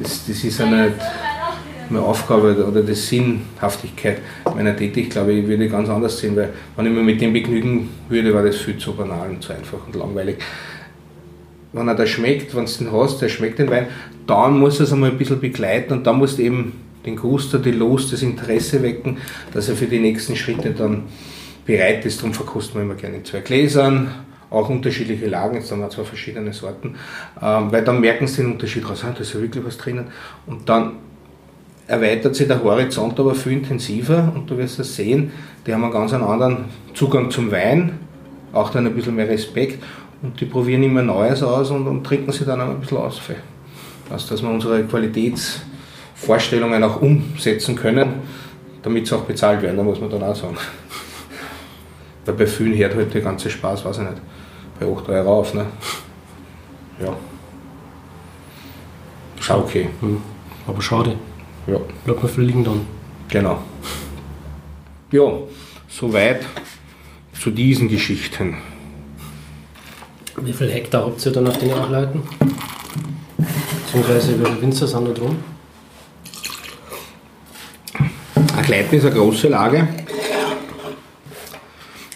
Das, 0.00 0.26
das 0.26 0.44
ist 0.44 0.58
ja 0.58 0.66
nicht 0.66 0.96
meine 1.90 2.04
Aufgabe 2.04 2.66
oder 2.66 2.82
die 2.82 2.94
Sinnhaftigkeit 2.94 4.18
meiner 4.54 4.76
Tätigkeit, 4.76 5.12
glaube 5.12 5.32
ich, 5.32 5.46
würde 5.46 5.68
ganz 5.68 5.88
anders 5.88 6.18
sehen, 6.18 6.36
weil 6.36 6.50
wenn 6.76 6.86
ich 6.86 6.92
mir 6.92 7.02
mit 7.02 7.20
dem 7.20 7.32
begnügen 7.32 7.90
würde, 8.08 8.34
war 8.34 8.42
das 8.42 8.56
viel 8.56 8.78
zu 8.78 8.94
banal 8.94 9.28
und 9.30 9.42
zu 9.42 9.52
einfach 9.52 9.78
und 9.86 9.94
langweilig. 9.94 10.36
wenn 11.72 11.88
er 11.88 11.94
da 11.94 12.06
schmeckt, 12.06 12.54
wenn 12.54 12.66
du 12.66 12.72
den 12.72 12.92
hast, 12.92 13.20
der 13.20 13.28
schmeckt 13.28 13.58
den 13.58 13.68
Wein, 13.68 13.86
dann 14.26 14.58
muss 14.58 14.78
er 14.78 14.84
es 14.84 14.92
einmal 14.92 15.10
ein 15.10 15.18
bisschen 15.18 15.40
begleiten 15.40 15.92
und 15.92 16.06
dann 16.06 16.18
musst 16.18 16.38
du 16.38 16.42
eben 16.42 16.72
den 17.04 17.16
Guster, 17.16 17.58
die 17.58 17.72
Lust, 17.72 18.12
das 18.12 18.22
Interesse 18.22 18.82
wecken, 18.82 19.18
dass 19.52 19.68
er 19.68 19.74
für 19.74 19.86
die 19.86 19.98
nächsten 19.98 20.36
Schritte 20.36 20.70
dann 20.70 21.02
bereit 21.64 22.04
ist. 22.04 22.20
Darum 22.20 22.34
verkosten 22.34 22.76
wir 22.76 22.82
immer 22.82 22.94
gerne 22.94 23.16
in 23.16 23.24
zwei 23.24 23.40
Gläsern, 23.40 24.10
auch 24.50 24.68
unterschiedliche 24.68 25.26
Lagen, 25.26 25.56
jetzt 25.56 25.70
haben 25.72 25.80
wir 25.80 25.90
zwei 25.90 26.04
verschiedene 26.04 26.52
Sorten, 26.52 26.94
ähm, 27.42 27.72
weil 27.72 27.82
dann 27.82 28.00
merken 28.00 28.26
sie 28.26 28.42
den 28.42 28.52
Unterschied 28.52 28.88
raus, 28.88 29.02
ah, 29.04 29.12
da 29.12 29.20
ist 29.20 29.34
ja 29.34 29.40
wirklich 29.40 29.64
was 29.64 29.76
drinnen. 29.78 30.06
Und 30.46 30.68
dann 30.68 30.92
erweitert 31.86 32.34
sich 32.34 32.46
der 32.46 32.62
Horizont 32.62 33.18
aber 33.20 33.34
viel 33.34 33.52
intensiver 33.52 34.32
und 34.34 34.50
du 34.50 34.56
wirst 34.56 34.78
das 34.78 34.94
sehen, 34.94 35.32
die 35.66 35.74
haben 35.74 35.84
einen 35.84 35.92
ganz 35.92 36.12
anderen 36.12 36.66
Zugang 36.94 37.30
zum 37.30 37.50
Wein, 37.50 37.98
auch 38.52 38.70
dann 38.70 38.86
ein 38.86 38.94
bisschen 38.94 39.16
mehr 39.16 39.28
Respekt 39.28 39.82
und 40.22 40.40
die 40.40 40.46
probieren 40.46 40.82
immer 40.82 41.02
Neues 41.02 41.42
aus 41.42 41.70
und, 41.70 41.86
und 41.86 42.04
trinken 42.04 42.32
sie 42.32 42.44
dann 42.44 42.60
auch 42.60 42.70
ein 42.70 42.80
bisschen 42.80 42.98
aus. 42.98 43.20
Also, 44.10 44.30
dass 44.30 44.42
wir 44.42 44.50
unsere 44.50 44.84
Qualitätsvorstellungen 44.84 46.82
auch 46.82 47.02
umsetzen 47.02 47.76
können, 47.76 48.14
damit 48.82 49.06
sie 49.06 49.14
auch 49.14 49.24
bezahlt 49.24 49.62
werden, 49.62 49.76
da 49.76 49.82
muss 49.82 50.00
man 50.00 50.10
dann 50.10 50.22
auch 50.22 50.36
sagen. 50.36 50.56
Weil 52.24 52.34
bei 52.34 52.46
vielen 52.46 52.76
hört 52.76 52.94
halt 52.94 53.12
der 53.12 53.20
ganze 53.20 53.50
Spaß, 53.50 53.84
weiß 53.84 53.98
ich 53.98 54.04
nicht, 54.04 54.22
bei 54.80 54.86
8 54.86 55.08
Euro 55.08 55.40
auf. 55.40 55.54
Ne? 55.54 55.66
Ja. 57.00 57.14
Schau 59.40 59.60
okay. 59.60 59.90
Hm. 60.00 60.20
Aber 60.66 60.80
schade. 60.80 61.16
Ja. 61.66 61.78
Bleibt 62.04 62.22
man 62.22 62.32
viel 62.32 62.44
liegen 62.44 62.64
dann. 62.64 62.86
Genau. 63.28 63.58
Ja, 65.10 65.30
soweit 65.88 66.46
zu 67.38 67.50
diesen 67.50 67.88
Geschichten. 67.88 68.56
Wie 70.40 70.52
viele 70.52 70.70
Hektar 70.70 71.04
habt 71.04 71.24
ihr 71.24 71.32
dann 71.32 71.46
auf 71.46 71.58
den 71.58 71.72
Achleiten? 71.72 72.22
Beziehungsweise 73.86 74.40
wie 74.40 74.44
viele 74.44 74.62
Winzer 74.62 74.86
sind 74.86 75.08
da 75.08 75.12
drum? 75.12 75.36
Achleiten 78.56 78.96
ist 78.96 79.04
eine 79.04 79.14
große 79.14 79.48
Lage. 79.48 79.86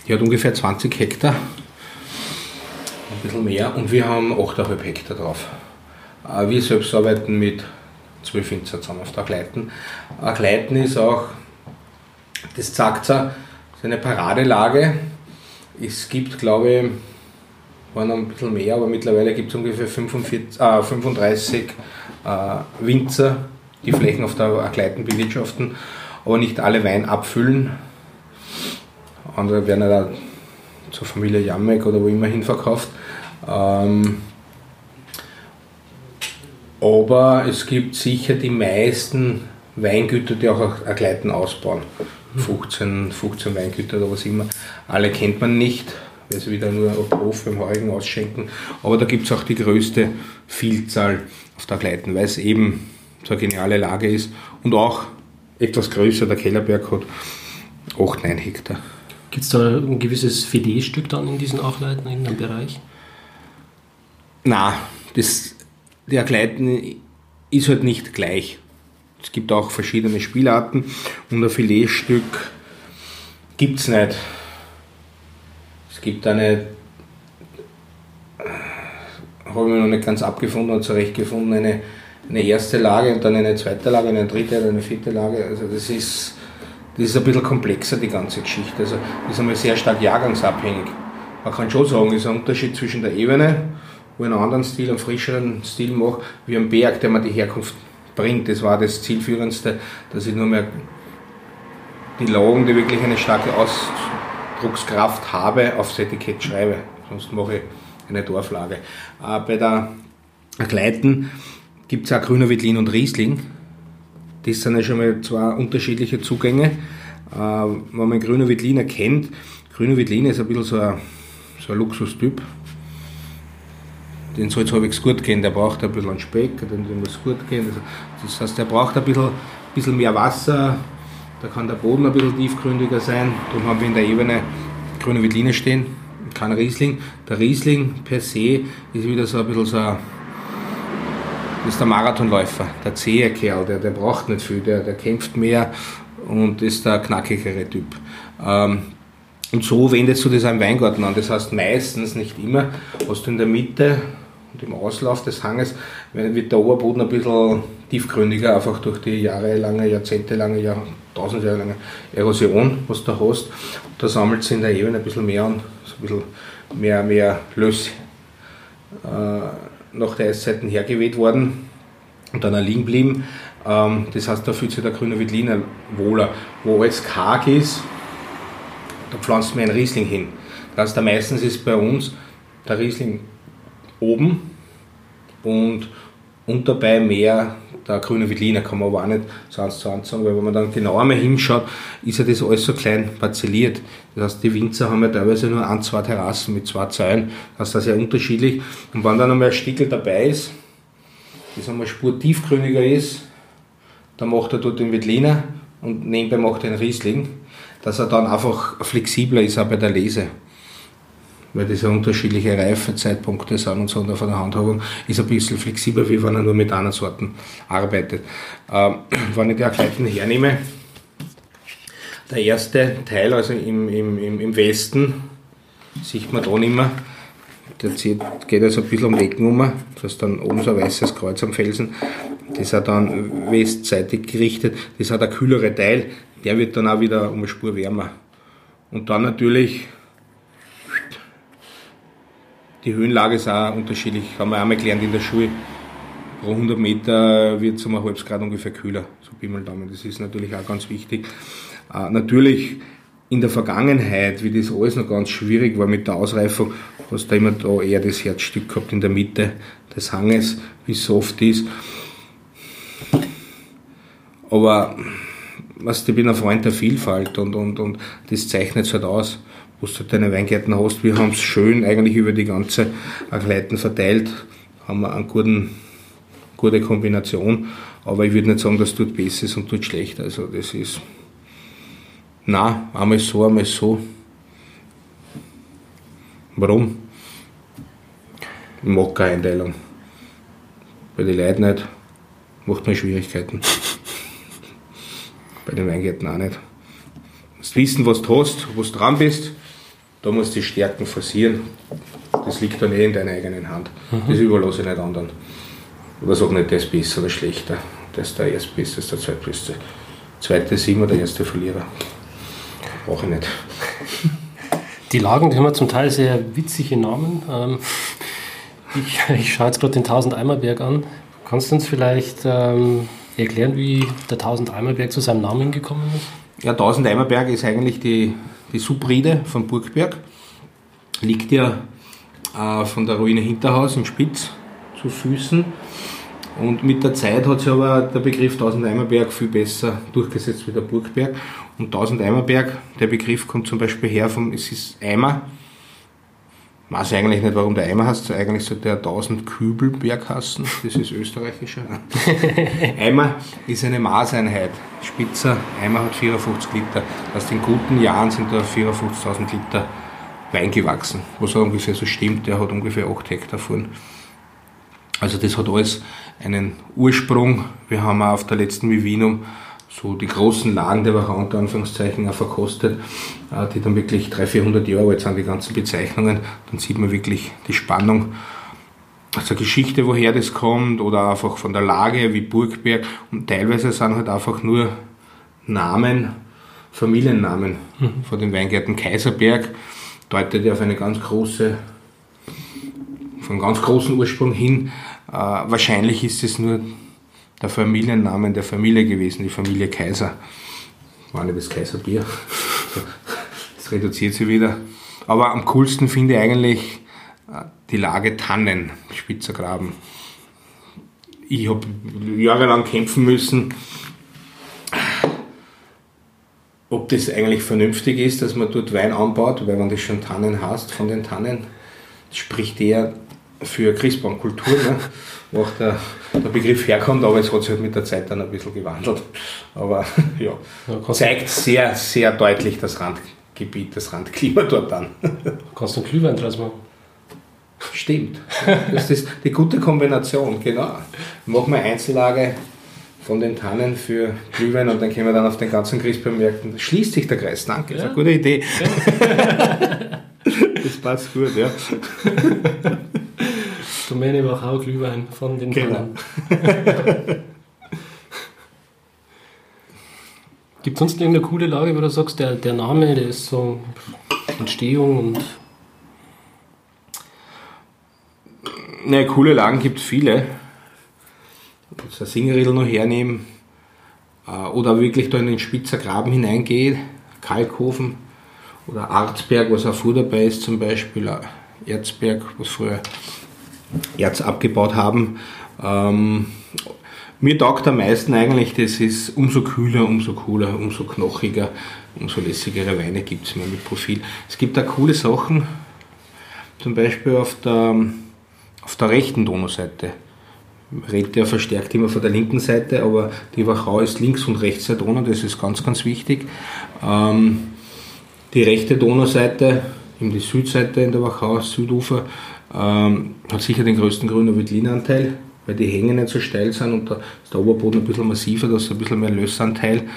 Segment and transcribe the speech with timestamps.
[0.08, 1.34] Die hat ungefähr 20 Hektar.
[1.34, 3.76] Ein bisschen mehr.
[3.76, 5.46] Und wir haben 8,5 Hektar drauf.
[6.26, 7.62] Äh, wir selbst arbeiten mit
[8.22, 9.70] 12 Winzer zusammen auf der Achleiten.
[10.22, 11.24] Achleiten ist auch,
[12.56, 13.28] das sagt es
[13.82, 14.94] eine Paradelage.
[15.78, 16.90] Es gibt, glaube ich,
[17.94, 21.64] waren ein bisschen mehr, aber mittlerweile gibt es ungefähr 45, äh, 35
[22.24, 22.28] äh,
[22.80, 23.36] Winzer,
[23.84, 25.76] die Flächen auf der Agleiten bewirtschaften,
[26.24, 27.87] aber nicht alle Wein abfüllen.
[29.36, 30.10] Andere werden ja da
[30.90, 32.88] zur Familie Jammek oder wo immer hin verkauft.
[33.46, 34.18] Ähm,
[36.80, 39.42] aber es gibt sicher die meisten
[39.76, 41.82] Weingüter, die auch Agleiten ausbauen.
[42.36, 44.46] 15, 15 Weingüter oder was immer.
[44.86, 45.92] Alle kennt man nicht
[46.30, 48.48] weil sie wieder nur auf Hof beim Heurigen ausschenken.
[48.82, 50.10] Aber da gibt es auch die größte
[50.46, 51.22] Vielzahl
[51.56, 52.90] auf der Gleiten, weil es eben
[53.24, 54.30] so eine geniale Lage ist
[54.62, 55.06] und auch
[55.58, 56.26] etwas größer.
[56.26, 57.02] Der Kellerberg hat
[57.98, 58.78] 8, 9 Hektar.
[59.38, 62.80] Gibt es da ein gewisses Filetstück dann in diesen Achleiten, in dem Bereich?
[64.42, 64.74] Na,
[65.14, 65.54] das,
[66.08, 66.96] der Gleiten
[67.48, 68.58] ist halt nicht gleich.
[69.22, 70.86] Es gibt auch verschiedene Spielarten
[71.30, 72.50] und ein Filetstück
[73.56, 74.16] gibt es nicht.
[75.92, 76.66] Es gibt eine,
[79.44, 81.80] habe ich noch nicht ganz abgefunden und zurechtgefunden, eine,
[82.28, 85.44] eine erste Lage und dann eine zweite Lage, eine dritte oder eine vierte Lage.
[85.44, 86.37] Also das ist,
[86.98, 88.74] das ist ein bisschen komplexer, die ganze Geschichte.
[88.78, 90.86] Also das ist einmal sehr stark jahrgangsabhängig.
[91.44, 93.68] Man kann schon sagen, es ist ein Unterschied zwischen der Ebene,
[94.18, 97.30] wo ich einen anderen Stil, einen frischeren Stil mache, wie am Berg, der mir die
[97.30, 97.74] Herkunft
[98.16, 98.48] bringt.
[98.48, 99.78] Das war das Zielführendste,
[100.12, 100.66] dass ich nur mehr
[102.18, 103.88] die Lagen, die wirklich eine starke Aus
[104.60, 106.78] Druckskraft habe, aufs Etikett schreibe.
[107.08, 107.62] Sonst mache ich
[108.08, 108.78] eine Dorflage.
[109.24, 109.92] Äh, bei der
[110.66, 111.30] Gleiten
[111.86, 113.40] gibt es auch Grüner Wittlin und Riesling.
[114.48, 116.64] Das sind ja schon mal zwei unterschiedliche Zugänge.
[116.64, 119.28] Äh, wenn man Grüner Wittliner kennt,
[119.76, 120.94] Grüner Wittlin ist ein bisschen so ein,
[121.60, 122.40] so ein Luxustyp.
[124.38, 127.66] Den soll es halbwegs gut gehen, der braucht ein bisschen Speck, den muss gut gehen.
[127.66, 127.80] Also,
[128.22, 129.28] das heißt, der braucht ein bisschen,
[129.74, 130.78] bisschen mehr Wasser,
[131.42, 133.32] da kann der Boden ein bisschen tiefgründiger sein.
[133.52, 134.40] Darum haben wir in der Ebene
[134.98, 135.86] grüne Witline stehen,
[136.32, 136.98] kein Riesling.
[137.28, 138.60] Der Riesling per se
[138.94, 139.96] ist wieder so ein bisschen so ein,
[141.68, 145.72] ist der Marathonläufer, der zähe Kerl, der, der braucht nicht viel, der, der kämpft mehr
[146.26, 147.84] und ist der knackigere Typ.
[148.44, 148.82] Ähm,
[149.52, 151.14] und so wendest du das am Weingarten an.
[151.14, 152.66] Das heißt meistens, nicht immer,
[153.08, 154.00] hast du in der Mitte
[154.52, 155.74] und im Auslauf des Hanges
[156.12, 160.82] wird der Oberboden ein bisschen tiefgründiger, einfach durch die jahrelange, jahrzehntelange, Jahr,
[161.14, 161.76] tausend Jahre lange
[162.14, 163.48] Erosion, was du hast.
[163.98, 166.22] Da sammelt sich in der Ebene ein bisschen mehr an, so ein bisschen
[166.74, 167.90] mehr, mehr Löss
[169.04, 169.67] äh,
[169.98, 171.68] nach der Eiszeiten hergeweht worden
[172.32, 173.24] und dann liegen geblieben.
[173.66, 175.58] Ähm, das heißt, da fühlt sich der grüne Wittliner
[175.96, 176.30] wohler.
[176.64, 177.82] Wo alles karg ist,
[179.10, 180.28] da pflanzt man einen Riesling hin.
[180.76, 182.14] Das heißt, meistens ist bei uns
[182.66, 183.20] der Riesling
[184.00, 184.50] oben
[185.42, 185.88] und,
[186.46, 187.56] und dabei mehr
[187.86, 190.44] der grüne Veltliner, kann man aber auch nicht so eins zu eins sagen, weil wenn
[190.44, 191.62] man dann genauer mal hinschaut,
[192.02, 193.80] ist ja das alles so klein parzelliert.
[194.14, 197.74] Das heißt, die Winzer haben ja teilweise nur ein, zwei Terrassen mit zwei Zäunen, das
[197.74, 198.60] ist sehr unterschiedlich.
[198.92, 200.50] Und wenn dann einmal ein Stickel dabei ist,
[201.56, 203.22] das einmal Spur tiefgrüniger ist,
[204.16, 205.44] dann macht er dort den Veltliner
[205.80, 207.28] und nebenbei macht er den Riesling,
[207.82, 210.28] dass er dann einfach flexibler ist auch bei der Lese
[211.58, 215.58] weil das ja unterschiedliche Reifezeitpunkte sind und so und von der Handhabung ist ein bisschen
[215.58, 217.34] flexibler, wie wenn er nur mit einer Sorten
[217.68, 218.22] arbeitet.
[218.72, 218.94] Ähm,
[219.34, 220.58] wenn ich die Erkleidung hernehme,
[222.30, 225.14] der erste Teil, also im, im, im Westen,
[226.00, 226.92] sieht man da nicht mehr,
[227.82, 229.58] der zieht, geht also ein bisschen um die Ecken um.
[229.58, 231.94] Da ist dann oben so ein weißes Kreuz am Felsen.
[232.56, 234.76] Das hat dann westseitig gerichtet.
[234.98, 236.06] Das hat ein kühlere Teil.
[236.44, 238.10] Der wird dann auch wieder um eine Spur wärmer.
[238.90, 239.86] Und dann natürlich
[242.88, 244.24] die Höhenlage ist auch unterschiedlich.
[244.38, 245.50] Haben wir einmal gelernt in der Schule.
[246.40, 249.04] Pro 100 Meter wird es um ein halbes Grad ungefähr kühler.
[249.20, 249.90] So Bimmeldaumen.
[249.90, 251.26] Das ist natürlich auch ganz wichtig.
[251.92, 252.76] Äh, natürlich
[253.28, 256.72] in der Vergangenheit, wie das alles noch ganz schwierig war mit der Ausreifung,
[257.10, 259.52] hast du immer da eher das Herzstück gehabt in der Mitte
[259.94, 261.66] des Hanges, wie es oft ist.
[264.48, 264.96] Aber
[265.76, 267.98] was, ich bin ein Freund der Vielfalt und, und, und
[268.30, 269.40] das zeichnet es halt aus,
[269.80, 271.04] wo du deine Weingärten hast.
[271.04, 272.88] Wir haben es schön eigentlich über die ganze
[273.30, 274.30] Agleiten verteilt,
[274.86, 275.70] haben wir eine guten,
[276.56, 277.68] gute Kombination,
[278.04, 280.24] aber ich würde nicht sagen, dass dort besser ist und dort schlechter.
[280.24, 281.00] Also das ist
[282.46, 284.00] na, einmal so, einmal so.
[286.56, 286.96] Warum?
[288.82, 289.74] Ich mag keine Einteilung.
[291.14, 291.86] Bei den Leuten nicht.
[292.64, 293.60] Macht mir Schwierigkeiten.
[295.66, 296.54] Bei den Weingärten auch nicht.
[296.54, 299.52] Du musst wissen, was du hast, wo du dran bist.
[300.22, 301.62] Da musst du die Stärken forcieren.
[302.44, 303.90] Das liegt dann eh in deiner eigenen Hand.
[304.10, 304.22] Mhm.
[304.28, 305.30] Das überlasse ich nicht anderen.
[306.20, 307.78] Aber sag nicht, der ist besser oder schlechter.
[308.16, 309.74] Der ist der Erstbeste, der ist der Zweitbeste.
[310.40, 311.84] Zweite ist immer der erste Verlierer
[313.08, 313.48] brauche ich nicht.
[315.12, 317.42] Die Lagen, die haben zum Teil sehr witzige Namen.
[317.50, 317.78] Ähm,
[318.94, 321.04] ich, ich schaue jetzt gerade den 1000 Eimerberg an.
[321.48, 323.08] Kannst du uns vielleicht ähm,
[323.38, 326.26] erklären, wie der 1000 Eimerberg zu seinem Namen gekommen ist?
[326.62, 328.34] Ja, 1000 Eimerberg ist eigentlich die,
[328.72, 330.16] die Subrede von Burgberg.
[331.20, 331.82] Liegt ja
[332.56, 334.50] äh, von der Ruine Hinterhaus im Spitz
[335.00, 335.64] zu Füßen
[336.58, 340.72] und mit der Zeit hat sich aber der Begriff 1000 Eimerberg viel besser durchgesetzt wie
[340.72, 341.36] der Burgberg.
[341.78, 345.42] Und 1000 Eimerberg, der Begriff kommt zum Beispiel her vom, es ist Eimer.
[346.90, 348.30] Ich weiß eigentlich nicht, warum der Eimer heißt.
[348.30, 350.64] Eigentlich sollte der 1000 Kübelberg heißen.
[350.82, 351.82] Das ist österreichischer.
[352.98, 353.34] Eimer
[353.66, 354.70] ist eine Maßeinheit.
[355.02, 357.02] Spitzer Eimer hat 54 Liter.
[357.36, 359.86] Aus den guten Jahren sind da 54.000 Liter
[360.50, 361.20] Wein gewachsen.
[361.40, 362.46] Was auch ungefähr so stimmt.
[362.46, 363.90] Der hat ungefähr 8 Hektar vorn.
[365.20, 366.02] Also das hat alles
[366.42, 367.66] einen Ursprung.
[367.90, 369.44] Wir haben auch auf der letzten Vivinum
[370.00, 373.00] so die großen Lagen der Wachau unter Anführungszeichen auch verkostet,
[373.50, 376.40] äh, die dann wirklich 300, 400 Jahre alt sind, die ganzen Bezeichnungen.
[376.70, 378.32] Dann sieht man wirklich die Spannung
[379.36, 383.04] aus der Geschichte, woher das kommt oder einfach von der Lage wie Burgberg.
[383.32, 384.90] Und teilweise sind halt einfach nur
[385.66, 386.34] Namen,
[386.92, 388.24] Familiennamen mhm.
[388.28, 389.68] von den Weingärten Kaiserberg,
[390.28, 391.76] deutet ja auf eine ganz große,
[393.40, 394.92] von ganz großen Ursprung hin.
[395.28, 396.80] Äh, wahrscheinlich ist es nur
[397.60, 400.36] der Familiennamen der Familie gewesen, die Familie Kaiser.
[401.32, 402.24] War nicht das Kaiserbier.
[403.76, 404.78] Das reduziert sich wieder.
[405.26, 407.00] Aber am coolsten finde ich eigentlich
[407.52, 409.92] äh, die Lage Tannen, Spitzergraben.
[411.48, 411.86] Ich habe
[412.36, 413.74] jahrelang kämpfen müssen,
[416.90, 420.62] ob das eigentlich vernünftig ist, dass man dort Wein anbaut, weil wenn das schon Tannen
[420.62, 421.64] hast von den Tannen,
[422.32, 423.14] spricht der
[423.62, 424.98] für Christbaumkultur, ne,
[425.52, 425.98] wo auch der,
[426.32, 429.22] der, Begriff herkommt, aber es hat sich halt mit der Zeit dann ein bisschen gewandelt.
[429.74, 430.04] Aber
[430.38, 430.52] ja,
[430.86, 435.10] ja zeigt sehr, sehr deutlich das Randgebiet, das Randklima dort an.
[435.74, 436.88] Kannst du einen Glühwein draus machen?
[437.92, 438.40] Stimmt.
[438.92, 440.98] Das ist die gute Kombination, genau.
[441.46, 442.54] Machen wir Einzellage
[443.28, 446.78] von den Tannen für Glühwein und dann können wir dann auf den ganzen Christbaumärkten.
[446.78, 448.64] Schließt sich der Kreis, danke, ist eine gute Idee.
[448.80, 450.22] Ja.
[450.82, 451.70] das passt gut, ja.
[454.08, 456.08] Domäne Wachau Glühwein von den genau.
[460.82, 463.80] Gibt es sonst irgendeine coole Lage, wo du sagst, der, der Name, der ist so
[464.58, 465.44] Entstehung und.
[469.04, 470.46] Ne, coole Lagen gibt es viele.
[472.02, 473.46] Jetzt ein Singeriedl noch hernehmen.
[474.46, 476.96] Äh, oder wirklich da in den Spitzer Graben hineingeht.
[477.40, 478.16] Kalkhofen
[478.86, 481.30] oder Arzberg, was auch vor dabei ist zum Beispiel.
[481.86, 483.00] Erzberg, was früher
[484.16, 485.38] Erz abgebaut haben.
[485.82, 486.46] Ähm,
[487.40, 491.70] mir taugt am meisten eigentlich, das ist umso kühler, umso cooler, umso knochiger,
[492.18, 494.20] umso lässigere Weine gibt es mehr mit Profil.
[494.48, 495.66] Es gibt da coole Sachen,
[496.80, 497.94] zum Beispiel auf der,
[498.82, 500.14] auf der rechten Donauseite.
[501.12, 504.86] Redet ja verstärkt immer von der linken Seite, aber die Wachau ist links und rechts
[504.86, 506.46] der Donau, das ist ganz, ganz wichtig.
[507.06, 507.68] Ähm,
[508.54, 509.82] die rechte Donauseite,
[510.20, 512.24] eben die Südseite in der Wachau, Südufer,
[512.74, 515.34] ähm, hat sicher den größten grünen Veltlinanteil,
[515.66, 518.68] weil die Hänge nicht so steil sind und da ist der Oberboden ein bisschen massiver,
[518.68, 520.08] da ist ein bisschen mehr Lössanteil.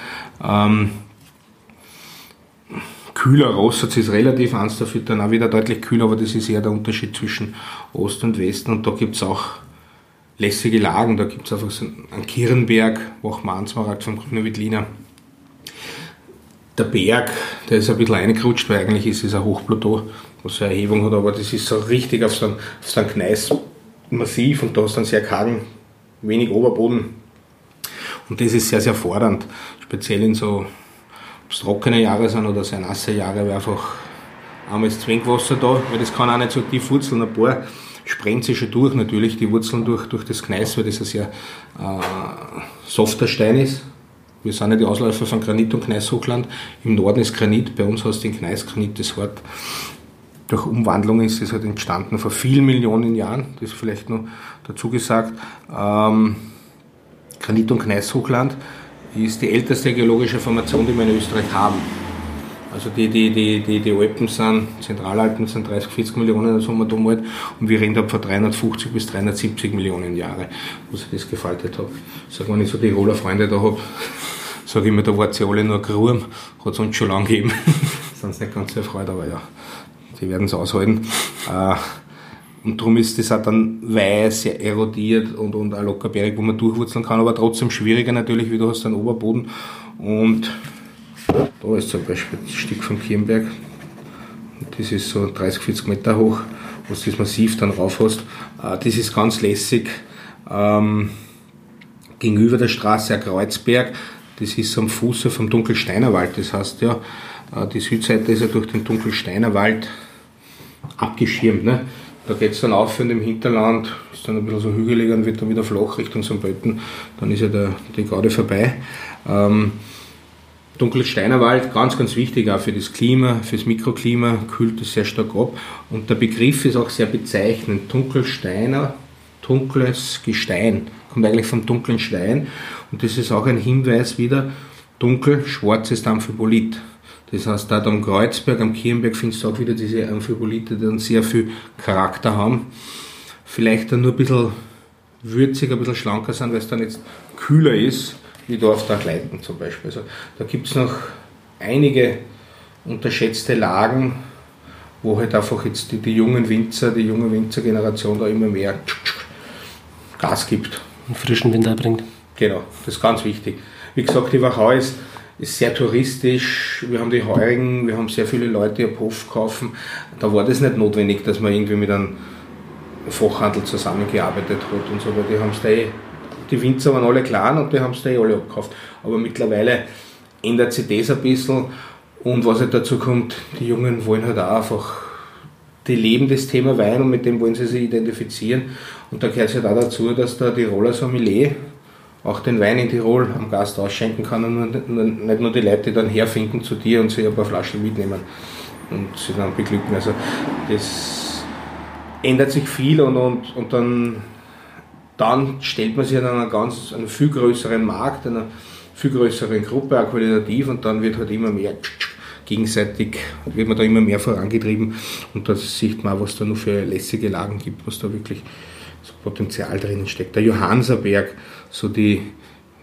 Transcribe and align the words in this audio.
Ähm, 0.42 0.90
kühler. 3.14 3.48
Rossatz 3.48 3.96
ist 3.96 4.10
relativ, 4.10 4.54
Ansdorf 4.54 4.94
wird 4.94 5.08
dann 5.08 5.20
auch 5.20 5.30
wieder 5.30 5.48
deutlich 5.48 5.80
kühler, 5.80 6.04
aber 6.04 6.16
das 6.16 6.34
ist 6.34 6.48
eher 6.48 6.60
der 6.60 6.72
Unterschied 6.72 7.14
zwischen 7.16 7.54
Ost 7.92 8.24
und 8.24 8.38
Westen. 8.38 8.72
Und 8.72 8.86
da 8.86 8.90
gibt 8.90 9.14
es 9.14 9.22
auch 9.22 9.44
lässige 10.38 10.78
Lagen. 10.78 11.16
Da 11.16 11.24
gibt 11.24 11.46
es 11.46 11.52
einfach 11.52 11.70
so 11.70 11.84
einen 11.84 12.26
Kirnberg, 12.26 13.00
Wachmannsmarkt 13.22 14.02
vom 14.02 14.18
Grüner 14.18 14.44
Wittliner. 14.44 14.86
Der 16.76 16.84
Berg, 16.84 17.30
der 17.68 17.78
ist 17.78 17.90
ein 17.90 17.98
bisschen 17.98 18.14
eingerutscht, 18.14 18.68
weil 18.68 18.80
eigentlich 18.80 19.06
ist 19.06 19.24
es 19.24 19.34
ein 19.34 19.44
Hochplateau, 19.44 20.02
was 20.42 20.60
eine 20.62 20.74
Erhebung 20.74 21.04
hat, 21.04 21.12
aber 21.12 21.32
das 21.32 21.52
ist 21.52 21.66
so 21.66 21.78
richtig 21.78 22.24
auf 22.24 22.34
so 22.34 22.46
einem, 22.46 22.56
auf 22.56 22.88
so 22.88 23.02
Gneis 23.02 23.50
massiv 24.10 24.62
und 24.62 24.76
da 24.76 24.84
ist 24.84 24.96
dann 24.96 25.04
sehr 25.04 25.22
kargen, 25.22 25.62
wenig 26.22 26.50
Oberboden. 26.50 27.14
Und 28.28 28.40
das 28.40 28.52
ist 28.52 28.68
sehr, 28.68 28.80
sehr 28.80 28.94
fordernd, 28.94 29.46
speziell 29.80 30.22
in 30.22 30.34
so 30.34 30.66
ob 31.52 31.56
es 31.56 31.60
trockene 31.60 32.00
Jahre 32.00 32.30
sind 32.30 32.46
oder 32.46 32.64
sehr 32.64 32.80
nasse 32.80 33.12
Jahre, 33.12 33.46
weil 33.46 33.52
einfach 33.52 33.96
einmal 34.70 34.88
ist 34.88 35.02
Zwingwasser 35.02 35.56
da, 35.56 35.82
weil 35.90 35.98
das 35.98 36.14
kann 36.14 36.30
auch 36.30 36.38
nicht 36.38 36.52
so 36.52 36.62
tief 36.62 36.90
wurzeln. 36.90 37.20
Ein 37.20 37.32
paar 37.34 37.64
sprengt 38.06 38.44
sich 38.44 38.56
schon 38.58 38.70
durch, 38.70 38.94
natürlich 38.94 39.36
die 39.36 39.50
Wurzeln 39.50 39.84
durch, 39.84 40.06
durch 40.06 40.24
das 40.24 40.42
Gneis, 40.42 40.78
weil 40.78 40.84
das 40.84 41.00
ein 41.00 41.04
sehr 41.04 41.30
äh, 41.78 42.00
softer 42.86 43.28
Stein 43.28 43.58
ist. 43.58 43.82
Wir 44.42 44.54
sind 44.54 44.70
ja 44.70 44.76
die 44.76 44.84
Ausläufer 44.86 45.26
von 45.26 45.40
Granit 45.40 45.74
und 45.74 45.84
Gneishochland. 45.84 46.48
Im 46.84 46.94
Norden 46.94 47.20
ist 47.20 47.34
Granit, 47.34 47.76
bei 47.76 47.84
uns 47.84 48.02
du 48.02 48.10
den 48.12 48.38
Gneisgranit 48.38 48.98
das 48.98 49.14
Wort. 49.18 49.42
Durch 50.52 50.66
Umwandlung 50.66 51.22
ist 51.22 51.40
es 51.40 51.50
halt 51.50 51.64
entstanden 51.64 52.18
vor 52.18 52.30
vielen 52.30 52.66
Millionen 52.66 53.14
Jahren, 53.14 53.46
das 53.54 53.70
ist 53.70 53.72
vielleicht 53.72 54.10
noch 54.10 54.24
dazu 54.64 54.90
gesagt. 54.90 55.32
Ähm, 55.74 56.36
Granit- 57.40 57.72
und 57.72 57.82
Gneishochland 57.82 58.54
ist 59.16 59.40
die 59.40 59.50
älteste 59.50 59.94
geologische 59.94 60.38
Formation, 60.38 60.86
die 60.86 60.94
wir 60.94 61.04
in 61.04 61.16
Österreich 61.16 61.50
haben. 61.54 61.76
Also 62.70 62.90
die, 62.94 63.08
die, 63.08 63.30
die, 63.30 63.60
die, 63.60 63.80
die 63.80 63.92
Alpen 63.92 64.28
sind, 64.28 64.68
Zentralalpen 64.82 65.46
sind 65.46 65.66
30, 65.66 65.90
40 65.90 66.16
Millionen 66.18 66.60
so 66.60 66.72
wir 66.72 66.84
damals 66.84 67.22
und 67.58 67.70
wir 67.70 67.80
reden 67.80 67.94
da 67.94 68.06
von 68.06 68.20
350 68.20 68.92
bis 68.92 69.06
370 69.06 69.72
Millionen 69.72 70.14
Jahre, 70.18 70.50
wo 70.90 70.98
sich 70.98 71.08
das 71.10 71.30
gefaltet 71.30 71.78
hat. 71.78 71.86
Sag, 72.28 72.50
wenn 72.50 72.60
ich 72.60 72.68
so 72.68 72.76
die 72.76 72.90
Roller 72.90 73.14
Freunde 73.14 73.48
da 73.48 73.58
habe, 73.58 73.78
sage 74.66 74.88
ich 74.88 74.92
mir, 74.92 75.02
da 75.02 75.16
wart 75.16 75.32
sie 75.32 75.46
alle 75.46 75.64
nur 75.64 75.80
Gruben, 75.80 76.26
hat 76.62 76.74
es 76.74 76.78
uns 76.78 76.94
schon 76.94 77.08
lange 77.08 77.24
gegeben. 77.24 77.52
sind 78.30 78.40
nicht 78.40 78.54
ganz 78.54 78.74
so 78.74 78.80
erfreut, 78.80 79.08
aber 79.08 79.26
ja, 79.26 79.40
die 80.22 80.30
werden 80.30 80.44
es 80.44 80.54
aushalten. 80.54 81.02
Äh, 81.50 81.74
und 82.64 82.80
darum 82.80 82.96
ist 82.96 83.18
das 83.18 83.32
auch 83.32 83.42
dann 83.42 83.80
weiß, 83.82 84.42
sehr 84.42 84.60
erodiert 84.62 85.34
und, 85.34 85.54
und 85.56 85.74
auch 85.74 85.82
lockerberg, 85.82 86.36
wo 86.36 86.42
man 86.42 86.56
durchwurzeln 86.56 87.04
kann, 87.04 87.18
aber 87.18 87.34
trotzdem 87.34 87.70
schwieriger 87.70 88.12
natürlich, 88.12 88.50
wie 88.50 88.58
du 88.58 88.70
hast 88.70 88.86
einen 88.86 88.94
Oberboden. 88.94 89.48
Und 89.98 90.50
da 91.26 91.76
ist 91.76 91.90
zum 91.90 92.04
Beispiel 92.04 92.38
das 92.44 92.54
Stück 92.54 92.84
vom 92.84 93.00
Kirnberg. 93.00 93.46
Das 94.78 94.92
ist 94.92 95.08
so 95.08 95.28
30, 95.28 95.60
40 95.60 95.88
Meter 95.88 96.16
hoch, 96.16 96.40
wo 96.88 96.94
du 96.94 97.00
das 97.04 97.18
Massiv 97.18 97.56
dann 97.56 97.70
rauf 97.70 97.98
hast. 97.98 98.20
Äh, 98.62 98.78
das 98.78 98.96
ist 98.96 99.12
ganz 99.12 99.42
lässig. 99.42 99.90
Ähm, 100.48 101.10
gegenüber 102.20 102.58
der 102.58 102.68
Straße 102.68 103.14
ein 103.14 103.20
Kreuzberg, 103.20 103.92
das 104.38 104.54
ist 104.54 104.78
am 104.78 104.88
Fuße 104.88 105.30
vom 105.30 105.50
Dunkelsteinerwald. 105.50 106.38
Das 106.38 106.52
heißt 106.52 106.80
ja, 106.80 107.00
äh, 107.54 107.66
die 107.66 107.80
Südseite 107.80 108.30
ist 108.30 108.40
ja 108.40 108.46
durch 108.46 108.68
den 108.68 108.84
Dunkelsteinerwald 108.84 109.88
abgeschirmt. 111.02 111.64
Ne? 111.64 111.84
Da 112.26 112.34
geht 112.34 112.52
es 112.52 112.60
dann 112.60 112.72
auf 112.72 113.00
und 113.00 113.10
im 113.10 113.20
Hinterland 113.20 113.92
ist 114.12 114.26
dann 114.28 114.36
ein 114.36 114.44
bisschen 114.44 114.60
so 114.60 114.72
hügelig 114.72 115.10
und 115.12 115.26
wird 115.26 115.42
dann 115.42 115.48
wieder 115.48 115.64
flach 115.64 115.98
Richtung 115.98 116.22
St. 116.22 116.40
Pölten. 116.40 116.80
Dann 117.18 117.30
ist 117.32 117.40
ja 117.40 117.48
der, 117.48 117.74
die 117.96 118.04
Garde 118.04 118.30
vorbei. 118.30 118.74
Ähm, 119.28 119.72
Dunkelsteinerwald, 120.78 121.74
ganz, 121.74 121.98
ganz 121.98 122.16
wichtig 122.16 122.48
auch 122.48 122.60
für 122.60 122.72
das 122.72 122.92
Klima, 122.92 123.40
für 123.42 123.56
das 123.56 123.66
Mikroklima, 123.66 124.38
kühlt 124.50 124.80
es 124.80 124.92
sehr 124.94 125.04
stark 125.04 125.34
ab. 125.34 125.56
Und 125.90 126.08
der 126.08 126.14
Begriff 126.14 126.64
ist 126.64 126.76
auch 126.76 126.90
sehr 126.90 127.06
bezeichnend. 127.06 127.92
Dunkelsteiner, 127.92 128.94
dunkles 129.46 130.20
Gestein, 130.24 130.88
kommt 131.12 131.26
eigentlich 131.26 131.46
vom 131.46 131.66
dunklen 131.66 131.98
Stein. 131.98 132.46
Und 132.90 133.02
das 133.02 133.18
ist 133.18 133.32
auch 133.32 133.46
ein 133.46 133.58
Hinweis 133.58 134.16
wieder, 134.18 134.52
dunkel, 134.98 135.44
schwarzes 135.46 136.06
Amphibolit. 136.06 136.80
Das 137.32 137.46
heißt, 137.46 137.70
dort 137.70 137.86
am 137.86 138.02
Kreuzberg, 138.02 138.60
am 138.60 138.74
Kirnberg 138.74 139.16
findest 139.16 139.42
du 139.42 139.48
auch 139.48 139.58
wieder 139.58 139.72
diese 139.72 140.06
Amphibolite, 140.06 140.76
die 140.76 140.84
dann 140.84 140.98
sehr 140.98 141.22
viel 141.22 141.50
Charakter 141.82 142.36
haben. 142.36 142.66
Vielleicht 143.46 143.90
dann 143.90 144.02
nur 144.02 144.12
ein 144.12 144.16
bisschen 144.16 144.52
würziger, 145.22 145.74
ein 145.74 145.78
bisschen 145.78 145.96
schlanker 145.96 146.34
sind, 146.34 146.52
weil 146.52 146.58
es 146.58 146.68
dann 146.68 146.80
jetzt 146.80 147.00
kühler 147.36 147.74
ist, 147.74 148.16
wie 148.48 148.58
da 148.58 148.68
auf 148.68 148.86
der 148.86 148.98
Gleiten 148.98 149.42
zum 149.42 149.58
Beispiel. 149.58 149.90
Also, 149.90 150.02
da 150.38 150.44
gibt 150.44 150.66
es 150.66 150.74
noch 150.74 150.94
einige 151.58 152.18
unterschätzte 152.84 153.54
Lagen, 153.54 154.16
wo 155.02 155.18
halt 155.18 155.34
einfach 155.34 155.64
jetzt 155.64 155.90
die, 155.90 155.98
die 155.98 156.14
jungen 156.14 156.48
Winzer, 156.48 156.90
die 156.90 157.02
junge 157.02 157.30
Winzergeneration 157.32 158.18
da 158.18 158.26
immer 158.26 158.46
mehr 158.46 158.78
Gas 160.18 160.46
gibt. 160.46 160.80
Und 161.08 161.16
frischen 161.16 161.52
Wind 161.52 161.76
bringt. 161.76 162.04
Genau, 162.36 162.62
das 162.84 162.96
ist 162.96 163.00
ganz 163.00 163.24
wichtig. 163.24 163.58
Wie 163.94 164.02
gesagt, 164.02 164.32
die 164.32 164.40
Wachau 164.40 164.72
ist 164.72 164.94
ist 165.38 165.58
sehr 165.58 165.74
touristisch. 165.74 166.84
Wir 166.88 167.00
haben 167.00 167.10
die 167.10 167.22
Heurigen, 167.22 167.86
wir 167.86 167.96
haben 167.96 168.08
sehr 168.08 168.26
viele 168.26 168.46
Leute, 168.46 168.86
die 168.86 168.98
Hof 168.98 169.28
kaufen. 169.30 169.72
Da 170.20 170.32
war 170.32 170.44
das 170.44 170.60
nicht 170.60 170.76
notwendig, 170.76 171.24
dass 171.24 171.40
man 171.40 171.52
irgendwie 171.52 171.76
mit 171.76 171.90
einem 171.90 172.16
Fachhandel 173.08 173.64
zusammengearbeitet 173.64 174.58
hat 174.58 174.92
und 174.92 175.00
so, 175.00 175.08
weil 175.16 175.24
die 175.30 175.38
haben 175.38 175.50
es 175.50 175.60
da 175.60 175.68
eh, 175.68 175.86
die 176.50 176.60
Winzer 176.60 176.94
waren 176.94 177.04
alle 177.04 177.22
klein 177.22 177.58
und 177.58 177.72
die 177.72 177.80
haben 177.80 177.92
es 177.92 178.02
da 178.02 178.10
eh 178.10 178.18
alle 178.18 178.34
abgekauft. 178.34 178.72
Aber 179.02 179.18
mittlerweile 179.18 179.84
ändert 180.42 180.72
sich 180.72 180.86
das 180.86 181.16
ein 181.16 181.22
bisschen 181.22 181.66
und 182.24 182.44
was 182.44 182.60
halt 182.60 182.72
dazu 182.72 182.98
kommt, 182.98 183.34
die 183.58 183.68
Jungen 183.68 184.04
wollen 184.06 184.24
halt 184.24 184.38
auch 184.38 184.56
einfach, 184.56 185.02
die 185.88 185.96
leben 185.96 186.28
das 186.28 186.46
Thema 186.46 186.78
Wein 186.78 187.02
und 187.02 187.10
mit 187.10 187.24
dem 187.24 187.40
wollen 187.40 187.56
sie 187.56 187.66
sich 187.66 187.82
identifizieren. 187.82 188.62
Und 189.10 189.22
da 189.22 189.28
gehört 189.28 189.48
es 189.48 189.56
halt 189.56 189.66
auch 189.66 189.80
dazu, 189.80 190.12
dass 190.12 190.38
der 190.38 190.54
Tiroler 190.54 190.92
Sommelier 190.92 191.56
auch 192.24 192.40
den 192.40 192.60
Wein 192.60 192.78
in 192.78 192.88
Tirol 192.88 193.28
am 193.36 193.50
Gast 193.50 193.78
ausschenken 193.78 194.24
kann 194.24 194.44
und 194.44 194.88
nicht 195.26 195.40
nur 195.40 195.52
die 195.52 195.60
Leute 195.60 195.92
dann 195.92 196.08
herfinden 196.08 196.62
zu 196.62 196.76
dir 196.76 197.00
und 197.00 197.10
sich 197.10 197.26
ein 197.26 197.34
paar 197.34 197.44
Flaschen 197.44 197.82
mitnehmen 197.82 198.20
und 198.90 199.08
sie 199.16 199.32
dann 199.36 199.54
beglücken. 199.56 199.94
Also 199.94 200.14
das 200.70 201.44
ändert 202.22 202.52
sich 202.52 202.68
viel 202.68 203.00
und, 203.00 203.16
und, 203.16 203.56
und 203.56 203.72
dann, 203.72 204.16
dann 205.16 205.56
stellt 205.60 205.96
man 205.96 206.06
sich 206.06 206.18
an 206.18 206.26
einer 206.26 206.48
ganz, 206.48 206.92
einen 206.92 207.08
viel 207.08 207.28
größeren 207.28 207.84
Markt, 207.84 208.26
einer 208.26 208.46
viel 208.94 209.10
größeren 209.10 209.64
Gruppe, 209.64 210.00
auch 210.00 210.10
qualitativ 210.10 210.68
und 210.68 210.84
dann 210.84 211.02
wird 211.02 211.18
halt 211.18 211.30
immer 211.30 211.50
mehr 211.50 211.74
gegenseitig, 212.44 213.16
wird 213.46 213.66
man 213.66 213.76
da 213.76 213.82
immer 213.82 214.00
mehr 214.00 214.20
vorangetrieben 214.20 214.94
und 215.34 215.48
da 215.48 215.54
sieht 215.54 216.04
man, 216.04 216.20
was 216.20 216.36
da 216.36 216.44
nur 216.44 216.56
für 216.56 216.84
lässige 216.84 217.28
Lagen 217.28 217.58
gibt, 217.58 217.86
was 217.86 217.98
da 217.98 218.12
wirklich 218.12 218.42
so 219.02 219.12
Potenzial 219.22 219.78
drinnen 219.80 220.06
steckt. 220.06 220.36
Der 220.36 220.42
Johannserberg, 220.42 221.34
so 221.72 221.88
die 221.88 222.22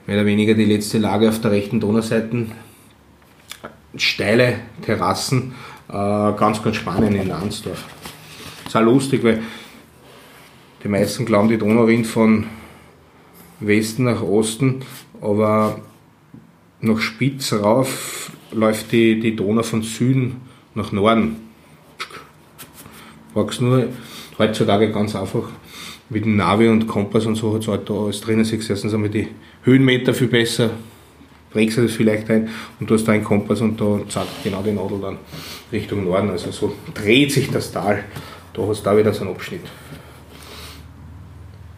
mehr 0.06 0.18
oder 0.18 0.26
weniger 0.26 0.56
die 0.56 0.66
letzte 0.66 0.98
Lage 0.98 1.30
auf 1.30 1.40
der 1.40 1.52
rechten 1.52 1.80
Donauseite, 1.80 2.48
steile 3.95 4.56
Terrassen, 4.82 5.53
äh, 5.88 5.94
ganz, 5.94 6.61
ganz 6.61 6.76
spannend 6.76 7.16
in 7.16 7.32
Ansdorf. 7.32 7.86
Ist 8.66 8.76
auch 8.76 8.82
lustig, 8.82 9.24
weil 9.24 9.41
die 10.84 10.88
meisten 10.88 11.26
glauben, 11.26 11.48
die 11.48 11.57
Donau 11.57 11.84
rinnt 11.84 12.07
von 12.07 12.48
Westen 13.60 14.06
nach 14.06 14.22
Osten, 14.22 14.82
aber 15.22 15.80
nach 16.82 16.99
Spitz 16.99 17.53
rauf 17.53 18.32
läuft 18.52 18.91
die, 18.91 19.20
die 19.20 19.36
Donau 19.36 19.64
von 19.64 19.84
Süden 19.84 20.41
nach 20.74 20.91
Norden. 20.91 21.36
Magst 23.36 23.61
nur 23.61 23.90
heutzutage 24.40 24.91
ganz 24.91 25.16
einfach 25.16 25.49
mit 26.10 26.26
dem 26.26 26.36
Navi 26.36 26.68
und 26.68 26.88
Kompass 26.88 27.26
und 27.26 27.36
so 27.36 27.53
hat 27.53 27.61
es 27.61 27.68
halt 27.68 27.90
da 27.90 27.94
alles 27.94 28.22
drinnen. 28.22 28.44
Siehst 28.44 28.69
erstens 28.69 28.94
einmal 28.94 29.10
die 29.10 29.27
Höhenmeter 29.64 30.14
viel 30.14 30.27
besser, 30.27 30.72
prägst 31.52 31.77
du 31.77 31.84
das 31.84 31.91
vielleicht 31.91 32.30
ein 32.30 32.49
und 32.80 32.90
du 32.90 32.95
hast 32.95 33.06
da 33.06 33.11
einen 33.11 33.23
Kompass 33.23 33.61
und 33.61 33.80
da 33.80 33.99
zeigt 34.07 34.44
genau 34.44 34.61
die 34.61 34.72
Nadel 34.72 34.99
dann 34.99 35.18
Richtung 35.72 36.06
Norden. 36.06 36.30
Also 36.30 36.52
so 36.52 36.73
dreht 36.94 37.31
sich 37.31 37.49
das 37.52 37.72
Tal. 37.72 38.03
Da 38.53 38.68
hast 38.68 38.81
du 38.81 38.86
da 38.86 38.98
wieder 38.98 39.14
so 39.14 39.22
einen 39.22 39.34
Abschnitt. 39.34 39.61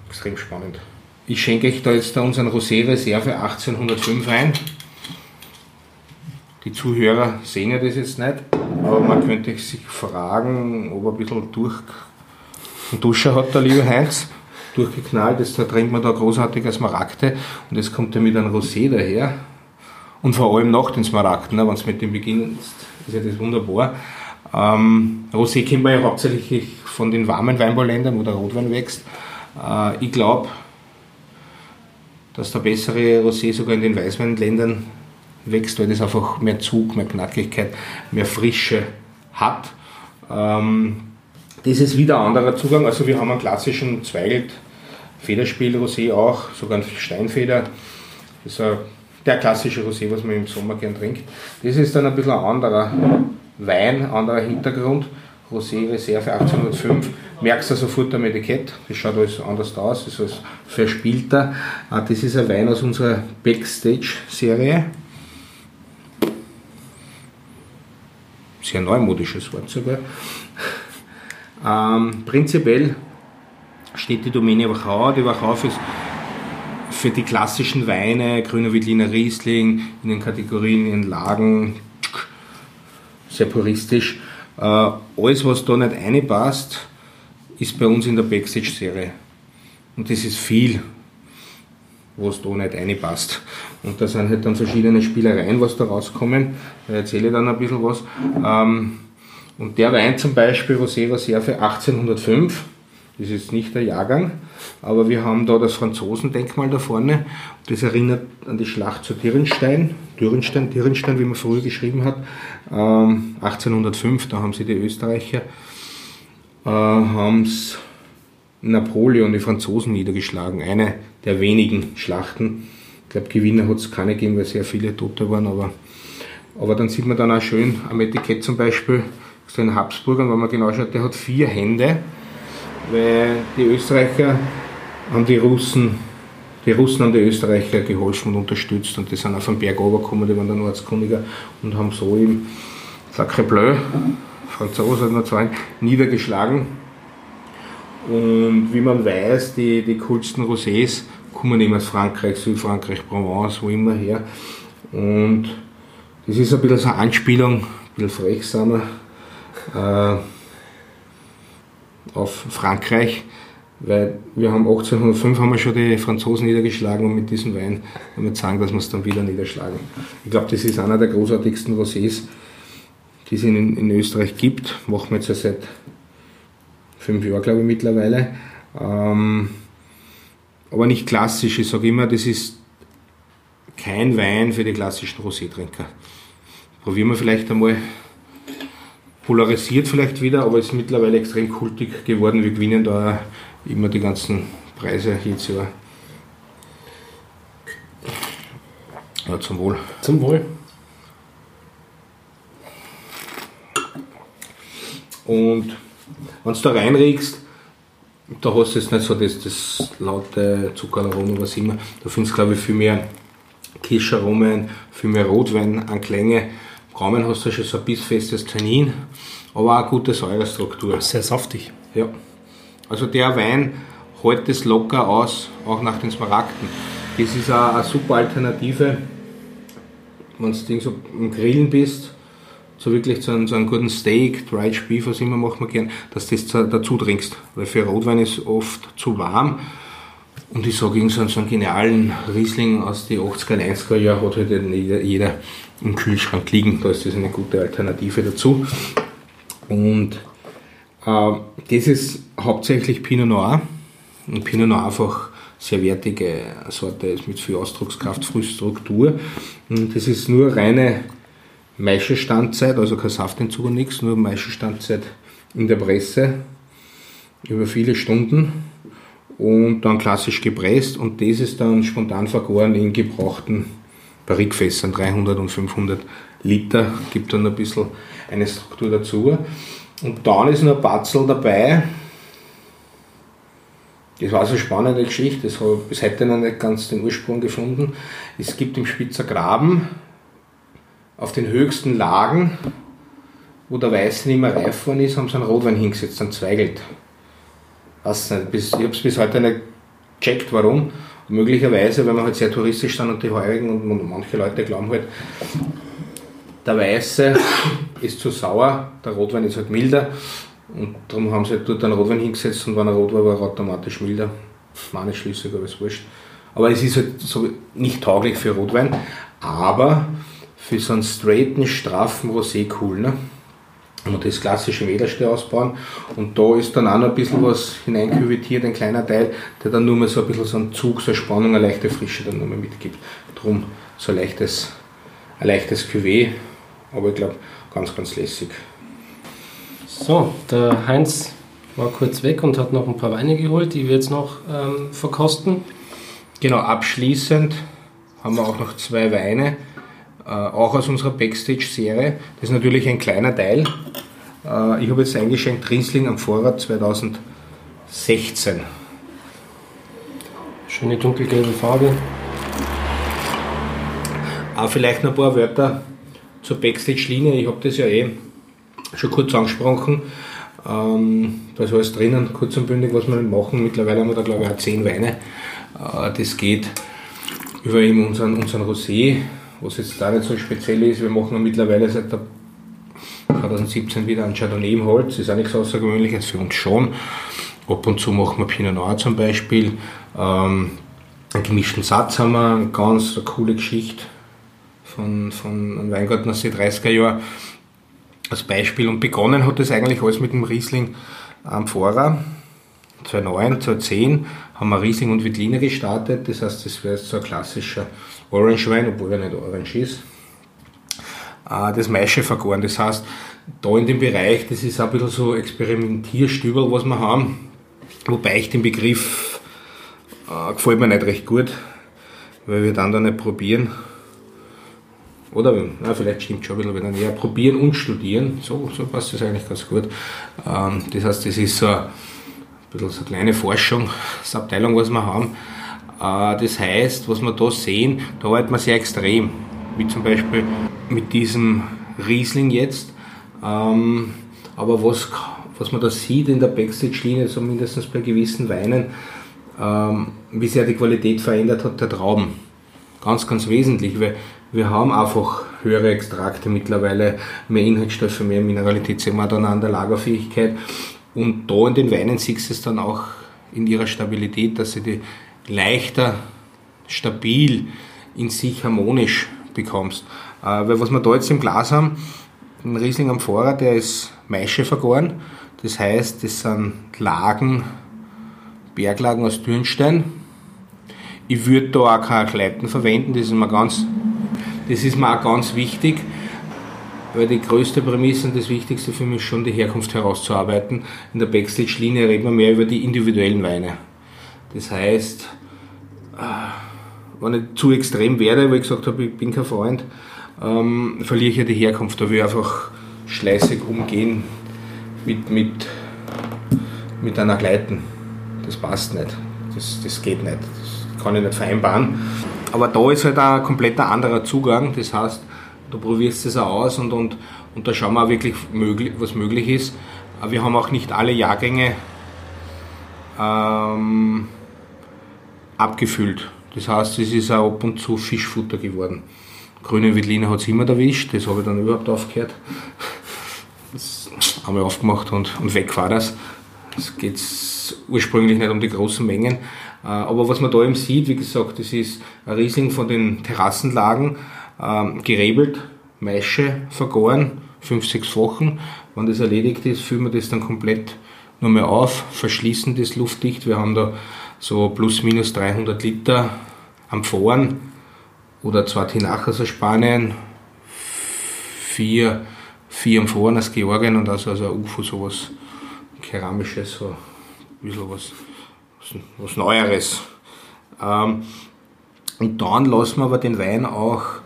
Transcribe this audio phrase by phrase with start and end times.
[0.09, 0.79] Extrem spannend.
[1.27, 4.53] Ich schenke euch da jetzt da unseren Rosé Reserve 1805 ein.
[6.63, 8.35] Die Zuhörer sehen ja das jetzt nicht,
[8.83, 11.81] aber man könnte sich fragen, ob er ein bisschen durch
[12.91, 14.27] einen Duscher hat der liebe Heinz
[14.75, 15.39] durchgeknallt.
[15.39, 17.37] Jetzt trinkt man da großartige Smaragde
[17.69, 19.35] und jetzt kommt er mit einem Rosé daher.
[20.21, 23.39] Und vor allem nach den Smaragden, ne, wenn es mit dem beginnt, ist ja das
[23.39, 23.95] wunderbar.
[24.53, 29.03] Ähm, Rosé kennt man ja hauptsächlich von den warmen Weinbauländern, wo der Rotwein wächst.
[29.57, 30.49] Äh, ich glaube,
[32.33, 34.85] dass der bessere Rosé sogar in den Weißweinländern
[35.45, 37.73] wächst, weil das einfach mehr Zug, mehr Knackigkeit,
[38.11, 38.83] mehr Frische
[39.33, 39.71] hat.
[40.29, 41.10] Ähm,
[41.63, 42.85] das ist wieder ein anderer Zugang.
[42.85, 44.51] Also wir haben einen klassischen Zweigelt
[45.21, 47.63] Federspiel Rosé auch, sogar ein Steinfeder.
[48.43, 48.63] Das ist
[49.25, 51.23] der klassische Rosé, was man im Sommer gern trinkt.
[51.61, 52.91] Das ist dann ein bisschen ein anderer
[53.59, 55.05] Wein, anderer Hintergrund.
[55.51, 57.09] Rosé Reserve 1805.
[57.41, 61.53] Merkst du sofort am Etikett, das schaut alles anders aus, ist alles verspielter.
[61.89, 64.85] Ah, das ist ein Wein aus unserer Backstage-Serie.
[68.61, 69.97] Sehr neumodisches Wort sogar.
[71.65, 72.95] Ähm, prinzipiell
[73.95, 75.11] steht die Domäne Wachau.
[75.11, 75.79] Die Wachau ist
[76.89, 81.75] für die klassischen Weine, grüner Veltliner Riesling, in den Kategorien, in Lagen,
[83.29, 84.19] sehr puristisch.
[84.57, 86.87] Äh, alles, was da nicht reinpasst,
[87.59, 89.11] ist bei uns in der Backstage-Serie.
[89.97, 90.81] Und das ist viel,
[92.17, 93.41] was da nicht reinpasst.
[93.83, 96.55] Und da sind halt dann verschiedene Spielereien, was da rauskommen.
[96.87, 98.03] Da erzähle ich dann ein bisschen was.
[98.43, 98.99] Ähm,
[99.61, 102.63] und der Wein zum Beispiel, Rosé Reserve 1805,
[103.19, 104.31] das ist nicht der Jahrgang,
[104.81, 107.27] aber wir haben da das Franzosendenkmal da vorne.
[107.67, 112.17] Das erinnert an die Schlacht zu Dürrenstein, Dürrenstein, Dürrenstein, wie man früher geschrieben hat.
[112.71, 115.43] 1805, ähm, da haben sie die Österreicher,
[116.65, 117.47] äh, haben
[118.63, 120.63] Napoleon, die Franzosen niedergeschlagen.
[120.63, 122.67] Eine der wenigen Schlachten.
[123.03, 125.69] Ich glaube, Gewinner hat es keine gegeben, weil sehr viele Tote waren, aber,
[126.59, 129.03] aber dann sieht man dann auch schön am Etikett zum Beispiel,
[129.53, 131.97] so ein Habsburger, wenn man genau schaut, der hat vier Hände
[132.91, 134.37] weil die Österreicher
[135.11, 135.99] haben die Russen,
[136.65, 140.27] die Russen haben die Österreicher geholfen und unterstützt und die sind auf den Berg runtergekommen,
[140.27, 141.23] die waren dann Ortskundiger
[141.63, 142.47] und haben so im
[143.11, 143.75] Sacre Bleu,
[144.49, 145.49] Franzose hat noch zwei,
[145.79, 146.65] niedergeschlagen.
[148.07, 151.03] Und wie man weiß, die, die coolsten Rosés
[151.33, 154.23] kommen eben aus Frankreich, Südfrankreich, Provence, wo immer her.
[154.91, 155.49] Und
[156.25, 157.63] das ist ein bisschen so eine Anspielung, ein
[157.95, 158.81] bisschen frech sind wir.
[159.75, 160.17] Äh,
[162.13, 163.23] auf Frankreich,
[163.79, 167.83] weil wir haben 1805 haben wir schon die Franzosen niedergeschlagen und mit diesem Wein
[168.15, 169.79] wollen wir sagen, dass wir es dann wieder niederschlagen.
[170.25, 172.23] Ich glaube, das ist einer der großartigsten Rosés,
[173.29, 174.75] die es in, in Österreich gibt.
[174.87, 175.67] Machen wir jetzt ja seit
[176.99, 178.35] fünf Jahren, glaube ich, mittlerweile.
[178.79, 179.49] Ähm,
[180.69, 181.59] aber nicht klassisch.
[181.59, 182.57] Ich sage immer, das ist
[183.77, 185.85] kein Wein für die klassischen Rosé-Trinker.
[186.83, 187.77] Probieren wir vielleicht einmal
[189.31, 192.43] polarisiert vielleicht wieder, aber ist mittlerweile extrem kultig geworden.
[192.43, 193.21] Wir gewinnen da
[193.65, 194.43] immer die ganzen
[194.75, 195.67] Preise jedes Jahr.
[199.25, 199.77] Ja, zum Wohl.
[200.01, 200.45] Zum Wohl.
[205.23, 205.77] Und
[206.43, 207.39] wenn du da reinregst,
[208.41, 211.77] da hast du jetzt nicht so das, das laute Zuckeraroma, was immer.
[212.03, 213.07] Da findest du, glaube ich, viel mehr
[213.81, 216.49] Kischaromen, viel mehr Rotwein an Klänge.
[216.93, 218.93] Gaumen hast du schon so ein bissfestes Tannin,
[219.53, 220.99] aber auch eine gute Säurestruktur.
[221.01, 221.71] Sehr saftig.
[221.95, 222.07] Ja.
[222.89, 223.73] Also der Wein
[224.21, 226.67] hält das locker aus, auch nach den Smaragden.
[227.17, 228.97] Das ist auch eine super Alternative,
[230.37, 232.11] wenn du so im Grillen bist,
[232.77, 235.91] so wirklich so einen, so einen guten Steak, Dried Beef, was immer machen wir gern,
[236.13, 237.37] dass du das dazu trinkst.
[237.55, 239.59] Weil für Rotwein ist oft zu warm.
[240.49, 244.49] Und ich sage, so einen genialen Riesling aus den 80er, 90er Jahren hat halt
[245.03, 245.35] jeder
[245.81, 246.79] im Kühlschrank liegen.
[246.81, 248.65] Da ist das eine gute Alternative dazu.
[249.69, 250.15] Und
[251.05, 251.31] äh,
[251.69, 253.61] das ist hauptsächlich Pinot Noir.
[254.27, 259.19] Und Pinot Noir einfach sehr wertige Sorte ist mit viel Ausdruckskraft, Frühstruktur.
[259.69, 261.03] Und das ist nur reine
[261.77, 265.03] Maischestandzeit, also kein Saftentzug und nichts, nur Maischestandzeit
[265.53, 266.35] in der Presse
[267.47, 268.51] über viele Stunden
[269.37, 273.65] und dann klassisch gepresst und das ist dann spontan vergoren in gebrauchten
[274.25, 276.01] Barrikfässern, 300 und 500
[276.43, 277.87] Liter, gibt dann ein bisschen
[278.29, 279.37] eine Struktur dazu.
[280.01, 281.83] Und dann ist noch ein Batzel dabei.
[284.19, 287.03] Das war so eine spannende Geschichte, das habe ich bis heute noch nicht ganz den
[287.03, 287.93] Ursprung gefunden.
[288.37, 289.89] Es gibt im Spitzer Graben
[291.17, 292.57] auf den höchsten Lagen,
[293.67, 296.81] wo der Weiße nicht mehr reif worden ist, haben sie einen Rotwein hingesetzt, einen Zweigelt.
[298.03, 299.61] Ich habe es bis heute nicht
[300.19, 300.91] gecheckt, warum.
[301.31, 305.03] Möglicherweise, weil man halt sehr touristisch sind und die Heurigen und manche Leute glauben halt,
[306.65, 307.35] der Weiße
[308.01, 310.09] ist zu sauer, der Rotwein ist halt milder
[310.75, 313.35] und darum haben sie halt dort einen Rotwein hingesetzt und wenn er rot war, war
[313.35, 314.29] er automatisch milder.
[314.91, 316.03] Meine schlüssig, aber ist wurscht.
[316.53, 318.95] Aber es ist halt so nicht tauglich für Rotwein,
[319.39, 320.05] aber
[320.57, 322.99] für so einen straighten, straffen Rosé cool.
[322.99, 323.13] Ne?
[324.05, 325.77] Und das klassische Wederste ausbauen.
[326.15, 329.31] Und da ist dann auch noch ein bisschen was hineinküvetiert, ein kleiner Teil,
[329.63, 331.89] der dann nur mal so ein bisschen so einen Zug, so eine Spannung, eine leichte
[331.89, 332.97] Frische dann nur mal mitgibt.
[333.35, 333.63] Darum
[333.97, 334.71] so ein leichtes
[335.41, 336.29] ein leichtes Cuvée,
[336.93, 337.35] aber ich glaube,
[337.73, 338.49] ganz, ganz lässig.
[339.87, 341.33] So, der Heinz
[341.75, 344.93] war kurz weg und hat noch ein paar Weine geholt, die wir jetzt noch ähm,
[344.93, 345.63] verkosten.
[346.39, 347.55] Genau, abschließend
[348.23, 349.57] haben wir auch noch zwei Weine,
[350.29, 352.19] auch aus unserer Backstage-Serie.
[352.39, 353.65] Das ist natürlich ein kleiner Teil.
[354.45, 358.61] Äh, ich habe jetzt eingeschenkt Riesling am Vorrat 2016.
[360.67, 361.93] Schöne dunkelgelbe Farbe.
[364.55, 365.81] Auch vielleicht noch ein paar Wörter
[366.41, 367.33] zur Backstage-Linie.
[367.33, 368.09] Ich habe das ja eh
[368.95, 370.01] schon kurz angesprochen.
[370.67, 373.63] Ähm, da ist alles drinnen, kurz und bündig, was wir machen.
[373.63, 375.17] Mittlerweile haben wir da, glaube ich, auch zehn Weine.
[375.79, 376.67] Äh, das geht
[377.63, 379.17] über eben unseren, unseren Rosé,
[379.61, 381.01] was jetzt da nicht so speziell ist.
[381.01, 382.05] Wir machen mittlerweile seit
[383.27, 385.19] 2017 wieder ein Chardonnay im Holz.
[385.19, 386.93] Ist auch nichts Außergewöhnliches für uns schon.
[387.67, 389.77] Ab und zu machen wir Pinot Noir zum Beispiel.
[390.17, 390.71] Ähm,
[391.33, 394.03] einen gemischten Satz haben wir, eine ganz eine coole Geschichte
[394.83, 397.21] von, von einem Weingarten aus den 30er Jahren
[398.29, 398.89] als Beispiel.
[398.89, 400.95] Und begonnen hat das eigentlich alles mit dem Riesling
[401.43, 402.17] am Vorrat.
[403.03, 404.25] 2009, 2010
[404.55, 406.27] haben wir Riesling und Wittliner gestartet.
[406.27, 407.87] Das heißt, das wäre jetzt so ein klassischer
[408.29, 409.99] Orange Wein, obwohl er nicht orange ist.
[411.49, 412.61] Äh, das Maische vergoren.
[412.61, 413.03] Das heißt,
[413.61, 417.49] da in dem Bereich, das ist ein bisschen so Experimentierstübel, was wir haben.
[418.05, 419.39] Wobei ich den Begriff
[420.29, 421.51] äh, gefällt mir nicht recht gut,
[422.45, 423.71] weil wir dann da nicht probieren.
[425.33, 428.39] Oder, na, vielleicht stimmt schon bisschen, wenn dann eher probieren und studieren.
[428.41, 429.85] So, so passt das eigentlich ganz gut.
[430.45, 431.85] Ähm, das heißt, das ist so ein
[432.71, 435.35] bisschen so eine kleine Forschungsabteilung, was wir haben.
[435.99, 439.29] Äh, das heißt, was wir da sehen, da arbeitet man sehr extrem.
[439.77, 440.43] Wie zum Beispiel
[440.89, 441.63] mit diesem
[442.07, 442.93] Riesling jetzt.
[443.43, 444.13] Ähm,
[444.55, 445.09] aber was,
[445.57, 448.87] was man da sieht in der Backstage-Linie, so mindestens bei gewissen Weinen,
[449.59, 452.33] ähm, wie sehr die Qualität verändert hat der Trauben.
[453.03, 454.15] Ganz, ganz wesentlich, weil
[454.51, 457.17] wir haben einfach höhere Extrakte mittlerweile,
[457.47, 460.57] mehr Inhaltsstoffe, mehr Mineralität, sehen wir dann an der Lagerfähigkeit.
[461.13, 463.03] Und da in den Weinen siehst du es dann auch
[463.53, 465.01] in ihrer Stabilität, dass sie die
[465.47, 466.15] leichter,
[466.87, 467.67] stabil,
[468.15, 470.05] in sich harmonisch bekommst.
[470.41, 471.97] Äh, weil was wir da jetzt im Glas haben,
[472.63, 475.21] ein Riesling am Vorrat, der ist Maische vergoren.
[475.63, 477.63] Das heißt, das sind Lagen,
[478.75, 480.05] Berglagen aus Dürnstein.
[481.27, 483.85] Ich würde da auch keine Gleiten verwenden, das ist mir ganz
[484.71, 485.97] das ist mir auch ganz wichtig,
[487.13, 490.83] weil die größte Prämisse und das Wichtigste für mich schon die Herkunft herauszuarbeiten.
[491.13, 493.77] In der Backstage-Linie reden wir mehr über die individuellen Weine.
[494.53, 495.27] Das heißt,
[496.17, 499.83] äh, wenn ich zu extrem werde, weil ich gesagt habe, ich bin kein Freund,
[500.41, 502.01] ähm, verliere ich ja die Herkunft.
[502.01, 502.71] Da will ich einfach
[503.05, 504.23] schleißig umgehen
[505.05, 505.67] mit, mit,
[507.01, 507.83] mit einer Gleiten.
[508.45, 509.15] Das passt nicht.
[509.53, 510.37] Das, das geht nicht.
[510.39, 511.99] Das kann ich nicht vereinbaren.
[512.51, 514.73] Aber da ist halt ein komplett anderer Zugang.
[514.75, 515.21] Das heißt,
[515.71, 517.17] du probierst es auch aus und, und,
[517.55, 519.75] und da schauen wir auch wirklich, möglich, was möglich ist.
[520.29, 521.75] Wir haben auch nicht alle Jahrgänge
[523.19, 524.27] ähm,
[525.57, 526.29] abgefüllt.
[526.53, 529.03] Das heißt, es ist auch ab und zu Fischfutter geworden.
[529.63, 532.33] Grüne Veltliner hat es immer erwischt, das habe ich dann überhaupt aufgehört.
[533.73, 534.09] Das
[534.45, 536.15] haben wir aufgemacht und, und weg war das.
[536.77, 537.21] Es geht
[537.87, 539.37] ursprünglich nicht um die großen Mengen,
[539.83, 543.23] äh, aber was man da eben sieht, wie gesagt, das ist ein Riesling von den
[543.23, 544.17] Terrassenlagen,
[544.61, 545.59] ähm, gerebelt,
[545.99, 548.59] Maische vergoren, fünf, sechs Wochen.
[548.95, 550.95] Wenn das erledigt ist, füllen wir das dann komplett
[551.39, 553.47] nur mehr auf, verschließen das luftdicht.
[553.47, 553.93] Wir haben da
[554.39, 556.29] so plus minus 300 Liter
[556.89, 557.59] Amphoren
[558.43, 560.13] oder zwei Tinachas aus Spanien,
[560.67, 562.25] vier,
[562.69, 565.31] vier Amphoren aus Georgien und also, also ein UFO, sowas
[566.01, 566.95] keramisches, so ein
[567.61, 568.11] bisschen was
[569.17, 570.01] was Neueres.
[570.81, 571.23] Ähm,
[572.19, 574.20] und dann lassen wir aber den Wein auch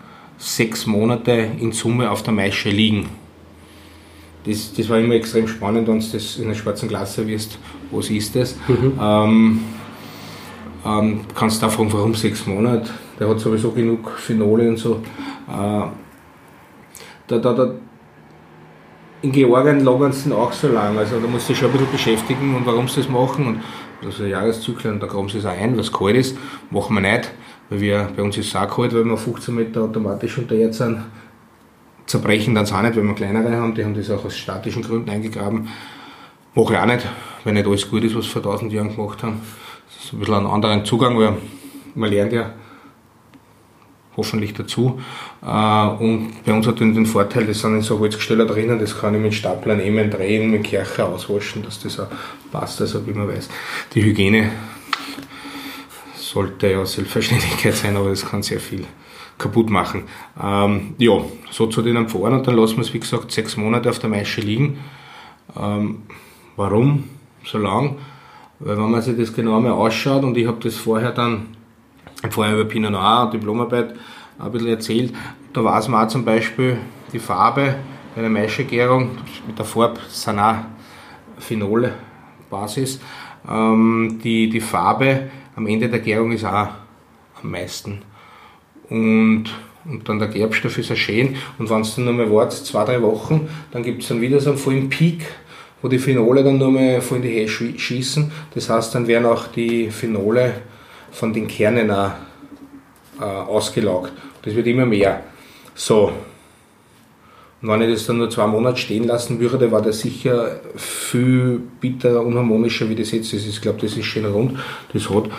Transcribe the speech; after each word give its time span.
sechs 0.45 0.85
Monate 0.85 1.49
in 1.59 1.71
Summe 1.71 2.11
auf 2.11 2.21
der 2.21 2.33
Maische 2.33 2.69
liegen. 2.69 3.09
Das, 4.45 4.71
das 4.73 4.87
war 4.89 4.99
immer 4.99 5.15
extrem 5.15 5.47
spannend, 5.47 5.87
wenn 5.87 5.99
du 5.99 6.05
das 6.05 6.37
in 6.37 6.45
einer 6.45 6.53
schwarzen 6.53 6.87
Glas 6.87 7.15
servierst. 7.15 7.57
Was 7.89 8.09
ist 8.11 8.35
das? 8.35 8.55
Mhm. 8.67 8.93
Ähm, 9.01 9.59
ähm, 10.85 11.21
kannst 11.33 11.61
du 11.61 11.65
auch 11.65 11.71
fragen, 11.71 11.91
warum 11.91 12.13
sechs 12.13 12.45
Monate? 12.45 12.91
Der 13.19 13.27
hat 13.27 13.39
sowieso 13.39 13.71
genug 13.71 14.11
Phenole 14.19 14.69
und 14.69 14.77
so. 14.77 15.01
Äh, 15.47 15.87
da, 17.27 17.37
da, 17.39 17.53
da, 17.53 17.71
in 19.23 19.31
Georgien 19.31 19.83
lagern 19.83 20.11
sie 20.11 20.31
auch 20.31 20.53
so 20.53 20.67
lang, 20.67 20.95
also 20.95 21.19
da 21.19 21.25
musst 21.25 21.49
du 21.49 21.53
dich 21.53 21.59
schon 21.59 21.69
ein 21.69 21.73
bisschen 21.73 21.91
beschäftigen 21.91 22.55
und 22.55 22.67
warum 22.67 22.87
sie 22.87 22.97
das 23.01 23.09
machen. 23.09 23.47
Und 23.47 23.59
also 24.05 24.25
Jahreszyklen, 24.25 24.99
da 24.99 25.07
graben 25.07 25.27
sie 25.27 25.39
es 25.39 25.45
auch 25.45 25.57
ein, 25.57 25.75
was 25.75 25.91
kalt 25.91 26.15
ist, 26.15 26.37
machen 26.69 26.93
wir 26.93 27.01
nicht, 27.01 27.31
weil 27.69 27.81
wir, 27.81 28.09
bei 28.15 28.21
uns 28.21 28.37
ist 28.37 28.47
es 28.47 28.55
auch 28.55 28.75
kalt, 28.75 28.93
weil 28.93 29.03
wir 29.03 29.17
15 29.17 29.55
Meter 29.55 29.83
automatisch 29.83 30.37
unter 30.37 30.55
sind. 30.73 30.99
Zerbrechen 32.05 32.53
dann 32.53 32.65
auch 32.65 32.81
nicht, 32.81 32.95
weil 32.95 33.03
wir 33.03 33.15
kleinere 33.15 33.55
haben, 33.55 33.73
die 33.73 33.83
haben 33.83 33.95
das 33.95 34.11
auch 34.11 34.23
aus 34.23 34.37
statischen 34.37 34.83
Gründen 34.83 35.09
eingegraben. 35.09 35.67
Mache 36.53 36.73
ich 36.73 36.79
auch 36.79 36.85
nicht, 36.85 37.05
weil 37.43 37.53
nicht 37.53 37.65
alles 37.65 37.89
gut 37.89 38.03
ist, 38.03 38.15
was 38.15 38.25
wir 38.25 38.41
vor 38.41 38.51
1000 38.51 38.71
Jahren 38.71 38.95
gemacht 38.95 39.23
haben. 39.23 39.41
Das 39.87 40.05
ist 40.05 40.13
ein 40.13 40.19
bisschen 40.19 40.35
ein 40.35 40.45
anderer 40.45 40.83
Zugang, 40.83 41.17
weil 41.17 41.37
man 41.95 42.09
lernt 42.09 42.33
ja 42.33 42.53
hoffentlich 44.15 44.53
dazu. 44.53 44.99
Äh, 45.43 45.87
und 45.99 46.43
bei 46.45 46.53
uns 46.53 46.67
hat 46.67 46.79
den 46.79 47.05
Vorteil, 47.05 47.45
das 47.45 47.59
sind 47.59 47.75
in 47.75 47.81
so 47.81 47.99
Holzgesteller 47.99 48.45
drinnen, 48.45 48.79
das 48.79 48.97
kann 48.97 49.15
ich 49.15 49.21
mit 49.21 49.33
Stapler 49.33 49.75
nehmen, 49.75 50.09
drehen, 50.09 50.51
mit 50.51 50.63
Kercher 50.63 51.07
auswaschen, 51.07 51.63
dass 51.63 51.81
das 51.81 51.99
auch 51.99 52.07
passt, 52.51 52.81
also 52.81 53.05
wie 53.05 53.11
man 53.11 53.27
weiß. 53.27 53.49
Die 53.93 54.03
Hygiene 54.03 54.51
sollte 56.35 56.69
ja 56.69 56.85
Selbstverständlichkeit 56.85 57.75
sein, 57.75 57.95
aber 57.95 58.09
das 58.09 58.25
kann 58.25 58.43
sehr 58.43 58.59
viel 58.59 58.83
kaputt 59.37 59.69
machen. 59.69 60.03
Ähm, 60.41 60.95
ja, 60.97 61.13
so 61.49 61.67
zu 61.67 61.81
den 61.81 61.95
Amphoren 61.95 62.33
und 62.33 62.45
dann 62.45 62.57
lassen 62.57 62.75
wir 62.75 62.81
es, 62.81 62.93
wie 62.93 62.99
gesagt, 62.99 63.31
sechs 63.31 63.55
Monate 63.55 63.89
auf 63.89 63.99
der 63.99 64.09
Maische 64.09 64.41
liegen. 64.41 64.77
Ähm, 65.57 66.03
warum 66.57 67.05
so 67.45 67.57
lang? 67.57 67.95
Weil 68.59 68.77
wenn 68.77 68.91
man 68.91 69.01
sich 69.01 69.17
das 69.17 69.33
genau 69.33 69.61
mal 69.61 69.71
ausschaut 69.71 70.25
und 70.25 70.35
ich 70.35 70.45
habe 70.45 70.59
das 70.61 70.75
vorher 70.75 71.11
dann, 71.11 71.47
vorher 72.29 72.55
über 72.55 72.65
Pinot 72.65 72.91
Noir 72.91 73.23
und 73.23 73.33
Diplomarbeit 73.33 73.95
ein 74.37 74.51
bisschen 74.51 74.67
erzählt, 74.67 75.13
da 75.53 75.63
weiß 75.63 75.87
man 75.87 76.05
auch 76.05 76.09
zum 76.09 76.25
Beispiel 76.25 76.77
die 77.13 77.19
Farbe 77.19 77.75
bei 78.13 78.21
der 78.21 78.29
Maischegärung 78.29 79.11
mit 79.47 79.57
der 79.57 79.65
Farbe, 79.65 80.01
sind 80.09 80.39
auch 80.39 80.55
Phenol-Basis, 81.39 82.99
ähm, 83.49 84.19
die, 84.21 84.49
die 84.49 84.61
Farbe 84.61 85.29
am 85.55 85.67
Ende 85.67 85.89
der 85.89 85.99
Gärung 85.99 86.31
ist 86.31 86.45
auch 86.45 86.67
am 87.41 87.51
meisten. 87.51 88.01
Und, 88.89 89.45
und 89.85 90.07
dann 90.07 90.19
der 90.19 90.27
Gerbstoff 90.27 90.77
ist 90.77 90.91
auch 90.91 90.95
schön. 90.95 91.35
Und 91.57 91.69
wenn 91.69 91.81
es 91.81 91.95
dann 91.95 92.05
nochmal 92.05 92.31
wartet, 92.31 92.65
zwei, 92.65 92.83
drei 92.85 93.01
Wochen, 93.01 93.49
dann 93.71 93.83
gibt 93.83 94.03
es 94.03 94.09
dann 94.09 94.21
wieder 94.21 94.39
so 94.39 94.51
einen 94.51 94.59
vollen 94.59 94.89
Peak, 94.89 95.25
wo 95.81 95.87
die 95.87 95.99
Phenole 95.99 96.43
dann 96.43 96.57
nochmal 96.57 97.01
voll 97.01 97.17
in 97.17 97.23
die 97.23 97.47
Höhe 97.47 97.79
schießen. 97.79 98.31
Das 98.53 98.69
heißt, 98.69 98.95
dann 98.95 99.07
werden 99.07 99.25
auch 99.25 99.47
die 99.47 99.89
Phenole 99.89 100.53
von 101.11 101.33
den 101.33 101.47
Kernen 101.47 101.89
auch, 101.91 102.11
äh, 103.19 103.23
ausgelaugt. 103.23 104.11
Das 104.41 104.53
wird 104.55 104.67
immer 104.67 104.85
mehr. 104.85 105.23
So. 105.73 106.11
Und 107.65 107.71
wenn 107.71 107.81
ich 107.81 107.95
das 107.95 108.05
dann 108.05 108.19
nur 108.19 108.29
zwei 108.29 108.45
Monate 108.45 108.77
stehen 108.77 109.05
lassen 109.05 109.39
würde, 109.39 109.71
war 109.71 109.81
das 109.81 109.99
sicher 109.99 110.59
viel 110.75 111.59
bitterer, 111.81 112.23
unharmonischer, 112.23 112.87
wie 112.89 112.95
das 112.95 113.11
jetzt 113.11 113.33
ist. 113.33 113.47
Ich 113.47 113.59
glaube, 113.59 113.81
das 113.81 113.97
ist 113.97 114.05
schön 114.05 114.25
rund. 114.25 114.59
Das 114.93 115.09
hat 115.09 115.31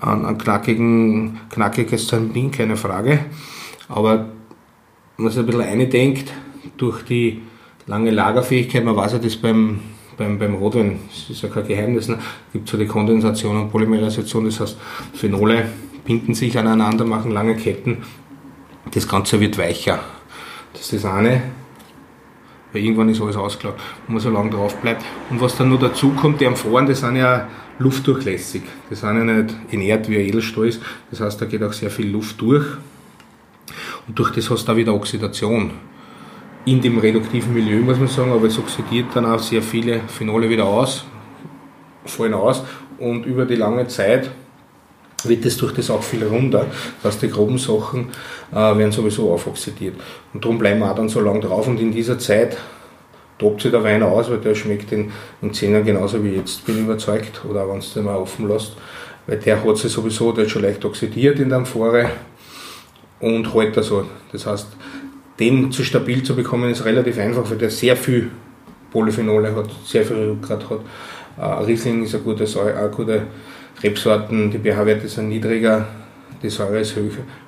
einen, 0.00 0.26
einen 0.26 0.38
knackigen, 0.38 1.38
knackiges 1.48 2.08
Tannin, 2.08 2.50
keine 2.50 2.76
Frage. 2.76 3.20
Aber 3.88 4.26
wenn 5.16 5.24
man 5.24 5.30
sich 5.30 5.38
ein 5.38 5.46
bisschen 5.46 5.60
eindenkt, 5.60 6.32
durch 6.78 7.04
die 7.04 7.42
lange 7.86 8.10
Lagerfähigkeit, 8.10 8.84
man 8.84 8.96
weiß 8.96 9.12
ja 9.12 9.18
das 9.20 9.36
beim, 9.36 9.78
beim, 10.16 10.36
beim 10.36 10.56
Rotwein, 10.56 10.98
das 11.08 11.30
ist 11.30 11.42
ja 11.42 11.48
kein 11.48 11.64
Geheimnis, 11.64 12.08
ne? 12.08 12.18
gibt 12.52 12.68
so 12.68 12.76
die 12.76 12.86
Kondensation 12.86 13.56
und 13.56 13.70
Polymerisation, 13.70 14.46
das 14.46 14.58
heißt 14.58 14.76
Phenole 15.14 15.68
binden 16.04 16.34
sich 16.34 16.58
aneinander, 16.58 17.04
machen 17.04 17.30
lange 17.30 17.54
Ketten, 17.54 17.98
das 18.92 19.06
Ganze 19.06 19.38
wird 19.38 19.58
weicher. 19.58 20.00
Das 20.72 20.92
ist 20.92 21.04
das 21.04 21.04
eine, 21.04 21.42
weil 22.72 22.82
irgendwann 22.82 23.08
ist 23.08 23.20
alles 23.20 23.36
ausgelaugt, 23.36 23.80
wenn 24.06 24.14
man 24.14 24.22
so 24.22 24.30
lange 24.30 24.50
drauf 24.50 24.76
bleibt. 24.76 25.04
Und 25.30 25.40
was 25.40 25.56
dann 25.56 25.70
noch 25.70 25.78
dazu 25.78 26.10
kommt, 26.10 26.40
die 26.40 26.46
Amphoren, 26.46 26.86
die 26.86 26.94
sind 26.94 27.16
ja 27.16 27.48
luftdurchlässig. 27.78 28.62
Die 28.90 28.94
sind 28.94 29.16
ja 29.16 29.24
nicht 29.24 29.56
inert 29.70 30.08
wie 30.08 30.16
ein 30.16 30.28
Edelstahl 30.28 30.66
ist, 30.66 30.82
das 31.10 31.20
heißt, 31.20 31.40
da 31.40 31.46
geht 31.46 31.62
auch 31.62 31.72
sehr 31.72 31.90
viel 31.90 32.10
Luft 32.10 32.40
durch. 32.40 32.66
Und 34.06 34.18
durch 34.18 34.30
das 34.30 34.50
hast 34.50 34.66
du 34.66 34.72
auch 34.72 34.76
wieder 34.76 34.94
Oxidation 34.94 35.70
in 36.64 36.80
dem 36.80 36.98
reduktiven 36.98 37.54
Milieu, 37.54 37.80
muss 37.80 37.98
man 37.98 38.08
sagen, 38.08 38.32
aber 38.32 38.46
es 38.46 38.58
oxidiert 38.58 39.06
dann 39.14 39.24
auch 39.24 39.38
sehr 39.38 39.62
viele 39.62 40.00
Phenole 40.08 40.50
wieder 40.50 40.64
aus, 40.64 41.04
fallen 42.04 42.34
aus 42.34 42.62
und 42.98 43.24
über 43.24 43.46
die 43.46 43.54
lange 43.54 43.86
Zeit 43.86 44.30
wird 45.24 45.44
es 45.44 45.56
durch 45.56 45.72
das 45.72 45.90
auch 45.90 46.02
viel 46.02 46.24
runder. 46.24 46.66
Das 47.02 47.12
heißt, 47.12 47.22
die 47.22 47.30
groben 47.30 47.58
Sachen 47.58 48.10
äh, 48.52 48.54
werden 48.54 48.92
sowieso 48.92 49.32
aufoxidiert. 49.32 49.96
Und 50.32 50.44
darum 50.44 50.58
bleiben 50.58 50.80
wir 50.80 50.90
auch 50.90 50.94
dann 50.94 51.08
so 51.08 51.20
lange 51.20 51.40
drauf 51.40 51.66
und 51.66 51.80
in 51.80 51.92
dieser 51.92 52.18
Zeit 52.18 52.56
tobt 53.38 53.62
sich 53.62 53.70
der 53.70 53.84
Wein 53.84 54.02
aus, 54.02 54.30
weil 54.30 54.38
der 54.38 54.54
schmeckt 54.54 54.92
in, 54.92 55.12
in 55.42 55.52
10 55.52 55.72
Jahren 55.72 55.84
genauso 55.84 56.22
wie 56.22 56.30
jetzt, 56.30 56.64
bin 56.66 56.76
ich 56.76 56.82
überzeugt. 56.82 57.44
Oder 57.48 57.68
wenn 57.68 57.78
es 57.78 57.94
den 57.94 58.04
mal 58.04 58.16
offen 58.16 58.48
lässt. 58.48 58.72
Weil 59.26 59.38
der 59.38 59.62
hat 59.62 59.76
sich 59.76 59.92
sowieso, 59.92 60.32
der 60.32 60.46
ist 60.46 60.52
schon 60.52 60.62
leicht 60.62 60.84
oxidiert 60.84 61.38
in 61.38 61.48
der 61.48 61.58
Amphore 61.58 62.10
und 63.20 63.52
hält 63.54 63.76
da 63.76 63.82
so. 63.82 64.04
Das 64.32 64.46
heißt, 64.46 64.68
den 65.38 65.70
zu 65.70 65.84
stabil 65.84 66.22
zu 66.22 66.34
bekommen 66.34 66.70
ist 66.70 66.84
relativ 66.84 67.18
einfach, 67.18 67.48
weil 67.50 67.58
der 67.58 67.70
sehr 67.70 67.96
viel 67.96 68.30
Polyphenole 68.90 69.54
hat, 69.54 69.68
sehr 69.84 70.04
viel 70.04 70.16
Rückgrat 70.16 70.68
hat. 70.70 70.80
Äh, 71.38 71.64
Riesling 71.64 72.02
ist 72.02 72.14
eine 72.14 72.24
gute, 72.24 72.44
eine 72.44 72.90
gute 72.90 73.22
Rebsorten, 73.82 74.50
die 74.50 74.58
pH-Werte 74.58 75.08
sind 75.08 75.28
niedriger, 75.28 75.86
die 76.42 76.50
Säure 76.50 76.80
ist 76.80 76.94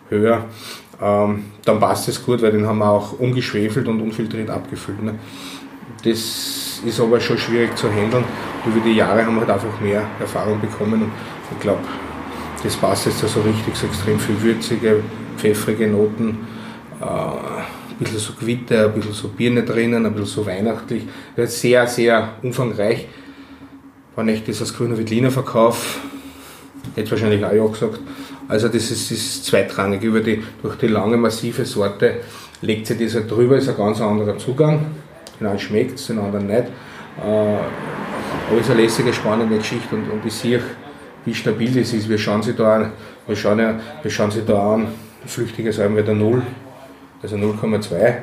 höher. 0.09 0.44
Ähm, 1.02 1.44
dann 1.65 1.81
passt 1.81 2.09
es 2.09 2.24
gut, 2.24 2.43
weil 2.43 2.52
den 2.52 2.66
haben 2.66 2.78
wir 2.78 2.90
auch 2.90 3.19
ungeschwefelt 3.19 3.89
und 3.89 4.01
unfiltriert 4.01 4.51
abgefüllt. 4.51 5.02
Ne? 5.02 5.15
Das 6.05 6.81
ist 6.85 7.01
aber 7.01 7.20
schon 7.20 7.39
schwierig 7.39 7.77
zu 7.77 7.90
handeln. 7.90 8.24
Über 8.66 8.81
die 8.81 8.93
Jahre 8.93 9.24
haben 9.24 9.35
wir 9.35 9.40
halt 9.40 9.51
einfach 9.51 9.81
mehr 9.81 10.07
Erfahrung 10.19 10.61
bekommen 10.61 11.02
und 11.02 11.11
ich 11.52 11.61
glaube, 11.61 11.81
das 12.62 12.77
passt 12.77 13.07
jetzt 13.07 13.20
so 13.20 13.40
richtig, 13.40 13.74
so 13.74 13.86
extrem 13.86 14.19
viel 14.19 14.40
würzige, 14.43 15.02
pfeffrige 15.36 15.89
Noten. 15.89 16.47
Äh, 17.01 17.05
ein 17.05 18.05
bisschen 18.05 18.19
so 18.19 18.32
Gewitter, 18.35 18.86
ein 18.86 18.93
bisschen 18.94 19.12
so 19.12 19.28
Birne 19.28 19.62
drinnen, 19.62 20.07
ein 20.07 20.12
bisschen 20.12 20.43
so 20.43 20.47
weihnachtlich. 20.47 21.05
Sehr, 21.36 21.86
sehr 21.86 22.35
umfangreich. 22.43 23.07
Wenn 24.16 24.28
ich 24.28 24.44
das 24.44 24.61
als 24.61 24.74
grüner 24.74 24.97
Veltliner 24.97 25.31
verkaufe, 25.31 26.01
hätte 26.97 27.11
wahrscheinlich 27.11 27.44
auch 27.44 27.52
ja 27.52 27.66
gesagt. 27.66 28.01
Also 28.48 28.69
das 28.69 28.90
ist, 28.90 29.11
ist 29.11 29.44
zweitrangig. 29.44 30.02
Über 30.02 30.20
die, 30.20 30.43
durch 30.62 30.77
die 30.77 30.89
lange, 30.89 31.16
massive 31.16 31.65
Sorte 31.65 32.16
legt 32.62 32.86
sich 32.86 32.98
das 32.98 33.15
halt 33.15 33.31
drüber, 33.31 33.57
ist 33.57 33.69
ein 33.69 33.77
ganz 33.77 34.01
anderer 34.01 34.36
Zugang. 34.39 34.86
Den 35.39 35.47
einen 35.47 35.59
schmeckt 35.59 35.98
es, 35.98 36.09
den 36.09 36.19
anderen 36.19 36.47
nicht. 36.47 36.65
Äh, 36.65 37.28
aber 37.28 38.59
es 38.59 38.66
ist 38.66 38.70
eine 38.70 38.82
lässige, 38.82 39.12
spannende 39.12 39.57
Geschichte 39.57 39.94
und, 39.94 40.11
und 40.11 40.27
ich 40.27 40.32
sehe, 40.32 40.61
wie 41.24 41.35
stabil 41.35 41.70
das 41.73 41.93
ist. 41.93 42.09
Wir 42.09 42.19
schauen 42.19 42.43
sie 42.43 42.55
da 42.55 42.77
an, 42.77 42.93
wir 43.27 43.36
schauen, 43.36 43.59
wir 44.02 44.11
schauen 44.11 44.31
sie 44.31 44.43
da 44.44 44.74
an, 44.74 44.89
flüchtige 45.27 45.73
sagen 45.73 45.94
wir 45.94 46.02
da 46.02 46.12
0, 46.12 46.43
also 47.23 47.36
0,2. 47.36 48.15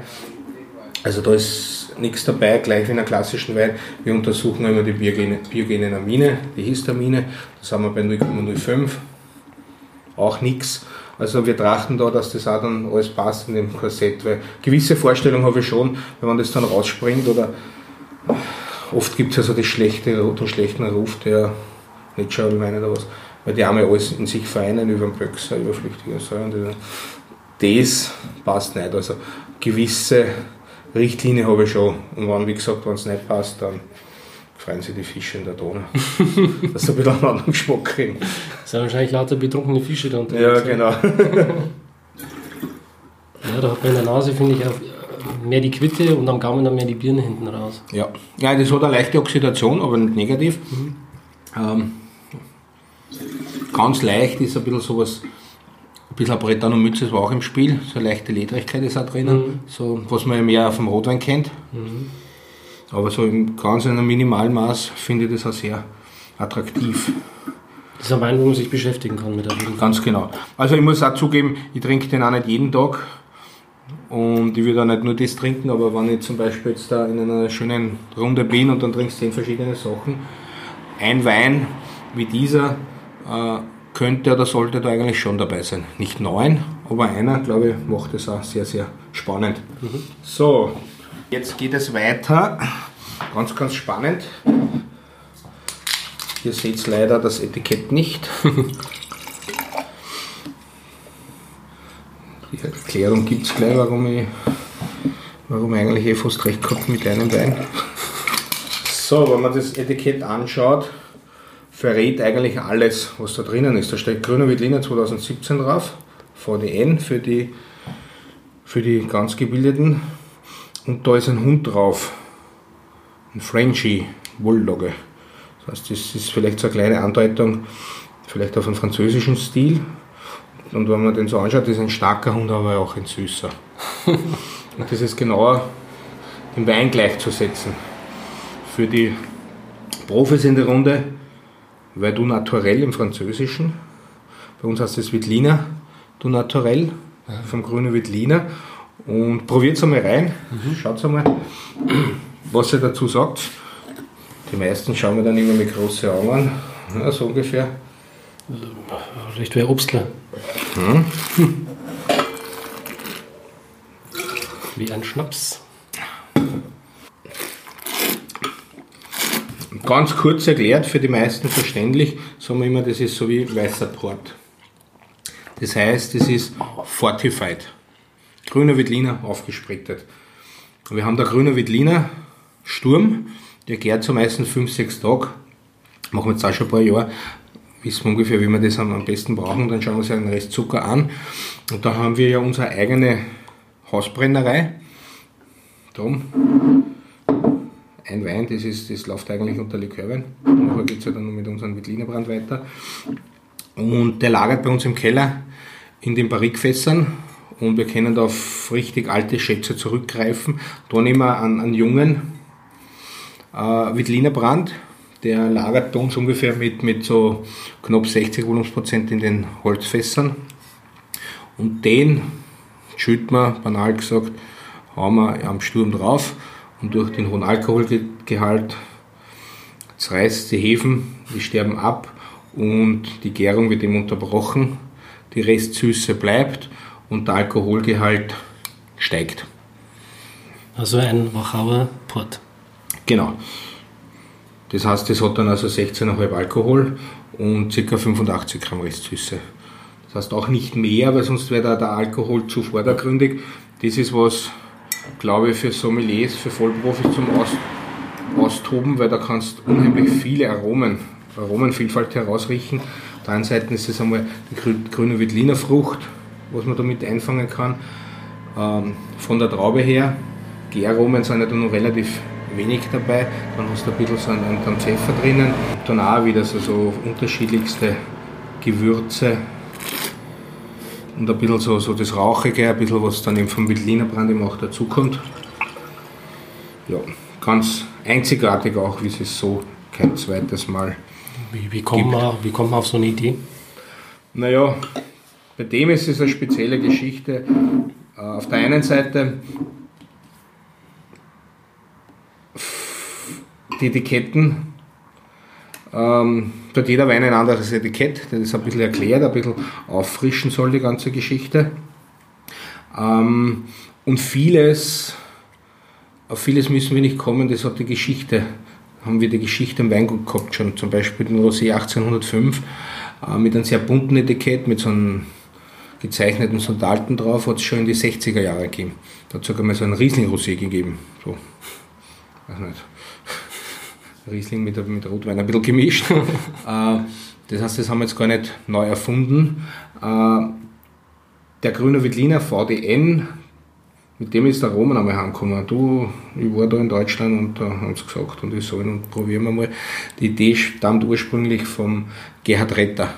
Also 1.03 1.21
da 1.21 1.33
ist 1.33 1.76
nichts 1.99 2.25
dabei, 2.25 2.57
gleich 2.59 2.87
wie 2.87 2.91
in 2.91 2.99
einem 2.99 3.07
klassischen 3.07 3.55
Wein. 3.55 3.71
Wir 4.03 4.13
untersuchen 4.13 4.65
immer 4.65 4.83
die 4.83 4.91
biogene, 4.91 5.39
biogenen 5.49 5.93
Amine, 5.93 6.37
die 6.55 6.63
Histamine, 6.63 7.25
das 7.59 7.71
haben 7.71 7.83
wir 7.83 7.91
bei 7.91 8.01
0,05, 8.01 8.89
auch 10.15 10.41
nichts. 10.41 10.85
Also 11.19 11.45
wir 11.45 11.57
trachten 11.57 11.97
da, 11.97 12.11
dass 12.11 12.31
das 12.31 12.47
auch 12.47 12.61
dann 12.61 12.91
alles 12.91 13.09
passt 13.09 13.49
in 13.49 13.55
dem 13.55 13.75
Korsett, 13.75 14.23
weil 14.23 14.39
gewisse 14.61 14.95
Vorstellungen 14.95 15.45
habe 15.45 15.59
ich 15.59 15.67
schon, 15.67 15.97
wenn 16.19 16.29
man 16.29 16.37
das 16.37 16.51
dann 16.51 16.63
rausspringt 16.63 17.27
oder 17.27 17.49
oft 18.91 19.17
gibt 19.17 19.31
es 19.31 19.37
ja 19.37 19.43
so 19.43 19.53
das 19.53 19.65
schlechte, 19.65 20.15
den 20.15 20.47
schlechten 20.47 20.85
Ruf, 20.85 21.17
der 21.19 21.51
nicht 22.15 22.33
schauen 22.33 22.57
meine 22.57 22.77
oder 22.79 22.91
was, 22.91 23.07
weil 23.45 23.53
die 23.53 23.65
haben 23.65 23.77
ja 23.79 23.85
alles 23.85 24.11
in 24.11 24.27
sich 24.27 24.45
vereinen 24.45 24.89
über 24.89 25.07
den 25.07 25.15
Böxer, 25.15 25.57
über 25.57 25.73
flüchtige 25.73 26.19
Säuren. 26.19 26.75
Das 27.59 28.11
passt 28.45 28.75
nicht. 28.75 28.93
Also 28.93 29.15
gewisse 29.59 30.25
Richtlinie 30.97 31.47
habe 31.47 31.63
ich 31.63 31.71
schon. 31.71 31.95
Und 32.15 32.29
wenn, 32.29 32.47
wie 32.47 32.53
gesagt, 32.53 32.85
wenn 32.85 32.93
es 32.93 33.05
nicht 33.05 33.27
passt, 33.27 33.61
dann 33.61 33.79
freuen 34.57 34.81
sich 34.81 34.95
die 34.95 35.03
Fische 35.03 35.37
in 35.39 35.45
der 35.45 35.53
Donau. 35.53 35.81
dass 36.73 36.81
sie 36.81 36.91
ein 36.91 36.95
bisschen 36.95 37.13
einen 37.13 37.23
anderen 37.23 37.45
Geschmack 37.45 37.85
kriegen. 37.85 38.17
Das 38.19 38.71
sind 38.71 38.81
wahrscheinlich 38.81 39.11
lauter 39.11 39.35
betrunkene 39.35 39.79
Fische 39.81 40.09
da 40.09 40.19
unterwegs. 40.19 40.43
Ja, 40.43 40.59
genau. 40.59 40.89
ja, 43.43 43.61
da 43.61 43.71
hat 43.71 43.83
man 43.83 43.89
in 43.89 43.95
der 43.95 44.03
Nase, 44.03 44.33
finde 44.33 44.55
ich, 44.55 44.61
mehr 45.43 45.61
die 45.61 45.71
Quitte 45.71 46.15
und 46.15 46.27
am 46.27 46.39
Gaumen 46.39 46.63
dann 46.65 46.75
mehr 46.75 46.85
die 46.85 46.95
Birne 46.95 47.21
hinten 47.21 47.47
raus. 47.47 47.81
Ja, 47.91 48.09
ja 48.37 48.55
das 48.55 48.71
hat 48.71 48.83
eine 48.83 48.93
leichte 48.93 49.19
Oxidation, 49.19 49.81
aber 49.81 49.97
nicht 49.97 50.15
negativ. 50.15 50.59
Mhm. 50.71 50.95
Ähm, 51.55 51.91
ganz 53.73 54.01
leicht 54.01 54.41
ist 54.41 54.57
ein 54.57 54.63
bisschen 54.63 54.81
sowas 54.81 55.21
bisschen 56.17 56.39
Bretanomyces 56.39 57.11
war 57.11 57.21
auch 57.21 57.31
im 57.31 57.41
Spiel, 57.41 57.79
so 57.85 57.99
eine 57.99 58.09
leichte 58.09 58.33
Ledrigkeit 58.33 58.83
ist 58.83 58.97
auch 58.97 59.05
drinnen, 59.05 59.37
mhm. 59.37 59.59
so, 59.67 60.01
was 60.09 60.25
man 60.25 60.37
ja 60.37 60.43
mehr 60.43 60.67
auf 60.67 60.75
dem 60.75 60.87
Rotwein 60.89 61.19
kennt. 61.19 61.49
Mhm. 61.71 62.09
Aber 62.91 63.09
so 63.09 63.25
im 63.25 63.55
ganz 63.55 63.85
in 63.85 63.91
einem 63.91 64.07
Minimalmaß 64.07 64.85
finde 64.95 65.25
ich 65.25 65.31
das 65.31 65.45
auch 65.45 65.53
sehr 65.53 65.83
attraktiv. 66.37 67.11
Das 67.97 68.07
ist 68.07 68.13
ein 68.13 68.21
Wein, 68.21 68.39
wo 68.39 68.45
man 68.45 68.55
sich 68.55 68.69
beschäftigen 68.69 69.15
kann 69.15 69.35
mit 69.35 69.49
der 69.49 69.55
Bildung. 69.55 69.77
Ganz 69.77 70.01
genau. 70.01 70.29
Also 70.57 70.75
ich 70.75 70.81
muss 70.81 71.01
auch 71.01 71.13
zugeben, 71.13 71.57
ich 71.73 71.81
trinke 71.81 72.07
den 72.07 72.23
auch 72.23 72.31
nicht 72.31 72.47
jeden 72.47 72.71
Tag. 72.71 72.99
Und 74.09 74.57
ich 74.57 74.63
würde 74.63 74.81
auch 74.81 74.85
nicht 74.85 75.03
nur 75.03 75.15
das 75.15 75.35
trinken, 75.35 75.69
aber 75.69 75.93
wenn 75.93 76.09
ich 76.09 76.21
zum 76.21 76.37
Beispiel 76.37 76.71
jetzt 76.71 76.91
da 76.91 77.05
in 77.05 77.19
einer 77.19 77.49
schönen 77.49 77.99
Runde 78.15 78.43
bin 78.43 78.69
und 78.69 78.81
dann 78.81 78.93
trinkst 78.93 79.17
zehn 79.17 79.31
verschiedene 79.31 79.75
Sachen, 79.75 80.15
ein 80.99 81.23
Wein 81.25 81.67
wie 82.15 82.25
dieser 82.25 82.77
äh, 83.29 83.59
könnte 83.97 84.31
oder 84.33 84.45
sollte 84.45 84.79
da 84.79 84.89
eigentlich 84.89 85.19
schon 85.19 85.39
dabei 85.39 85.63
sein. 85.63 85.83
Nicht 85.97 86.19
neun, 86.19 86.63
aber 86.87 87.05
einer, 87.05 87.39
glaube 87.39 87.69
ich, 87.69 87.75
macht 87.87 88.13
es 88.13 88.29
auch 88.29 88.43
sehr, 88.43 88.63
sehr 88.63 88.85
spannend. 89.11 89.59
Mhm. 89.81 90.03
So, 90.21 90.71
jetzt 91.31 91.57
geht 91.57 91.73
es 91.73 91.91
weiter. 91.95 92.59
Ganz, 93.33 93.55
ganz 93.55 93.73
spannend. 93.73 94.23
Ihr 96.43 96.53
seht 96.53 96.85
leider 96.85 97.17
das 97.17 97.39
Etikett 97.39 97.91
nicht. 97.91 98.29
Die 102.51 102.63
Erklärung 102.63 103.25
gibt 103.25 103.47
es 103.47 103.55
gleich, 103.55 103.75
warum 103.75 104.05
ich, 104.05 104.27
warum 105.49 105.73
ich 105.73 105.81
eigentlich 105.81 106.05
eh 106.05 106.13
fast 106.13 106.45
recht 106.45 106.61
gehabt 106.61 106.87
mit 106.87 107.07
einem 107.07 107.31
Wein. 107.33 107.65
So, 108.91 109.33
wenn 109.33 109.41
man 109.41 109.53
das 109.53 109.73
Etikett 109.73 110.21
anschaut, 110.21 110.87
verrät 111.77 112.19
eigentlich 112.21 112.59
alles, 112.59 113.11
was 113.19 113.35
da 113.35 113.43
drinnen 113.43 113.77
ist. 113.77 113.93
Da 113.93 113.97
steht 113.97 114.23
Grüner 114.23 114.47
Veltliner 114.47 114.81
2017 114.81 115.59
drauf, 115.59 115.95
VDN 116.33 116.97
für 116.97 117.19
die 117.19 117.53
für 118.65 118.81
die 118.81 119.05
ganz 119.07 119.37
Gebildeten. 119.37 120.01
Und 120.87 121.05
da 121.05 121.15
ist 121.15 121.29
ein 121.29 121.39
Hund 121.39 121.67
drauf. 121.67 122.13
Ein 123.35 123.41
Frenchie 123.41 124.07
Bulldogge. 124.39 124.91
Das 125.59 125.73
heißt, 125.73 125.91
das 125.91 126.15
ist 126.15 126.31
vielleicht 126.31 126.59
so 126.59 126.67
eine 126.67 126.73
kleine 126.73 127.01
Andeutung, 127.01 127.67
vielleicht 128.25 128.57
auf 128.57 128.65
einen 128.65 128.75
französischen 128.75 129.37
Stil. 129.37 129.79
Und 130.71 130.89
wenn 130.89 131.03
man 131.03 131.13
den 131.13 131.27
so 131.27 131.37
anschaut, 131.39 131.67
ist 131.67 131.79
ein 131.79 131.91
starker 131.91 132.33
Hund, 132.33 132.49
aber 132.49 132.79
auch 132.79 132.97
ein 132.97 133.05
süßer. 133.05 133.49
Und 134.05 134.91
das 134.91 134.99
ist 134.99 135.15
genauer 135.15 135.69
dem 136.55 136.65
Wein 136.65 136.89
gleichzusetzen. 136.89 137.73
Für 138.75 138.87
die 138.87 139.15
Profis 140.07 140.43
in 140.43 140.55
der 140.55 140.65
Runde, 140.65 141.03
weil 141.99 142.13
du 142.13 142.25
naturell 142.25 142.81
im 142.83 142.93
Französischen, 142.93 143.73
bei 144.61 144.67
uns 144.67 144.79
heißt 144.79 144.97
es 144.97 145.13
Vitlina, 145.13 145.65
du 146.19 146.29
naturell, 146.29 146.91
vom 147.45 147.63
grünen 147.63 147.93
Vitlina. 147.93 148.45
Und 149.05 149.45
probiert 149.47 149.77
es 149.77 149.83
einmal 149.83 150.01
rein, 150.01 150.33
mhm. 150.51 150.75
schaut 150.75 151.03
einmal, 151.05 151.23
was 152.51 152.73
ihr 152.73 152.79
dazu 152.79 153.07
sagt. 153.07 153.41
Die 154.51 154.57
meisten 154.57 154.95
schauen 154.95 155.17
mir 155.17 155.23
dann 155.23 155.37
immer 155.37 155.53
mit 155.53 155.73
großen 155.73 156.09
Augen 156.09 156.29
an, 156.31 156.51
ja, 156.99 157.11
so 157.11 157.25
ungefähr. 157.25 157.69
Recht 159.37 159.55
wie 159.55 159.59
ein 159.61 159.67
Obstler. 159.67 160.07
Hm. 160.75 161.05
Wie 164.75 164.91
ein 164.91 165.03
Schnaps. 165.03 165.61
Ganz 169.87 170.17
kurz 170.17 170.45
erklärt, 170.47 170.85
für 170.85 170.99
die 170.99 171.07
meisten 171.07 171.47
verständlich, 171.47 172.17
sagen 172.39 172.59
wir 172.59 172.67
immer, 172.67 172.81
das 172.81 172.99
ist 172.99 173.15
so 173.15 173.29
wie 173.29 173.55
weißer 173.55 173.85
Port. 173.85 174.35
Das 175.61 175.77
heißt, 175.77 176.13
es 176.15 176.27
ist 176.27 176.55
fortified. 176.83 177.69
Grüner 178.49 178.75
Wittliner 178.75 179.19
aufgesprittet. 179.23 180.03
Wir 180.89 181.05
haben 181.05 181.15
da 181.15 181.23
grüner 181.23 181.55
Wittliner 181.55 182.09
Sturm, 182.65 183.27
der 183.69 183.77
gärt 183.77 184.03
so 184.03 184.11
meistens 184.13 184.49
5-6 184.49 185.01
Tage. 185.01 185.29
Machen 186.11 186.25
wir 186.25 186.33
jetzt 186.33 186.43
auch 186.43 186.53
schon 186.53 186.67
ein 186.67 186.71
paar 186.71 186.81
Jahre. 186.81 187.09
Wissen 187.81 188.03
wir 188.03 188.11
ungefähr, 188.11 188.41
wie 188.41 188.47
wir 188.49 188.59
das 188.59 188.79
am 188.79 189.05
besten 189.05 189.37
brauchen. 189.37 189.69
Dann 189.69 189.81
schauen 189.81 189.93
wir 189.93 189.99
uns 189.99 190.09
den 190.09 190.27
Rest 190.27 190.51
Zucker 190.51 190.83
an. 190.83 191.11
Und 191.71 191.85
da 191.85 191.95
haben 191.95 192.17
wir 192.17 192.27
ja 192.27 192.39
unsere 192.39 192.67
eigene 192.67 193.19
Hausbrennerei. 193.89 194.81
Drum. 195.93 196.66
Ein 198.09 198.23
Wein, 198.23 198.47
das, 198.49 198.63
ist, 198.63 198.89
das 198.89 199.05
läuft 199.05 199.29
eigentlich 199.29 199.59
unter 199.59 199.77
Likörwein. 199.77 200.23
Nachher 200.45 200.83
geht 200.83 200.99
es 200.99 201.05
ja 201.05 201.11
dann 201.11 201.35
mit 201.35 201.45
unserem 201.45 201.75
Wittlinerbrand 201.75 202.29
weiter. 202.29 202.65
Und 203.75 204.19
der 204.19 204.29
lagert 204.29 204.63
bei 204.63 204.69
uns 204.69 204.85
im 204.85 204.95
Keller 204.95 205.41
in 205.99 206.15
den 206.15 206.29
Barrikfässern 206.29 207.07
und 207.59 207.75
wir 207.75 207.85
können 207.85 208.15
da 208.15 208.23
auf 208.23 208.71
richtig 208.71 209.09
alte 209.09 209.37
Schätze 209.39 209.75
zurückgreifen. 209.75 210.61
Da 210.87 211.01
nehmen 211.01 211.19
wir 211.19 211.41
einen, 211.41 211.59
einen 211.59 211.73
jungen 211.73 212.21
äh, 213.53 213.57
Wittlinerbrand, 213.57 214.73
der 215.23 215.49
lagert 215.49 215.91
bei 215.91 215.99
uns 215.99 216.15
ungefähr 216.15 216.55
mit, 216.55 216.83
mit 216.83 217.03
so 217.03 217.45
knapp 217.83 218.07
60 218.07 218.45
Volumensprozent 218.45 219.11
in 219.11 219.19
den 219.19 219.45
Holzfässern. 219.65 220.37
Und 221.57 221.83
den 221.83 222.21
schütten 222.95 223.35
wir, 223.35 223.59
banal 223.61 223.95
gesagt, 223.95 224.31
hauen 224.95 225.15
wir 225.15 225.43
am 225.45 225.59
Sturm 225.59 225.91
drauf 225.91 226.35
und 226.81 226.93
durch 226.93 227.11
den 227.11 227.29
hohen 227.29 227.43
Alkoholgehalt 227.43 228.75
zerreißt 229.97 230.51
die 230.51 230.57
Hefen, 230.57 231.15
die 231.33 231.41
sterben 231.41 231.77
ab 231.77 232.11
und 232.55 233.03
die 233.23 233.31
Gärung 233.31 233.69
wird 233.69 233.83
eben 233.83 233.95
unterbrochen, 233.95 234.77
die 235.33 235.41
Restsüße 235.41 236.15
bleibt 236.15 236.69
und 237.09 237.27
der 237.27 237.35
Alkoholgehalt 237.35 238.35
steigt. 238.97 239.45
Also 240.75 240.97
ein 240.97 241.33
Wachauer 241.33 241.89
Port. 242.07 242.39
Genau. 243.05 243.33
Das 244.69 244.85
heißt, 244.85 245.09
das 245.09 245.21
hat 245.21 245.37
dann 245.37 245.47
also 245.47 245.67
16,5 245.67 246.31
Alkohol 246.33 246.99
und 247.37 247.73
ca. 247.73 247.97
85 247.97 248.61
Gramm 248.61 248.81
Restsüße. 248.81 249.39
Das 250.07 250.15
heißt 250.15 250.33
auch 250.33 250.47
nicht 250.49 250.75
mehr, 250.75 251.15
weil 251.15 251.23
sonst 251.23 251.49
wäre 251.51 251.63
da 251.63 251.75
der 251.75 251.91
Alkohol 251.91 252.47
zu 252.47 252.63
vordergründig. 252.63 253.39
Das 253.81 253.97
ist 253.97 254.13
was, 254.13 254.49
glaube 255.19 255.51
ich, 255.51 255.57
für 255.57 255.71
Sommeliers, 255.71 256.35
für 256.35 256.49
Vollprofis 256.49 257.11
zum 257.13 257.29
Aus 257.39 257.49
Austoben, 258.37 258.99
weil 258.99 259.09
da 259.09 259.17
kannst 259.17 259.63
unheimlich 259.65 260.09
viele 260.09 260.49
Aromen, 260.49 260.99
Aromenvielfalt 261.35 262.13
herausriechen. 262.15 262.79
Auf 262.79 263.23
der 263.25 263.33
einen 263.35 263.43
Seite 263.43 263.73
ist 263.73 263.89
es 263.89 263.99
einmal 263.99 264.25
die 264.51 264.91
grüne 264.91 265.19
Wittliner 265.19 265.55
Frucht, 265.55 265.99
was 266.51 266.65
man 266.65 266.77
damit 266.77 267.03
einfangen 267.03 267.49
kann. 267.49 267.75
Ähm, 268.57 268.93
von 269.17 269.39
der 269.39 269.49
Traube 269.49 269.81
her, 269.81 270.15
Gäraromen 270.71 271.23
sind 271.23 271.39
ja 271.39 271.45
da 271.45 271.55
noch 271.55 271.71
relativ 271.71 272.19
wenig 272.55 272.81
dabei. 272.91 273.27
Dann 273.55 273.69
hast 273.69 273.85
du 273.85 273.91
ein 273.91 273.97
bisschen 273.97 274.17
so 274.17 274.31
einen, 274.31 274.57
einen 274.65 274.77
Pfeffer 274.77 275.13
drinnen. 275.21 275.53
Dann 275.85 275.99
auch 275.99 276.23
wieder 276.25 276.43
so, 276.43 276.59
so 276.59 276.93
unterschiedlichste 277.05 277.95
Gewürze, 278.63 279.37
und 281.17 281.29
ein 281.29 281.37
bisschen 281.37 281.59
so, 281.59 281.79
so 281.79 281.93
das 281.93 282.15
Rauchige, 282.15 282.69
ein 282.69 282.77
bisschen 282.77 283.01
was 283.01 283.21
dann 283.21 283.37
eben 283.37 283.47
vom 283.47 283.67
Wittliner 283.67 284.05
Brandy 284.05 284.41
auch 284.43 284.57
dazukommt. 284.57 285.19
Ja, 286.87 286.99
ganz 287.41 287.85
einzigartig 288.05 288.77
auch, 288.77 289.01
wie 289.01 289.07
es 289.07 289.37
so 289.37 289.63
kein 289.91 290.15
zweites 290.15 290.67
Mal 290.67 290.95
wie, 291.51 291.71
wie, 291.71 291.81
kommt 291.81 292.11
man, 292.11 292.35
wie 292.43 292.51
kommt 292.51 292.71
man 292.71 292.79
auf 292.79 292.87
so 292.87 292.97
eine 292.97 293.07
Idee? 293.07 293.35
Naja, 294.33 294.75
bei 295.57 295.63
dem 295.63 295.89
ist 295.89 296.07
es 296.07 296.21
eine 296.21 296.29
spezielle 296.29 296.79
Geschichte. 296.79 297.45
Äh, 298.17 298.21
auf 298.21 298.47
der 298.47 298.59
einen 298.59 298.83
Seite 298.83 299.39
die 303.79 303.87
Etiketten 303.87 304.73
ähm, 305.93 306.53
hat 306.77 306.87
jeder 306.87 307.07
Wein 307.07 307.23
ein 307.23 307.33
anderes 307.33 307.71
Etikett, 307.71 308.21
das 308.31 308.39
ist 308.39 308.55
ein 308.55 308.61
bisschen 308.61 308.81
erklärt, 308.81 309.23
ein 309.23 309.31
bisschen 309.31 309.55
auffrischen 309.87 310.51
soll 310.51 310.71
die 310.71 310.79
ganze 310.79 311.11
Geschichte. 311.11 311.71
Ähm, 312.97 313.65
und 314.05 314.19
vieles, 314.19 315.15
auf 316.29 316.39
vieles 316.39 316.69
müssen 316.69 316.95
wir 316.95 317.01
nicht 317.01 317.17
kommen, 317.17 317.49
das 317.49 317.65
hat 317.65 317.79
die 317.79 317.85
Geschichte, 317.85 318.43
haben 319.05 319.21
wir 319.21 319.29
die 319.29 319.39
Geschichte 319.39 319.81
im 319.81 319.91
Weingut 319.91 320.25
gehabt 320.25 320.55
schon, 320.55 320.77
zum 320.77 320.89
Beispiel 320.89 321.25
den 321.25 321.39
Rosé 321.39 321.73
1805 321.73 322.61
äh, 323.27 323.37
mit 323.37 323.55
einem 323.55 323.63
sehr 323.63 323.79
bunten 323.79 324.15
Etikett, 324.17 324.67
mit 324.67 324.79
so 324.79 324.89
einem 324.89 325.25
gezeichneten 325.99 326.59
Soldaten 326.59 327.17
drauf, 327.17 327.47
hat 327.47 327.57
es 327.57 327.63
schon 327.63 327.79
in 327.79 327.85
die 327.85 327.95
60er 327.95 328.41
Jahre 328.41 328.63
gegeben. 328.63 328.93
Da 329.29 329.35
hat 329.35 329.41
es 329.41 329.47
sogar 329.47 329.63
mal 329.63 329.75
so 329.75 329.83
einen 329.83 329.93
Riesling-Rosé 329.93 330.55
gegeben. 330.55 330.99
So, 331.25 331.35
weiß 332.47 332.59
nicht 332.59 332.96
Riesling 334.29 334.63
mit, 334.63 334.87
mit 334.87 335.09
Rotwein 335.09 335.39
ein 335.39 335.45
bisschen 335.45 335.61
gemischt. 335.61 336.05
Äh, 336.67 336.99
das 337.49 337.61
heißt, 337.61 337.79
das 337.79 337.89
haben 337.89 337.99
wir 337.99 338.05
jetzt 338.05 338.17
gar 338.17 338.27
nicht 338.27 338.53
neu 338.67 338.85
erfunden. 338.85 339.63
Äh, 340.01 340.47
der 341.63 341.71
grüne 341.71 342.03
Wittliner 342.03 342.41
VDN, 342.41 343.27
mit 344.19 344.33
dem 344.33 344.47
ist 344.47 344.63
der 344.63 344.69
Roman 344.69 344.97
einmal 344.97 345.15
heimgekommen. 345.15 345.65
Du, 345.65 346.09
ich 346.35 346.53
war 346.53 346.67
da 346.67 346.77
in 346.77 346.89
Deutschland 346.89 347.39
und 347.39 347.59
da 347.59 347.69
haben 347.69 347.95
sie 347.95 348.03
gesagt, 348.03 348.43
und 348.43 348.53
ich 348.53 348.65
soll 348.65 348.87
und 348.87 349.09
probieren 349.09 349.43
wir 349.43 349.51
mal. 349.51 349.69
Die 350.19 350.25
Idee 350.25 350.55
stammt 350.55 351.05
ursprünglich 351.05 351.63
vom 351.63 352.05
Gerhard 352.43 352.75
Retter. 352.75 353.13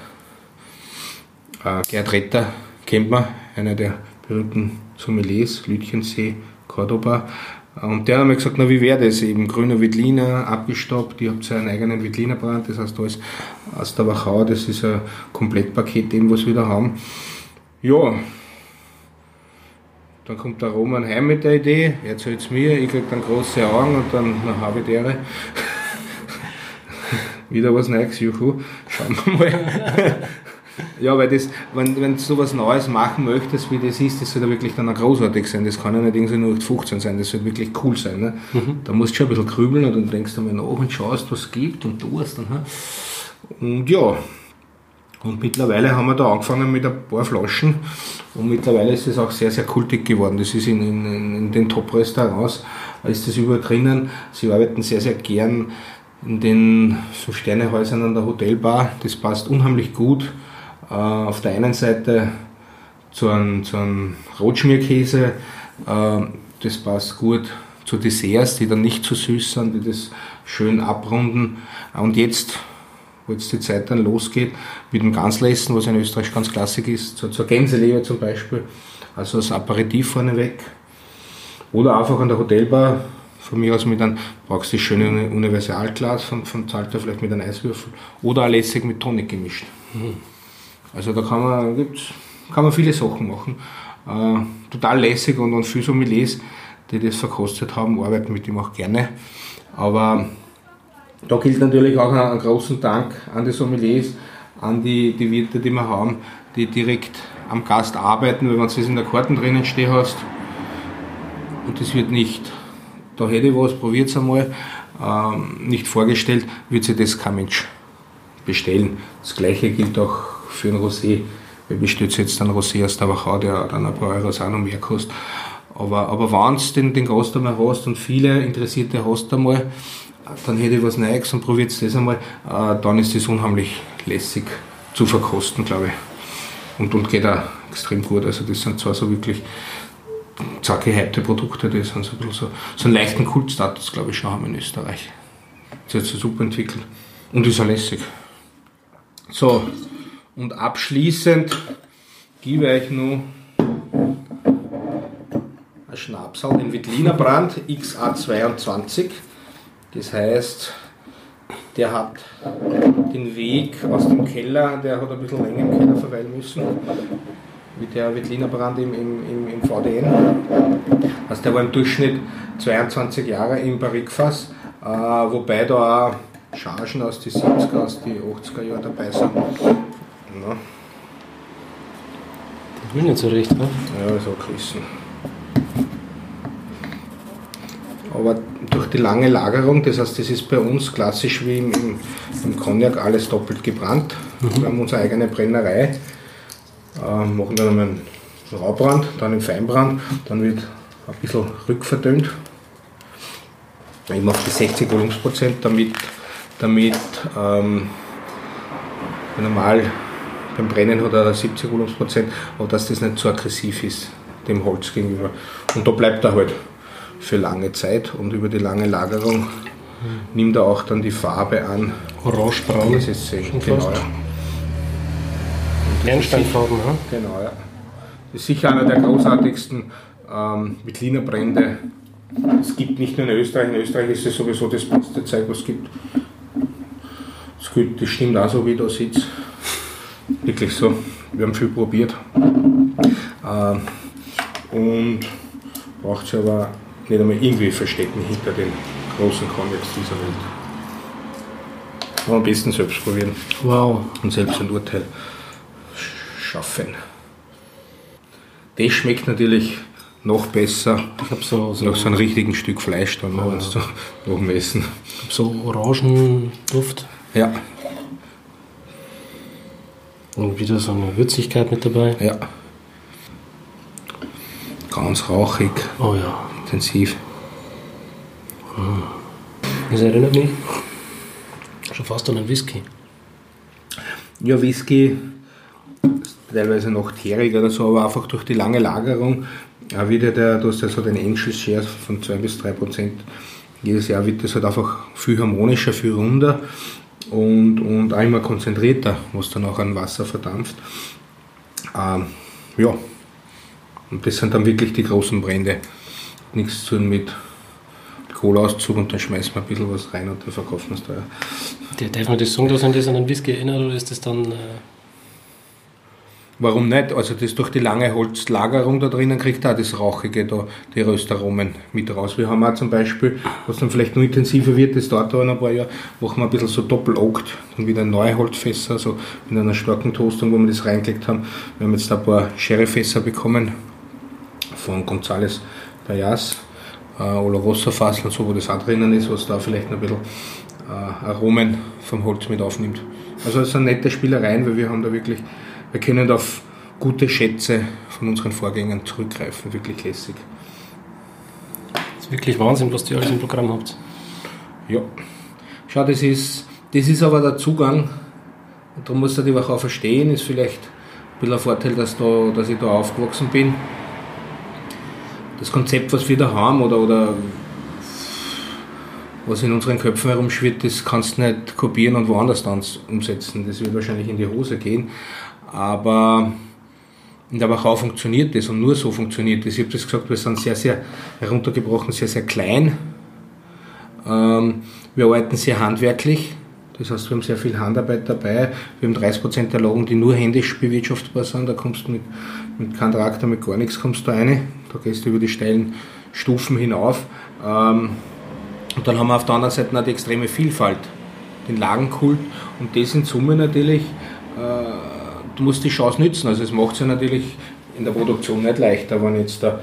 Äh, 1.64 1.82
Gerhard 1.90 2.12
Retter 2.12 2.54
kennt 2.86 3.10
man, 3.10 3.26
einer 3.56 3.76
der 3.76 3.98
berühmten 4.28 4.74
Sommeliers, 4.96 5.66
Lütchensee, 5.66 6.36
Cordoba. 6.68 7.28
Und 7.76 8.08
der 8.08 8.20
hat 8.20 8.28
mir 8.28 8.36
gesagt, 8.36 8.58
na 8.58 8.68
wie 8.68 8.82
wäre 8.82 9.06
das 9.06 9.22
eben, 9.22 9.48
grüner 9.48 9.80
Wittliner, 9.80 10.48
abgestoppt, 10.48 11.22
ihr 11.22 11.32
habt 11.32 11.48
ja 11.50 11.58
einen 11.58 11.70
eigenen 11.70 12.04
Wittliner 12.04 12.36
Brand, 12.36 12.68
das 12.68 12.78
heißt 12.78 13.00
alles 13.00 13.20
aus 13.78 13.96
der 13.96 14.08
Wachau, 14.08 14.44
das 14.44 14.68
ist 14.68 14.84
ein 14.84 15.02
Komplettpaket, 15.32 16.12
dem 16.12 16.30
was 16.30 16.46
wir 16.46 16.56
da 16.56 16.66
haben. 16.66 17.00
Ja, 17.82 18.16
dann 20.26 20.38
kommt 20.38 20.62
der 20.62 20.70
Roman 20.70 21.06
heim 21.06 21.28
mit 21.28 21.44
der 21.44 21.56
Idee, 21.56 21.94
er 22.04 22.12
erzählt 22.12 22.42
es 22.42 22.52
mir, 22.52 22.78
ich 22.78 22.90
kriege 22.90 23.06
dann 23.10 23.22
große 23.22 23.66
Augen 23.66 23.96
und 23.96 24.14
dann 24.14 24.36
habe 24.60 24.80
ich 24.80 24.86
dere. 24.86 25.20
Wieder 27.50 27.74
was 27.74 27.88
Neues, 27.88 28.20
juhu, 28.20 28.60
schauen 28.90 29.18
wir 29.26 29.34
mal. 29.34 30.28
Ja, 31.02 31.18
weil 31.18 31.30
das, 31.30 31.50
wenn, 31.74 32.00
wenn 32.00 32.16
du 32.16 32.20
sowas 32.20 32.54
Neues 32.54 32.88
machen 32.88 33.26
möchtest, 33.26 33.72
wie 33.72 33.78
das 33.78 34.00
ist, 34.00 34.22
das 34.22 34.32
soll 34.32 34.42
ja 34.42 34.50
wirklich 34.50 34.74
dann 34.76 34.90
auch 34.90 34.94
großartig 34.94 35.48
sein. 35.48 35.66
Das 35.66 35.82
kann 35.82 35.96
ja 35.96 36.02
nicht 36.02 36.16
irgendwie 36.16 36.38
nur 36.38 36.60
15 36.60 37.00
sein, 37.00 37.18
das 37.18 37.30
soll 37.30 37.44
wirklich 37.46 37.72
cool 37.84 37.96
sein. 37.96 38.20
Ne? 38.20 38.34
Mhm. 38.54 38.80
Da 38.84 38.94
musst 38.94 39.14
du 39.14 39.18
schon 39.18 39.28
ein 39.28 39.30
bisschen 39.30 39.48
grübeln 39.48 39.86
und 39.86 39.94
dann 39.94 40.10
denkst 40.10 40.36
du 40.36 40.42
mal 40.42 40.54
nach 40.54 40.64
und 40.64 40.92
schaust, 40.92 41.32
was 41.32 41.40
es 41.40 41.52
gibt 41.52 41.86
und 41.86 42.00
tust. 42.00 42.40
Und, 42.40 42.48
und 43.60 43.90
ja, 43.90 44.18
und 45.24 45.42
mittlerweile 45.42 45.94
haben 45.94 46.08
wir 46.08 46.16
da 46.16 46.32
angefangen 46.32 46.72
mit 46.72 46.86
ein 46.86 46.94
paar 47.10 47.26
Flaschen 47.26 47.76
und 48.36 48.50
mittlerweile 48.50 48.94
ist 48.94 49.06
es 49.08 49.18
auch 49.18 49.32
sehr, 49.32 49.52
sehr 49.52 49.66
kultig 49.66 50.06
geworden. 50.06 50.38
Das 50.38 50.56
ist 50.56 50.68
in, 50.68 50.82
in, 50.82 51.36
in 51.36 51.52
den 51.52 51.68
Top-Restaurants, 51.68 52.64
ist 53.04 53.28
das 53.28 53.36
überall 53.36 53.60
drinnen. 53.60 54.10
Sie 54.32 54.52
arbeiten 54.52 54.82
sehr, 54.82 55.02
sehr 55.02 55.16
gern 55.16 55.72
in 56.26 56.40
den 56.40 56.98
so 57.14 57.34
Sternehäusern 57.34 58.02
an 58.02 58.14
der 58.14 58.26
Hotelbar. 58.26 58.94
Das 59.04 59.16
passt 59.16 59.50
unheimlich 59.50 59.94
gut. 59.94 60.32
Äh, 60.90 60.94
auf 60.94 61.42
der 61.42 61.52
einen 61.52 61.74
Seite 61.74 62.30
zu 63.12 63.30
einem, 63.30 63.64
zu 63.64 63.78
einem 63.78 64.16
Rotschmierkäse. 64.40 65.34
Äh, 65.86 66.22
das 66.62 66.78
passt 66.78 67.18
gut 67.18 67.50
zu 67.86 67.98
Desserts, 67.98 68.58
die 68.58 68.68
dann 68.68 68.82
nicht 68.82 69.04
zu 69.04 69.16
süß 69.16 69.54
sind, 69.54 69.74
die 69.74 69.88
das 69.88 70.12
schön 70.46 70.80
abrunden. 70.80 71.58
Und 71.94 72.18
jetzt, 72.18 72.60
wo 73.26 73.34
jetzt 73.34 73.52
die 73.52 73.60
Zeit 73.60 73.90
dann 73.90 74.04
losgeht, 74.04 74.52
mit 74.92 75.02
dem 75.02 75.14
Ganzlessen, 75.14 75.76
was 75.76 75.88
in 75.88 75.96
Österreich 75.96 76.34
ganz 76.34 76.52
klassisch 76.52 76.88
ist, 76.88 77.18
zur, 77.18 77.32
zur 77.32 77.48
Gänseleber 77.48 78.04
zum 78.04 78.20
Beispiel, 78.20 78.64
also 79.16 79.38
als 79.38 79.52
Aperitif 79.52 80.12
vorneweg. 80.12 80.60
Oder 81.72 81.98
einfach 81.98 82.20
an 82.20 82.28
der 82.28 82.38
Hotelbar, 82.38 83.06
von 83.40 83.60
mir 83.60 83.74
aus 83.74 83.86
mit 83.86 84.02
einem, 84.02 84.18
brauchst 84.48 84.74
du 84.74 84.78
das 84.78 84.84
schöne 84.84 85.30
Universalglas 85.30 86.24
von, 86.24 86.46
von 86.46 86.68
Zalter, 86.68 87.00
vielleicht 87.00 87.22
mit 87.22 87.32
einem 87.32 87.48
Eiswürfel, 87.48 87.94
oder 88.22 88.44
auch 88.44 88.50
lässig 88.50 88.84
mit 88.84 89.00
Tonic 89.00 89.30
gemischt. 89.30 89.66
Mhm. 89.94 90.18
Also 90.94 91.14
da 91.14 91.22
kann 91.22 91.44
man, 91.44 91.76
gibt's, 91.76 92.14
kann 92.54 92.64
man 92.64 92.74
viele 92.74 92.94
Sachen 92.94 93.28
machen. 93.28 93.56
Äh, 94.08 94.70
total 94.70 95.00
lässig 95.00 95.38
und, 95.38 95.54
und 95.54 95.64
viele 95.64 95.84
Sommeliers, 95.84 96.40
die 96.90 97.00
das 97.00 97.18
verkostet 97.18 97.76
haben, 97.76 98.02
arbeiten 98.04 98.34
mit 98.34 98.48
dem 98.48 98.58
auch 98.58 98.74
gerne. 98.74 99.10
Aber 99.76 100.26
da 101.28 101.38
gilt 101.38 101.60
natürlich 101.60 101.98
auch 101.98 102.12
einen 102.12 102.40
großen 102.40 102.80
Dank 102.80 103.14
an 103.34 103.46
die 103.46 103.52
Sommeliers, 103.52 104.14
an 104.62 104.82
die, 104.82 105.14
die 105.14 105.30
Wirte, 105.30 105.60
die 105.60 105.70
wir 105.70 105.88
haben, 105.88 106.18
die 106.56 106.66
direkt 106.66 107.18
am 107.50 107.66
Gast 107.66 107.96
arbeiten, 107.96 108.50
wenn 108.50 108.58
man 108.58 108.68
es 108.68 108.78
in 108.78 108.96
der 108.96 109.06
Karten 109.06 109.36
drinnen 109.36 109.66
stehen 109.66 109.92
hast. 109.92 110.18
Und 111.68 111.80
das 111.80 111.94
wird 111.94 112.10
nicht, 112.10 112.52
da 113.16 113.28
hätte 113.28 113.48
ich 113.48 113.56
was, 113.56 113.74
probiert 113.74 114.10
es 114.10 114.18
einmal, 114.18 114.54
ähm, 115.04 115.68
nicht 115.68 115.88
vorgestellt, 115.88 116.46
wird 116.70 116.84
sich 116.84 116.96
das 116.96 117.18
kein 117.18 117.36
Mensch 117.36 117.68
bestellen. 118.46 118.98
Das 119.22 119.36
gleiche 119.36 119.70
gilt 119.70 119.98
auch 120.00 120.39
für 120.50 120.70
ein 120.70 120.78
Rosé. 120.78 121.22
Wer 121.68 121.78
bestellt 121.78 122.18
jetzt 122.18 122.42
einen 122.42 122.52
Rosé 122.52 122.84
aus 122.84 122.98
der 122.98 123.10
Wachau, 123.10 123.38
der 123.38 123.68
dann 123.68 123.86
ein 123.86 123.94
paar 123.94 124.10
Euros 124.10 124.42
auch 124.42 124.50
noch 124.50 124.60
mehr 124.60 124.80
kostet. 124.80 125.14
Aber, 125.76 126.10
aber 126.10 126.32
wenn 126.32 126.58
du 126.58 126.74
den, 126.74 126.94
den 126.94 127.06
Gast 127.06 127.36
einmal 127.36 127.56
hast 127.58 127.88
und 127.88 127.98
viele 127.98 128.44
Interessierte 128.44 129.06
hast 129.06 129.34
einmal, 129.34 129.72
dann 130.46 130.58
hätte 130.58 130.76
ich 130.76 130.84
was 130.84 130.98
Neues 130.98 131.34
und 131.34 131.42
probiert 131.42 131.82
das 131.82 131.96
einmal, 131.96 132.16
äh, 132.16 132.76
dann 132.82 133.00
ist 133.00 133.16
das 133.16 133.28
unheimlich 133.28 133.82
lässig 134.06 134.44
zu 134.94 135.06
verkosten, 135.06 135.64
glaube 135.66 135.88
ich. 135.88 136.80
Und, 136.80 136.94
und 136.94 137.10
geht 137.10 137.26
auch 137.26 137.44
extrem 137.70 138.02
gut. 138.02 138.26
Also 138.26 138.44
das 138.44 138.62
sind 138.62 138.80
zwar 138.80 138.94
so 138.94 139.10
wirklich 139.10 139.42
zwar 140.62 140.80
gehypte 140.80 141.22
Produkte, 141.22 141.70
die 141.70 141.84
sind 141.84 142.06
so, 142.06 142.12
so, 142.32 142.50
so 142.76 142.86
einen 142.86 142.94
leichten 142.94 143.26
Kultstatus, 143.26 143.92
glaube 143.92 144.12
ich, 144.12 144.18
schon 144.18 144.32
haben 144.32 144.46
in 144.46 144.56
Österreich. 144.56 145.10
Das 145.86 145.96
hat 145.96 146.06
sich 146.10 146.20
super 146.20 146.44
entwickelt. 146.44 146.84
Und 147.32 147.46
ist 147.46 147.60
auch 147.60 147.66
lässig. 147.66 148.00
So, 149.30 149.68
und 150.40 150.54
abschließend 150.54 151.56
gebe 152.42 152.72
ich 152.72 152.90
noch 152.90 153.20
ein 155.92 155.98
Schnapsal, 155.98 156.58
den 156.58 156.72
Wittliner 156.72 157.14
Brand 157.14 157.60
XA22. 157.68 159.10
Das 159.94 160.14
heißt, 160.14 160.74
der 161.76 161.92
hat 161.92 162.14
den 163.14 163.36
Weg 163.36 163.84
aus 163.92 164.08
dem 164.08 164.24
Keller, 164.24 164.78
der 164.78 165.02
hat 165.02 165.12
ein 165.12 165.20
bisschen 165.20 165.44
länger 165.44 165.60
im 165.60 165.78
Keller 165.78 165.96
verweilen 165.98 166.34
müssen, 166.38 166.64
wie 167.78 167.88
der 167.88 168.16
Wittliner 168.16 168.48
Brand 168.48 168.80
im, 168.80 168.94
im, 168.94 169.48
im, 169.50 169.62
VDN. 169.62 170.06
Also 171.28 171.42
der 171.42 171.54
war 171.54 171.62
im 171.62 171.72
Durchschnitt 171.74 172.18
22 172.60 173.28
Jahre 173.28 173.60
im 173.60 173.78
Barrikfass, 173.78 174.54
äh, 174.82 174.86
wobei 174.86 175.66
da 175.66 176.08
auch 176.08 176.16
Chargen 176.58 177.02
aus 177.02 177.20
den 177.20 177.34
70er, 177.34 177.84
aus 177.84 178.02
den 178.02 178.22
80er 178.22 178.62
Jahren 178.62 178.82
dabei 178.82 179.12
sind. 179.12 179.32
Der 180.48 180.58
will 182.94 183.04
nicht 183.04 183.18
so 183.18 183.28
recht, 183.28 183.52
ne? 183.52 183.68
Ja, 184.00 184.16
ist 184.16 184.28
auch 184.28 184.48
gerissen. 184.48 184.82
Aber 188.14 188.40
durch 188.70 188.88
die 188.88 188.98
lange 188.98 189.30
Lagerung, 189.30 189.84
das 189.84 190.00
heißt, 190.00 190.20
das 190.20 190.30
ist 190.30 190.50
bei 190.50 190.58
uns 190.58 190.94
klassisch 190.94 191.46
wie 191.46 191.60
im, 191.60 191.72
im, 191.72 192.00
im 192.44 192.58
Cognac 192.58 192.98
alles 192.98 193.30
doppelt 193.30 193.64
gebrannt. 193.64 194.16
Mhm. 194.42 194.62
Wir 194.62 194.68
haben 194.68 194.80
unsere 194.80 195.02
eigene 195.02 195.28
Brennerei, 195.28 195.96
äh, 197.02 197.26
machen 197.26 197.56
dann 197.56 197.70
einmal 197.70 197.86
einen 197.86 198.02
Raubrand, 198.52 199.06
dann 199.20 199.34
einen 199.34 199.42
Feinbrand, 199.42 200.02
dann 200.26 200.42
wird 200.42 200.68
ein 201.08 201.14
bisschen 201.22 201.46
rückverdünnt. 201.68 202.30
Immer 204.10 204.32
auf 204.32 204.44
die 204.44 204.50
60 204.50 204.92
Volumensprozent, 204.92 205.64
damit, 205.64 205.94
damit 206.58 206.98
ähm, 207.38 207.88
normal 209.40 209.84
beim 210.60 210.68
Brennen 210.68 211.02
hat 211.02 211.14
er 211.14 211.34
70 211.34 211.72
Volumensprozent, 211.72 212.32
aber 212.58 212.68
dass 212.68 212.90
das 212.90 213.00
nicht 213.00 213.18
zu 213.18 213.30
aggressiv 213.30 213.84
ist 213.84 214.10
dem 214.48 214.66
Holz 214.66 214.94
gegenüber. 214.94 215.30
Und 215.74 215.88
da 215.88 215.92
bleibt 215.92 216.26
er 216.26 216.36
halt 216.36 216.52
für 217.20 217.38
lange 217.38 217.72
Zeit 217.72 218.14
und 218.14 218.34
über 218.34 218.50
die 218.50 218.58
lange 218.58 218.86
Lagerung 218.86 219.48
nimmt 220.34 220.56
er 220.58 220.64
auch 220.64 220.84
dann 220.84 221.02
die 221.02 221.12
Farbe 221.12 221.64
an. 221.64 221.94
Orangebraun. 222.26 222.92
Das 222.94 223.08
ist. 223.08 223.32
Genau. 223.66 223.94
Bernsteinfarben, 226.04 226.78
ja? 226.78 226.98
Genau, 227.12 227.42
ja. 227.42 227.52
Das 228.34 228.42
ist 228.42 228.48
sicher 228.48 228.72
einer 228.72 228.86
der 228.86 229.00
großartigsten 229.00 229.92
ähm, 230.30 230.76
Wittliner 230.84 231.22
Brände. 231.22 231.78
Es 232.62 232.76
gibt 232.76 233.00
nicht 233.00 233.18
nur 233.18 233.28
in 233.28 233.38
Österreich, 233.38 233.70
in 233.70 233.76
Österreich 233.76 234.10
ist 234.12 234.26
es 234.26 234.36
sowieso 234.36 234.68
das 234.68 234.86
beste 234.86 235.24
Zeug, 235.24 235.46
was 235.48 235.60
es 235.60 235.66
gibt. 235.66 235.90
Das, 237.60 237.74
gibt, 237.74 238.02
das 238.02 238.10
stimmt 238.10 238.38
auch 238.38 238.50
so, 238.50 238.66
wie 238.66 238.76
da 238.76 238.88
sitzt. 238.90 239.28
Wirklich 240.44 240.74
so. 240.74 240.96
Wir 241.34 241.46
haben 241.46 241.54
viel 241.54 241.68
probiert. 241.68 242.16
Ähm, 242.38 243.82
und 244.72 245.20
braucht 246.02 246.26
es 246.26 246.36
aber 246.36 246.72
nicht 247.08 247.20
einmal 247.20 247.38
irgendwie 247.38 247.72
verstecken 247.72 248.22
hinter 248.28 248.52
den 248.52 248.72
großen 249.18 249.48
Cognacs 249.50 249.88
dieser 249.96 250.12
Welt. 250.12 250.60
Aber 252.28 252.38
am 252.38 252.44
besten 252.44 252.72
selbst 252.72 253.04
probieren. 253.04 253.36
Wow. 253.64 254.02
Und 254.22 254.32
selbst 254.32 254.60
ein 254.62 254.70
Urteil 254.70 255.04
schaffen. 256.40 256.96
Das 258.76 258.92
schmeckt 258.92 259.28
natürlich 259.28 259.78
noch 260.24 260.48
besser. 260.48 261.04
Ich 261.24 261.32
habe 261.32 261.44
so, 261.44 261.74
so, 261.74 261.86
noch 261.86 261.96
so 261.96 262.08
ein 262.08 262.14
richtiges 262.14 262.58
Stück 262.58 262.82
Fleisch 262.82 263.20
dann 263.20 263.36
ja. 263.36 263.46
nach 263.46 263.88
dem 264.26 264.50
Essen. 264.50 264.86
Ich 265.06 265.24
habe 265.24 265.34
so 265.34 265.56
Orangenduft. 265.66 267.08
Ja. 267.34 267.54
Und 270.40 270.60
wieder 270.60 270.80
so 270.80 270.92
eine 270.92 271.16
Würzigkeit 271.18 271.70
mit 271.72 271.86
dabei. 271.86 272.16
Ja. 272.20 272.38
Ganz 274.90 275.30
rauchig. 275.30 275.72
Oh 276.00 276.16
ja 276.16 276.50
intensiv. 276.70 277.16
Das 279.92 280.02
erinnert 280.02 280.36
mich 280.36 280.50
schon 281.92 282.06
fast 282.06 282.30
an 282.30 282.38
einen 282.38 282.48
Whisky. 282.48 282.84
Ja, 284.42 284.62
Whisky 284.62 285.18
teilweise 286.54 286.92
noch 286.92 287.12
teerig 287.12 287.56
oder 287.56 287.70
so, 287.70 287.90
aber 287.90 288.06
einfach 288.06 288.28
durch 288.28 288.44
die 288.44 288.54
lange 288.54 288.80
Lagerung 288.80 289.46
wieder 290.08 290.32
der, 290.32 290.60
du 290.60 290.68
hast 290.68 290.82
ja 290.82 290.88
so 290.88 291.02
den 291.02 291.18
Angel 291.18 291.52
Share 291.52 291.82
von 291.82 292.22
2 292.22 292.36
bis 292.36 292.60
3 292.60 292.72
Prozent. 292.74 293.22
Jedes 293.82 294.08
Jahr 294.08 294.24
wird 294.26 294.44
das 294.44 294.54
halt 294.54 294.66
einfach 294.66 295.08
viel 295.16 295.40
harmonischer, 295.40 295.94
viel 295.94 296.14
runder 296.14 296.60
und, 297.32 297.80
und 297.80 298.12
immer 298.12 298.40
konzentrierter, 298.40 299.18
was 299.34 299.50
dann 299.50 299.66
auch 299.66 299.80
an 299.80 299.96
Wasser 299.96 300.26
verdampft. 300.26 300.76
Ähm, 301.96 302.28
ja, 302.78 302.96
und 304.12 304.26
das 304.26 304.38
sind 304.38 304.54
dann 304.54 304.66
wirklich 304.66 304.94
die 304.94 305.04
großen 305.04 305.42
Brände 305.42 305.78
nichts 306.54 306.86
zu 306.86 306.98
tun 306.98 307.10
mit 307.10 307.32
Kohleauszug 308.34 308.98
und 308.98 309.12
dann 309.12 309.20
schmeißen 309.20 309.54
wir 309.54 309.62
ein 309.62 309.68
bisschen 309.68 309.92
was 309.92 310.14
rein 310.14 310.30
und 310.30 310.42
dann 310.44 310.52
verkaufen 310.52 310.90
wir 310.90 310.96
es 310.96 311.04
teuer. 311.04 311.24
Darf 312.12 312.30
man 312.30 312.38
das 312.38 312.54
sagen, 312.54 312.70
dass 312.70 312.84
an 312.84 312.94
das 312.94 313.08
an 313.08 313.16
einen 313.18 313.28
Whisky 313.28 313.52
erinnert 313.52 313.82
oder 313.82 313.96
ist 313.96 314.10
das 314.10 314.22
dann. 314.22 314.52
Äh 314.52 314.56
Warum 316.62 316.90
nicht? 316.90 317.14
Also 317.14 317.36
das 317.36 317.56
durch 317.56 317.70
die 317.70 317.80
lange 317.80 318.14
Holzlagerung 318.14 319.00
da 319.00 319.08
drinnen 319.08 319.38
kriegt 319.38 319.66
auch 319.66 319.78
das 319.78 319.98
Rauchige 319.98 320.46
da, 320.46 320.68
die 320.94 321.00
Röstaromen 321.00 321.74
mit 321.94 322.14
raus. 322.14 322.38
Wir 322.38 322.50
haben 322.50 322.66
auch 322.66 322.74
zum 322.74 322.90
Beispiel, 322.90 323.40
was 323.66 323.78
dann 323.78 323.90
vielleicht 323.90 324.18
noch 324.18 324.24
intensiver 324.24 324.76
wird, 324.76 324.98
das 324.98 325.08
dauert 325.08 325.34
da 325.34 325.40
ein 325.40 325.58
paar 325.58 325.72
Jahre, 325.72 325.88
machen 326.20 326.38
wir 326.38 326.44
ein 326.44 326.50
bisschen 326.50 326.68
so 326.68 326.82
doppel-oakt, 326.82 327.58
dann 327.78 327.88
wieder 327.88 328.04
neue 328.04 328.38
Holzfässer, 328.38 329.00
so 329.00 329.18
mit 329.50 329.58
einer 329.58 329.74
starken 329.74 330.14
Toastung, 330.14 330.52
wo 330.52 330.58
wir 330.58 330.68
das 330.68 330.86
reingelegt 330.86 331.30
haben. 331.30 331.46
Wir 331.78 331.88
haben 331.88 331.94
jetzt 331.94 332.12
ein 332.12 332.24
paar 332.24 332.50
Sherryfässer 332.58 333.22
bekommen 333.22 333.72
von 334.76 335.06
Gonzales 335.06 335.62
Bayas, 336.06 336.58
äh, 337.20 337.24
Olorosa 337.24 337.90
Fassel 337.90 338.26
und 338.26 338.32
so, 338.32 338.46
wo 338.46 338.52
das 338.52 338.70
auch 338.70 338.84
drinnen 338.84 339.14
ist, 339.14 339.32
was 339.32 339.48
da 339.48 339.60
vielleicht 339.60 339.90
noch 339.90 339.98
ein 339.98 340.02
bisschen 340.02 340.18
äh, 340.90 341.26
Aromen 341.26 341.78
vom 342.02 342.26
Holz 342.26 342.50
mit 342.50 342.62
aufnimmt. 342.62 343.02
Also 343.46 343.62
es 343.62 343.72
sind 343.72 343.86
nette 343.86 344.12
Spielereien, 344.12 344.66
weil 344.66 344.76
wir 344.76 344.90
haben 344.90 345.02
da 345.02 345.14
wirklich, 345.14 345.40
wir 345.92 346.00
können 346.00 346.30
auf 346.32 346.62
gute 347.00 347.30
Schätze 347.30 347.86
von 348.10 348.28
unseren 348.28 348.52
Vorgängern 348.52 349.06
zurückgreifen, 349.06 349.72
wirklich 349.74 350.04
lässig. 350.04 350.36
Das 351.94 352.26
ist 352.26 352.32
wirklich 352.32 352.60
Wahnsinn, 352.60 352.92
was 352.92 353.10
ihr 353.10 353.18
alles 353.18 353.30
im 353.30 353.40
Programm 353.40 353.72
habt. 353.72 353.96
Ja. 354.88 355.02
Schau, 355.88 356.04
das 356.04 356.22
ist, 356.22 356.68
das 356.94 357.08
ist 357.08 357.24
aber 357.24 357.42
der 357.42 357.58
Zugang, 357.58 358.10
und 358.96 359.08
da 359.08 359.14
muss 359.14 359.38
man 359.38 359.46
die 359.46 359.56
auch 359.56 359.80
verstehen, 359.80 360.32
ist 360.32 360.44
vielleicht 360.44 360.80
bisschen 361.40 361.54
ein 361.54 361.60
Vorteil, 361.60 361.96
dass, 361.96 362.18
da, 362.18 362.52
dass 362.54 362.70
ich 362.70 362.78
da 362.78 362.88
aufgewachsen 362.88 363.48
bin. 363.48 363.74
Das 365.60 365.72
Konzept, 365.72 366.12
was 366.14 366.28
wir 366.28 366.38
da 366.38 366.52
haben 366.52 366.82
oder, 366.82 366.98
oder 366.98 367.34
was 369.46 369.64
in 369.64 369.72
unseren 369.72 369.98
Köpfen 369.98 370.30
herumschwirrt, 370.30 370.84
das 370.84 371.04
kannst 371.04 371.38
du 371.38 371.42
nicht 371.42 371.76
kopieren 371.76 372.16
und 372.16 372.28
woanders 372.28 372.64
dann 372.64 372.82
umsetzen. 373.08 373.66
Das 373.68 373.80
wird 373.80 373.94
wahrscheinlich 373.94 374.30
in 374.30 374.38
die 374.38 374.48
Hose 374.48 374.78
gehen. 374.78 375.10
Aber 375.72 376.52
in 377.52 377.60
der 377.60 377.70
Wachau 377.70 377.96
funktioniert 377.96 378.54
das 378.56 378.70
und 378.70 378.80
nur 378.80 378.96
so 378.96 379.12
funktioniert 379.12 379.66
das. 379.66 379.74
Ich 379.74 379.80
habe 379.80 379.92
das 379.92 380.06
gesagt, 380.06 380.30
wir 380.30 380.38
sind 380.38 380.60
sehr, 380.60 380.76
sehr 380.76 381.02
heruntergebrochen, 381.40 382.12
sehr, 382.12 382.28
sehr 382.28 382.44
klein. 382.44 382.98
Ähm, 384.26 384.84
wir 385.16 385.26
arbeiten 385.26 385.56
sehr 385.56 385.80
handwerklich. 385.80 386.54
Das 386.98 387.12
heißt, 387.12 387.30
wir 387.30 387.36
haben 387.36 387.42
sehr 387.42 387.58
viel 387.58 387.80
Handarbeit 387.80 388.28
dabei. 388.28 388.72
Wir 389.00 389.10
haben 389.10 389.18
30% 389.18 389.70
der 389.70 389.80
Lagen, 389.80 390.06
die 390.06 390.16
nur 390.16 390.36
händisch 390.36 390.80
bewirtschaftbar 390.80 391.46
sind. 391.46 391.68
Da 391.68 391.74
kommst 391.74 392.08
du 392.08 392.12
mit, 392.12 392.22
mit 392.78 392.98
keinem 392.98 393.14
Traktor, 393.14 393.48
mit 393.48 393.66
gar 393.66 393.78
nichts 393.78 394.00
kommst 394.00 394.28
du 394.28 394.32
rein. 394.32 394.68
Da 394.92 395.00
gehst 395.02 395.26
du 395.26 395.30
über 395.30 395.40
die 395.40 395.48
steilen 395.48 395.94
Stufen 396.34 396.78
hinauf. 396.78 397.26
Ähm, 397.66 398.12
und 398.96 399.08
dann 399.08 399.18
haben 399.18 399.28
wir 399.28 399.36
auf 399.36 399.46
der 399.46 399.56
anderen 399.56 399.72
Seite 399.72 399.96
noch 399.96 400.04
die 400.04 400.12
extreme 400.12 400.48
Vielfalt, 400.48 401.00
den 401.68 401.78
Lagenkult 401.78 402.40
und 402.80 402.96
das 402.96 403.16
in 403.16 403.24
Summe 403.24 403.56
natürlich, 403.56 404.02
äh, 404.58 405.09
du 405.60 405.64
musst 405.64 405.84
die 405.84 405.90
Chance 405.90 406.22
nützen. 406.22 406.48
Also 406.48 406.64
es 406.64 406.72
macht 406.72 406.94
es 406.94 407.02
ja 407.02 407.06
natürlich 407.06 407.44
in 407.98 408.06
der 408.06 408.12
Produktion 408.12 408.64
nicht 408.64 408.80
leichter, 408.80 409.22
wenn 409.22 409.36
jetzt 409.36 409.62
da, 409.62 409.80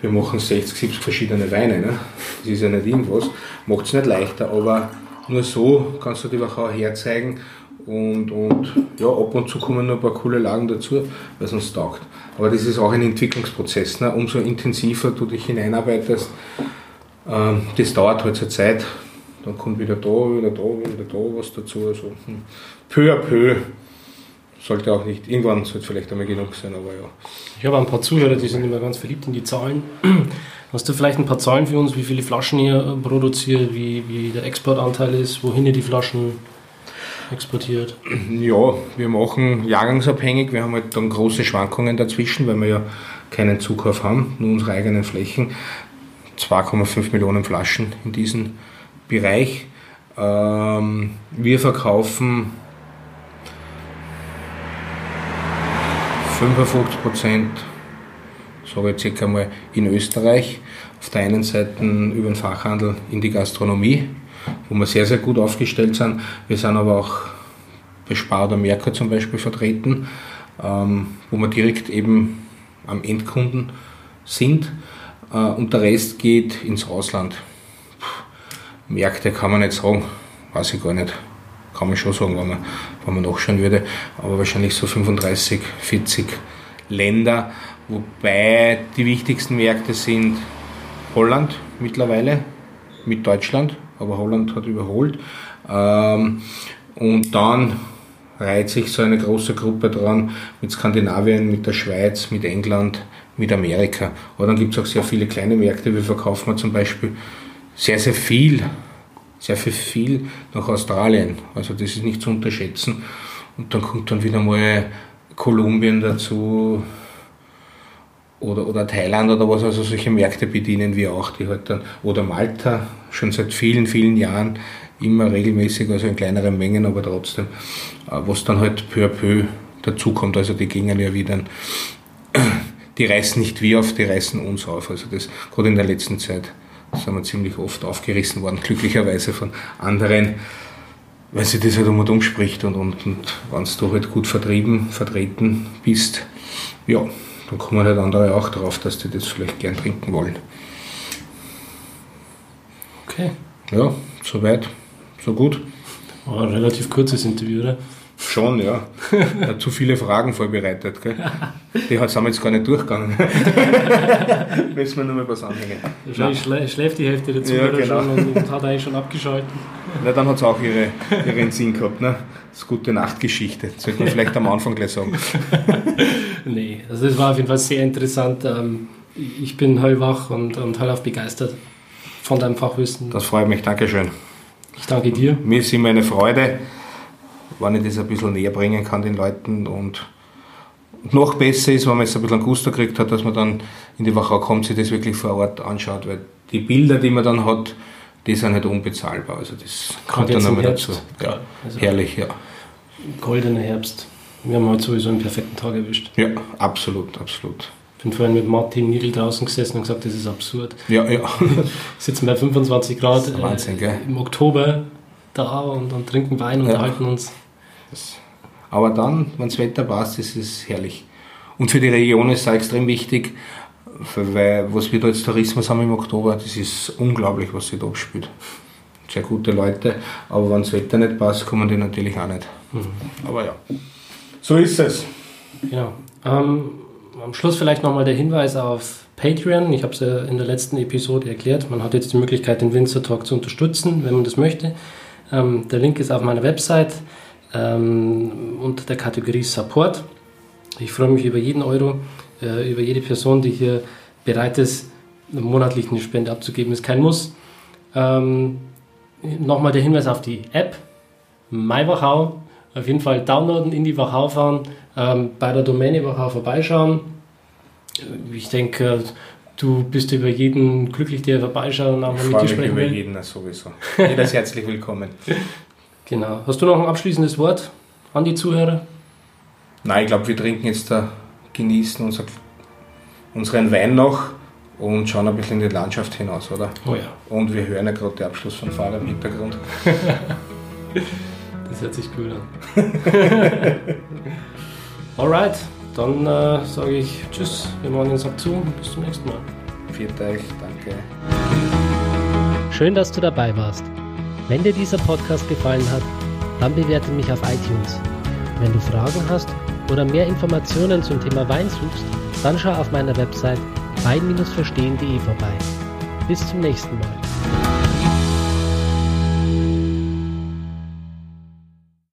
wir 0.00 0.10
machen 0.10 0.38
60, 0.38 0.76
70 0.76 1.00
verschiedene 1.00 1.50
Weine, 1.50 1.80
ne? 1.80 1.98
das 2.42 2.52
ist 2.52 2.62
ja 2.62 2.68
nicht 2.68 2.86
irgendwas, 2.86 3.30
macht 3.66 3.86
es 3.86 3.92
nicht 3.92 4.06
leichter, 4.06 4.50
aber 4.50 4.90
nur 5.28 5.42
so 5.42 5.98
kannst 6.02 6.24
du 6.24 6.28
die 6.28 6.40
Wachau 6.40 6.68
herzeigen 6.68 7.40
und, 7.86 8.30
und 8.30 8.72
ja, 8.98 9.06
ab 9.06 9.34
und 9.34 9.48
zu 9.48 9.58
kommen 9.58 9.86
noch 9.86 9.94
ein 9.94 10.00
paar 10.00 10.14
coole 10.14 10.38
Lagen 10.38 10.68
dazu, 10.68 11.02
weil 11.38 11.48
uns 11.48 11.72
taugt. 11.72 12.02
Aber 12.36 12.50
das 12.50 12.64
ist 12.64 12.78
auch 12.78 12.92
ein 12.92 13.02
Entwicklungsprozess. 13.02 14.00
Ne? 14.00 14.12
Umso 14.12 14.38
intensiver 14.38 15.10
du 15.10 15.26
dich 15.26 15.46
hineinarbeitest, 15.46 16.28
ähm, 17.28 17.62
das 17.76 17.94
dauert 17.94 18.24
halt 18.24 18.36
zur 18.36 18.48
Zeit. 18.48 18.84
Dann 19.44 19.56
kommt 19.56 19.78
wieder 19.78 19.96
da, 19.96 20.08
wieder 20.08 20.50
da, 20.50 20.62
wieder 20.62 21.04
da 21.08 21.18
was 21.36 21.52
dazu. 21.52 21.86
Also 21.88 22.12
hm, 22.26 22.42
peu 22.88 23.12
à 23.12 23.16
peu 23.16 23.56
sollte 24.60 24.92
auch 24.92 25.04
nicht, 25.04 25.28
irgendwann 25.28 25.64
sollte 25.64 25.86
vielleicht 25.86 26.10
einmal 26.10 26.26
genug 26.26 26.54
sein, 26.54 26.74
aber 26.74 26.92
ja. 26.92 27.08
Ich 27.58 27.66
habe 27.66 27.78
ein 27.78 27.86
paar 27.86 28.02
Zuhörer, 28.02 28.36
die 28.36 28.48
sind 28.48 28.64
immer 28.64 28.78
ganz 28.78 28.98
verliebt 28.98 29.26
in 29.26 29.32
die 29.32 29.44
Zahlen. 29.44 29.82
Hast 30.72 30.88
du 30.88 30.92
vielleicht 30.92 31.18
ein 31.18 31.24
paar 31.24 31.38
Zahlen 31.38 31.66
für 31.66 31.78
uns, 31.78 31.96
wie 31.96 32.02
viele 32.02 32.22
Flaschen 32.22 32.58
ihr 32.58 32.98
produziert, 33.02 33.72
wie, 33.72 34.04
wie 34.06 34.30
der 34.30 34.44
Exportanteil 34.44 35.14
ist, 35.14 35.42
wohin 35.42 35.64
ihr 35.64 35.72
die 35.72 35.80
Flaschen 35.80 36.32
exportiert? 37.32 37.96
Ja, 38.30 38.74
wir 38.96 39.08
machen 39.08 39.66
jahrgangsabhängig, 39.66 40.52
wir 40.52 40.62
haben 40.62 40.74
halt 40.74 40.94
dann 40.94 41.08
große 41.08 41.44
Schwankungen 41.44 41.96
dazwischen, 41.96 42.46
weil 42.46 42.56
wir 42.56 42.68
ja 42.68 42.82
keinen 43.30 43.60
Zukauf 43.60 44.02
haben, 44.02 44.36
nur 44.38 44.52
unsere 44.52 44.72
eigenen 44.72 45.04
Flächen. 45.04 45.52
2,5 46.38 47.12
Millionen 47.12 47.44
Flaschen 47.44 47.92
in 48.04 48.12
diesem 48.12 48.52
Bereich. 49.08 49.66
Ähm, 50.16 51.10
wir 51.30 51.58
verkaufen 51.58 52.52
55 56.38 57.02
Prozent, 57.02 57.50
sage 58.72 58.92
ich 58.92 59.00
circa 59.00 59.26
mal, 59.26 59.50
in 59.72 59.86
Österreich. 59.86 60.60
Auf 61.00 61.10
der 61.10 61.22
einen 61.22 61.42
Seite 61.42 61.82
über 61.82 62.28
den 62.28 62.36
Fachhandel 62.36 62.94
in 63.10 63.20
die 63.20 63.30
Gastronomie, 63.30 64.08
wo 64.68 64.76
wir 64.76 64.86
sehr, 64.86 65.04
sehr 65.04 65.18
gut 65.18 65.36
aufgestellt 65.36 65.96
sind. 65.96 66.20
Wir 66.46 66.56
sind 66.56 66.76
aber 66.76 67.00
auch 67.00 67.22
bei 68.08 68.14
Spar 68.14 68.46
oder 68.46 68.56
Merkur 68.56 68.92
zum 68.92 69.10
Beispiel 69.10 69.40
vertreten, 69.40 70.06
ähm, 70.62 71.08
wo 71.32 71.38
wir 71.38 71.48
direkt 71.48 71.88
eben 71.88 72.46
am 72.86 73.02
Endkunden 73.02 73.70
sind. 74.24 74.70
Äh, 75.32 75.38
und 75.38 75.72
der 75.72 75.80
Rest 75.80 76.20
geht 76.20 76.62
ins 76.62 76.86
Ausland. 76.88 77.34
Märkte 78.86 79.32
kann 79.32 79.50
man 79.50 79.60
nicht 79.60 79.72
sagen, 79.72 80.04
weiß 80.52 80.74
ich 80.74 80.82
gar 80.84 80.94
nicht. 80.94 81.12
Kann 81.74 81.88
man 81.88 81.96
schon 81.96 82.12
sagen, 82.12 82.36
wenn 82.36 82.48
man, 82.48 82.58
wenn 83.04 83.14
man 83.14 83.22
nachschauen 83.22 83.58
würde. 83.58 83.84
Aber 84.18 84.38
wahrscheinlich 84.38 84.74
so 84.74 84.86
35, 84.86 85.60
40 85.78 86.26
Länder, 86.88 87.52
wobei 87.88 88.80
die 88.96 89.04
wichtigsten 89.04 89.56
Märkte 89.56 89.94
sind 89.94 90.38
Holland 91.14 91.58
mittlerweile 91.80 92.40
mit 93.04 93.26
Deutschland, 93.26 93.76
aber 93.98 94.18
Holland 94.18 94.54
hat 94.54 94.66
überholt. 94.66 95.18
Ähm, 95.68 96.42
und 96.94 97.34
dann 97.34 97.76
reiht 98.40 98.70
sich 98.70 98.92
so 98.92 99.02
eine 99.02 99.18
große 99.18 99.54
Gruppe 99.54 99.90
dran 99.90 100.30
mit 100.60 100.70
Skandinavien, 100.70 101.50
mit 101.50 101.66
der 101.66 101.72
Schweiz, 101.72 102.30
mit 102.30 102.44
England, 102.44 103.04
mit 103.36 103.52
Amerika. 103.52 104.12
Aber 104.36 104.46
dann 104.46 104.56
gibt 104.56 104.74
es 104.74 104.80
auch 104.80 104.86
sehr 104.86 105.02
viele 105.02 105.26
kleine 105.26 105.56
Märkte. 105.56 105.94
Wir 105.94 106.02
verkaufen 106.02 106.56
zum 106.56 106.72
Beispiel 106.72 107.16
sehr, 107.74 107.98
sehr 107.98 108.14
viel, 108.14 108.62
sehr 109.38 109.56
viel, 109.56 109.72
viel 109.72 110.26
nach 110.54 110.68
Australien. 110.68 111.38
Also 111.54 111.74
das 111.74 111.96
ist 111.96 112.04
nicht 112.04 112.22
zu 112.22 112.30
unterschätzen. 112.30 113.02
Und 113.56 113.72
dann 113.72 113.82
kommt 113.82 114.10
dann 114.10 114.22
wieder 114.22 114.40
mal 114.40 114.86
Kolumbien 115.36 116.00
dazu 116.00 116.82
oder, 118.40 118.66
oder 118.66 118.86
Thailand 118.86 119.30
oder 119.30 119.48
was. 119.48 119.62
Also 119.62 119.82
solche 119.82 120.10
Märkte 120.10 120.46
bedienen 120.46 120.96
wir 120.96 121.12
auch, 121.12 121.30
die 121.30 121.46
halt 121.46 121.70
dann, 121.70 121.82
oder 122.02 122.22
Malta, 122.22 122.86
schon 123.10 123.32
seit 123.32 123.52
vielen, 123.52 123.86
vielen 123.86 124.16
Jahren 124.16 124.58
immer 125.00 125.30
regelmäßig, 125.30 125.90
also 125.90 126.08
in 126.08 126.16
kleineren 126.16 126.58
Mengen, 126.58 126.86
aber 126.86 127.02
trotzdem, 127.02 127.46
äh, 128.10 128.18
was 128.26 128.44
dann 128.44 128.58
halt 128.58 128.90
peu 128.90 129.04
à 129.04 129.08
peu 129.08 129.44
dazukommt. 129.82 130.36
Also 130.36 130.54
die 130.54 130.66
gingen 130.66 130.98
ja 130.98 131.12
wieder 131.12 131.38
die 132.98 133.06
reißen 133.06 133.40
nicht 133.40 133.62
wir 133.62 133.78
auf, 133.78 133.94
die 133.94 134.04
reißen 134.04 134.44
uns 134.44 134.66
auf. 134.66 134.90
Also 134.90 135.06
das, 135.10 135.28
gerade 135.54 135.68
in 135.68 135.76
der 135.76 135.84
letzten 135.84 136.18
Zeit 136.18 136.52
sind 136.94 137.14
wir 137.14 137.22
ziemlich 137.22 137.58
oft 137.58 137.84
aufgerissen 137.84 138.42
worden, 138.42 138.60
glücklicherweise 138.62 139.32
von 139.32 139.50
anderen, 139.78 140.36
weil 141.32 141.44
sie 141.44 141.60
das 141.60 141.76
halt 141.76 141.86
um 141.88 141.98
und 141.98 142.10
um 142.10 142.22
spricht 142.22 142.64
und, 142.64 142.74
und, 142.74 143.06
und 143.06 143.36
wenn 143.50 143.64
du 143.64 143.92
halt 143.92 144.10
gut 144.10 144.26
vertrieben, 144.26 144.88
vertreten 144.90 145.66
bist, 145.84 146.26
ja, 146.86 147.06
dann 147.50 147.58
kommen 147.58 147.84
halt 147.84 147.98
andere 147.98 148.34
auch 148.34 148.48
darauf, 148.48 148.78
dass 148.78 148.98
die 148.98 149.10
das 149.10 149.26
vielleicht 149.26 149.58
gern 149.58 149.76
trinken 149.76 150.12
wollen. 150.12 150.36
Okay. 153.06 153.30
Ja, 153.70 153.94
soweit, 154.22 154.68
so 155.24 155.34
gut. 155.34 155.60
War 156.24 156.42
ein 156.42 156.50
relativ 156.50 156.88
kurzes 156.88 157.24
Interview, 157.24 157.60
oder? 157.60 157.78
Schon, 158.20 158.58
ja. 158.58 158.82
ja 159.40 159.58
zu 159.58 159.70
viele 159.70 159.96
Fragen 159.96 160.34
vorbereitet. 160.34 161.00
Gell? 161.00 161.14
Die 161.72 161.96
sind 161.96 162.14
wir 162.14 162.22
jetzt 162.24 162.42
gar 162.42 162.50
nicht 162.50 162.66
durchgegangen. 162.66 163.16
Müssen 164.74 164.96
wir 164.96 165.04
nur 165.04 165.14
mal 165.14 165.28
was 165.28 165.44
anhängen. 165.44 165.78
Wahrscheinlich 166.04 166.42
schlä 166.42 166.66
schläft 166.66 166.98
die 166.98 167.06
Hälfte 167.06 167.32
dazu 167.32 167.54
ja, 167.54 167.68
genau. 167.68 168.02
schon 168.02 168.10
und, 168.10 168.36
und, 168.36 168.50
hat 168.50 168.64
eigentlich 168.64 168.82
schon 168.82 168.96
abgeschaltet. 168.96 169.48
Na, 170.04 170.10
dann 170.10 170.26
hat 170.26 170.36
es 170.36 170.42
auch 170.42 170.60
ihre, 170.60 170.88
ihren 171.32 171.52
Sinn 171.52 171.72
gehabt. 171.72 172.00
Ne? 172.00 172.16
Das 172.50 172.62
ist 172.62 172.66
gute 172.66 172.92
Nachtgeschichte. 172.92 173.68
Das 173.68 173.84
sollte 173.84 174.02
man 174.02 174.08
vielleicht 174.08 174.36
am 174.36 174.48
Anfang 174.48 174.74
gleich 174.74 174.90
sagen. 174.90 175.16
nee, 176.44 176.80
also 176.90 177.06
das 177.06 177.16
war 177.16 177.30
auf 177.30 177.36
jeden 177.36 177.48
Fall 177.48 177.58
sehr 177.58 177.84
interessant. 177.84 178.44
Ähm, 178.44 178.88
ich 179.14 179.56
bin 179.56 179.80
hellwach 179.80 180.30
und, 180.30 180.56
und 180.56 180.80
hellauf 180.80 181.04
begeistert 181.04 181.54
von 182.24 182.40
deinem 182.40 182.56
Fachwissen. 182.56 183.10
Das 183.10 183.24
freut 183.24 183.48
mich, 183.48 183.62
Dankeschön. 183.62 184.10
Ich 184.76 184.86
danke 184.86 185.12
dir. 185.12 185.38
Mir 185.44 185.60
ist 185.60 185.72
immer 185.72 185.90
eine 185.90 186.02
Freude 186.02 186.58
wenn 187.58 187.74
ich 187.74 187.84
das 187.84 187.98
ein 187.98 188.06
bisschen 188.06 188.32
näher 188.32 188.50
bringen 188.50 188.84
kann 188.84 189.02
den 189.02 189.16
Leuten 189.16 189.66
und 189.66 190.06
noch 191.12 191.34
besser 191.34 191.72
ist, 191.72 191.86
wenn 191.86 191.96
man 191.96 192.06
jetzt 192.06 192.16
ein 192.16 192.22
bisschen 192.22 192.38
einen 192.38 192.46
Gusto 192.46 192.70
gekriegt 192.70 192.98
hat, 192.98 193.10
dass 193.10 193.24
man 193.24 193.34
dann 193.34 193.60
in 193.98 194.04
die 194.04 194.14
Wachau 194.14 194.40
kommt, 194.40 194.66
sich 194.66 194.76
das 194.76 194.90
wirklich 194.90 195.16
vor 195.16 195.34
Ort 195.34 195.60
anschaut, 195.60 196.06
weil 196.06 196.20
die 196.50 196.60
Bilder, 196.60 196.98
die 196.98 197.10
man 197.10 197.24
dann 197.24 197.44
hat, 197.44 197.74
die 198.26 198.34
sind 198.34 198.52
halt 198.52 198.66
unbezahlbar. 198.66 199.38
Also 199.38 199.54
das 199.54 199.94
kommt 200.06 200.32
dann 200.32 200.42
nochmal 200.42 200.62
dazu. 200.62 200.92
Ja, 201.22 201.40
also 201.64 201.78
herrlich, 201.78 202.16
ja. 202.16 202.26
Goldener 203.20 203.60
Herbst. 203.60 204.06
Wir 204.44 204.56
haben 204.56 204.68
heute 204.68 204.82
sowieso 204.82 205.08
einen 205.08 205.20
perfekten 205.20 205.56
Tag 205.56 205.74
erwischt. 205.74 206.10
Ja, 206.16 206.28
absolut, 206.58 207.20
absolut. 207.20 207.70
Ich 207.96 208.04
bin 208.04 208.12
vorhin 208.12 208.34
mit 208.34 208.46
Martin 208.46 208.90
Nigel 208.90 209.10
draußen 209.10 209.44
gesessen 209.44 209.78
und 209.78 209.82
gesagt, 209.82 210.04
das 210.04 210.14
ist 210.14 210.26
absurd. 210.26 210.76
Ja, 210.86 211.08
ja. 211.10 211.20
Sitzen 211.98 212.26
bei 212.26 212.36
25 212.36 212.98
Grad 212.98 213.42
Wahnsinn, 213.42 213.80
äh, 213.80 213.96
im 214.06 214.16
Oktober 214.16 214.84
da 215.34 215.60
und, 215.60 215.92
und 215.92 216.08
trinken 216.08 216.38
Wein 216.40 216.60
und 216.60 216.68
ja. 216.68 216.74
unterhalten 216.74 217.04
uns. 217.04 217.32
Das, 217.90 218.16
aber 218.70 218.90
dann, 218.90 219.32
wenn 219.38 219.48
das 219.48 219.58
Wetter 219.58 219.84
passt, 219.84 220.18
ist 220.18 220.36
es 220.36 220.68
herrlich. 220.68 221.04
Und 221.58 221.70
für 221.70 221.80
die 221.80 221.88
Region 221.88 222.30
ist 222.30 222.42
es 222.42 222.48
auch 222.48 222.52
extrem 222.52 222.86
wichtig, 222.86 223.34
weil 224.14 224.72
was 224.72 224.92
wir 224.92 225.00
da 225.00 225.08
jetzt 225.08 225.24
Tourismus 225.24 225.68
haben 225.70 225.82
im 225.82 225.92
Oktober, 225.92 226.34
das 226.34 226.56
ist 226.56 226.90
unglaublich, 226.98 227.52
was 227.52 227.68
sich 227.68 227.78
da 227.78 227.86
abspielt. 227.86 228.28
Sehr 229.08 229.22
gute 229.22 229.52
Leute, 229.52 229.96
aber 230.28 230.50
wenn 230.50 230.62
das 230.62 230.72
Wetter 230.72 230.98
nicht 230.98 231.18
passt, 231.18 231.46
kommen 231.46 231.68
die 231.68 231.76
natürlich 231.76 232.16
auch 232.18 232.28
nicht. 232.28 232.46
Mhm. 232.72 232.86
Aber 233.26 233.44
ja, 233.44 233.54
so 234.40 234.56
ist 234.56 234.78
es. 234.78 235.04
Genau. 235.62 235.92
Ähm, 236.24 236.70
am 237.24 237.34
Schluss 237.34 237.56
vielleicht 237.56 237.82
nochmal 237.82 238.04
der 238.04 238.14
Hinweis 238.14 238.54
auf 238.54 239.06
Patreon. 239.16 239.72
Ich 239.72 239.82
habe 239.82 239.92
es 239.92 240.00
ja 240.00 240.24
in 240.24 240.36
der 240.36 240.46
letzten 240.46 240.76
Episode 240.76 241.28
erklärt. 241.28 241.70
Man 241.70 241.82
hat 241.82 241.94
jetzt 241.94 242.12
die 242.12 242.16
Möglichkeit, 242.16 242.60
den 242.60 242.72
Winzer 242.72 243.02
Talk 243.02 243.26
zu 243.26 243.34
unterstützen, 243.34 244.04
wenn 244.04 244.14
man 244.14 244.24
das 244.24 244.36
möchte. 244.36 244.74
Ähm, 245.32 245.68
der 245.68 245.78
Link 245.78 245.98
ist 246.00 246.10
auf 246.10 246.22
meiner 246.22 246.42
Website 246.42 246.94
ähm, 247.54 248.58
unter 248.60 248.84
der 248.84 248.96
Kategorie 248.96 249.42
Support. 249.42 250.04
Ich 250.78 250.92
freue 250.92 251.08
mich 251.08 251.24
über 251.24 251.38
jeden 251.38 251.62
Euro, 251.62 252.00
äh, 252.42 252.70
über 252.70 252.80
jede 252.80 253.00
Person, 253.00 253.42
die 253.42 253.50
hier 253.50 253.82
bereit 254.24 254.58
ist, 254.58 254.90
monatlich 255.30 255.90
eine 255.90 256.00
Spende 256.00 256.30
abzugeben. 256.30 256.72
Ist 256.72 256.82
kein 256.82 257.00
Muss. 257.00 257.34
Ähm, 257.94 258.58
Nochmal 259.22 259.72
der 259.72 259.82
Hinweis 259.82 260.06
auf 260.06 260.20
die 260.20 260.42
App 260.52 260.76
MyWachau. 261.50 262.40
Auf 262.74 262.86
jeden 262.86 263.00
Fall 263.00 263.24
downloaden, 263.24 263.72
in 263.72 263.82
die 263.82 263.96
Wachau 263.96 264.28
fahren, 264.28 264.60
ähm, 264.96 265.30
bei 265.38 265.52
der 265.52 265.62
Domäne 265.62 266.04
Wachau 266.04 266.28
vorbeischauen. 266.28 267.00
Ich 268.32 268.48
denke, 268.48 269.02
du 269.58 269.84
bist 269.84 270.12
über 270.12 270.28
jeden 270.28 270.90
glücklich, 270.90 271.22
der 271.22 271.40
vorbeischaut 271.40 271.94
und 271.94 272.04
auch 272.04 272.14
mal 272.14 272.24
mit 272.24 272.42
dir 272.42 272.48
sprechen 272.48 272.72
über 272.72 272.80
will. 272.80 272.94
jeden 272.94 273.22
sowieso. 273.22 273.72
Jeder 273.98 274.22
ist 274.22 274.32
herzlich 274.32 274.66
willkommen. 274.66 275.10
Genau. 276.10 276.40
Hast 276.46 276.62
du 276.62 276.64
noch 276.64 276.80
ein 276.80 276.86
abschließendes 276.86 277.36
Wort 277.36 277.70
an 278.14 278.24
die 278.24 278.34
Zuhörer? 278.34 278.80
Nein, 279.84 280.04
ich 280.04 280.06
glaube, 280.06 280.26
wir 280.26 280.34
trinken 280.34 280.66
jetzt 280.66 280.90
da, 280.90 281.12
genießen 281.52 282.02
unser, 282.02 282.24
unseren 283.34 283.70
Wein 283.70 283.94
noch 283.94 284.30
und 284.78 285.06
schauen 285.06 285.28
ein 285.28 285.36
bisschen 285.36 285.60
in 285.60 285.68
die 285.68 285.74
Landschaft 285.74 286.14
hinaus, 286.14 286.50
oder? 286.50 286.70
Oh 286.86 286.94
ja. 286.94 287.12
Und 287.28 287.52
wir 287.52 287.66
hören 287.66 287.84
ja 287.84 287.92
gerade 287.92 288.16
den 288.16 288.26
Abschluss 288.26 288.54
von 288.54 288.70
Fahrer 288.70 288.96
im 288.96 289.06
Hintergrund. 289.06 289.58
das 291.68 291.82
hört 291.82 291.92
sich 291.92 292.08
cool 292.16 292.32
an. 292.32 292.92
Alright, 295.18 295.58
dann 295.98 296.26
äh, 296.26 296.64
sage 296.64 296.98
ich 296.98 297.24
Tschüss, 297.32 297.68
wir 297.82 297.90
machen 297.90 298.10
den 298.10 298.18
Sack 298.18 298.38
zu 298.38 298.52
und 298.52 298.76
bis 298.78 298.92
zum 298.92 299.02
nächsten 299.02 299.28
Mal. 299.28 299.38
Viert 299.92 300.18
euch, 300.20 300.42
danke. 300.60 300.96
Schön, 302.70 302.94
dass 302.94 303.10
du 303.10 303.20
dabei 303.20 303.54
warst. 303.56 303.84
Wenn 304.46 304.62
dir 304.62 304.72
dieser 304.72 304.98
Podcast 304.98 305.46
gefallen 305.48 305.84
hat, 305.90 306.02
dann 306.60 306.74
bewerte 306.74 307.10
mich 307.10 307.30
auf 307.32 307.40
iTunes. 307.42 307.98
Wenn 308.60 308.72
du 308.72 308.78
Fragen 308.78 309.22
hast 309.28 309.48
oder 309.90 310.04
mehr 310.04 310.26
Informationen 310.26 311.02
zum 311.02 311.20
Thema 311.20 311.48
Wein 311.48 311.68
suchst, 311.68 312.04
dann 312.44 312.56
schau 312.56 312.72
auf 312.72 312.92
meiner 312.92 313.16
Website 313.16 313.58
wein-verstehen.de 314.04 315.18
vorbei. 315.18 315.52
Bis 316.28 316.46
zum 316.48 316.60
nächsten 316.60 316.96
Mal. 317.00 317.67